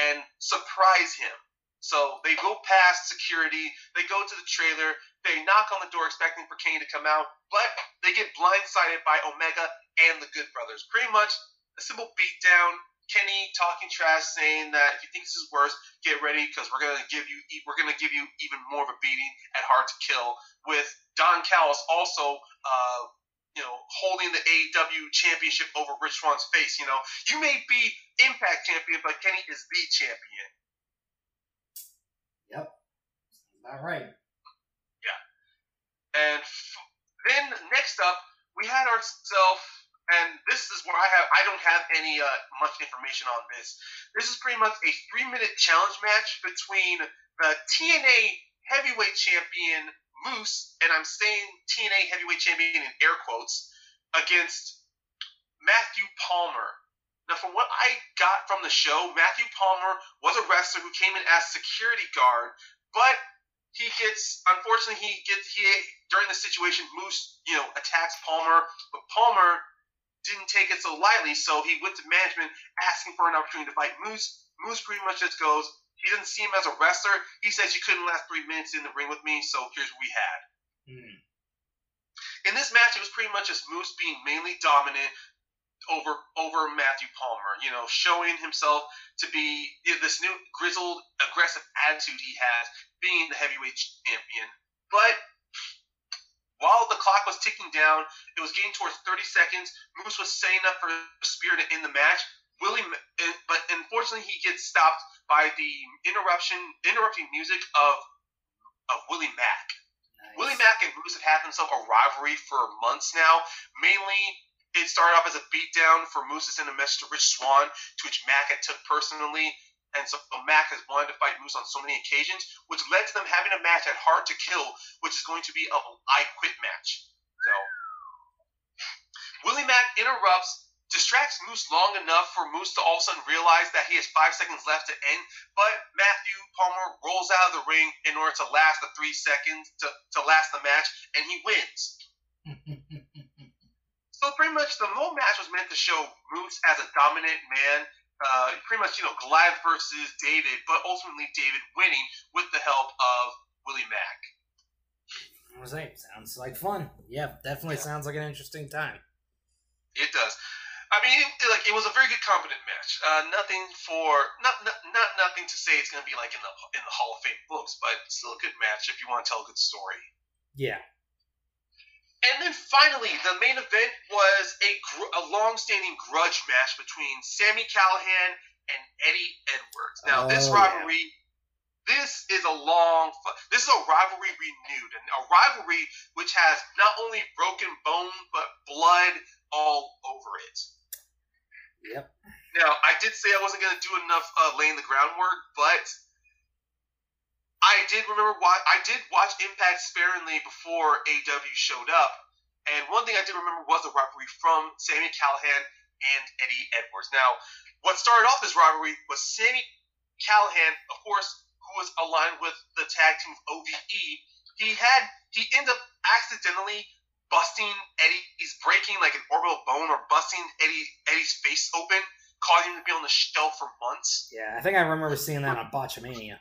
and 0.10 0.26
surprise 0.42 1.14
him. 1.14 1.38
So 1.86 2.18
they 2.26 2.34
go 2.42 2.58
past 2.66 3.06
security, 3.06 3.70
they 3.94 4.02
go 4.10 4.18
to 4.18 4.36
the 4.36 4.48
trailer, 4.50 4.98
they 5.22 5.46
knock 5.46 5.70
on 5.70 5.86
the 5.86 5.94
door 5.94 6.10
expecting 6.10 6.50
for 6.50 6.58
Kenny 6.58 6.82
to 6.82 6.90
come 6.90 7.06
out, 7.06 7.30
but 7.54 7.70
they 8.02 8.18
get 8.18 8.34
blindsided 8.34 9.06
by 9.06 9.22
Omega 9.30 9.70
and 10.10 10.18
the 10.18 10.28
Good 10.34 10.50
Brothers. 10.58 10.90
Pretty 10.90 11.08
much 11.14 11.30
a 11.78 11.82
simple 11.86 12.10
beatdown. 12.18 12.82
Kenny 13.08 13.48
talking 13.56 13.88
trash, 13.88 14.36
saying 14.36 14.76
that 14.76 15.00
if 15.00 15.06
you 15.06 15.10
think 15.16 15.24
this 15.24 15.40
is 15.40 15.48
worse, 15.48 15.72
get 16.04 16.20
ready 16.20 16.44
because 16.44 16.68
we're 16.68 16.84
gonna 16.84 17.00
give 17.08 17.24
you 17.24 17.40
we're 17.64 17.80
gonna 17.80 17.96
give 17.96 18.12
you 18.12 18.28
even 18.44 18.60
more 18.68 18.84
of 18.84 18.92
a 18.92 19.00
beating 19.00 19.32
at 19.56 19.64
Hard 19.64 19.88
to 19.88 19.96
Kill. 20.04 20.36
With 20.68 20.90
Don 21.16 21.40
Callis 21.48 21.80
also, 21.88 22.36
uh, 22.68 23.02
you 23.58 23.66
know, 23.66 23.78
holding 23.90 24.30
the 24.30 24.38
AEW 24.38 25.10
championship 25.12 25.66
over 25.74 25.98
Rich 25.98 26.22
Swann's 26.22 26.46
face. 26.54 26.78
You 26.78 26.86
know, 26.86 27.02
you 27.34 27.42
may 27.42 27.58
be 27.66 27.82
Impact 28.22 28.70
champion, 28.70 29.02
but 29.02 29.18
Kenny 29.22 29.42
is 29.50 29.62
the 29.66 29.82
champion. 29.94 30.48
Yep. 32.54 32.68
All 33.70 33.82
right. 33.82 34.10
Yeah. 35.06 35.20
And 36.18 36.42
f- 36.42 36.82
then 37.26 37.44
next 37.74 37.98
up, 38.02 38.18
we 38.58 38.66
had 38.66 38.90
ourselves, 38.90 39.66
and 40.18 40.34
this 40.50 40.70
is 40.74 40.82
where 40.86 40.98
I 40.98 41.08
have 41.18 41.28
I 41.30 41.42
don't 41.46 41.62
have 41.62 41.84
any 41.98 42.18
uh, 42.18 42.38
much 42.62 42.74
information 42.82 43.30
on 43.30 43.42
this. 43.58 43.78
This 44.18 44.30
is 44.34 44.42
pretty 44.42 44.58
much 44.58 44.74
a 44.74 44.92
three 45.14 45.30
minute 45.30 45.54
challenge 45.58 45.98
match 46.02 46.42
between 46.42 47.06
the 47.42 47.50
TNA 47.74 48.22
Heavyweight 48.70 49.14
Champion 49.14 49.94
Moose, 50.26 50.76
and 50.82 50.92
I'm 50.92 51.06
saying 51.06 51.46
TNA 51.70 52.10
Heavyweight 52.10 52.40
Champion 52.40 52.82
in 52.84 52.94
air 53.02 53.18
quotes, 53.28 53.70
against 54.16 54.82
Matthew 55.62 56.06
Palmer. 56.18 56.70
Now, 57.28 57.36
from 57.36 57.52
what 57.52 57.68
I 57.68 57.92
got 58.16 58.48
from 58.48 58.64
the 58.64 58.72
show, 58.72 59.12
Matthew 59.14 59.46
Palmer 59.52 60.00
was 60.24 60.40
a 60.40 60.48
wrestler 60.48 60.82
who 60.82 60.92
came 60.96 61.12
in 61.12 61.24
as 61.28 61.52
security 61.52 62.08
guard, 62.16 62.56
but 62.96 63.16
he 63.76 63.92
gets 64.00 64.42
unfortunately 64.48 64.98
he 65.04 65.22
gets 65.28 65.54
he 65.54 65.62
during 66.10 66.26
the 66.32 66.34
situation 66.34 66.88
Moose 66.98 67.42
you 67.46 67.54
know 67.54 67.68
attacks 67.76 68.16
Palmer, 68.26 68.64
but 68.96 69.02
Palmer 69.12 69.60
didn't 70.24 70.48
take 70.48 70.72
it 70.72 70.82
so 70.82 70.96
lightly, 70.96 71.36
so 71.36 71.62
he 71.64 71.80
went 71.84 71.96
to 71.96 72.04
management 72.10 72.52
asking 72.84 73.14
for 73.16 73.30
an 73.30 73.36
opportunity 73.36 73.70
to 73.70 73.76
fight 73.76 73.96
Moose. 74.04 74.48
Moose 74.66 74.82
pretty 74.82 75.04
much 75.06 75.20
just 75.20 75.40
goes. 75.40 75.68
He 75.98 76.10
doesn't 76.12 76.30
see 76.30 76.44
him 76.44 76.54
as 76.58 76.66
a 76.70 76.78
wrestler. 76.80 77.18
He 77.42 77.50
says 77.50 77.74
you 77.74 77.82
couldn't 77.82 78.06
last 78.06 78.30
three 78.30 78.46
minutes 78.46 78.78
in 78.78 78.84
the 78.84 78.94
ring 78.94 79.10
with 79.10 79.24
me, 79.26 79.42
so 79.42 79.58
here's 79.74 79.90
what 79.90 80.04
we 80.06 80.12
had. 80.14 80.40
Hmm. 80.88 81.18
In 82.50 82.54
this 82.56 82.72
match, 82.72 82.96
it 82.96 83.04
was 83.04 83.12
pretty 83.12 83.34
much 83.34 83.50
just 83.50 83.66
Moose 83.70 83.94
being 83.98 84.18
mainly 84.26 84.56
dominant 84.62 85.10
over 85.90 86.14
over 86.38 86.70
Matthew 86.74 87.10
Palmer. 87.18 87.54
You 87.66 87.72
know, 87.74 87.86
showing 87.90 88.38
himself 88.38 88.86
to 89.20 89.28
be 89.34 89.70
this 90.02 90.22
new 90.22 90.32
grizzled, 90.54 91.02
aggressive 91.30 91.66
attitude 91.90 92.22
he 92.22 92.34
has, 92.38 92.66
being 93.02 93.28
the 93.30 93.36
heavyweight 93.36 93.78
champion. 94.06 94.48
But 94.94 95.16
while 96.60 96.90
the 96.90 96.98
clock 96.98 97.26
was 97.26 97.38
ticking 97.42 97.70
down, 97.70 98.06
it 98.38 98.42
was 98.42 98.54
getting 98.54 98.74
towards 98.74 98.98
30 99.06 99.22
seconds. 99.22 99.70
Moose 100.02 100.18
was 100.18 100.34
setting 100.34 100.62
up 100.66 100.82
for 100.82 100.90
a 100.90 101.00
spear 101.26 101.54
to 101.54 101.66
end 101.74 101.86
the 101.86 101.94
match. 101.94 102.22
Willie, 102.62 102.82
but 103.46 103.62
unfortunately, 103.70 104.26
he 104.26 104.42
gets 104.42 104.66
stopped 104.66 105.02
by 105.30 105.52
the 105.56 105.72
interruption, 106.08 106.58
interrupting 106.88 107.28
music 107.32 107.60
of 107.76 107.96
of 108.88 109.04
Willie 109.12 109.32
Mack. 109.36 109.68
Nice. 110.24 110.36
Willie 110.40 110.60
Mack 110.60 110.80
and 110.84 110.96
Moose 110.96 111.20
have 111.20 111.28
had 111.28 111.44
themselves 111.44 111.72
a 111.76 111.80
rivalry 111.84 112.40
for 112.48 112.72
months 112.80 113.12
now. 113.12 113.44
Mainly, 113.84 114.24
it 114.80 114.88
started 114.88 115.20
off 115.20 115.28
as 115.28 115.36
a 115.36 115.44
beatdown 115.52 116.08
for 116.08 116.24
Moose 116.32 116.48
to 116.48 116.56
send 116.56 116.72
a 116.72 116.76
message 116.80 117.04
to 117.04 117.12
Rich 117.12 117.36
Swann, 117.36 117.68
to 117.68 118.02
which 118.08 118.24
Mack 118.24 118.48
had 118.48 118.64
took 118.64 118.80
personally. 118.88 119.52
And 119.96 120.04
so 120.08 120.20
Mack 120.44 120.72
has 120.72 120.84
wanted 120.92 121.12
to 121.12 121.20
fight 121.20 121.40
Moose 121.40 121.56
on 121.56 121.64
so 121.64 121.80
many 121.80 121.96
occasions, 121.96 122.44
which 122.68 122.84
led 122.92 123.08
to 123.08 123.14
them 123.16 123.28
having 123.28 123.56
a 123.56 123.64
match 123.64 123.88
at 123.88 123.96
Hard 123.96 124.28
to 124.28 124.36
Kill, 124.36 124.68
which 125.00 125.16
is 125.16 125.24
going 125.24 125.44
to 125.48 125.56
be 125.56 125.68
a 125.68 125.80
I 126.12 126.28
Quit 126.40 126.56
match. 126.60 127.08
So 127.44 127.54
Willie 129.48 129.68
Mack 129.68 129.96
interrupts, 129.96 130.67
distracts 130.92 131.40
Moose 131.48 131.68
long 131.72 132.00
enough 132.00 132.32
for 132.34 132.48
Moose 132.52 132.74
to 132.76 132.82
all 132.82 132.98
of 132.98 133.04
a 133.04 133.08
sudden 133.08 133.24
realize 133.28 133.68
that 133.76 133.86
he 133.92 133.96
has 134.00 134.08
five 134.16 134.34
seconds 134.34 134.64
left 134.68 134.88
to 134.88 134.96
end, 134.96 135.24
but 135.56 135.74
Matthew 136.00 136.38
Palmer 136.56 136.96
rolls 137.04 137.28
out 137.32 137.52
of 137.52 137.54
the 137.60 137.66
ring 137.68 137.92
in 138.08 138.16
order 138.16 138.32
to 138.40 138.46
last 138.56 138.80
the 138.80 138.88
three 138.96 139.12
seconds 139.14 139.72
to, 139.84 139.88
to 139.88 140.20
last 140.24 140.52
the 140.56 140.64
match, 140.64 140.88
and 141.16 141.24
he 141.28 141.36
wins. 141.44 141.82
So 144.18 144.34
pretty 144.34 144.50
much 144.52 144.80
the 144.82 144.90
whole 144.98 145.14
match 145.14 145.38
was 145.38 145.46
meant 145.54 145.70
to 145.70 145.78
show 145.78 145.94
Moose 146.34 146.58
as 146.66 146.82
a 146.82 146.90
dominant 146.98 147.38
man, 147.54 147.86
uh, 148.18 148.50
pretty 148.66 148.82
much 148.82 148.98
you 148.98 149.06
know 149.06 149.14
Goliath 149.22 149.62
versus 149.62 150.10
David, 150.18 150.58
but 150.66 150.82
ultimately 150.90 151.30
David 151.38 151.62
winning 151.78 152.02
with 152.34 152.50
the 152.50 152.58
help 152.58 152.98
of 152.98 153.26
Willie 153.70 153.86
Mack. 153.94 154.20
I 155.56 155.62
was 155.62 155.70
saying, 155.70 155.92
sounds 156.02 156.34
like 156.36 156.58
fun. 156.58 156.90
Yeah, 157.08 157.38
definitely 157.44 157.78
Yeah. 157.78 157.94
sounds 157.94 158.06
like 158.08 158.16
an 158.16 158.24
interesting 158.24 158.70
time. 158.70 158.98
It 159.94 160.10
does. 160.12 160.34
I 160.88 161.04
mean, 161.04 161.20
it, 161.20 161.28
like 161.52 161.68
it 161.68 161.76
was 161.76 161.84
a 161.84 161.92
very 161.92 162.08
good, 162.08 162.24
competent 162.24 162.60
match. 162.64 162.92
Uh, 163.04 163.28
nothing 163.36 163.60
for 163.84 164.08
not, 164.40 164.56
not 164.64 164.78
not 164.96 165.10
nothing 165.20 165.44
to 165.44 165.58
say 165.60 165.76
it's 165.76 165.92
going 165.92 166.00
to 166.00 166.08
be 166.08 166.16
like 166.16 166.32
in 166.32 166.40
the 166.40 166.54
in 166.80 166.84
the 166.84 166.94
Hall 166.96 167.16
of 167.16 167.20
Fame 167.28 167.40
books, 167.52 167.76
but 167.84 167.92
still 168.08 168.32
a 168.36 168.40
good 168.40 168.56
match 168.64 168.88
if 168.88 169.04
you 169.04 169.12
want 169.12 169.24
to 169.24 169.28
tell 169.28 169.44
a 169.44 169.48
good 169.48 169.60
story. 169.60 170.00
Yeah. 170.56 170.80
And 172.26 172.42
then 172.42 172.54
finally, 172.54 173.14
the 173.24 173.38
main 173.40 173.56
event 173.62 173.92
was 174.10 174.46
a, 174.66 174.72
gr- 174.90 175.14
a 175.22 175.24
long-standing 175.30 175.96
grudge 176.10 176.42
match 176.50 176.74
between 176.76 177.14
Sami 177.22 177.62
Callihan 177.70 178.32
and 178.74 178.82
Eddie 179.06 179.34
Edwards. 179.54 180.00
Now, 180.04 180.26
this 180.28 180.50
Oh, 180.50 180.56
yeah. 180.58 180.66
rivalry, 180.66 181.14
this 181.86 182.26
is 182.34 182.44
a 182.44 182.52
long, 182.52 183.14
this 183.54 183.64
is 183.64 183.70
a 183.70 183.82
rivalry 183.86 184.34
renewed, 184.34 184.92
and 184.98 185.06
a 185.14 185.22
rivalry 185.30 185.88
which 186.18 186.34
has 186.34 186.58
not 186.76 186.98
only 187.06 187.22
broken 187.38 187.70
bone 187.86 188.12
but 188.34 188.50
blood 188.66 189.14
all 189.54 189.96
over 190.04 190.32
it. 190.50 190.58
Yep. 191.84 192.06
Now, 192.58 192.74
I 192.74 192.98
did 192.98 193.14
say 193.14 193.30
I 193.30 193.42
wasn't 193.42 193.62
going 193.62 193.76
to 193.78 193.86
do 193.86 193.94
enough 194.02 194.26
uh, 194.34 194.58
laying 194.58 194.74
the 194.74 194.86
groundwork, 194.86 195.40
but 195.54 195.86
I 197.62 197.86
did 197.90 198.06
remember 198.10 198.38
why 198.42 198.58
I 198.66 198.82
did 198.82 198.98
watch 199.14 199.34
Impact 199.42 199.82
sparingly 199.82 200.42
before 200.42 201.06
AW 201.06 201.50
showed 201.54 201.90
up, 201.90 202.14
and 202.74 202.82
one 202.90 203.06
thing 203.06 203.18
I 203.18 203.26
did 203.26 203.38
remember 203.38 203.66
was 203.70 203.86
the 203.86 203.94
rivalry 203.94 204.30
from 204.42 204.74
Sami 204.82 205.10
Callihan 205.14 205.64
and 206.02 206.24
Eddie 206.42 206.66
Edwards. 206.78 207.10
Now, 207.14 207.38
what 207.86 207.98
started 207.98 208.26
off 208.30 208.42
this 208.42 208.58
rivalry 208.58 208.98
was 209.10 209.22
Sami 209.22 209.62
Callihan, 210.22 210.74
of 210.90 210.98
course, 211.06 211.30
who 211.62 211.72
was 211.78 211.90
aligned 212.02 212.42
with 212.42 212.58
the 212.78 212.86
tag 212.90 213.22
team 213.22 213.34
of 213.38 213.42
OVE. 213.54 213.86
He 214.58 214.74
had 214.74 215.02
he 215.30 215.46
ended 215.54 215.70
up 215.70 215.82
accidentally 216.18 216.82
busting 217.30 217.72
Eddie's 218.00 218.56
breaking 218.64 218.96
like 219.02 219.16
an 219.16 219.24
orbital 219.32 219.62
bone 219.68 219.90
or 219.90 220.02
busting 220.10 220.44
Eddie 220.64 220.88
Eddie's 221.12 221.40
face 221.44 221.70
open, 221.76 222.02
causing 222.44 222.74
him 222.74 222.80
to 222.80 222.86
be 222.86 222.92
on 222.92 223.04
the 223.04 223.12
shelf 223.12 223.58
for 223.60 223.70
months. 223.82 224.32
Yeah, 224.32 224.56
I 224.58 224.62
think 224.62 224.78
I 224.78 224.82
remember 224.82 225.16
seeing 225.16 225.42
that 225.42 225.58
on 225.58 225.70
Botchamania. 225.72 226.40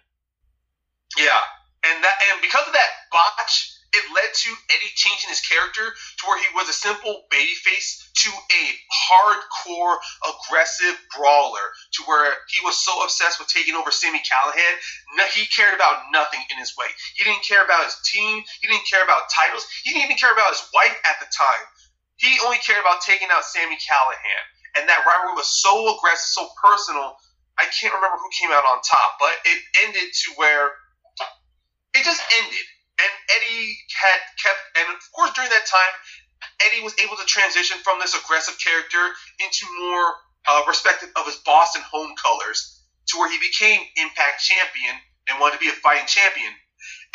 Yeah, 1.17 1.43
and 1.85 1.97
that 2.03 2.17
and 2.33 2.43
because 2.43 2.67
of 2.67 2.73
that 2.73 2.91
botch, 3.13 3.76
it 3.97 4.05
led 4.13 4.29
to 4.29 4.51
Eddie 4.77 4.93
changing 4.95 5.33
his 5.33 5.41
character 5.41 5.89
to 5.89 6.23
where 6.29 6.37
he 6.37 6.49
was 6.53 6.69
a 6.69 6.77
simple 6.77 7.25
babyface 7.33 8.13
to 8.13 8.31
a 8.31 8.65
hardcore, 8.93 9.97
aggressive 10.29 10.97
brawler. 11.17 11.73
To 11.97 12.01
where 12.05 12.37
he 12.53 12.61
was 12.65 12.77
so 12.77 12.93
obsessed 13.03 13.41
with 13.41 13.49
taking 13.49 13.75
over 13.75 13.91
Sami 13.91 14.21
Callihan, 14.21 14.77
he 15.33 15.49
cared 15.49 15.75
about 15.75 16.13
nothing 16.13 16.41
in 16.53 16.59
his 16.61 16.77
way. 16.77 16.87
He 17.17 17.25
didn't 17.25 17.45
care 17.45 17.65
about 17.65 17.85
his 17.85 17.97
team. 18.05 18.45
He 18.61 18.69
didn't 18.69 18.87
care 18.89 19.05
about 19.05 19.33
titles. 19.33 19.65
He 19.85 19.93
didn't 19.93 20.05
even 20.13 20.21
care 20.21 20.33
about 20.33 20.53
his 20.53 20.65
wife 20.73 20.97
at 21.09 21.17
the 21.21 21.29
time. 21.33 21.65
He 22.17 22.37
only 22.45 22.61
cared 22.65 22.81
about 22.81 23.01
taking 23.01 23.29
out 23.33 23.45
Sami 23.45 23.77
Callihan. 23.77 24.45
And 24.77 24.89
that 24.89 25.05
rivalry 25.09 25.37
was 25.37 25.49
so 25.49 25.73
aggressive, 25.97 26.29
so 26.37 26.49
personal, 26.61 27.17
I 27.57 27.65
can't 27.73 27.95
remember 27.95 28.21
who 28.21 28.29
came 28.37 28.53
out 28.53 28.65
on 28.69 28.85
top, 28.85 29.17
but 29.21 29.33
it 29.45 29.59
ended 29.85 30.13
to 30.13 30.29
where 30.37 30.69
it 31.97 32.05
just 32.05 32.21
ended. 32.45 32.67
And 32.97 33.13
Eddie 33.37 33.77
had 33.93 34.21
kept, 34.41 34.61
and 34.81 34.89
of 34.89 35.01
course 35.13 35.33
during 35.37 35.51
that 35.51 35.67
time, 35.69 35.95
Eddie 36.65 36.83
was 36.83 36.97
able 37.03 37.17
to 37.17 37.27
transition 37.27 37.77
from 37.85 38.01
this 38.01 38.17
aggressive 38.17 38.57
character 38.59 39.13
into 39.41 39.67
more 39.81 40.15
uh, 40.49 40.63
respected 40.69 41.11
of 41.17 41.27
his 41.27 41.37
Boston 41.45 41.83
home 41.83 42.15
colors, 42.17 42.81
to 43.09 43.19
where 43.19 43.31
he 43.31 43.39
became 43.39 43.81
Impact 43.97 44.41
champion 44.43 44.97
and 45.29 45.41
wanted 45.41 45.59
to 45.59 45.65
be 45.65 45.69
a 45.69 45.79
fighting 45.83 46.07
champion. 46.07 46.53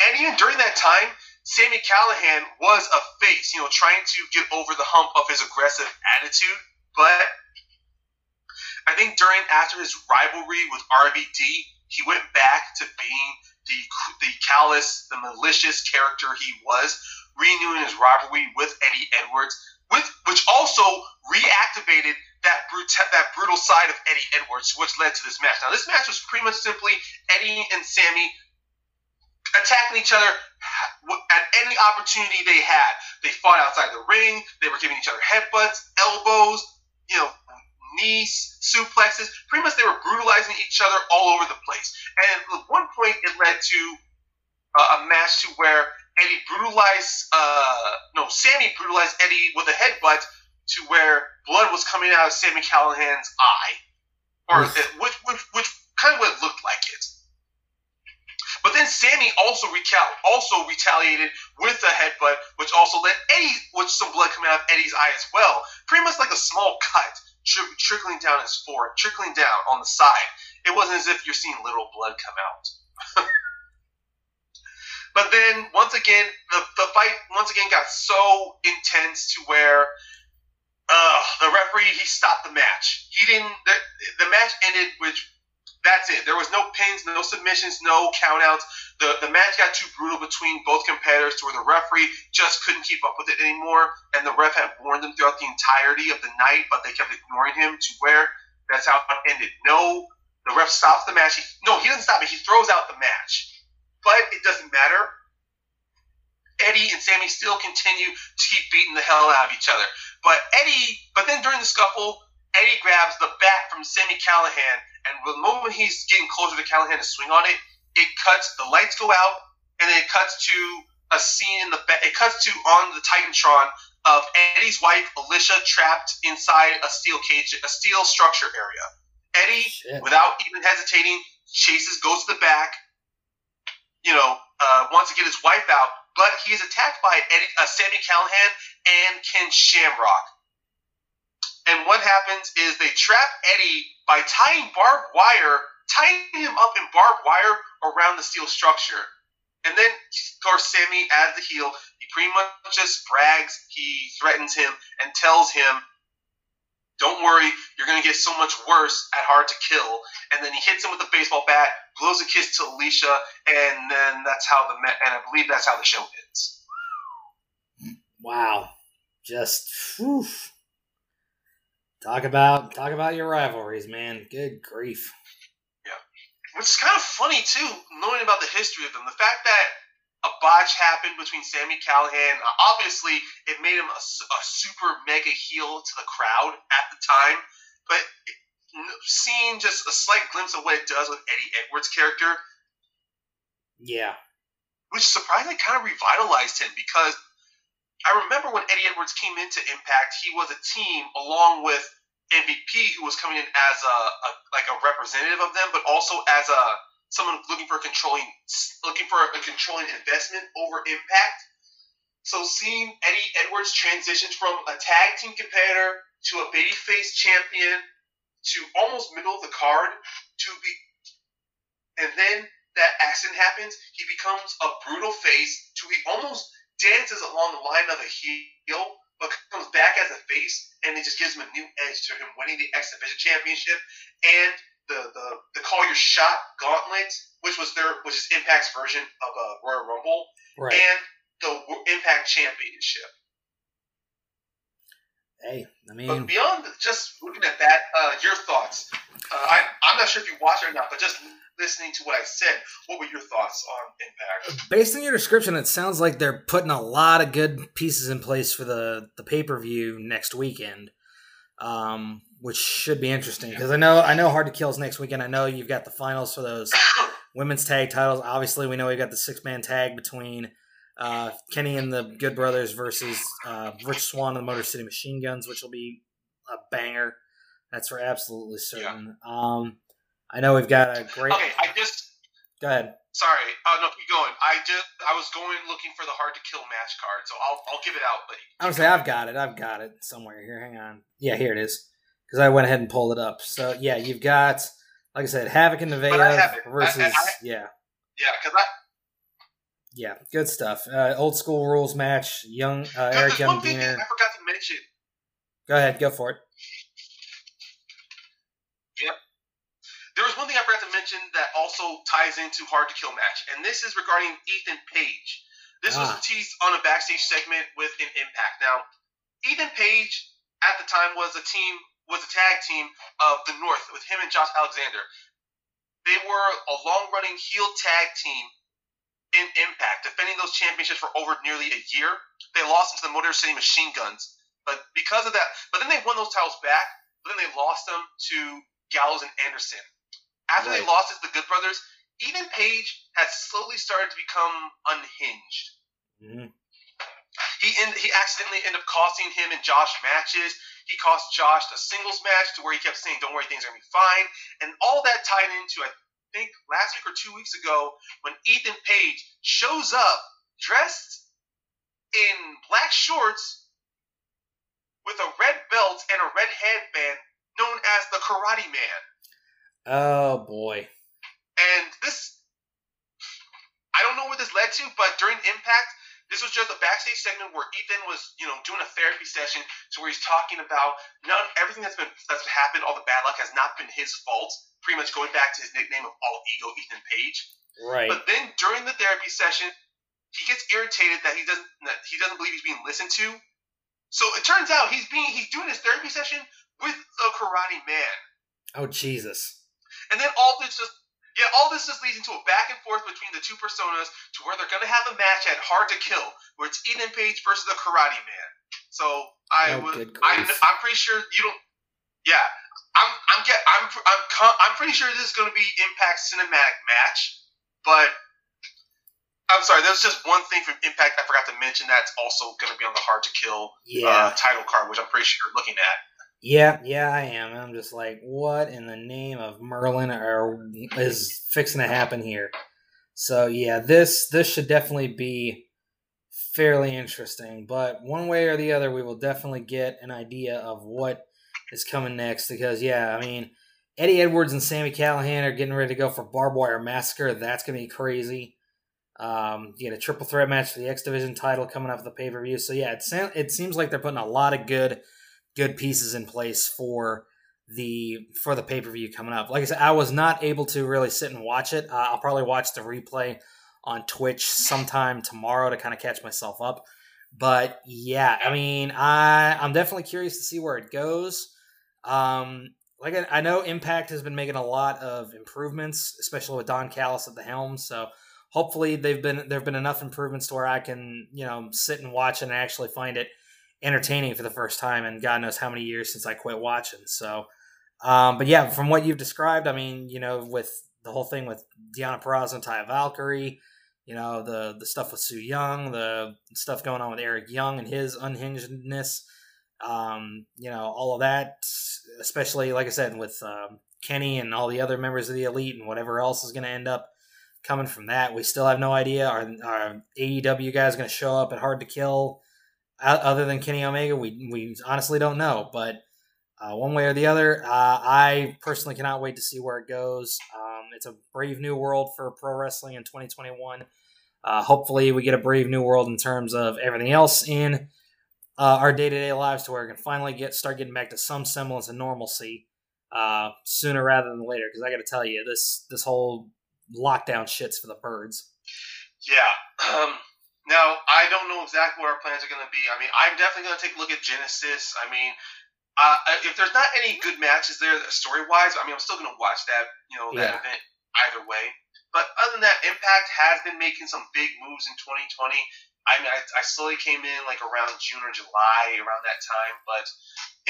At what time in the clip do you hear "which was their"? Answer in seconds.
237.42-238.02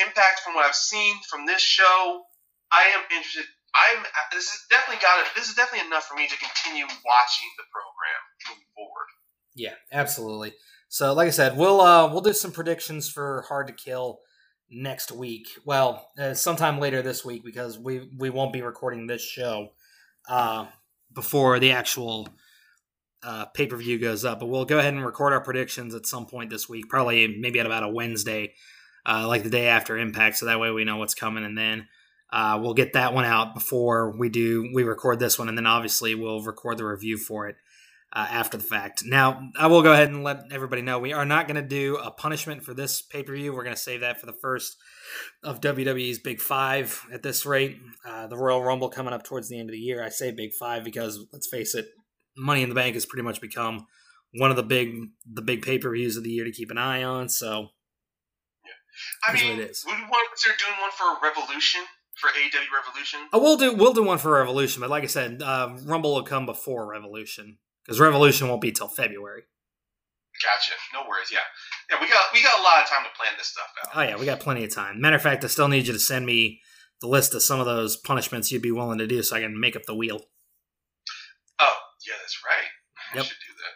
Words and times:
Impact, 0.06 0.46
from 0.46 0.54
what 0.54 0.64
I've 0.64 0.78
seen 0.78 1.18
from 1.26 1.44
this 1.44 1.60
show, 1.60 2.22
I 2.70 2.94
am 2.94 3.02
interested. 3.10 3.48
I'm. 3.72 4.04
This 4.30 4.52
is 4.52 4.60
definitely 4.68 5.00
got 5.00 5.24
it. 5.24 5.32
This 5.32 5.48
is 5.48 5.56
definitely 5.56 5.88
enough 5.88 6.04
for 6.04 6.14
me 6.14 6.28
to 6.28 6.36
continue 6.36 6.84
watching 6.84 7.50
the 7.56 7.64
program 7.72 8.20
moving 8.48 8.68
forward. 8.76 9.08
Yeah, 9.54 9.74
absolutely. 9.92 10.54
So, 10.88 11.12
like 11.14 11.26
I 11.26 11.30
said, 11.30 11.56
we'll 11.56 11.80
uh, 11.80 12.10
we'll 12.10 12.20
do 12.20 12.32
some 12.32 12.52
predictions 12.52 13.08
for 13.08 13.44
Hard 13.48 13.66
to 13.68 13.72
Kill 13.72 14.20
next 14.70 15.12
week. 15.12 15.48
Well, 15.64 16.10
uh, 16.18 16.34
sometime 16.34 16.80
later 16.80 17.02
this 17.02 17.24
week 17.24 17.44
because 17.44 17.78
we 17.78 18.10
we 18.18 18.30
won't 18.30 18.52
be 18.52 18.62
recording 18.62 19.06
this 19.06 19.22
show 19.22 19.70
uh, 20.28 20.66
before 21.14 21.58
the 21.58 21.72
actual 21.72 22.28
uh, 23.22 23.46
pay 23.46 23.66
per 23.66 23.76
view 23.76 23.98
goes 23.98 24.24
up. 24.24 24.40
But 24.40 24.46
we'll 24.46 24.64
go 24.64 24.78
ahead 24.78 24.94
and 24.94 25.04
record 25.04 25.32
our 25.32 25.40
predictions 25.40 25.94
at 25.94 26.06
some 26.06 26.26
point 26.26 26.50
this 26.50 26.68
week, 26.68 26.88
probably 26.88 27.38
maybe 27.38 27.60
at 27.60 27.66
about 27.66 27.84
a 27.84 27.88
Wednesday, 27.88 28.54
uh, 29.06 29.26
like 29.28 29.44
the 29.44 29.50
day 29.50 29.68
after 29.68 29.96
Impact, 29.96 30.36
so 30.36 30.46
that 30.46 30.60
way 30.60 30.70
we 30.70 30.84
know 30.84 30.96
what's 30.96 31.14
coming, 31.14 31.44
and 31.44 31.56
then. 31.56 31.88
Uh, 32.34 32.58
we'll 32.58 32.72
get 32.72 32.94
that 32.94 33.12
one 33.12 33.26
out 33.26 33.52
before 33.52 34.16
we 34.16 34.30
do 34.30 34.70
we 34.72 34.84
record 34.84 35.18
this 35.18 35.38
one, 35.38 35.50
and 35.50 35.58
then 35.58 35.66
obviously 35.66 36.14
we'll 36.14 36.40
record 36.40 36.78
the 36.78 36.84
review 36.86 37.18
for 37.18 37.46
it 37.46 37.56
uh, 38.14 38.26
after 38.30 38.58
the 38.58 38.64
fact. 38.64 39.04
Now, 39.06 39.50
I 39.58 39.68
will 39.68 39.82
go 39.82 39.92
ahead 39.92 40.10
and 40.10 40.22
let 40.22 40.52
everybody 40.52 40.82
know 40.82 40.98
we 40.98 41.14
are 41.14 41.24
not 41.24 41.46
going 41.46 41.56
to 41.56 41.66
do 41.66 41.96
a 41.96 42.10
punishment 42.10 42.62
for 42.62 42.74
this 42.74 43.00
pay 43.00 43.22
per 43.22 43.34
view. 43.34 43.52
We're 43.52 43.64
going 43.64 43.74
to 43.74 43.80
save 43.80 44.00
that 44.00 44.20
for 44.20 44.26
the 44.26 44.34
first 44.34 44.76
of 45.42 45.60
WWE's 45.60 46.18
Big 46.18 46.40
Five 46.40 47.06
at 47.12 47.22
this 47.22 47.46
rate. 47.46 47.78
Uh, 48.06 48.26
the 48.26 48.36
Royal 48.36 48.62
Rumble 48.62 48.90
coming 48.90 49.14
up 49.14 49.24
towards 49.24 49.48
the 49.48 49.58
end 49.58 49.70
of 49.70 49.72
the 49.72 49.78
year. 49.78 50.04
I 50.04 50.10
say 50.10 50.30
Big 50.30 50.52
Five 50.58 50.84
because 50.84 51.26
let's 51.32 51.48
face 51.48 51.74
it, 51.74 51.86
Money 52.36 52.62
in 52.62 52.68
the 52.68 52.74
Bank 52.74 52.94
has 52.94 53.06
pretty 53.06 53.24
much 53.24 53.40
become 53.40 53.86
one 54.34 54.50
of 54.50 54.56
the 54.56 54.62
big 54.62 54.94
the 55.30 55.42
big 55.42 55.62
pay 55.62 55.78
per 55.78 55.90
views 55.90 56.16
of 56.16 56.24
the 56.24 56.30
year 56.30 56.44
to 56.44 56.52
keep 56.52 56.70
an 56.70 56.78
eye 56.78 57.02
on. 57.02 57.30
So, 57.30 57.68
yeah. 58.64 58.72
I 59.26 59.32
mean, 59.32 59.56
would 59.56 59.58
we 59.58 59.62
want 59.64 59.74
to 59.74 60.28
consider 60.28 60.54
doing 60.58 60.78
one 60.80 60.90
for 60.90 61.04
a 61.04 61.16
Revolution? 61.22 61.80
for 62.14 62.28
AEW 62.28 62.86
Revolution? 62.86 63.20
Oh, 63.32 63.40
we'll 63.40 63.56
do 63.56 63.74
we'll 63.74 63.94
do 63.94 64.02
one 64.02 64.18
for 64.18 64.32
Revolution, 64.32 64.82
but 64.82 64.90
like 64.90 65.02
I 65.02 65.06
said, 65.06 65.42
uh, 65.42 65.76
Rumble 65.86 66.14
will 66.14 66.22
come 66.22 66.44
before 66.44 66.86
Revolution 66.86 67.56
because 67.84 68.00
Revolution 68.00 68.48
won't 68.48 68.60
be 68.60 68.72
till 68.72 68.88
February. 68.88 69.42
Gotcha. 70.42 70.72
No 70.94 71.08
worries. 71.08 71.28
Yeah, 71.30 71.38
yeah. 71.90 72.00
We 72.00 72.08
got 72.08 72.22
we 72.32 72.42
got 72.42 72.58
a 72.58 72.62
lot 72.62 72.82
of 72.82 72.88
time 72.88 73.04
to 73.04 73.10
plan 73.16 73.32
this 73.36 73.48
stuff 73.48 73.66
out. 73.84 73.90
Oh 73.94 74.02
yeah, 74.02 74.16
we 74.16 74.24
got 74.24 74.40
plenty 74.40 74.64
of 74.64 74.74
time. 74.74 75.00
Matter 75.00 75.16
of 75.16 75.22
fact, 75.22 75.44
I 75.44 75.48
still 75.48 75.68
need 75.68 75.86
you 75.86 75.92
to 75.92 75.98
send 75.98 76.26
me 76.26 76.60
the 77.00 77.06
list 77.06 77.34
of 77.34 77.42
some 77.42 77.60
of 77.60 77.66
those 77.66 77.96
punishments 77.96 78.50
you'd 78.50 78.62
be 78.62 78.72
willing 78.72 78.98
to 78.98 79.06
do, 79.06 79.22
so 79.22 79.36
I 79.36 79.40
can 79.40 79.58
make 79.60 79.76
up 79.76 79.82
the 79.86 79.94
wheel. 79.94 80.20
Oh 81.58 81.76
yeah, 82.06 82.14
that's 82.20 82.38
right. 82.44 83.16
Yep. 83.16 83.24
I 83.24 83.26
should 83.26 83.36
do 83.46 83.52
that. 83.58 83.72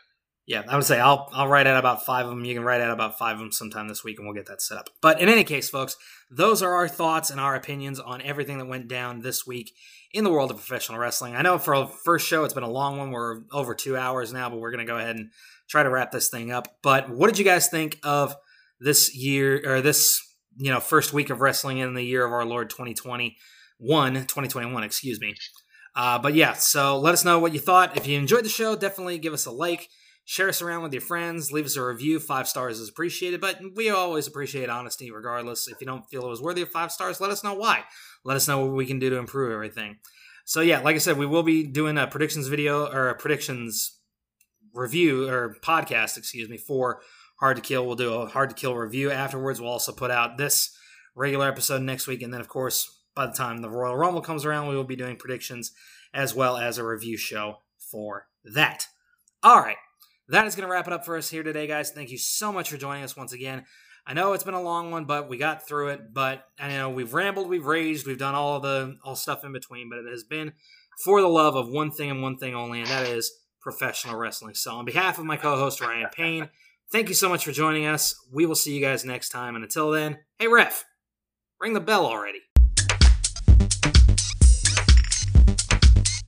Yeah, 0.47 0.63
I 0.69 0.77
would 0.77 0.87
say 0.87 0.99
I'll 0.99 1.29
I'll 1.33 1.49
write 1.49 1.67
out 1.67 1.79
about 1.79 2.07
five 2.07 2.25
of 2.25 2.31
them. 2.31 2.45
You 2.45 2.55
can 2.55 2.65
write 2.65 2.81
out 2.81 2.93
about 2.93 3.19
five 3.19 3.35
of 3.35 3.41
them 3.41 3.53
sometime 3.53 3.89
this 3.89 4.03
week, 4.03 4.19
and 4.19 4.27
we'll 4.27 4.35
get 4.35 4.47
that 4.47 4.63
set 4.63 4.79
up. 4.79 4.89
But 5.03 5.21
in 5.21 5.29
any 5.29 5.45
case, 5.45 5.69
folks, 5.69 5.97
those 6.31 6.63
are 6.63 6.75
our 6.75 6.89
thoughts 6.89 7.31
and 7.31 7.41
our 7.41 7.55
opinions 7.55 8.01
on 8.01 8.23
everything 8.23 8.59
that 8.59 8.67
went 8.67 8.89
down 8.89 9.21
this 9.21 9.47
week 9.47 9.73
in 10.17 10.25
the 10.25 10.31
world 10.31 10.51
of 10.51 10.57
professional 10.57 10.99
wrestling. 10.99 11.37
I 11.37 11.43
know 11.43 11.59
for 11.59 11.75
our 11.75 11.87
first 11.87 12.27
show, 12.27 12.45
it's 12.45 12.55
been 12.55 12.63
a 12.63 12.71
long 12.71 12.97
one. 12.97 13.11
We're 13.11 13.43
over 13.53 13.75
two 13.75 13.99
hours 13.99 14.33
now, 14.33 14.49
but 14.49 14.59
we're 14.59 14.71
going 14.71 14.85
to 14.85 14.91
go 14.91 14.97
ahead 14.97 15.17
and 15.17 15.31
try 15.69 15.83
to 15.83 15.91
wrap 15.91 16.11
this 16.11 16.31
thing 16.31 16.51
up. 16.51 16.79
But 16.83 17.11
what 17.11 17.27
did 17.27 17.39
you 17.39 17.45
guys 17.45 17.69
think 17.69 17.99
of 18.03 18.35
this 18.81 19.15
year 19.15 19.61
or 19.65 19.83
this 19.83 20.23
you 20.57 20.73
know 20.73 20.81
first 20.81 21.13
week 21.13 21.29
of 21.29 21.43
wrestling 21.43 21.79
in 21.79 21.93
the 21.93 22.03
year 22.03 22.25
of 22.25 22.33
our 22.33 22.47
Lord 22.47 22.71
2021, 22.71 23.35
2021, 24.15 24.83
excuse 24.83 25.21
me. 25.21 25.35
Uh, 25.95 26.19
but 26.19 26.33
yeah, 26.35 26.55
so 26.55 26.99
let 26.99 27.13
us 27.13 27.25
know 27.25 27.39
what 27.39 27.53
you 27.53 27.61
thought. 27.61 27.97
If 27.97 28.07
you 28.07 28.19
enjoyed 28.19 28.45
the 28.45 28.51
show, 28.51 28.75
definitely 28.75 29.19
give 29.19 29.35
us 29.35 29.45
a 29.45 29.51
like 29.51 29.89
Share 30.29 30.49
us 30.49 30.61
around 30.61 30.83
with 30.83 30.93
your 30.93 31.03
friends. 31.03 31.53
Leave 31.53 31.67
us 31.67 31.77
a 31.77 31.85
review. 31.85 32.19
Five 32.19 32.49
stars 32.49 32.81
is 32.81 32.89
appreciated, 32.89 33.41
but 33.41 33.61
we 33.77 33.91
always 33.91 34.27
appreciate 34.27 34.69
honesty 34.69 35.13
regardless. 35.13 35.69
If 35.69 35.81
you 35.81 35.87
don't 35.87 36.05
feel 36.11 36.25
it 36.25 36.29
was 36.29 36.43
worthy 36.43 36.63
of 36.63 36.69
five 36.69 36.91
stars, 36.91 37.21
let 37.21 37.31
us 37.31 37.45
know 37.45 37.55
why. 37.55 37.85
Let 38.25 38.37
us 38.37 38.49
know 38.49 38.59
what 38.59 38.75
we 38.75 38.87
can 38.87 38.99
do 38.99 39.09
to 39.09 39.19
improve 39.19 39.53
everything. 39.53 39.99
So, 40.45 40.63
yeah, 40.63 40.81
like 40.81 40.97
I 40.97 40.99
said, 40.99 41.17
we 41.17 41.27
will 41.27 41.45
be 41.45 41.65
doing 41.65 41.97
a 41.97 42.09
predictions 42.09 42.49
video 42.49 42.87
or 42.87 43.09
a 43.09 43.15
predictions 43.15 44.01
review 44.75 45.29
or 45.29 45.59
podcast, 45.63 46.17
excuse 46.17 46.49
me, 46.49 46.57
for 46.57 47.03
Hard 47.39 47.55
to 47.59 47.63
Kill. 47.63 47.87
We'll 47.87 47.95
do 47.95 48.13
a 48.13 48.27
Hard 48.27 48.51
to 48.51 48.57
Kill 48.57 48.75
review 48.75 49.13
afterwards. 49.13 49.61
We'll 49.61 49.71
also 49.71 49.93
put 49.93 50.11
out 50.11 50.39
this 50.39 50.77
regular 51.15 51.47
episode 51.47 51.83
next 51.83 52.09
week. 52.09 52.23
And 52.23 52.35
then, 52.35 52.41
of 52.41 52.49
course, 52.49 53.01
by 53.15 53.27
the 53.27 53.33
time 53.33 53.59
the 53.59 53.71
Royal 53.71 53.97
Rumble 53.97 54.23
comes 54.23 54.45
around, 54.45 54.67
we 54.67 54.75
will 54.75 54.83
be 54.83 54.97
doing 54.97 55.15
predictions 55.15 55.71
as 56.13 56.35
well 56.35 56.57
as 56.57 56.79
a 56.79 56.85
review 56.85 57.17
show 57.17 57.59
for 57.79 58.27
that. 58.45 58.89
All 59.45 59.61
right 59.61 59.77
that 60.29 60.47
is 60.47 60.55
going 60.55 60.67
to 60.67 60.73
wrap 60.73 60.87
it 60.87 60.93
up 60.93 61.05
for 61.05 61.17
us 61.17 61.29
here 61.29 61.43
today, 61.43 61.67
guys. 61.67 61.91
Thank 61.91 62.11
you 62.11 62.19
so 62.19 62.53
much 62.53 62.71
for 62.71 62.77
joining 62.77 63.05
us 63.05 63.17
once 63.17 63.33
again. 63.33 63.65
I 64.07 64.15
know 64.15 64.33
it's 64.33 64.45
been 64.45 64.55
a 64.55 64.63
long 64.63 64.91
one, 64.91 65.05
but 65.05 65.29
we 65.29 65.37
got 65.37 65.67
through 65.67 65.89
it. 65.89 66.13
But 66.13 66.45
I 66.59 66.69
know 66.69 66.91
we've 66.91 67.13
rambled, 67.13 67.49
we've 67.49 67.65
raged, 67.65 68.07
we've 68.07 68.19
done 68.19 68.35
all 68.35 68.61
the 68.61 68.97
all 69.05 69.17
stuff 69.17 69.45
in 69.45 69.53
between. 69.53 69.91
But 69.91 69.99
it 69.99 70.11
has 70.11 70.25
been 70.25 70.53
for 71.05 71.21
the 71.21 71.29
love 71.29 71.57
of 71.57 71.69
one 71.69 71.91
thing 71.91 72.11
and 72.11 72.23
one 72.23 72.39
thing 72.39 72.55
only, 72.55 72.81
and 72.81 72.89
that 72.89 73.07
is 73.09 73.33
professional 73.61 74.17
wrestling. 74.17 74.55
So, 74.55 74.73
on 74.73 74.85
behalf 74.85 75.19
of 75.19 75.25
my 75.25 75.37
co-host 75.37 75.81
Ryan 75.81 76.09
Payne, 76.13 76.51
thank 76.93 77.09
you 77.09 77.15
so 77.15 77.29
much 77.29 77.45
for 77.45 77.53
joining 77.53 77.87
us. 77.87 78.15
We 78.33 78.47
will 78.47 78.55
see 78.55 78.75
you 78.75 78.81
guys 78.81 79.05
next 79.05 79.31
time, 79.31 79.57
and 79.57 79.65
until 79.65 79.91
then, 79.91 80.19
hey 80.39 80.47
ref, 80.47 80.85
ring 81.61 81.75
the 81.75 81.81
bell 81.81 82.07
already. 82.07 82.46